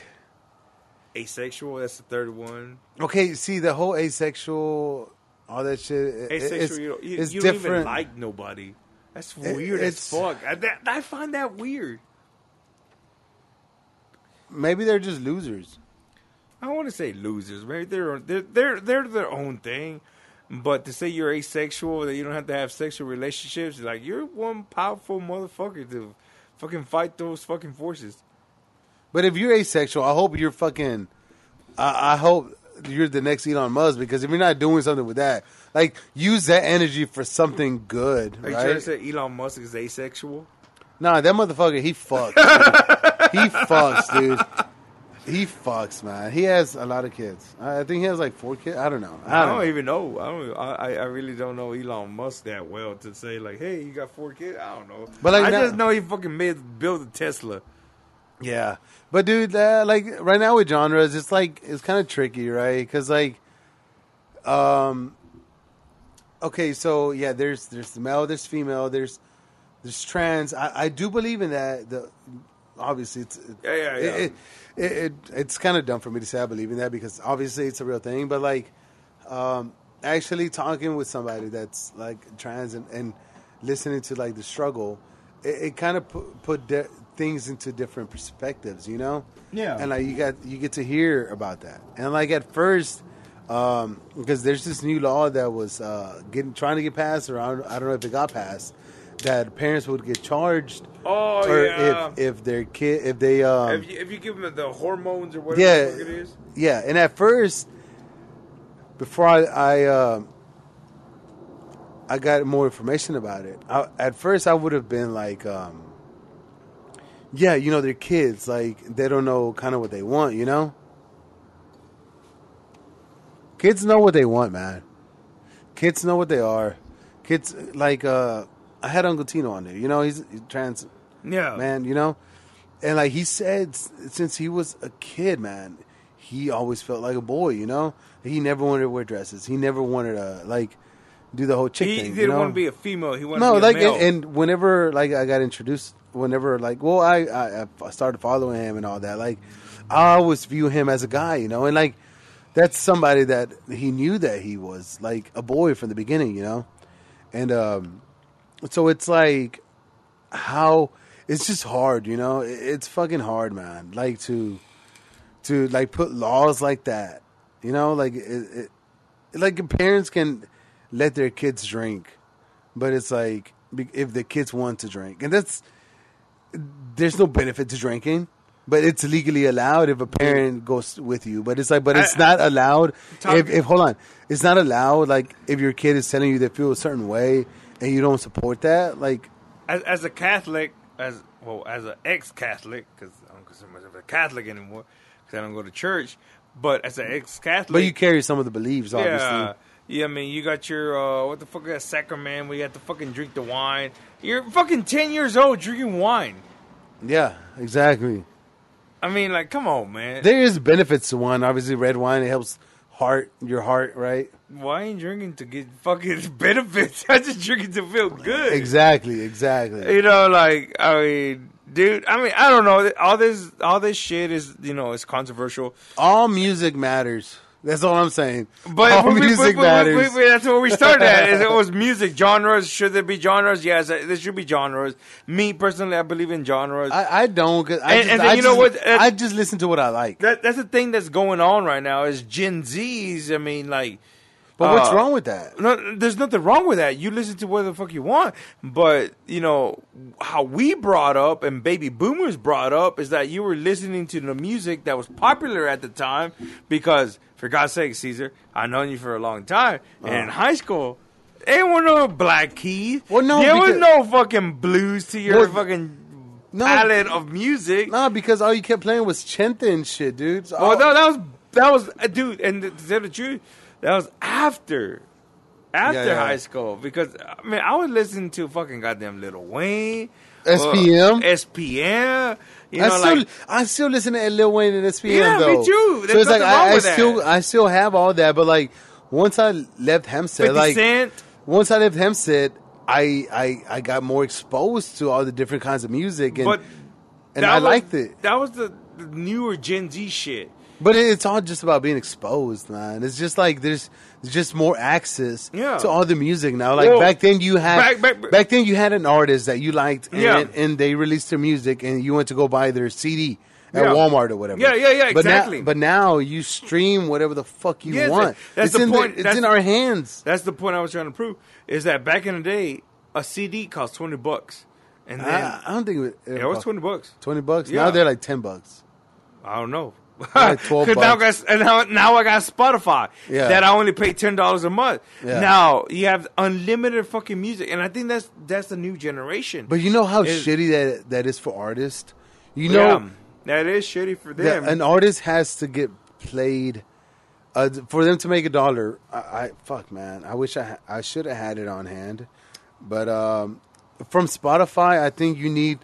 asexual. 1.16 1.76
That's 1.76 1.98
the 1.98 2.02
third 2.04 2.34
one. 2.34 2.78
Okay, 3.00 3.34
see 3.34 3.60
the 3.60 3.72
whole 3.74 3.94
asexual, 3.94 5.12
all 5.48 5.62
that 5.64 5.78
shit. 5.78 6.32
Asexual, 6.32 6.60
it's, 6.62 6.78
you, 6.78 6.88
don't, 6.88 7.04
you, 7.04 7.18
it's 7.22 7.32
you 7.34 7.40
don't 7.42 7.52
different. 7.52 7.74
even 7.82 7.84
like 7.86 8.16
nobody. 8.16 8.74
That's 9.14 9.36
It- 9.36 9.54
weird 9.56 9.80
as 9.80 10.10
fuck. 10.10 10.38
I, 10.44 10.56
that, 10.56 10.80
I 10.86 11.00
find 11.02 11.34
that 11.34 11.54
weird. 11.56 12.00
Maybe 14.50 14.84
they're 14.84 14.98
just 14.98 15.20
losers. 15.20 15.78
I 16.66 16.70
don't 16.70 16.76
want 16.78 16.88
to 16.88 16.92
say 16.92 17.12
losers. 17.12 17.64
Maybe 17.64 17.84
they're 17.84 18.18
they're 18.18 18.42
they're 18.42 18.80
they're 18.80 19.06
their 19.06 19.30
own 19.30 19.58
thing. 19.58 20.00
But 20.50 20.84
to 20.86 20.92
say 20.92 21.06
you're 21.06 21.32
asexual, 21.32 22.00
that 22.00 22.14
you 22.16 22.24
don't 22.24 22.32
have 22.32 22.48
to 22.48 22.54
have 22.54 22.72
sexual 22.72 23.06
relationships, 23.06 23.80
like 23.80 24.04
you're 24.04 24.24
one 24.26 24.64
powerful 24.64 25.20
motherfucker 25.20 25.88
to 25.90 26.14
fucking 26.58 26.84
fight 26.84 27.18
those 27.18 27.44
fucking 27.44 27.74
forces. 27.74 28.16
But 29.12 29.24
if 29.24 29.36
you're 29.36 29.52
asexual, 29.52 30.02
I 30.02 30.12
hope 30.12 30.36
you're 30.36 30.50
fucking. 30.50 31.06
I, 31.78 32.14
I 32.14 32.16
hope 32.16 32.58
you're 32.88 33.08
the 33.08 33.22
next 33.22 33.46
Elon 33.46 33.70
Musk 33.70 33.98
because 33.98 34.24
if 34.24 34.30
you're 34.30 34.38
not 34.40 34.58
doing 34.58 34.82
something 34.82 35.06
with 35.06 35.18
that, 35.18 35.44
like 35.72 35.94
use 36.14 36.46
that 36.46 36.64
energy 36.64 37.04
for 37.04 37.22
something 37.22 37.84
good, 37.86 38.36
Are 38.42 38.50
you 38.50 38.54
trying 38.56 38.74
to 38.74 38.80
say 38.80 39.08
Elon 39.08 39.32
Musk 39.32 39.60
is 39.60 39.74
asexual? 39.74 40.48
Nah, 40.98 41.20
that 41.20 41.32
motherfucker, 41.32 41.80
he 41.80 41.92
fucks. 41.92 42.32
he 43.32 43.38
fucks, 43.38 44.18
dude. 44.18 44.65
He 45.26 45.44
fucks, 45.44 46.02
man. 46.04 46.30
He 46.30 46.44
has 46.44 46.76
a 46.76 46.86
lot 46.86 47.04
of 47.04 47.12
kids. 47.12 47.54
I 47.60 47.80
I 47.80 47.84
think 47.84 47.98
he 48.00 48.04
has 48.04 48.18
like 48.20 48.34
four 48.36 48.54
kids. 48.54 48.76
I 48.76 48.88
don't 48.88 49.00
know. 49.00 49.18
I 49.26 49.36
I 49.36 49.38
don't, 49.40 49.48
don't, 49.48 49.58
know. 49.58 49.64
even 49.64 49.84
know. 49.84 50.18
I 50.20 50.26
don't. 50.30 50.56
I, 50.56 50.96
I 50.96 51.04
really 51.04 51.34
don't 51.34 51.56
know 51.56 51.72
Elon 51.72 52.10
Musk 52.14 52.44
that 52.44 52.66
well 52.68 52.94
to 52.96 53.12
say 53.14 53.38
like, 53.40 53.58
hey, 53.58 53.82
you 53.82 53.92
got 53.92 54.10
four 54.12 54.32
kids. 54.34 54.56
I 54.58 54.76
don't 54.76 54.88
know. 54.88 55.08
But, 55.22 55.32
like, 55.32 55.44
I 55.44 55.50
now- 55.50 55.62
just 55.62 55.74
know 55.74 55.88
he 55.88 56.00
fucking 56.00 56.36
made 56.36 56.78
built 56.78 57.02
a 57.02 57.06
Tesla. 57.06 57.60
Yeah, 58.40 58.76
but 59.10 59.24
dude, 59.24 59.54
uh, 59.56 59.84
like 59.86 60.04
right 60.20 60.38
now 60.38 60.56
with 60.56 60.68
genres, 60.68 61.14
it's 61.14 61.32
like 61.32 61.60
it's 61.64 61.80
kind 61.82 61.98
of 61.98 62.06
tricky, 62.06 62.48
right? 62.50 62.78
Because 62.86 63.08
like, 63.08 63.40
um, 64.44 65.16
okay, 66.42 66.72
so 66.72 67.10
yeah, 67.12 67.32
there's 67.32 67.66
there's 67.68 67.90
the 67.92 68.00
male, 68.00 68.26
there's 68.26 68.46
female, 68.46 68.90
there's 68.90 69.18
there's 69.82 70.04
trans. 70.04 70.52
I, 70.54 70.82
I 70.84 70.88
do 70.90 71.10
believe 71.10 71.40
in 71.42 71.50
that. 71.50 71.88
The 71.88 72.10
obviously 72.78 73.22
it's 73.22 73.40
Yeah, 73.64 73.74
yeah, 73.74 73.82
yeah. 73.84 73.96
It, 73.96 74.20
it, 74.24 74.32
it, 74.76 74.92
it 74.92 75.12
it's 75.32 75.58
kind 75.58 75.76
of 75.76 75.86
dumb 75.86 76.00
for 76.00 76.10
me 76.10 76.20
to 76.20 76.26
say 76.26 76.40
I 76.40 76.46
believe 76.46 76.70
in 76.70 76.78
that 76.78 76.92
because 76.92 77.20
obviously 77.24 77.66
it's 77.66 77.80
a 77.80 77.84
real 77.84 77.98
thing, 77.98 78.28
but 78.28 78.40
like, 78.40 78.72
um, 79.28 79.72
actually 80.02 80.50
talking 80.50 80.96
with 80.96 81.08
somebody 81.08 81.48
that's 81.48 81.92
like 81.96 82.36
trans 82.38 82.74
and, 82.74 82.86
and 82.90 83.12
listening 83.62 84.00
to 84.02 84.14
like 84.14 84.34
the 84.34 84.42
struggle, 84.42 84.98
it, 85.42 85.62
it 85.62 85.76
kind 85.76 85.96
of 85.96 86.08
put, 86.08 86.42
put 86.42 86.66
de- 86.66 86.88
things 87.16 87.48
into 87.48 87.72
different 87.72 88.10
perspectives, 88.10 88.86
you 88.86 88.98
know? 88.98 89.24
Yeah. 89.52 89.76
And 89.78 89.90
like 89.90 90.06
you 90.06 90.16
got 90.16 90.34
you 90.44 90.58
get 90.58 90.72
to 90.72 90.84
hear 90.84 91.28
about 91.28 91.60
that, 91.62 91.80
and 91.96 92.12
like 92.12 92.30
at 92.30 92.52
first, 92.52 93.02
um, 93.48 94.00
because 94.16 94.42
there's 94.42 94.64
this 94.64 94.82
new 94.82 95.00
law 95.00 95.30
that 95.30 95.52
was 95.52 95.80
uh, 95.80 96.22
getting 96.30 96.52
trying 96.52 96.76
to 96.76 96.82
get 96.82 96.94
passed, 96.94 97.30
or 97.30 97.40
I 97.40 97.54
don't, 97.54 97.66
I 97.66 97.78
don't 97.78 97.88
know 97.88 97.94
if 97.94 98.04
it 98.04 98.12
got 98.12 98.32
passed, 98.32 98.74
that 99.18 99.56
parents 99.56 99.86
would 99.88 100.04
get 100.04 100.22
charged, 100.22 100.86
Oh 101.04 101.48
or 101.48 101.64
yeah. 101.64 102.10
if 102.16 102.18
if 102.18 102.44
their 102.44 102.64
kid 102.64 103.06
if 103.06 103.18
they 103.18 103.42
um, 103.44 103.82
if, 103.82 103.90
you, 103.90 103.98
if 103.98 104.10
you 104.10 104.18
give 104.18 104.36
them 104.38 104.54
the 104.54 104.72
hormones 104.72 105.36
or 105.36 105.40
whatever 105.40 105.60
yeah, 105.62 106.02
it 106.02 106.08
is. 106.08 106.36
yeah. 106.54 106.82
And 106.84 106.98
at 106.98 107.16
first, 107.16 107.68
before 108.98 109.26
I 109.28 109.42
I, 109.44 109.82
uh, 109.84 110.22
I 112.08 112.18
got 112.18 112.44
more 112.44 112.64
information 112.66 113.16
about 113.16 113.44
it, 113.46 113.60
I, 113.68 113.86
at 113.98 114.14
first 114.16 114.46
I 114.46 114.54
would 114.54 114.72
have 114.72 114.88
been 114.88 115.14
like, 115.14 115.46
um, 115.46 115.82
yeah, 117.32 117.54
you 117.54 117.70
know, 117.70 117.80
they're 117.80 117.94
kids, 117.94 118.46
like 118.48 118.82
they 118.84 119.08
don't 119.08 119.24
know 119.24 119.52
kind 119.52 119.74
of 119.74 119.80
what 119.80 119.90
they 119.90 120.02
want, 120.02 120.34
you 120.34 120.44
know. 120.44 120.74
Kids 123.58 123.84
know 123.84 123.98
what 123.98 124.12
they 124.12 124.24
want, 124.24 124.52
man. 124.52 124.82
Kids 125.74 126.04
know 126.04 126.16
what 126.16 126.28
they 126.28 126.38
are. 126.40 126.76
Kids 127.24 127.54
like 127.74 128.04
uh, 128.04 128.44
I 128.82 128.88
had 128.88 129.06
Uncle 129.06 129.24
Tino 129.24 129.52
on 129.52 129.64
there. 129.64 129.76
You 129.76 129.88
know, 129.88 130.02
he's, 130.02 130.24
he's 130.30 130.42
trans 130.48 130.86
Yeah, 131.24 131.56
man, 131.56 131.84
you 131.84 131.94
know? 131.94 132.16
And 132.82 132.96
like 132.96 133.12
he 133.12 133.24
said, 133.24 133.74
since 133.74 134.36
he 134.36 134.48
was 134.48 134.76
a 134.82 134.90
kid, 135.00 135.40
man, 135.40 135.78
he 136.16 136.50
always 136.50 136.82
felt 136.82 137.00
like 137.00 137.16
a 137.16 137.22
boy, 137.22 137.50
you 137.50 137.66
know? 137.66 137.94
He 138.22 138.40
never 138.40 138.64
wanted 138.64 138.82
to 138.82 138.90
wear 138.90 139.04
dresses. 139.04 139.46
He 139.46 139.56
never 139.56 139.80
wanted 139.82 140.14
to, 140.14 140.42
like, 140.44 140.76
do 141.34 141.46
the 141.46 141.56
whole 141.56 141.68
chick 141.68 141.88
He 141.88 141.96
thing. 141.96 142.04
didn't 142.06 142.18
you 142.20 142.26
know? 142.28 142.38
want 142.38 142.50
to 142.50 142.54
be 142.54 142.66
a 142.66 142.72
female. 142.72 143.14
He 143.14 143.24
wanted 143.24 143.40
no, 143.40 143.54
to 143.54 143.60
be 143.60 143.62
like, 143.62 143.76
a 143.76 143.78
male. 143.78 143.94
and, 143.94 144.24
and 144.24 144.34
whenever, 144.34 144.92
like, 144.92 145.12
I 145.12 145.24
got 145.26 145.42
introduced, 145.42 145.94
whenever, 146.12 146.58
like, 146.58 146.82
well, 146.82 147.00
I, 147.00 147.18
I, 147.20 147.66
I 147.84 147.90
started 147.90 148.20
following 148.20 148.60
him 148.60 148.76
and 148.76 148.84
all 148.84 149.00
that, 149.00 149.18
like, 149.18 149.38
I 149.88 150.14
always 150.14 150.44
view 150.44 150.68
him 150.68 150.88
as 150.88 151.02
a 151.02 151.08
guy, 151.08 151.36
you 151.36 151.48
know? 151.48 151.66
And, 151.66 151.74
like, 151.74 151.94
that's 152.54 152.78
somebody 152.78 153.24
that 153.24 153.52
he 153.70 153.90
knew 153.90 154.18
that 154.18 154.42
he 154.42 154.56
was, 154.56 154.98
like, 155.00 155.30
a 155.34 155.42
boy 155.42 155.74
from 155.74 155.88
the 155.88 155.94
beginning, 155.94 156.36
you 156.36 156.42
know? 156.42 156.66
And, 157.32 157.52
um, 157.52 158.02
so 158.70 158.88
it's 158.88 159.08
like, 159.08 159.62
how 160.32 160.90
it's 161.28 161.46
just 161.46 161.64
hard, 161.64 162.06
you 162.06 162.16
know. 162.16 162.40
It's 162.40 162.86
fucking 162.88 163.20
hard, 163.20 163.52
man. 163.52 163.92
Like 163.94 164.20
to 164.20 164.58
to 165.44 165.68
like 165.68 165.92
put 165.92 166.12
laws 166.12 166.60
like 166.60 166.84
that, 166.84 167.22
you 167.62 167.72
know. 167.72 167.94
Like 167.94 168.14
it, 168.14 168.20
it 168.22 168.70
like 169.34 169.68
parents 169.68 170.10
can 170.10 170.44
let 170.92 171.14
their 171.14 171.30
kids 171.30 171.64
drink, 171.66 172.16
but 172.74 172.92
it's 172.92 173.10
like 173.10 173.52
if 173.92 174.12
the 174.12 174.24
kids 174.24 174.52
want 174.52 174.80
to 174.80 174.88
drink, 174.88 175.22
and 175.22 175.32
that's 175.32 175.62
there's 176.96 177.18
no 177.18 177.26
benefit 177.26 177.68
to 177.70 177.76
drinking. 177.76 178.28
But 178.68 178.82
it's 178.82 179.04
legally 179.04 179.46
allowed 179.46 179.90
if 179.90 180.00
a 180.00 180.08
parent 180.08 180.64
goes 180.64 180.98
with 180.98 181.24
you. 181.24 181.44
But 181.44 181.60
it's 181.60 181.70
like, 181.70 181.84
but 181.84 181.96
it's 181.96 182.16
I- 182.16 182.18
not 182.18 182.40
allowed 182.40 182.94
if, 183.24 183.48
if 183.48 183.64
hold 183.64 183.80
on, 183.80 183.96
it's 184.28 184.42
not 184.42 184.58
allowed. 184.58 185.06
Like 185.08 185.36
if 185.46 185.60
your 185.60 185.72
kid 185.72 185.94
is 185.94 186.10
telling 186.10 186.30
you 186.32 186.40
they 186.40 186.48
feel 186.48 186.72
a 186.72 186.76
certain 186.76 187.06
way 187.06 187.46
and 187.80 187.92
you 187.92 188.00
don't 188.00 188.18
support 188.20 188.62
that, 188.62 189.00
like 189.00 189.28
as, 189.68 189.82
as 189.82 190.04
a 190.04 190.10
Catholic, 190.10 190.72
as 190.98 191.20
well 191.42 191.64
as 191.66 191.84
an 191.84 191.94
ex-Catholic, 192.04 192.86
because 192.94 193.14
I 193.28 193.34
don't 193.34 193.44
consider 193.46 193.70
myself 193.70 193.94
a 193.96 194.02
Catholic 194.02 194.48
anymore, 194.48 194.84
because 195.24 195.38
I 195.38 195.42
don't 195.42 195.54
go 195.54 195.62
to 195.62 195.70
church. 195.70 196.16
But 196.60 196.84
as 196.86 196.98
an 196.98 197.06
ex-Catholic, 197.10 197.72
But 197.72 197.84
you 197.84 197.92
carry 197.92 198.22
some 198.22 198.38
of 198.38 198.46
the 198.46 198.50
beliefs, 198.50 198.94
obviously. 198.94 199.18
yeah, 199.18 199.52
yeah. 199.88 200.04
I 200.04 200.08
mean, 200.08 200.32
you 200.32 200.42
got 200.42 200.68
your 200.70 200.96
uh, 200.98 201.26
what 201.26 201.38
the 201.40 201.46
fuck 201.46 201.62
is 201.62 201.68
that 201.68 201.82
sacrament? 201.82 202.50
you 202.54 202.62
have 202.62 202.72
to 202.72 202.78
fucking 202.80 203.12
drink 203.12 203.34
the 203.34 203.42
wine. 203.42 203.90
You're 204.22 204.42
fucking 204.50 204.84
ten 204.84 205.12
years 205.12 205.36
old 205.36 205.60
drinking 205.60 205.98
wine. 205.98 206.36
Yeah, 207.06 207.34
exactly. 207.58 208.24
I 209.02 209.10
mean, 209.10 209.32
like, 209.32 209.50
come 209.50 209.68
on, 209.68 209.92
man. 209.92 210.22
There 210.22 210.42
is 210.42 210.58
benefits 210.58 211.10
to 211.10 211.18
wine. 211.18 211.42
Obviously, 211.42 211.74
red 211.74 211.98
wine 211.98 212.22
it 212.22 212.28
helps 212.28 212.58
heart 212.90 213.30
your 213.44 213.60
heart, 213.60 213.94
right? 213.96 214.30
Why 214.48 214.82
ain't 214.84 215.00
drinking 215.00 215.34
to 215.34 215.44
get 215.44 215.66
fucking 215.82 216.34
benefits? 216.38 217.04
I 217.08 217.18
just 217.18 217.40
drinking 217.40 217.72
to 217.72 217.86
feel 217.86 218.10
good. 218.10 218.52
Exactly, 218.52 219.20
exactly. 219.22 219.92
You 219.94 220.02
know, 220.02 220.28
like 220.28 220.74
I 220.78 221.00
mean, 221.02 221.50
dude. 221.72 222.04
I 222.06 222.22
mean, 222.22 222.32
I 222.36 222.48
don't 222.50 222.64
know. 222.64 222.90
All 222.98 223.16
this, 223.16 223.50
all 223.60 223.80
this 223.80 223.96
shit 223.96 224.30
is, 224.30 224.54
you 224.62 224.72
know, 224.74 224.92
it's 224.92 225.04
controversial. 225.04 225.74
All 225.98 226.28
music 226.28 226.76
matters. 226.76 227.38
That's 227.64 227.82
all 227.82 227.96
I'm 227.96 228.10
saying. 228.10 228.46
But 228.70 228.92
all 228.92 229.12
we- 229.12 229.18
music 229.18 229.38
we- 229.40 229.54
we- 229.56 229.62
matters. 229.62 230.14
that's 230.14 230.44
where 230.44 230.60
we 230.60 230.70
started 230.70 231.02
at. 231.04 231.28
Is 231.30 231.40
it 231.40 231.50
was 231.50 231.72
music 231.84 232.16
genres? 232.16 232.68
Should 232.68 232.92
there 232.92 233.02
be 233.02 233.18
genres? 233.18 233.64
Yes, 233.64 233.90
uh, 233.90 234.04
there 234.06 234.16
should 234.16 234.36
be 234.36 234.46
genres. 234.46 234.94
Me 235.26 235.52
personally, 235.52 235.96
I 235.96 236.02
believe 236.02 236.30
in 236.30 236.44
genres. 236.44 236.92
I, 236.92 237.22
I 237.22 237.26
don't. 237.26 237.66
'cause 237.66 237.80
I 237.80 237.94
And- 237.94 238.02
just, 238.02 238.10
and 238.12 238.20
then 238.20 238.26
I 238.28 238.34
you 238.34 238.42
know 238.42 238.54
just- 238.64 238.84
what, 238.84 238.86
uh, 238.86 238.98
I 239.00 239.10
just 239.10 239.34
listen 239.34 239.58
to 239.58 239.66
what 239.66 239.80
I 239.80 239.88
like. 239.88 240.20
that 240.20 240.44
that's 240.44 240.56
the 240.58 240.62
thing 240.64 240.92
that's 240.92 241.08
going 241.08 241.40
on 241.40 241.64
right 241.64 241.82
now. 241.82 242.04
Is 242.04 242.22
Gen 242.22 242.62
Zs? 242.62 243.34
I 243.34 243.38
mean, 243.38 243.68
like. 243.68 243.98
But 244.58 244.72
what's 244.74 244.90
uh, 244.90 244.94
wrong 244.96 245.12
with 245.12 245.26
that? 245.26 245.60
No, 245.60 245.96
there's 245.96 246.16
nothing 246.16 246.42
wrong 246.42 246.66
with 246.66 246.78
that. 246.78 246.96
You 246.96 247.10
listen 247.10 247.36
to 247.38 247.46
whatever 247.46 247.70
the 247.70 247.74
fuck 247.76 247.92
you 247.92 248.00
want. 248.02 248.34
But, 248.62 249.12
you 249.26 249.40
know, 249.42 249.82
how 250.20 250.44
we 250.44 250.74
brought 250.74 251.16
up 251.18 251.42
and 251.42 251.62
baby 251.62 251.90
boomers 251.90 252.38
brought 252.38 252.72
up 252.72 252.98
is 252.98 253.10
that 253.10 253.28
you 253.28 253.42
were 253.42 253.54
listening 253.54 254.06
to 254.08 254.20
the 254.20 254.34
music 254.34 254.84
that 254.84 254.96
was 254.96 255.08
popular 255.08 255.68
at 255.68 255.82
the 255.82 255.88
time 255.90 256.32
because, 256.70 257.18
for 257.36 257.48
God's 257.50 257.74
sake, 257.74 257.94
Caesar, 257.96 258.32
I've 258.54 258.70
known 258.70 258.88
you 258.88 258.96
for 258.96 259.14
a 259.14 259.18
long 259.18 259.44
time. 259.44 259.80
And 260.02 260.14
in 260.14 260.28
high 260.28 260.54
school, 260.54 260.96
there 261.44 261.66
was 261.66 261.82
no 261.84 262.08
Black 262.08 262.54
Keys. 262.56 263.02
Well, 263.10 263.22
no, 263.22 263.40
There 263.42 263.56
was 263.56 263.76
no 263.76 264.04
fucking 264.04 264.54
blues 264.54 265.08
to 265.08 265.20
your 265.20 265.40
Well, 265.40 265.52
fucking 265.52 265.96
no. 266.54 266.64
palette 266.64 267.08
of 267.08 267.30
music. 267.30 267.90
No, 267.90 268.08
because 268.08 268.40
all 268.40 268.54
you 268.54 268.62
kept 268.62 268.80
playing 268.82 269.04
was 269.04 269.22
Chenta 269.22 269.70
and 269.70 269.86
shit, 269.86 270.16
dude. 270.16 270.46
So 270.46 270.56
Well, 270.58 270.70
all- 270.72 270.78
no, 270.78 270.94
that 270.94 271.06
was 271.08 271.18
that 271.52 271.72
was 271.72 271.90
uh, 272.00 272.06
dude, 272.06 272.40
and 272.40 272.62
to 272.62 272.70
tell 272.70 273.00
the 273.00 273.08
truth, 273.08 273.40
that 273.80 273.94
was 273.94 274.10
after 274.22 275.02
after 275.74 275.98
Yeah, 276.00 276.06
yeah. 276.06 276.16
high 276.26 276.36
school 276.38 276.76
because 276.76 277.14
I 277.20 277.46
mean 277.46 277.60
I 277.60 277.74
was 277.76 277.90
listening 277.90 278.30
to 278.30 278.48
fucking 278.48 278.80
goddamn 278.80 279.20
Lil 279.20 279.44
Wayne, 279.44 280.08
SPM? 280.44 281.18
uh, 281.18 281.20
SPM. 281.22 282.38
You 282.70 282.82
I 282.82 282.88
know, 282.88 282.96
still, 282.98 283.16
like 283.18 283.28
I 283.48 283.64
still 283.64 283.88
listen 283.88 284.12
to 284.14 284.30
Lil 284.30 284.52
Wayne 284.52 284.74
and 284.74 284.86
SPM 284.86 285.18
Yeah, 285.18 285.38
me 285.38 285.44
though. 285.44 285.64
too. 285.64 286.00
so 286.00 286.06
There's 286.06 286.20
it's 286.22 286.30
like 286.30 286.42
I, 286.42 286.72
I 286.74 286.78
still, 286.78 287.22
I 287.22 287.40
still 287.40 287.66
have 287.68 287.94
all 287.94 288.12
that. 288.14 288.34
But 288.34 288.46
like 288.46 288.70
once 289.10 289.38
I 289.38 289.52
left 289.78 290.06
Hempstead, 290.06 290.52
like 290.54 290.74
Cent. 290.74 291.12
once 291.46 291.70
I 291.70 291.78
left 291.78 291.94
Hempstead, 291.96 292.52
I, 292.88 293.26
I, 293.32 293.56
I 293.76 293.80
got 293.80 294.02
more 294.02 294.24
exposed 294.24 294.98
to 294.98 295.10
all 295.10 295.24
the 295.24 295.32
different 295.32 295.62
kinds 295.62 295.84
of 295.84 295.90
music, 295.90 296.38
and 296.38 296.44
But 296.44 296.60
and 297.34 297.44
I 297.44 297.56
was- 297.56 297.64
liked 297.64 297.94
it. 297.94 298.20
That 298.22 298.34
was 298.34 298.52
the, 298.52 298.72
the 298.96 299.06
newer 299.06 299.56
Gen 299.56 299.90
Z 299.90 300.08
shit. 300.08 300.50
But 300.80 300.94
it's 300.96 301.24
all 301.24 301.40
just 301.40 301.62
about 301.62 301.82
being 301.82 301.96
exposed, 301.96 302.68
man. 302.68 303.02
It's 303.02 303.16
just 303.16 303.38
like 303.38 303.62
there's, 303.62 303.88
just 304.24 304.54
more 304.54 304.76
access 304.76 305.50
Yeah. 305.54 305.78
to 305.78 305.88
all 305.88 306.04
the 306.04 306.16
music 306.16 306.54
now. 306.54 306.74
Like 306.74 306.90
Well, 306.90 307.00
back 307.00 307.20
then, 307.20 307.40
you 307.40 307.56
had 307.56 307.76
back- 307.78 308.00
back, 308.20 308.30
back- 308.30 308.48
then 308.50 308.64
you 308.66 308.76
had 308.76 308.92
an 308.92 309.06
artist 309.06 309.46
that 309.46 309.60
you 309.60 309.72
liked, 309.72 310.08
and, 310.12 310.20
Yeah. 310.20 310.44
and 310.54 310.76
they 310.76 310.94
released 310.94 311.30
their 311.30 311.38
music, 311.38 311.82
and 311.82 312.04
you 312.04 312.12
went 312.14 312.28
to 312.28 312.34
go 312.34 312.46
buy 312.48 312.72
their 312.72 312.90
CD 312.90 313.38
at 313.72 313.84
Yeah. 313.84 313.90
Walmart 313.90 314.30
or 314.30 314.36
whatever. 314.36 314.60
Yeah, 314.60 314.74
yeah, 314.74 314.90
yeah, 314.90 315.12
But 315.14 315.24
now- 315.24 315.30
exactly. 315.30 315.62
But 315.62 315.76
now, 315.78 316.18
you 316.18 316.42
stream 316.42 317.08
whatever 317.08 317.32
the 317.34 317.44
fuck 317.44 317.84
you 317.86 317.94
Yes, 317.94 318.10
want. 318.10 318.36
that's 318.54 318.66
it's 318.68 318.76
the 318.76 318.82
in 318.82 318.92
point. 318.92 319.12
it's 319.14 319.22
That's- 319.22 319.36
in 319.38 319.44
our 319.44 319.60
hands. 319.60 320.22
That's 320.26 320.42
the 320.42 320.52
point 320.52 320.76
I 320.76 320.80
was 320.82 320.92
trying 320.92 321.06
to 321.06 321.10
prove. 321.10 321.36
Is 321.66 321.84
that 321.84 322.04
back 322.04 322.26
in 322.26 322.36
the 322.36 322.42
day, 322.42 322.82
a 323.14 323.24
CD 323.24 323.66
cost 323.66 323.94
twenty 323.94 324.16
bucks, 324.16 324.66
and 325.08 325.20
then 325.22 325.28
I, 325.28 325.62
I 325.66 325.72
don't 325.72 325.84
think 325.86 325.98
it, 326.06 326.18
yeah, 326.26 326.34
it 326.42 326.46
was 326.48 326.62
twenty 326.62 326.80
bucks. 326.80 327.12
Twenty 327.22 327.40
bucks. 327.40 327.70
Yeah. 327.70 327.84
Now 327.84 327.90
they're 327.92 328.04
like 328.04 328.20
ten 328.20 328.40
bucks. 328.40 328.82
I 329.44 329.56
don't 329.56 329.70
know. 329.70 329.94
12 330.18 330.58
'Cause 330.60 330.96
now, 330.96 331.14
I 331.14 331.18
got, 331.18 331.44
and 331.48 331.60
now, 331.60 331.82
now 331.84 332.14
I 332.16 332.24
got 332.24 332.42
Spotify 332.42 333.08
Yeah. 333.28 333.48
that 333.48 333.62
I 333.64 333.70
only 333.70 333.92
pay 333.92 334.12
ten 334.12 334.34
dollars 334.36 334.64
a 334.64 334.70
month. 334.70 335.02
Yeah. 335.24 335.40
Now 335.40 335.84
you 335.90 336.06
have 336.06 336.26
unlimited 336.38 337.06
fucking 337.06 337.40
music, 337.40 337.68
and 337.70 337.82
I 337.82 337.88
think 337.88 338.08
that's 338.08 338.30
that's 338.46 338.68
the 338.68 338.76
new 338.76 338.96
generation. 338.96 339.66
But 339.68 339.80
you 339.80 339.90
know 339.90 340.04
how 340.04 340.22
It- 340.22 340.28
shitty 340.28 340.70
that 340.70 341.10
that 341.10 341.26
is 341.26 341.38
for 341.38 341.54
artists. 341.56 342.14
You 342.54 342.70
know, 342.70 343.10
yeah, 343.44 343.62
that 343.62 343.66
is 343.66 343.84
shitty 343.84 344.18
for 344.18 344.32
them. 344.32 344.64
an 344.66 344.80
artist 344.80 345.20
has 345.20 345.56
to 345.56 345.66
get 345.66 345.90
played 346.20 346.82
uh, 347.54 347.68
for 347.88 348.04
them 348.04 348.16
to 348.18 348.28
make 348.28 348.46
a 348.46 348.50
dollar. 348.50 348.98
I, 349.12 349.18
I 349.18 349.50
fuck 349.64 349.92
man, 349.92 350.24
I 350.24 350.34
wish 350.34 350.56
I 350.56 350.62
ha- 350.62 350.78
I 350.88 351.00
should 351.02 351.26
have 351.26 351.36
had 351.36 351.58
it 351.58 351.68
on 351.68 351.84
hand, 351.86 352.26
but 352.80 353.08
um, 353.10 353.60
from 354.08 354.26
Spotify, 354.26 354.98
I 355.02 355.10
think 355.10 355.36
you 355.38 355.50
need 355.50 355.80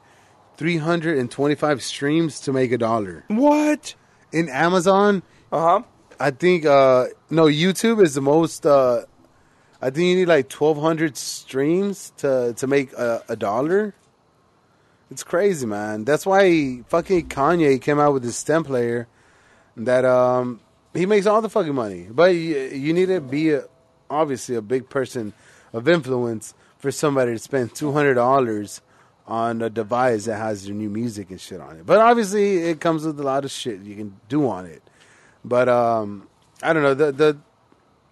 325 0.57 1.83
streams 1.83 2.41
to 2.41 2.53
make 2.53 2.73
a 2.73 2.79
dollar. 2.79 3.25
what? 3.29 3.95
In 4.33 4.49
Amazon, 4.49 5.23
Uh 5.51 5.61
huh. 5.61 5.83
I 6.19 6.31
think 6.31 6.65
uh, 6.65 7.07
no 7.31 7.47
YouTube 7.47 8.03
is 8.03 8.15
the 8.15 8.21
most. 8.23 8.65
Uh, 8.65 9.03
I 9.81 9.91
think 9.91 10.07
you 10.07 10.17
need 10.17 10.29
like 10.29 10.51
1,200 10.51 11.17
streams 11.17 12.13
to 12.19 12.55
to 12.57 12.67
make 12.67 12.93
a, 12.93 13.23
a 13.29 13.37
dollar. 13.37 13.95
It's 15.11 15.25
crazy, 15.25 15.67
man. 15.67 16.05
That's 16.05 16.25
why 16.25 16.81
fucking 16.89 17.29
Kanye 17.29 17.81
came 17.81 17.99
out 17.99 18.15
with 18.15 18.23
this 18.23 18.37
stem 18.37 18.65
player 18.65 19.09
that 19.77 20.05
um 20.05 20.61
he 20.95 21.05
makes 21.07 21.27
all 21.27 21.43
the 21.43 21.51
fucking 21.51 21.75
money. 21.75 22.09
But 22.11 22.35
you, 22.35 22.57
you 22.73 22.93
need 22.93 23.07
to 23.07 23.21
be 23.21 23.51
a, 23.51 23.65
obviously 24.09 24.55
a 24.55 24.63
big 24.63 24.89
person 24.89 25.33
of 25.73 25.89
influence 25.89 26.55
for 26.79 26.91
somebody 26.91 27.33
to 27.33 27.39
spend 27.39 27.75
two 27.75 27.93
hundred 27.93 28.15
dollars 28.15 28.81
on 29.27 29.62
a 29.62 29.70
device 29.70 30.24
that 30.24 30.36
has 30.36 30.66
your 30.66 30.77
new 30.77 30.90
music 30.90 31.31
and 31.31 31.40
shit 31.40 31.61
on 31.61 31.77
it. 31.77 31.86
But 31.86 31.99
obviously, 31.99 32.59
it 32.59 32.81
comes 32.81 33.05
with 33.05 33.19
a 33.20 33.23
lot 33.23 33.44
of 33.44 33.51
shit 33.51 33.81
you 33.81 33.94
can 33.94 34.16
do 34.28 34.49
on 34.49 34.66
it. 34.66 34.82
But 35.44 35.69
um 35.69 36.28
I 36.62 36.73
don't 36.73 36.82
know 36.82 36.94
the 36.94 37.12
the 37.12 37.39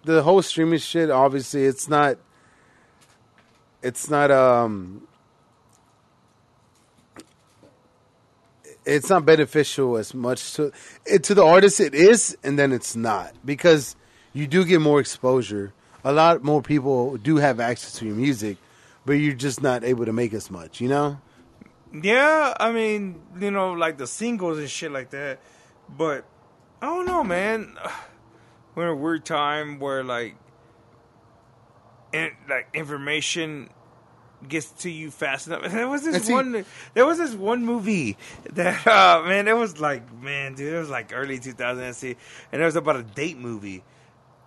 the 0.03 0.23
whole 0.23 0.41
streaming 0.41 0.79
shit. 0.79 1.09
Obviously, 1.09 1.65
it's 1.65 1.87
not. 1.87 2.17
It's 3.83 4.09
not 4.09 4.31
um 4.31 5.07
it's 8.85 9.09
not 9.09 9.25
beneficial 9.25 9.97
as 9.97 10.13
much 10.13 10.53
to 10.53 10.71
it, 11.05 11.23
to 11.23 11.33
the 11.33 11.43
artist 11.43 11.79
it 11.79 11.93
is 11.93 12.37
and 12.43 12.57
then 12.57 12.71
it's 12.71 12.95
not 12.95 13.33
because 13.45 13.95
you 14.33 14.47
do 14.47 14.65
get 14.65 14.81
more 14.81 14.99
exposure 14.99 15.71
a 16.03 16.11
lot 16.11 16.43
more 16.43 16.61
people 16.61 17.17
do 17.17 17.37
have 17.37 17.59
access 17.59 17.93
to 17.93 18.05
your 18.05 18.15
music 18.15 18.57
but 19.05 19.13
you're 19.13 19.33
just 19.33 19.61
not 19.61 19.83
able 19.83 20.05
to 20.05 20.13
make 20.13 20.33
as 20.33 20.49
much 20.51 20.81
you 20.81 20.87
know 20.87 21.19
Yeah, 21.93 22.53
I 22.57 22.71
mean, 22.71 23.21
you 23.37 23.51
know, 23.51 23.73
like 23.73 23.97
the 23.97 24.07
singles 24.07 24.57
and 24.59 24.69
shit 24.69 24.91
like 24.93 25.09
that. 25.09 25.39
But 25.89 26.23
I 26.81 26.85
don't 26.85 27.05
know, 27.05 27.21
man. 27.21 27.75
We're 28.75 28.83
in 28.83 28.89
a 28.89 28.95
weird 28.95 29.25
time 29.25 29.77
where 29.79 30.01
like, 30.01 30.35
in, 32.13 32.31
like 32.49 32.69
information 32.73 33.69
gets 34.47 34.71
to 34.83 34.89
you 34.89 35.11
fast 35.11 35.47
enough. 35.47 35.63
There 35.71 35.87
was 35.89 36.03
this 36.03 36.23
see- 36.23 36.33
one. 36.33 36.65
There 36.93 37.05
was 37.05 37.17
this 37.17 37.33
one 37.33 37.65
movie 37.65 38.15
that 38.53 38.87
uh, 38.97 39.23
man. 39.27 39.47
It 39.47 39.57
was 39.57 39.79
like 39.79 40.11
man, 40.13 40.55
dude. 40.55 40.73
It 40.73 40.79
was 40.79 40.89
like 40.89 41.11
early 41.13 41.39
2000 41.39 41.83
and 41.83 41.95
see, 41.95 42.15
and 42.53 42.61
it 42.61 42.65
was 42.65 42.75
about 42.77 42.95
a 42.95 43.03
date 43.03 43.37
movie. 43.37 43.83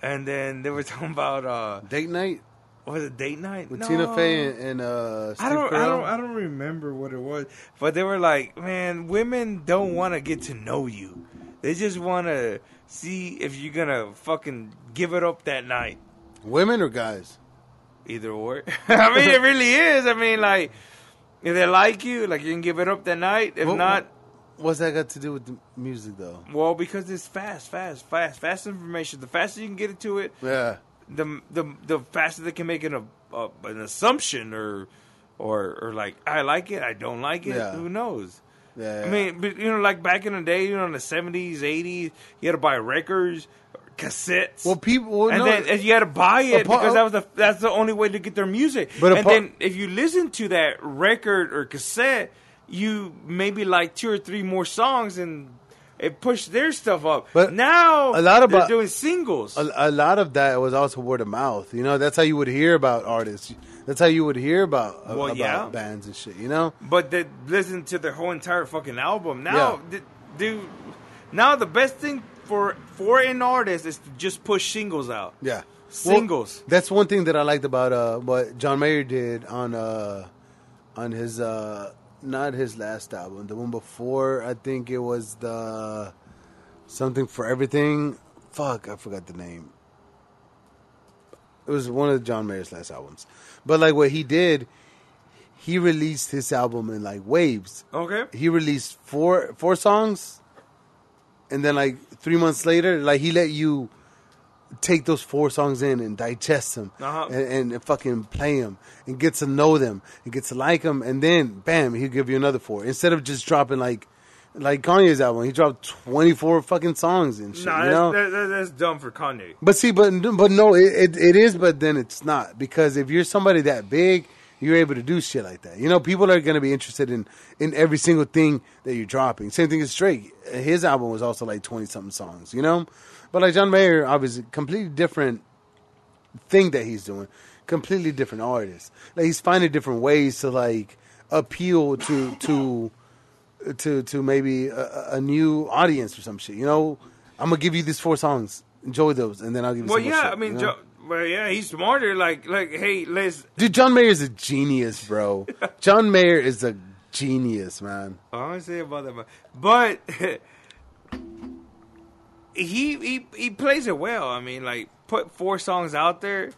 And 0.01 0.27
then 0.27 0.63
they 0.63 0.71
were 0.71 0.83
talking 0.91 1.13
about 1.13 1.45
uh, 1.45 1.81
date 1.89 2.09
night 2.09 2.41
was 2.93 3.03
it 3.05 3.17
date 3.17 3.39
night 3.39 3.71
with 3.71 3.81
No. 3.81 3.89
tina 3.89 4.15
fey 4.15 4.47
and, 4.47 4.59
and 4.59 4.81
uh 4.81 5.35
I 5.39 5.49
don't, 5.49 5.73
I 5.73 5.87
don't, 5.87 6.05
I 6.05 6.17
don't 6.17 6.35
remember 6.35 6.95
what 6.95 7.13
it 7.13 7.19
was, 7.19 7.47
but 7.81 7.95
they 7.95 8.03
were 8.03 8.19
like, 8.19 8.57
man, 8.59 9.07
women 9.09 9.63
don't 9.65 9.95
want 9.95 10.15
to 10.15 10.21
get 10.21 10.43
to 10.43 10.55
know 10.55 10.87
you. 10.87 11.27
They 11.63 11.73
just 11.75 11.99
want 11.99 12.27
to 12.27 12.61
see 12.87 13.37
if 13.37 13.57
you're 13.57 13.73
gonna 13.73 14.13
fucking 14.15 14.75
give 14.93 15.15
it 15.15 15.25
up 15.25 15.45
that 15.45 15.67
night. 15.67 15.99
women 16.45 16.83
or 16.83 16.89
guys 16.91 17.39
Either 18.07 18.31
or. 18.31 18.63
I 18.89 19.15
mean, 19.15 19.31
it 19.31 19.41
really 19.41 19.73
is. 19.75 20.05
I 20.07 20.13
mean, 20.13 20.39
like, 20.39 20.71
if 21.43 21.55
they 21.55 21.65
like 21.65 22.05
you, 22.05 22.27
like 22.27 22.43
you 22.43 22.53
can 22.53 22.61
give 22.61 22.79
it 22.79 22.87
up 22.87 23.05
that 23.05 23.17
night. 23.17 23.55
If 23.57 23.67
What- 23.67 23.79
not, 23.79 24.07
what's 24.59 24.79
that 24.81 24.93
got 24.93 25.09
to 25.11 25.19
do 25.19 25.33
with 25.33 25.47
the 25.47 25.57
music 25.77 26.17
though 26.19 26.45
well, 26.53 26.75
because 26.75 27.09
it's 27.11 27.27
fast, 27.27 27.71
fast, 27.71 28.07
fast, 28.11 28.41
fast 28.41 28.67
information. 28.67 29.21
The 29.21 29.27
faster 29.27 29.63
you 29.63 29.67
can 29.69 29.77
get 29.77 29.89
into 29.91 30.19
it, 30.19 30.35
yeah 30.43 30.77
the 31.09 31.41
the 31.51 31.65
the 31.87 31.99
faster 32.01 32.43
they 32.43 32.53
can 32.53 32.67
make 32.67 32.85
an 32.85 33.07
a, 33.33 33.49
an 33.65 33.81
assumption 33.81 34.55
or 34.55 34.89
or 35.39 35.79
or 35.81 35.93
like 35.93 36.17
I 36.27 36.43
like 36.43 36.71
it, 36.71 36.83
I 36.83 36.93
don't 36.93 37.21
like 37.21 37.47
it. 37.47 37.57
Yeah. 37.57 37.73
Who 37.73 37.89
knows? 37.89 38.41
yeah 38.77 39.05
I 39.07 39.11
mean, 39.11 39.41
but, 39.41 39.57
you 39.57 39.71
know, 39.71 39.79
like 39.79 40.03
back 40.03 40.27
in 40.27 40.33
the 40.33 40.43
day, 40.43 40.67
you 40.67 40.77
know, 40.77 40.87
in 40.87 40.93
the 40.93 41.01
seventies, 41.01 41.63
eighties, 41.63 42.11
you 42.41 42.49
had 42.49 42.53
to 42.53 42.59
buy 42.59 42.77
records, 42.77 43.47
cassettes. 43.97 44.65
well 44.65 44.77
people 44.77 45.19
well, 45.19 45.29
and 45.29 45.39
no, 45.39 45.45
then 45.45 45.67
and 45.69 45.81
you 45.83 45.93
had 45.93 46.01
to 46.01 46.07
buy 46.07 46.43
it 46.43 46.65
because 46.65 46.95
that 46.95 47.03
was 47.03 47.13
the 47.13 47.27
that's 47.35 47.61
the 47.61 47.71
only 47.71 47.93
way 47.93 48.09
to 48.09 48.19
get 48.19 48.35
their 48.35 48.47
music. 48.47 48.91
But 49.01 49.19
and 49.19 49.27
then 49.27 49.53
if 49.61 49.77
you 49.77 49.89
listen 49.89 50.31
to 50.33 50.49
that 50.49 50.83
record 50.83 51.53
or 51.53 51.65
cassette, 51.65 52.33
you 52.69 53.15
maybe 53.27 53.65
like 53.65 53.95
two 53.95 54.11
or 54.11 54.19
three 54.19 54.43
more 54.43 54.65
songs 54.65 55.19
and 55.19 55.51
it 56.05 56.21
pushed 56.21 56.53
their 56.53 56.71
stuff 56.73 57.05
up. 57.05 57.29
But 57.33 57.53
now 57.53 58.15
a 58.15 58.23
lot 58.23 58.43
of 58.43 58.51
they're 58.51 58.69
doing 58.69 58.89
singles. 58.89 59.57
a, 59.57 59.71
a 59.77 59.91
lot 59.91 60.19
of 60.19 60.33
that 60.35 60.61
was 60.61 60.75
also 60.75 61.01
word 61.01 61.21
of 61.21 61.29
mouth. 61.29 61.73
You 61.75 61.83
know, 61.83 61.99
that's 61.99 62.17
how 62.17 62.23
you 62.23 62.37
would 62.37 62.49
hear 62.49 62.75
about 62.75 63.05
artists. 63.05 63.55
That's 63.87 64.01
how 64.01 64.07
you 64.07 64.25
would 64.25 64.37
hear 64.37 64.63
about 64.63 65.07
Well, 65.07 65.27
about 65.27 65.37
yeah. 65.37 65.69
bands 65.69 66.07
and 66.07 66.17
shit. 66.17 66.37
You 66.37 66.49
know, 66.49 66.73
But 66.81 67.11
they 67.11 67.27
listen 67.47 67.85
to 67.85 67.99
their 67.99 68.13
whole 68.13 68.31
entire 68.31 68.65
fucking 68.67 68.99
album. 68.99 69.43
Now, 69.43 69.81
Yeah. 69.91 70.01
dude, 70.39 70.61
now 71.33 71.57
the 71.57 71.67
best 71.67 71.97
thing 71.97 72.23
for 72.45 72.77
for 72.97 73.21
an 73.21 73.43
artist 73.43 73.85
is 73.87 73.99
to 73.99 74.11
just 74.17 74.45
push 74.45 74.71
singles 74.73 75.11
out. 75.11 75.35
yeah, 75.43 75.63
Singles. 75.89 76.59
Well, 76.61 76.65
that's 76.69 76.91
one 76.91 77.07
thing 77.07 77.25
that 77.25 77.37
I 77.37 77.43
liked 77.43 77.65
about 77.65 77.93
uh, 77.93 78.19
what 78.19 78.59
John 78.59 78.79
Mayer 78.81 79.05
did 79.05 79.45
on 79.47 79.75
uh, 79.75 80.27
on 80.97 81.13
his 81.13 81.41
uh, 81.41 81.93
not 82.25 82.55
his 82.55 82.79
last 82.79 83.15
album, 83.15 83.47
the 83.47 83.57
one 83.57 83.71
before. 83.71 84.43
I 84.43 84.55
think 84.55 84.91
it 84.91 84.99
was 84.99 85.37
the 85.37 86.13
something 86.87 87.27
for 87.27 87.47
everything. 87.47 88.19
Fuck, 88.51 88.89
I 88.89 88.97
forgot 88.97 89.27
the 89.27 89.33
name. 89.33 89.71
It 91.67 91.71
was 91.71 91.91
one 91.91 92.11
of 92.11 92.25
John 92.25 92.47
Mayer's 92.47 92.73
last 92.73 92.91
albums, 92.91 93.27
but 93.65 93.81
like 93.81 93.95
what 93.95 94.11
he 94.11 94.23
did, 94.23 94.67
he 95.57 95.79
released 95.79 96.31
his 96.31 96.53
album 96.53 96.91
in 96.91 97.03
like 97.03 97.23
waves. 97.25 97.85
Okay. 97.93 98.25
he 98.37 98.49
released 98.49 98.99
four 99.03 99.55
four 99.57 99.77
songs, 99.77 100.41
and 101.51 101.65
then 101.65 101.75
like 101.75 101.97
three 102.19 102.37
months 102.37 102.67
later, 102.67 103.01
like 103.01 103.21
he 103.21 103.33
let 103.33 103.51
you 103.51 103.89
take 104.81 105.05
those 105.05 105.23
four 105.23 105.51
songs 105.51 105.83
in 105.83 106.01
and 106.01 106.17
digest 106.17 106.75
them 106.75 106.91
Uh-huh. 107.01 107.29
and, 107.31 107.73
and 107.73 107.85
fucking 107.85 108.25
play 108.25 108.61
them 108.61 108.79
and 109.07 109.19
get 109.19 109.35
to 109.35 109.47
know 109.47 109.79
them 109.79 110.03
and 110.25 110.33
get 110.33 110.45
to 110.45 110.55
like 110.55 110.83
them, 110.83 111.03
and 111.03 111.23
then 111.23 111.61
bam, 111.65 111.95
he'll 111.95 112.09
give 112.09 112.29
you 112.31 112.37
another 112.37 112.59
four 112.59 112.85
instead 112.85 113.13
of 113.13 113.23
just 113.25 113.47
dropping 113.47 113.79
like 113.79 114.07
like 114.57 114.83
Kanye's 114.83 115.21
album. 115.21 115.45
He 115.45 115.53
dropped 115.53 115.89
twenty 115.89 116.33
four 116.33 116.63
fucking 116.63 116.95
songs 116.95 117.41
and 117.41 117.57
shit. 117.57 117.67
Nah, 117.67 117.79
you 117.79 117.85
that's, 117.85 117.95
know. 117.95 118.13
that, 118.13 118.31
that, 118.31 118.47
that's 118.47 118.71
dumb 118.71 119.01
for 119.01 119.11
Kanye. 119.11 119.55
But 119.61 119.77
see, 119.77 119.91
but 119.91 120.11
but 120.37 120.51
no, 120.53 120.75
it, 120.75 120.93
it 120.93 121.17
it 121.17 121.37
is, 121.37 121.57
but 121.57 121.81
then 121.81 121.97
it's 121.97 122.25
not 122.25 122.57
because 122.59 122.97
if 122.97 123.11
you're 123.11 123.25
somebody 123.25 123.63
that 123.63 123.91
big, 123.91 124.29
you're 124.61 124.77
able 124.77 124.95
to 124.95 125.03
do 125.03 125.21
shit 125.21 125.43
like 125.45 125.63
that. 125.63 125.79
You 125.79 125.89
know, 125.89 125.99
people 125.99 126.31
are 126.31 126.39
going 126.41 126.55
to 126.55 126.61
be 126.61 126.73
interested 126.73 127.11
in 127.11 127.27
in 127.59 127.75
every 127.75 127.99
single 127.99 128.27
thing 128.27 128.61
that 128.85 128.95
you're 128.95 129.07
dropping. 129.07 129.51
Same 129.51 129.69
thing 129.69 129.83
as 129.83 129.93
Drake. 129.93 130.33
His 130.53 130.85
album 130.85 131.11
was 131.11 131.21
also 131.21 131.45
like 131.45 131.63
twenty 131.65 131.87
something 131.87 132.13
songs. 132.13 132.55
You 132.55 132.63
know, 132.63 132.87
but 133.35 133.43
like 133.43 133.53
John 133.53 133.69
Mayer, 133.69 134.07
obviously, 134.07 134.45
completely 134.53 134.89
different 134.91 135.43
thing 136.49 136.71
that 136.71 136.85
he's 136.87 137.03
doing. 137.03 137.27
Completely 137.67 138.13
different 138.13 138.43
artist. 138.43 138.93
Like 139.17 139.27
he's 139.27 139.41
finding 139.41 139.73
different 139.73 140.03
ways 140.03 140.39
to 140.43 140.51
like 140.51 140.97
appeal 141.33 141.97
to 141.97 142.37
to 142.37 142.91
to 143.79 144.03
to 144.05 144.23
maybe 144.23 144.69
a, 144.69 145.15
a 145.17 145.21
new 145.21 145.69
audience 145.69 146.17
or 146.17 146.23
some 146.23 146.39
shit. 146.39 146.55
You 146.55 146.65
know, 146.67 146.97
I'm 147.41 147.49
gonna 147.51 147.61
give 147.61 147.75
you 147.75 147.83
these 147.83 147.99
four 147.99 148.17
songs. 148.17 148.63
Enjoy 148.85 149.15
those, 149.15 149.41
and 149.41 149.57
then 149.57 149.65
I'll 149.65 149.75
give 149.75 149.87
you. 149.87 149.91
Well, 149.91 149.99
some 149.99 150.09
yeah, 150.09 150.23
shit, 150.23 150.33
I 150.33 150.37
mean, 150.37 150.53
you 150.53 150.59
know? 150.59 150.73
Jo- 150.75 150.79
well, 151.09 151.27
yeah, 151.27 151.49
he's 151.49 151.71
smarter. 151.71 152.15
Like, 152.15 152.47
like, 152.47 152.71
hey, 152.71 153.05
let's. 153.05 153.45
dude, 153.57 153.75
John 153.75 153.95
Mayer 153.95 154.11
is 154.11 154.21
a 154.23 154.29
genius, 154.29 155.05
bro. 155.09 155.47
John 155.81 156.13
Mayer 156.13 156.39
is 156.39 156.63
a 156.63 156.77
genius, 157.11 157.83
man. 157.83 158.19
Oh, 158.33 158.39
I 158.39 158.51
don't 158.53 158.61
say 158.61 158.79
about 158.79 159.05
that, 159.05 159.15
but- 159.17 159.29
but 160.09 160.41
he 162.55 162.97
he 162.97 163.27
he 163.37 163.51
plays 163.51 163.87
it 163.87 163.99
well. 163.99 164.29
I 164.29 164.41
mean, 164.41 164.65
like 164.65 164.89
put 165.07 165.31
four 165.33 165.59
songs 165.59 165.95
out 165.95 166.21
there, 166.21 166.53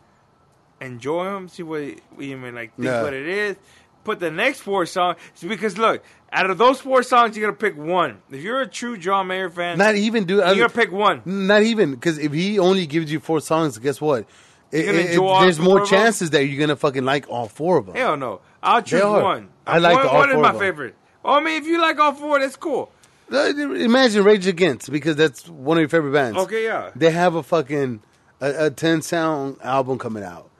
enjoy 0.80 1.24
them, 1.24 1.48
see 1.48 1.62
what 1.62 1.82
you 2.18 2.36
mean, 2.36 2.54
like 2.54 2.74
think 2.76 2.86
Yeah. 2.86 3.02
what 3.02 3.14
it 3.14 3.26
is. 3.28 3.56
Put 4.04 4.20
the 4.20 4.30
next 4.30 4.60
four 4.60 4.86
songs 4.86 5.16
because 5.46 5.76
look, 5.78 6.02
out 6.32 6.48
of 6.48 6.58
those 6.58 6.80
four 6.80 7.02
songs, 7.02 7.36
you're 7.36 7.48
gonna 7.48 7.58
pick 7.58 7.76
one. 7.76 8.18
If 8.30 8.40
you're 8.42 8.60
a 8.60 8.66
true 8.68 8.96
John 8.96 9.26
Mayer 9.26 9.50
fan, 9.50 9.78
Not 9.78 9.96
even, 9.96 10.24
do 10.24 10.36
you're 10.36 10.44
gonna 10.54 10.68
pick 10.68 10.92
one. 10.92 11.22
Not 11.24 11.62
even 11.62 11.92
because 11.92 12.18
if 12.18 12.32
he 12.32 12.58
only 12.60 12.86
gives 12.86 13.10
you 13.10 13.18
four 13.18 13.40
songs, 13.40 13.78
guess 13.78 14.00
what? 14.00 14.26
It- 14.70 14.84
gonna 14.86 14.98
it- 14.98 15.40
there's 15.42 15.58
more 15.58 15.84
chances 15.84 16.30
that 16.30 16.44
you're 16.46 16.60
gonna 16.60 16.76
fucking 16.76 17.04
like 17.04 17.26
all 17.28 17.48
four 17.48 17.78
of 17.78 17.86
them. 17.86 17.96
Hell 17.96 18.16
no, 18.16 18.40
I'll 18.62 18.82
choose 18.82 19.02
one. 19.02 19.48
I 19.66 19.78
like 19.78 19.96
one, 19.96 20.06
all 20.06 20.18
one 20.18 20.30
is 20.30 20.36
my 20.36 20.52
favorite. 20.56 20.94
Oh, 21.24 21.34
I 21.34 21.40
mean, 21.40 21.60
if 21.60 21.66
you 21.66 21.80
like 21.80 21.98
all 21.98 22.12
four, 22.12 22.38
that's 22.38 22.54
cool. 22.54 22.92
Imagine 23.30 24.24
Rage 24.24 24.46
Against 24.46 24.90
because 24.90 25.16
that's 25.16 25.48
one 25.48 25.76
of 25.78 25.80
your 25.80 25.88
favorite 25.88 26.12
bands. 26.12 26.38
Okay, 26.38 26.64
yeah. 26.64 26.90
They 26.94 27.10
have 27.10 27.34
a 27.34 27.42
fucking 27.42 28.02
a, 28.40 28.66
a 28.66 28.70
ten 28.70 29.02
sound 29.02 29.56
album 29.62 29.98
coming 29.98 30.22
out, 30.22 30.50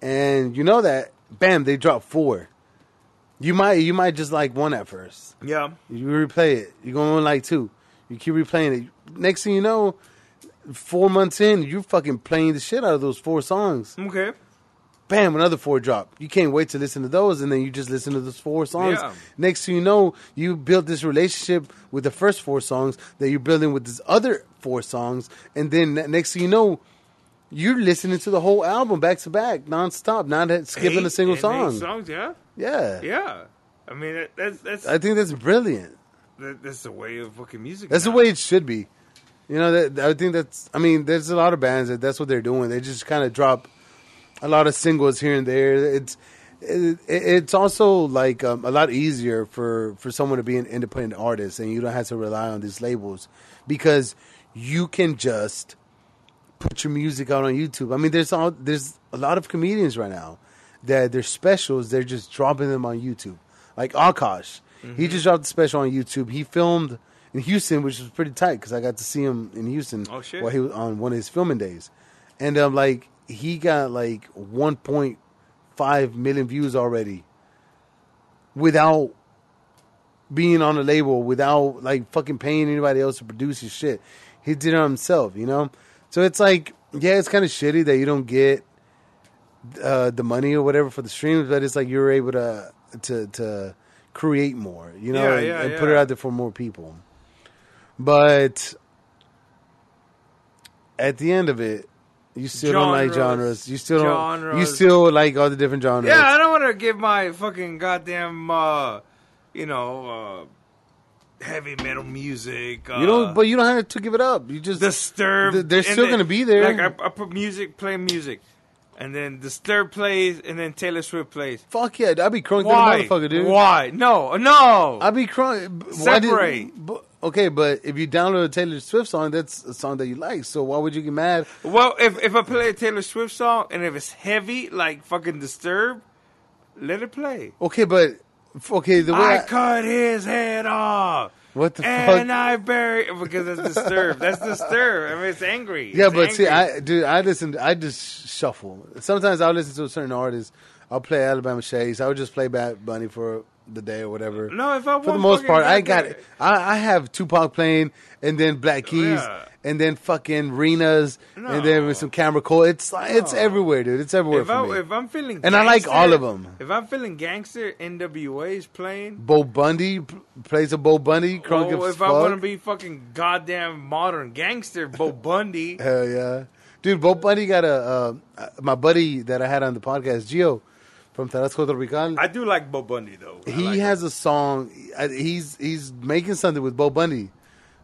and 0.00 0.56
you 0.56 0.64
know 0.64 0.82
that. 0.82 1.12
Bam, 1.30 1.64
they 1.64 1.78
drop 1.78 2.02
four. 2.02 2.50
You 3.40 3.54
might 3.54 3.74
you 3.74 3.94
might 3.94 4.14
just 4.14 4.32
like 4.32 4.54
one 4.54 4.74
at 4.74 4.86
first. 4.86 5.34
Yeah, 5.42 5.70
You 5.88 6.06
replay 6.06 6.56
it. 6.58 6.74
You're 6.84 6.92
going 6.94 7.16
to 7.16 7.22
like 7.22 7.42
two. 7.42 7.70
You 8.10 8.16
keep 8.18 8.34
replaying 8.34 8.82
it. 8.84 9.16
Next 9.18 9.42
thing 9.44 9.54
you 9.54 9.62
know, 9.62 9.96
four 10.74 11.08
months 11.08 11.40
in, 11.40 11.62
you're 11.62 11.82
fucking 11.82 12.18
playing 12.18 12.52
the 12.52 12.60
shit 12.60 12.84
out 12.84 12.92
of 12.94 13.00
those 13.00 13.16
four 13.18 13.40
songs. 13.40 13.96
okay. 13.98 14.32
Bam, 15.08 15.34
another 15.36 15.56
four 15.58 15.78
drop. 15.78 16.14
You 16.18 16.28
can't 16.28 16.52
wait 16.52 16.70
to 16.70 16.78
listen 16.78 17.02
to 17.02 17.08
those, 17.08 17.42
and 17.42 17.52
then 17.52 17.60
you 17.60 17.70
just 17.70 17.90
listen 17.90 18.14
to 18.14 18.20
those 18.20 18.38
four 18.38 18.64
songs. 18.64 18.98
Yeah. 19.00 19.12
Next 19.36 19.66
thing 19.66 19.74
you 19.74 19.80
know, 19.82 20.14
you 20.34 20.56
built 20.56 20.86
this 20.86 21.04
relationship 21.04 21.70
with 21.90 22.04
the 22.04 22.10
first 22.10 22.40
four 22.40 22.60
songs 22.62 22.96
that 23.18 23.28
you're 23.28 23.40
building 23.40 23.72
with 23.74 23.84
this 23.84 24.00
other 24.06 24.44
four 24.60 24.80
songs, 24.80 25.28
and 25.54 25.70
then 25.70 25.94
next 26.10 26.32
thing 26.32 26.42
you 26.42 26.48
know, 26.48 26.80
you're 27.50 27.78
listening 27.78 28.18
to 28.20 28.30
the 28.30 28.40
whole 28.40 28.64
album 28.64 29.00
back 29.00 29.18
to 29.18 29.28
back, 29.30 29.66
nonstop, 29.66 30.26
not 30.28 30.66
skipping 30.66 31.00
Eight 31.00 31.04
a 31.06 31.10
single 31.10 31.36
song. 31.36 31.78
songs, 31.78 32.08
yeah, 32.08 32.32
Yeah. 32.56 33.00
yeah. 33.02 33.42
I 33.86 33.94
mean, 33.94 34.28
that's 34.36 34.58
that's 34.60 34.86
I 34.86 34.96
think 34.96 35.16
that's 35.16 35.32
brilliant. 35.32 35.98
that, 36.38 36.62
that's 36.62 36.84
the 36.84 36.92
way 36.92 37.18
of 37.18 37.34
fucking 37.34 37.62
music. 37.62 37.90
That's 37.90 38.06
now. 38.06 38.12
the 38.12 38.16
way 38.16 38.28
it 38.28 38.38
should 38.38 38.64
be. 38.64 38.86
You 39.48 39.58
know, 39.58 39.88
that 39.90 39.98
I 40.02 40.14
think 40.14 40.32
that's. 40.32 40.70
I 40.72 40.78
mean, 40.78 41.04
there's 41.04 41.28
a 41.28 41.36
lot 41.36 41.52
of 41.52 41.60
bands 41.60 41.90
that 41.90 42.00
that's 42.00 42.18
what 42.18 42.28
they're 42.30 42.40
doing. 42.40 42.70
They 42.70 42.80
just 42.80 43.04
kind 43.04 43.22
of 43.24 43.34
drop 43.34 43.68
a 44.42 44.48
lot 44.48 44.66
of 44.66 44.74
singles 44.74 45.18
here 45.20 45.34
and 45.34 45.46
there. 45.46 45.74
It's 45.94 46.16
it, 46.60 46.98
it's 47.08 47.54
also 47.54 47.92
like 48.06 48.44
um, 48.44 48.64
a 48.64 48.70
lot 48.70 48.90
easier 48.90 49.46
for 49.46 49.94
for 49.98 50.10
someone 50.10 50.36
to 50.36 50.42
be 50.42 50.56
an 50.58 50.66
independent 50.66 51.14
artist, 51.20 51.58
and 51.58 51.72
you 51.72 51.80
don't 51.80 51.92
have 51.92 52.08
to 52.08 52.16
rely 52.16 52.48
on 52.50 52.60
these 52.60 52.80
labels 52.80 53.28
because 53.66 54.14
you 54.54 54.86
can 54.88 55.16
just 55.16 55.76
put 56.58 56.84
your 56.84 56.92
music 56.92 57.30
out 57.30 57.44
on 57.44 57.54
YouTube. 57.54 57.92
I 57.94 57.96
mean, 57.96 58.12
there's 58.12 58.32
all 58.32 58.50
there's 58.50 58.98
a 59.12 59.16
lot 59.16 59.38
of 59.38 59.48
comedians 59.48 59.96
right 59.98 60.10
now 60.10 60.38
that 60.84 61.12
their 61.12 61.22
specials 61.22 61.90
they're 61.90 62.02
just 62.04 62.30
dropping 62.32 62.68
them 62.70 62.84
on 62.84 63.00
YouTube. 63.00 63.38
Like 63.76 63.92
Akaash, 63.94 64.60
Mm-hmm. 64.84 65.00
he 65.00 65.06
just 65.06 65.22
dropped 65.22 65.44
the 65.44 65.48
special 65.48 65.80
on 65.82 65.92
YouTube. 65.92 66.28
He 66.28 66.42
filmed 66.42 66.98
in 67.32 67.38
Houston, 67.40 67.82
which 67.84 68.00
was 68.00 68.10
pretty 68.10 68.32
tight 68.32 68.56
because 68.56 68.72
I 68.72 68.80
got 68.80 68.96
to 68.96 69.04
see 69.04 69.22
him 69.22 69.50
in 69.54 69.68
Houston 69.68 70.06
Oh, 70.10 70.20
shit. 70.22 70.42
while 70.42 70.50
he 70.50 70.58
was 70.58 70.72
on 70.72 70.98
one 70.98 71.12
of 71.12 71.16
his 71.16 71.28
filming 71.28 71.58
days, 71.58 71.88
and 72.40 72.58
um, 72.58 72.74
like 72.74 73.08
he 73.32 73.58
got 73.58 73.90
like 73.90 74.32
1.5 74.34 76.14
million 76.14 76.46
views 76.46 76.76
already 76.76 77.24
without 78.54 79.14
being 80.32 80.62
on 80.62 80.78
a 80.78 80.82
label 80.82 81.22
without 81.22 81.82
like 81.82 82.10
fucking 82.12 82.38
paying 82.38 82.68
anybody 82.68 83.00
else 83.00 83.18
to 83.18 83.24
produce 83.24 83.60
his 83.60 83.72
shit. 83.72 84.00
He 84.42 84.54
did 84.54 84.74
it 84.74 84.82
himself, 84.82 85.36
you 85.36 85.46
know. 85.46 85.70
So 86.10 86.22
it's 86.22 86.40
like, 86.40 86.74
yeah, 86.92 87.18
it's 87.18 87.28
kind 87.28 87.44
of 87.44 87.50
shitty 87.50 87.84
that 87.84 87.96
you 87.96 88.06
don't 88.06 88.26
get 88.26 88.64
uh, 89.82 90.10
the 90.10 90.24
money 90.24 90.54
or 90.54 90.62
whatever 90.62 90.90
for 90.90 91.02
the 91.02 91.08
streams, 91.08 91.48
but 91.48 91.62
it's 91.62 91.76
like 91.76 91.88
you're 91.88 92.10
able 92.10 92.32
to 92.32 92.72
to 93.02 93.26
to 93.28 93.74
create 94.12 94.56
more, 94.56 94.92
you 94.98 95.12
know, 95.12 95.22
Yeah, 95.22 95.36
and, 95.38 95.46
yeah, 95.46 95.62
and 95.62 95.78
put 95.78 95.88
it 95.88 95.96
out 95.96 96.08
there 96.08 96.16
for 96.16 96.30
more 96.32 96.52
people. 96.52 96.96
But 97.98 98.74
at 100.98 101.18
the 101.18 101.32
end 101.32 101.48
of 101.48 101.60
it, 101.60 101.88
you 102.34 102.48
still 102.48 102.72
don't 102.72 102.90
like 102.92 103.12
Genres. 103.12 103.14
genres. 103.14 103.68
You 103.68 103.76
still 103.76 104.02
don't. 104.02 104.58
You 104.58 104.66
still 104.66 105.10
like 105.12 105.36
all 105.36 105.50
the 105.50 105.56
different 105.56 105.82
genres. 105.82 106.08
Yeah, 106.08 106.22
I 106.24 106.38
don't 106.38 106.50
want 106.50 106.64
to 106.64 106.74
give 106.74 106.96
my 106.98 107.30
fucking 107.32 107.78
goddamn, 107.78 108.50
uh, 108.50 109.00
you 109.52 109.66
know, 109.66 110.46
uh, 111.40 111.44
heavy 111.44 111.74
metal 111.76 112.04
music. 112.04 112.88
Uh, 112.88 112.98
you 113.00 113.06
don't. 113.06 113.34
But 113.34 113.42
you 113.48 113.56
don't 113.56 113.66
have 113.66 113.88
to 113.88 114.00
give 114.00 114.14
it 114.14 114.20
up. 114.20 114.50
You 114.50 114.60
just 114.60 114.80
Disturb. 114.80 115.52
Th- 115.54 115.66
they're 115.66 115.82
still 115.82 116.04
then- 116.04 116.12
gonna 116.12 116.24
be 116.24 116.44
there. 116.44 116.72
Like 116.72 117.00
I, 117.00 117.06
I 117.06 117.08
put 117.10 117.30
music, 117.32 117.76
play 117.76 117.96
music, 117.98 118.40
and 118.96 119.14
then 119.14 119.40
Disturb 119.40 119.90
plays, 119.92 120.40
and 120.40 120.58
then 120.58 120.72
Taylor 120.72 121.02
Swift 121.02 121.30
plays. 121.30 121.62
Fuck 121.68 121.98
yeah, 121.98 122.14
I'd 122.18 122.32
be 122.32 122.40
crunk 122.40 122.64
Why? 122.64 122.96
a 122.96 123.04
motherfucker, 123.04 123.28
dude. 123.28 123.46
Why? 123.46 123.90
No, 123.92 124.36
no. 124.36 124.98
I'd 125.02 125.14
be 125.14 125.26
crunk. 125.26 125.92
Separate. 125.92 126.70
Okay, 127.22 127.48
but 127.48 127.80
if 127.84 127.96
you 127.98 128.06
download 128.08 128.44
a 128.44 128.48
Taylor 128.48 128.80
Swift 128.80 129.08
song, 129.08 129.30
that's 129.30 129.64
a 129.64 129.74
song 129.74 129.96
that 129.98 130.06
you 130.06 130.16
like. 130.16 130.44
So 130.44 130.62
why 130.62 130.78
would 130.78 130.94
you 130.94 131.02
get 131.02 131.12
mad? 131.12 131.46
well, 131.62 131.94
if 131.98 132.18
if 132.22 132.34
I 132.34 132.42
play 132.42 132.68
a 132.70 132.72
Taylor 132.72 133.02
Swift 133.02 133.34
song 133.34 133.66
and 133.70 133.82
if 133.84 133.94
it's 133.94 134.12
heavy, 134.12 134.68
like 134.70 135.04
fucking 135.04 135.40
Disturb, 135.40 136.02
let 136.76 137.02
it 137.02 137.12
play. 137.12 137.52
Okay, 137.60 137.84
but 137.84 138.16
okay, 138.70 139.00
the 139.00 139.12
way 139.14 139.18
I, 139.20 139.38
I, 139.38 139.46
cut 139.46 139.84
his 139.84 140.24
head 140.24 140.66
off. 140.66 141.32
what 141.54 141.74
the 141.74 141.86
And 141.86 142.10
fuck? 142.10 142.20
And 142.20 142.32
I 142.32 142.56
bury 142.56 143.06
because 143.14 143.46
it's 143.58 143.74
disturbed. 143.74 144.20
That's 144.20 144.40
disturbed. 144.40 145.12
I 145.12 145.16
mean, 145.16 145.24
it's 145.30 145.42
angry. 145.42 145.94
yeah, 145.94 146.06
It's 146.06 146.14
but 146.14 146.32
see. 146.32 146.46
I 146.46 146.80
dude, 146.80 147.04
I 147.04 147.20
listen. 147.20 147.56
I 147.58 147.74
just 147.74 148.28
shuffle. 148.28 148.86
Sometimes 149.00 149.40
I'll 149.40 149.52
listen 149.52 149.74
to 149.76 149.84
a 149.84 149.88
certain 149.88 150.12
artist. 150.12 150.52
I'll 150.90 151.00
play 151.00 151.22
Alabama 151.24 151.62
Shakes. 151.62 152.00
I 152.00 152.08
would 152.08 152.18
just 152.18 152.34
play 152.34 152.48
Bad 152.48 152.84
Bunny 152.84 153.08
for 153.08 153.44
the 153.72 153.82
day 153.82 154.00
or 154.00 154.08
whatever. 154.08 154.48
no. 154.50 154.76
If 154.76 154.86
I 154.88 155.00
for 155.02 155.12
the 155.12 155.18
most 155.18 155.46
part, 155.46 155.64
I 155.64 155.80
got 155.80 156.06
it. 156.06 156.24
I, 156.40 156.72
I 156.72 156.76
have 156.76 157.10
Tupac 157.12 157.54
playing, 157.54 157.92
and 158.22 158.38
then 158.38 158.56
Black 158.56 158.86
Keys, 158.86 159.20
Yeah. 159.20 159.44
and 159.64 159.80
then 159.80 159.96
fucking 159.96 160.52
Rena's, 160.52 161.18
and 161.36 161.64
then 161.64 161.86
with 161.86 161.96
some 161.96 162.10
Camera 162.10 162.40
Cole. 162.42 162.64
It's 162.64 162.92
it's 162.96 163.32
No. 163.32 163.38
everywhere, 163.38 163.84
dude. 163.84 164.00
It's 164.00 164.14
everywhere 164.14 164.40
If, 164.42 164.46
for 164.48 164.52
I, 164.52 164.66
me. 164.66 164.78
if 164.78 164.90
I'm 164.92 165.08
feeling 165.08 165.40
And 165.44 165.54
I 165.54 165.62
like 165.64 165.86
all 165.88 166.12
of 166.12 166.20
them. 166.20 166.48
If 166.58 166.70
I'm 166.70 166.86
feeling 166.86 167.16
gangster, 167.16 167.72
NWA 167.78 168.56
is 168.56 168.66
playing. 168.66 169.16
Bo 169.16 169.44
Bundy 169.44 170.00
plays 170.44 170.72
a 170.72 170.78
Bo 170.78 170.98
Bundy, 170.98 171.38
crunk 171.38 171.72
Oh, 171.72 171.84
if 171.86 172.02
I 172.02 172.10
want 172.10 172.34
to 172.34 172.40
be 172.40 172.56
fucking 172.56 173.10
goddamn 173.14 173.80
modern 173.80 174.32
gangster, 174.32 174.88
Bo 174.88 175.12
Bundy. 175.28 175.76
Hell 175.78 176.08
yeah, 176.08 176.44
dude. 176.82 177.00
Bo 177.00 177.14
Bundy 177.14 177.46
got 177.46 177.64
a 177.64 177.72
uh, 177.72 178.14
uh, 178.38 178.46
my 178.60 178.74
buddy 178.74 179.22
that 179.22 179.40
I 179.40 179.46
had 179.46 179.62
on 179.62 179.74
the 179.74 179.80
podcast, 179.80 180.22
Gio 180.26 180.60
from 181.12 181.28
Tarasco 181.28 181.66
Tropical. 181.66 182.18
I 182.18 182.26
do 182.26 182.44
like 182.44 182.70
Bo 182.70 182.82
Bundy 182.82 183.16
though. 183.16 183.40
I 183.46 183.50
he 183.50 183.64
like 183.64 183.78
has 183.80 184.02
a 184.02 184.10
song. 184.10 184.70
He's 184.98 185.56
he's 185.56 185.92
making 185.92 186.34
something 186.34 186.62
with 186.62 186.76
Bo 186.76 186.90
Bundy, 186.90 187.30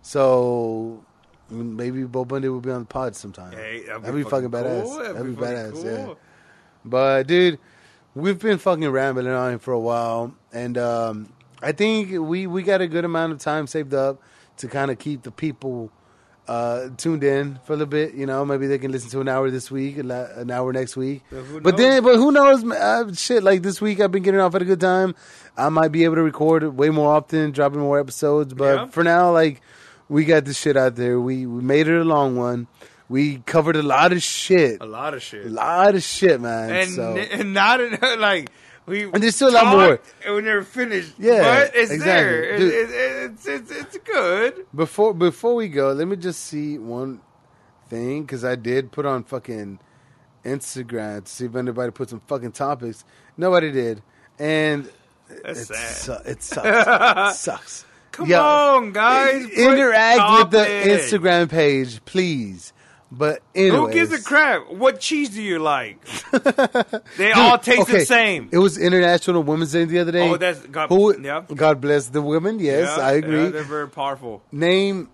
so 0.02 1.04
maybe 1.50 2.04
Bo 2.04 2.24
Bundy 2.24 2.48
will 2.48 2.60
be 2.60 2.70
on 2.70 2.80
the 2.80 2.86
pod 2.86 3.16
sometime. 3.16 3.52
him. 3.52 3.58
Hey, 3.58 3.82
that'd 3.86 4.02
that'd 4.02 4.14
be 4.14 4.28
fucking 4.28 4.50
badass. 4.50 4.82
cool. 4.82 4.98
That'd 4.98 5.26
be 5.26 5.34
fucking 5.34 5.56
badass. 5.56 5.72
cool. 5.72 5.84
Yeah. 5.84 6.14
But 6.84 7.26
dude, 7.26 7.58
we've 8.14 8.38
been 8.38 8.58
fucking 8.58 8.88
rambling 8.88 9.26
on 9.28 9.52
him 9.54 9.58
for 9.58 9.72
a 9.72 9.80
while, 9.80 10.34
and 10.52 10.78
um, 10.78 11.32
I 11.62 11.72
think 11.72 12.10
we 12.10 12.46
we 12.46 12.62
got 12.62 12.80
a 12.80 12.88
good 12.88 13.04
amount 13.04 13.32
of 13.32 13.38
time 13.38 13.66
saved 13.66 13.94
up 13.94 14.22
to 14.58 14.68
kind 14.68 14.90
of 14.90 14.98
keep 14.98 15.22
the 15.22 15.30
people 15.30 15.90
uh, 16.48 16.88
tuned 16.96 17.22
in 17.22 17.58
for 17.64 17.74
a 17.74 17.76
little 17.76 17.90
bit. 17.90 18.14
You 18.14 18.26
know, 18.26 18.44
maybe 18.44 18.66
they 18.66 18.78
can 18.78 18.90
listen 18.90 19.10
to 19.10 19.20
an 19.20 19.28
hour 19.28 19.50
this 19.50 19.70
week, 19.70 19.98
an 19.98 20.50
hour 20.50 20.72
next 20.72 20.96
week. 20.96 21.22
Who 21.30 21.60
But 21.60 21.76
then, 21.76 22.02
but 22.02 22.16
who 22.16 22.32
knows? 22.32 22.64
Uh, 22.64 23.12
shit, 23.14 23.42
like 23.42 23.62
this 23.62 23.80
week, 23.80 24.00
I've 24.00 24.10
been 24.10 24.22
getting 24.22 24.40
off 24.40 24.54
at 24.54 24.62
a 24.62 24.64
good 24.64 24.80
time. 24.80 25.14
I 25.56 25.68
might 25.68 25.88
be 25.88 26.04
able 26.04 26.14
to 26.16 26.22
record 26.22 26.64
way 26.76 26.90
more 26.90 27.14
often, 27.14 27.50
dropping 27.52 27.80
more 27.80 28.00
episodes. 28.00 28.54
But 28.54 28.74
Yeah. 28.74 28.86
for 28.86 29.04
now, 29.04 29.30
like 29.32 29.60
we 30.08 30.24
got 30.24 30.44
this 30.44 30.58
shit 30.58 30.76
out 30.76 30.96
there. 30.96 31.20
We 31.20 31.46
we 31.46 31.60
made 31.62 31.86
it 31.86 32.00
a 32.00 32.04
long 32.04 32.36
one. 32.36 32.66
We 33.10 33.38
covered 33.46 33.76
a 33.76 33.82
lot 33.82 34.12
of 34.12 34.22
shit. 34.22 34.80
A 34.80 34.86
lot 34.86 35.14
of 35.14 35.22
shit. 35.22 35.46
A 35.46 35.48
lot 35.48 35.94
of 35.94 36.02
shit, 36.02 36.40
man. 36.40 36.70
and, 36.70 36.90
so 36.90 37.16
and 37.16 37.54
not 37.54 37.80
in, 37.80 37.98
like 38.18 38.50
we 38.88 39.04
And 39.04 39.22
there's 39.22 39.36
still 39.36 39.50
a 39.50 39.52
lot 39.52 39.66
more. 39.76 40.00
and 40.24 40.34
we 40.34 40.40
never 40.42 40.62
finished 40.62 41.14
Yeah, 41.18 41.42
but 41.66 41.76
it's 41.76 41.90
exactly. 41.90 42.02
there 42.02 42.42
it, 42.54 42.60
it, 42.62 42.90
it's, 43.30 43.46
it's 43.46 43.70
it's 43.70 43.96
good 43.98 44.66
before 44.74 45.14
before 45.14 45.54
we 45.54 45.68
go, 45.68 45.92
let 45.92 46.08
me 46.08 46.16
just 46.16 46.40
see 46.44 46.78
one 46.78 47.20
thing 47.88 48.22
because 48.22 48.44
I 48.44 48.54
did 48.56 48.90
put 48.92 49.06
on 49.06 49.24
fucking 49.24 49.78
Instagram 50.44 51.24
to 51.24 51.30
see 51.30 51.44
if 51.46 51.54
anybody 51.56 51.90
put 51.92 52.10
some 52.10 52.20
fucking 52.26 52.52
topics. 52.52 53.04
Nobody 53.36 53.70
did, 53.72 54.02
and 54.38 54.88
That's 55.44 55.62
it, 55.62 55.66
sad. 55.74 55.94
su- 55.96 56.30
it 56.30 56.42
sucks. 56.42 56.66
it 56.66 57.34
sucks. 57.38 57.84
come 58.12 58.28
Yeah. 58.28 58.42
on 58.42 58.92
guys 58.92 59.44
Interact 59.50 60.38
with 60.38 60.50
the. 60.52 60.64
Instagram 60.64 61.48
page, 61.50 62.04
please. 62.04 62.72
But 63.10 63.40
anyways, 63.54 63.78
who 63.78 63.90
gives 63.92 64.12
a 64.12 64.22
crap 64.22 64.70
what 64.70 65.00
cheese 65.00 65.30
do 65.30 65.40
you 65.42 65.58
like 65.58 65.96
they 67.16 67.32
all 67.32 67.58
taste 67.58 67.82
okay, 67.82 68.00
the 68.00 68.04
same 68.04 68.50
It 68.52 68.58
was 68.58 68.76
International 68.76 69.42
Women's 69.42 69.72
Day 69.72 69.84
the 69.86 69.98
other 70.00 70.12
day. 70.12 70.28
Oh, 70.28 70.36
that's- 70.36 70.64
God- 70.66 70.90
Who, 70.90 71.18
yeah. 71.20 71.42
God 71.54 71.80
bless 71.80 72.08
the 72.08 72.20
women. 72.20 72.58
Yes, 72.58 72.94
Yeah, 72.98 73.02
I 73.06 73.12
agree. 73.12 73.44
yeah, 73.44 73.48
they're 73.50 73.62
very 73.62 73.88
powerful 73.88 74.42
Name 74.52 75.08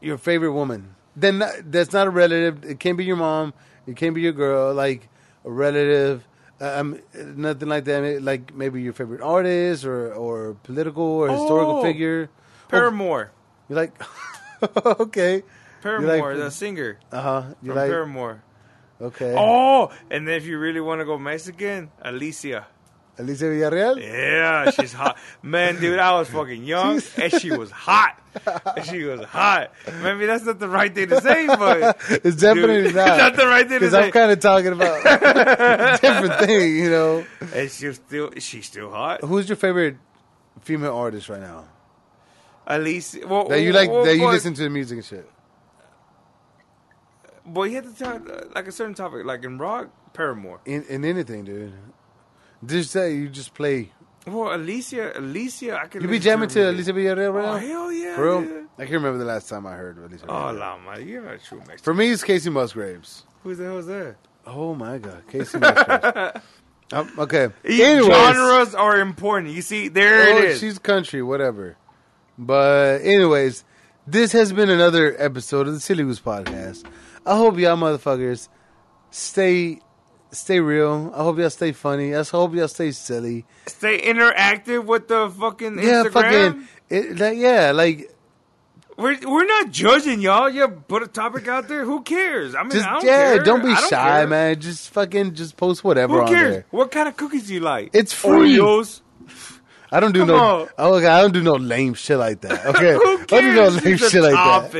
your 0.00 0.16
favorite 0.16 0.52
woman. 0.52 0.94
then 1.16 1.40
that- 1.40 1.72
that's 1.72 1.92
not 1.92 2.06
a 2.06 2.10
relative. 2.10 2.64
It 2.64 2.78
can't 2.78 2.96
be 2.96 3.04
your 3.04 3.16
mom. 3.16 3.52
It 3.86 3.96
can't 3.96 4.14
be 4.14 4.20
your 4.22 4.32
girl. 4.32 4.72
Like 4.72 5.08
a 5.44 5.50
relative. 5.50 6.26
Uh, 6.60 6.78
um, 6.80 7.00
nothing 7.14 7.68
like 7.68 7.84
that. 7.86 8.22
Like 8.22 8.54
maybe 8.54 8.80
your 8.80 8.92
favorite 8.92 9.20
artist 9.22 9.84
or 9.84 10.14
or 10.14 10.54
political 10.62 11.02
or 11.04 11.28
historical 11.28 11.78
Oh. 11.78 11.82
figure. 11.82 12.30
Paramore. 12.68 13.32
You're 13.68 13.76
like, 13.78 13.92
okay, 14.86 15.42
Paramore, 15.84 16.34
like- 16.34 16.42
the 16.44 16.50
singer 16.50 16.98
uh 17.12 17.20
huh. 17.20 17.42
You 17.62 17.68
from 17.70 17.76
like 17.78 17.90
Paramore. 17.90 18.42
okay. 19.00 19.34
Oh, 19.38 19.92
and 20.10 20.26
then 20.26 20.34
if 20.34 20.46
you 20.46 20.58
really 20.58 20.80
want 20.80 21.00
to 21.00 21.04
go 21.04 21.18
Mexican, 21.18 21.90
Alicia. 22.02 22.66
Alicia 23.16 23.44
Villarreal. 23.44 24.00
Yeah, 24.02 24.70
she's 24.72 24.92
hot. 25.00 25.16
Man, 25.40 25.78
dude, 25.78 26.00
I 26.00 26.18
was 26.18 26.28
fucking 26.30 26.64
young 26.64 27.00
and 27.16 27.32
she 27.32 27.52
was 27.52 27.70
hot. 27.70 28.18
And 28.76 28.84
she 28.86 29.04
was 29.04 29.20
hot. 29.22 29.70
Maybe 30.02 30.26
that's 30.26 30.42
not 30.44 30.58
the 30.58 30.68
right 30.68 30.92
thing 30.92 31.08
to 31.10 31.20
say, 31.20 31.46
but 31.64 31.96
It's 32.10 32.34
definitely 32.34 32.82
Dude, 32.90 32.96
not. 32.96 33.08
it's 33.10 33.18
not 33.18 33.36
the 33.36 33.46
right 33.46 33.68
thing 33.68 33.78
to 33.78 33.86
Because 33.86 33.92
say. 33.92 34.06
I'm 34.06 34.10
kind 34.10 34.32
of 34.32 34.40
talking 34.40 34.72
about 34.72 34.98
a 35.06 35.98
different 36.02 36.34
thing, 36.40 36.74
you 36.76 36.90
know. 36.90 37.24
and 37.54 37.70
she's 37.70 37.94
still 37.94 38.32
she's 38.38 38.66
still 38.66 38.90
hot. 38.90 39.22
Who's 39.22 39.48
your 39.48 39.54
favorite 39.56 39.96
female 40.62 40.96
artist 40.96 41.28
right 41.28 41.40
now? 41.40 41.66
Alicia, 42.66 43.26
well, 43.28 43.46
That 43.48 43.60
you 43.60 43.72
like? 43.72 43.90
well, 43.90 44.04
that 44.04 44.16
you 44.16 44.22
well, 44.22 44.32
listen 44.32 44.54
to 44.54 44.62
the 44.62 44.70
music 44.70 44.96
and 44.98 45.04
shit. 45.04 45.30
Boy, 47.46 47.64
you 47.64 47.76
have 47.76 47.94
to 47.96 48.04
talk 48.04 48.28
uh, 48.30 48.46
like 48.54 48.66
a 48.68 48.72
certain 48.72 48.94
topic, 48.94 49.24
like 49.24 49.44
in 49.44 49.58
rock, 49.58 49.90
Paramore. 50.14 50.60
In, 50.64 50.82
in 50.84 51.04
anything, 51.04 51.44
dude. 51.44 51.72
Just 52.64 52.90
say 52.90 53.14
you 53.14 53.28
just 53.28 53.52
play. 53.54 53.92
Well, 54.26 54.54
Alicia, 54.54 55.18
Alicia, 55.18 55.78
I 55.78 55.86
can. 55.86 56.00
You 56.00 56.08
be 56.08 56.18
jamming 56.18 56.48
to 56.50 56.60
her 56.62 56.68
Alicia 56.70 56.92
Villarreal 56.94 57.34
right 57.34 57.44
Oh 57.44 57.52
now? 57.52 57.58
hell 57.58 57.92
yeah! 57.92 58.16
For 58.16 58.24
real? 58.24 58.40
dude. 58.42 58.68
I 58.78 58.82
can't 58.82 58.92
remember 58.92 59.18
the 59.18 59.26
last 59.26 59.48
time 59.50 59.66
I 59.66 59.72
heard 59.74 59.98
Alicia. 59.98 60.24
Oh. 60.28 60.50
Lama, 60.52 60.98
you're 60.98 61.20
not 61.22 61.34
a 61.34 61.38
true 61.38 61.58
Mexican. 61.58 61.82
For 61.84 61.92
me, 61.92 62.10
it's 62.10 62.24
Kacey 62.24 62.50
Musgraves. 62.50 63.24
Who 63.42 63.54
the 63.54 63.64
hell 63.64 63.78
is 63.78 63.86
that? 63.86 64.16
Oh 64.46 64.74
my 64.74 64.96
god, 64.96 65.24
Kacey 65.28 65.60
Musgraves. 65.60 66.44
um, 66.92 67.10
okay. 67.18 67.48
Anyways, 67.64 68.06
Genres 68.06 68.74
are 68.74 68.98
important. 69.00 69.52
You 69.52 69.60
see, 69.60 69.88
there 69.88 70.22
oh, 70.34 70.38
it 70.38 70.44
is. 70.46 70.60
she's 70.60 70.78
country, 70.78 71.22
whatever. 71.22 71.76
But 72.38 73.02
anyways, 73.02 73.64
this 74.06 74.32
has 74.32 74.54
been 74.54 74.70
another 74.70 75.14
episode 75.22 75.68
of 75.68 75.74
the 75.74 75.80
Silly 75.80 76.02
Goose 76.04 76.20
Podcast. 76.20 76.84
I 77.26 77.36
hope 77.36 77.58
y'all 77.58 77.76
motherfuckers 77.76 78.48
stay 79.10 79.80
stay 80.30 80.60
real. 80.60 81.12
I 81.14 81.22
hope 81.22 81.38
y'all 81.38 81.50
stay 81.50 81.72
funny. 81.72 82.14
I 82.14 82.22
hope 82.24 82.54
y'all 82.54 82.68
stay 82.68 82.90
silly. 82.90 83.44
Stay 83.66 84.00
interactive 84.02 84.84
with 84.84 85.08
the 85.08 85.30
fucking 85.30 85.78
Yeah, 85.78 86.04
Instagram. 86.04 86.12
fucking 86.12 86.68
it, 86.90 87.18
like, 87.18 87.38
yeah, 87.38 87.70
like 87.72 88.10
We're 88.96 89.16
we're 89.26 89.46
not 89.46 89.70
judging 89.70 90.20
y'all. 90.20 90.48
You 90.50 90.68
put 90.68 91.02
a 91.02 91.06
topic 91.08 91.48
out 91.48 91.66
there. 91.68 91.84
Who 91.84 92.02
cares? 92.02 92.54
I 92.54 92.62
mean, 92.62 92.72
just 92.72 92.86
I 92.86 92.92
don't 92.94 93.04
yeah, 93.04 93.34
care. 93.34 93.42
don't 93.42 93.62
be 93.62 93.74
don't 93.74 93.88
shy, 93.90 94.18
care. 94.18 94.26
man. 94.28 94.60
Just 94.60 94.90
fucking 94.90 95.34
just 95.34 95.56
post 95.56 95.82
whatever 95.82 96.14
Who 96.14 96.20
on 96.22 96.28
cares? 96.28 96.64
What 96.70 96.90
kind 96.90 97.08
of 97.08 97.16
cookies 97.16 97.46
do 97.48 97.54
you 97.54 97.60
like? 97.60 97.90
It's 97.92 98.12
free. 98.12 98.56
Oreos. 98.58 99.00
I 99.90 100.00
don't 100.00 100.12
do 100.12 100.20
Come 100.20 100.28
no. 100.28 100.36
on. 100.62 100.68
Oh, 100.76 100.94
okay, 100.96 101.06
I 101.06 101.20
don't 101.22 101.32
do 101.32 101.42
no 101.42 101.54
lame 101.54 101.94
shit 101.94 102.18
like 102.18 102.40
that. 102.42 102.66
Okay, 102.74 102.94
Who 102.94 103.00
I 103.00 103.24
don't 103.26 103.42
do 103.42 103.54
no 103.54 103.70
cares? 103.70 103.84
lame 103.84 103.96
shit 103.96 104.22
like 104.22 104.32
that. 104.32 104.70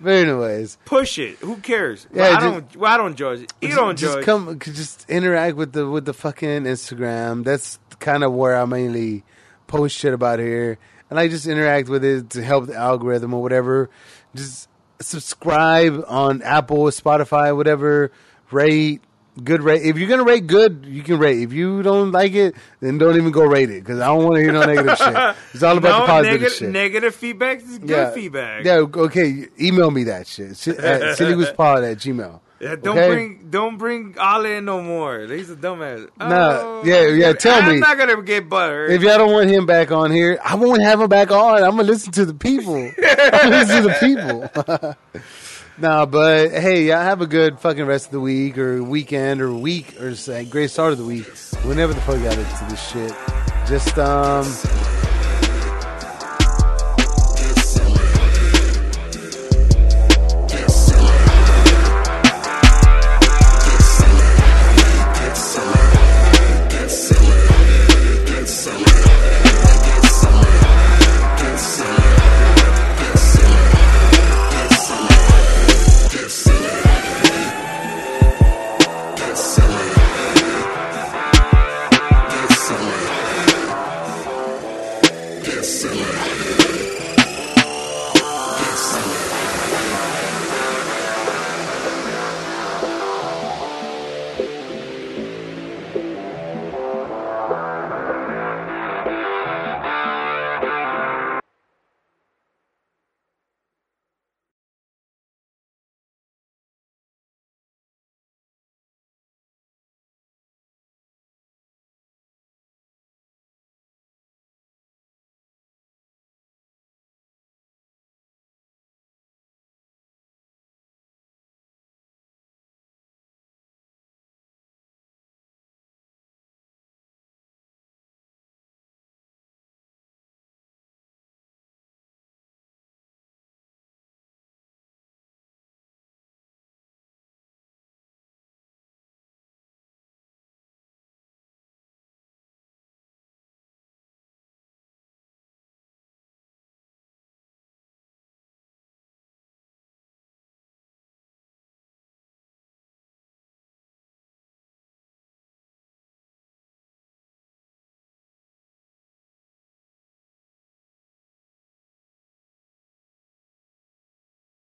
But 0.00 0.12
anyways, 0.12 0.76
Push 0.84 1.18
it. 1.18 1.38
Who 1.38 1.56
cares? 1.56 2.06
Yeah, 2.12 2.22
Well, 2.22 2.30
I 2.30 2.34
just- 2.40 2.44
don't. 2.52 2.76
Well, 2.76 2.92
I 2.92 2.96
don't 2.98 3.16
judge. 3.16 3.46
You 3.62 3.74
don't 3.74 3.98
just 3.98 4.20
come, 4.22 4.58
just 4.58 5.08
interact 5.08 5.56
with 5.56 5.72
the 5.72 5.88
with 5.88 6.04
the 6.04 6.12
fucking 6.12 6.64
Instagram. 6.64 7.44
That's 7.44 7.78
kind 7.98 8.22
of 8.22 8.32
where 8.32 8.56
I 8.60 8.64
mainly 8.66 9.24
post 9.66 9.96
shit 9.96 10.12
about 10.12 10.38
here, 10.38 10.78
and 11.08 11.18
I 11.18 11.28
just 11.28 11.46
interact 11.46 11.88
with 11.88 12.04
it 12.04 12.30
to 12.30 12.42
help 12.42 12.66
the 12.66 12.74
algorithm 12.74 13.32
or 13.32 13.40
whatever. 13.42 13.88
Just 14.34 14.68
subscribe 15.00 16.04
on 16.08 16.42
Apple, 16.42 16.84
Spotify, 16.86 17.54
whatever. 17.56 18.12
Rate 18.50 19.00
good 19.42 19.62
rate. 19.62 19.82
If 19.82 19.98
you're 19.98 20.08
gonna 20.08 20.24
rate 20.24 20.46
good, 20.46 20.84
you 20.86 21.02
can 21.02 21.18
rate. 21.18 21.42
If 21.42 21.52
you 21.52 21.82
don't 21.82 22.12
like 22.12 22.32
it, 22.34 22.54
then 22.80 22.98
don't 22.98 23.16
even 23.16 23.30
go 23.32 23.44
rate 23.44 23.70
it 23.70 23.84
because 23.84 24.00
I 24.00 24.06
don't 24.06 24.24
want 24.24 24.36
to 24.36 24.40
hear 24.42 24.52
no 24.52 24.64
negative 24.64 24.98
shit. 24.98 25.36
It's 25.54 25.62
all 25.62 25.76
about 25.78 25.90
no, 25.90 26.00
the 26.00 26.06
positive 26.06 26.40
negative, 26.40 26.52
shit. 26.58 26.70
negative 26.70 27.14
feedback 27.14 27.62
is 27.62 27.78
good 27.78 27.90
yeah, 27.90 28.10
feedback. 28.10 28.64
Yeah, 28.64 28.74
okay. 28.78 29.48
Email 29.60 29.90
me 29.90 30.04
that 30.04 30.26
shit. 30.26 30.56
Si- 30.56 30.70
at 30.72 31.18
sillygoosepod 31.18 31.90
at 31.90 31.98
gmail. 31.98 32.40
Yeah, 32.58 32.74
don't 32.76 32.96
Okay? 32.96 33.08
bring 33.10 33.50
don't 33.50 33.76
bring 33.76 34.14
Ale 34.18 34.46
in 34.46 34.64
no 34.64 34.80
more. 34.80 35.20
He's 35.26 35.50
a 35.50 35.56
dumbass. 35.56 36.08
Nah, 36.18 36.26
Oh, 36.58 36.82
yeah, 36.86 37.06
yeah, 37.08 37.34
tell 37.34 37.60
me. 37.60 37.74
I'm 37.74 37.80
not 37.80 37.98
gonna 37.98 38.22
get 38.22 38.48
butter. 38.48 38.86
If 38.86 39.02
y'all 39.02 39.18
don't 39.18 39.30
want 39.32 39.50
him 39.50 39.66
back 39.66 39.92
on 39.92 40.10
here, 40.10 40.38
I 40.42 40.54
won't 40.54 40.80
have 40.80 40.98
him 41.02 41.08
back 41.10 41.30
on. 41.30 41.62
I'm 41.62 41.72
gonna 41.72 41.82
listen 41.82 42.12
to 42.12 42.24
the 42.24 42.32
people. 42.32 42.76
I'm 42.98 43.50
gonna 43.50 43.56
listen 43.58 43.82
to 43.82 43.88
the 43.88 43.96
people. 44.00 45.22
nah, 45.78 46.06
but 46.06 46.50
hey, 46.50 46.84
y'all 46.84 47.02
have 47.02 47.20
a 47.20 47.26
good 47.26 47.58
fucking 47.58 47.84
rest 47.84 48.06
of 48.06 48.12
the 48.12 48.20
week 48.20 48.58
or 48.58 48.82
weekend 48.82 49.40
or 49.40 49.52
week 49.52 50.00
or 50.00 50.14
say 50.14 50.44
great 50.44 50.70
start 50.70 50.92
of 50.92 50.98
the 50.98 51.04
week. 51.04 51.26
Whenever 51.64 51.92
the 51.92 52.00
fuck 52.02 52.16
y'all 52.16 52.34
listen 52.34 52.66
to 52.66 52.70
this 52.70 52.88
shit, 52.88 53.12
just 53.66 53.98
um, 53.98 54.44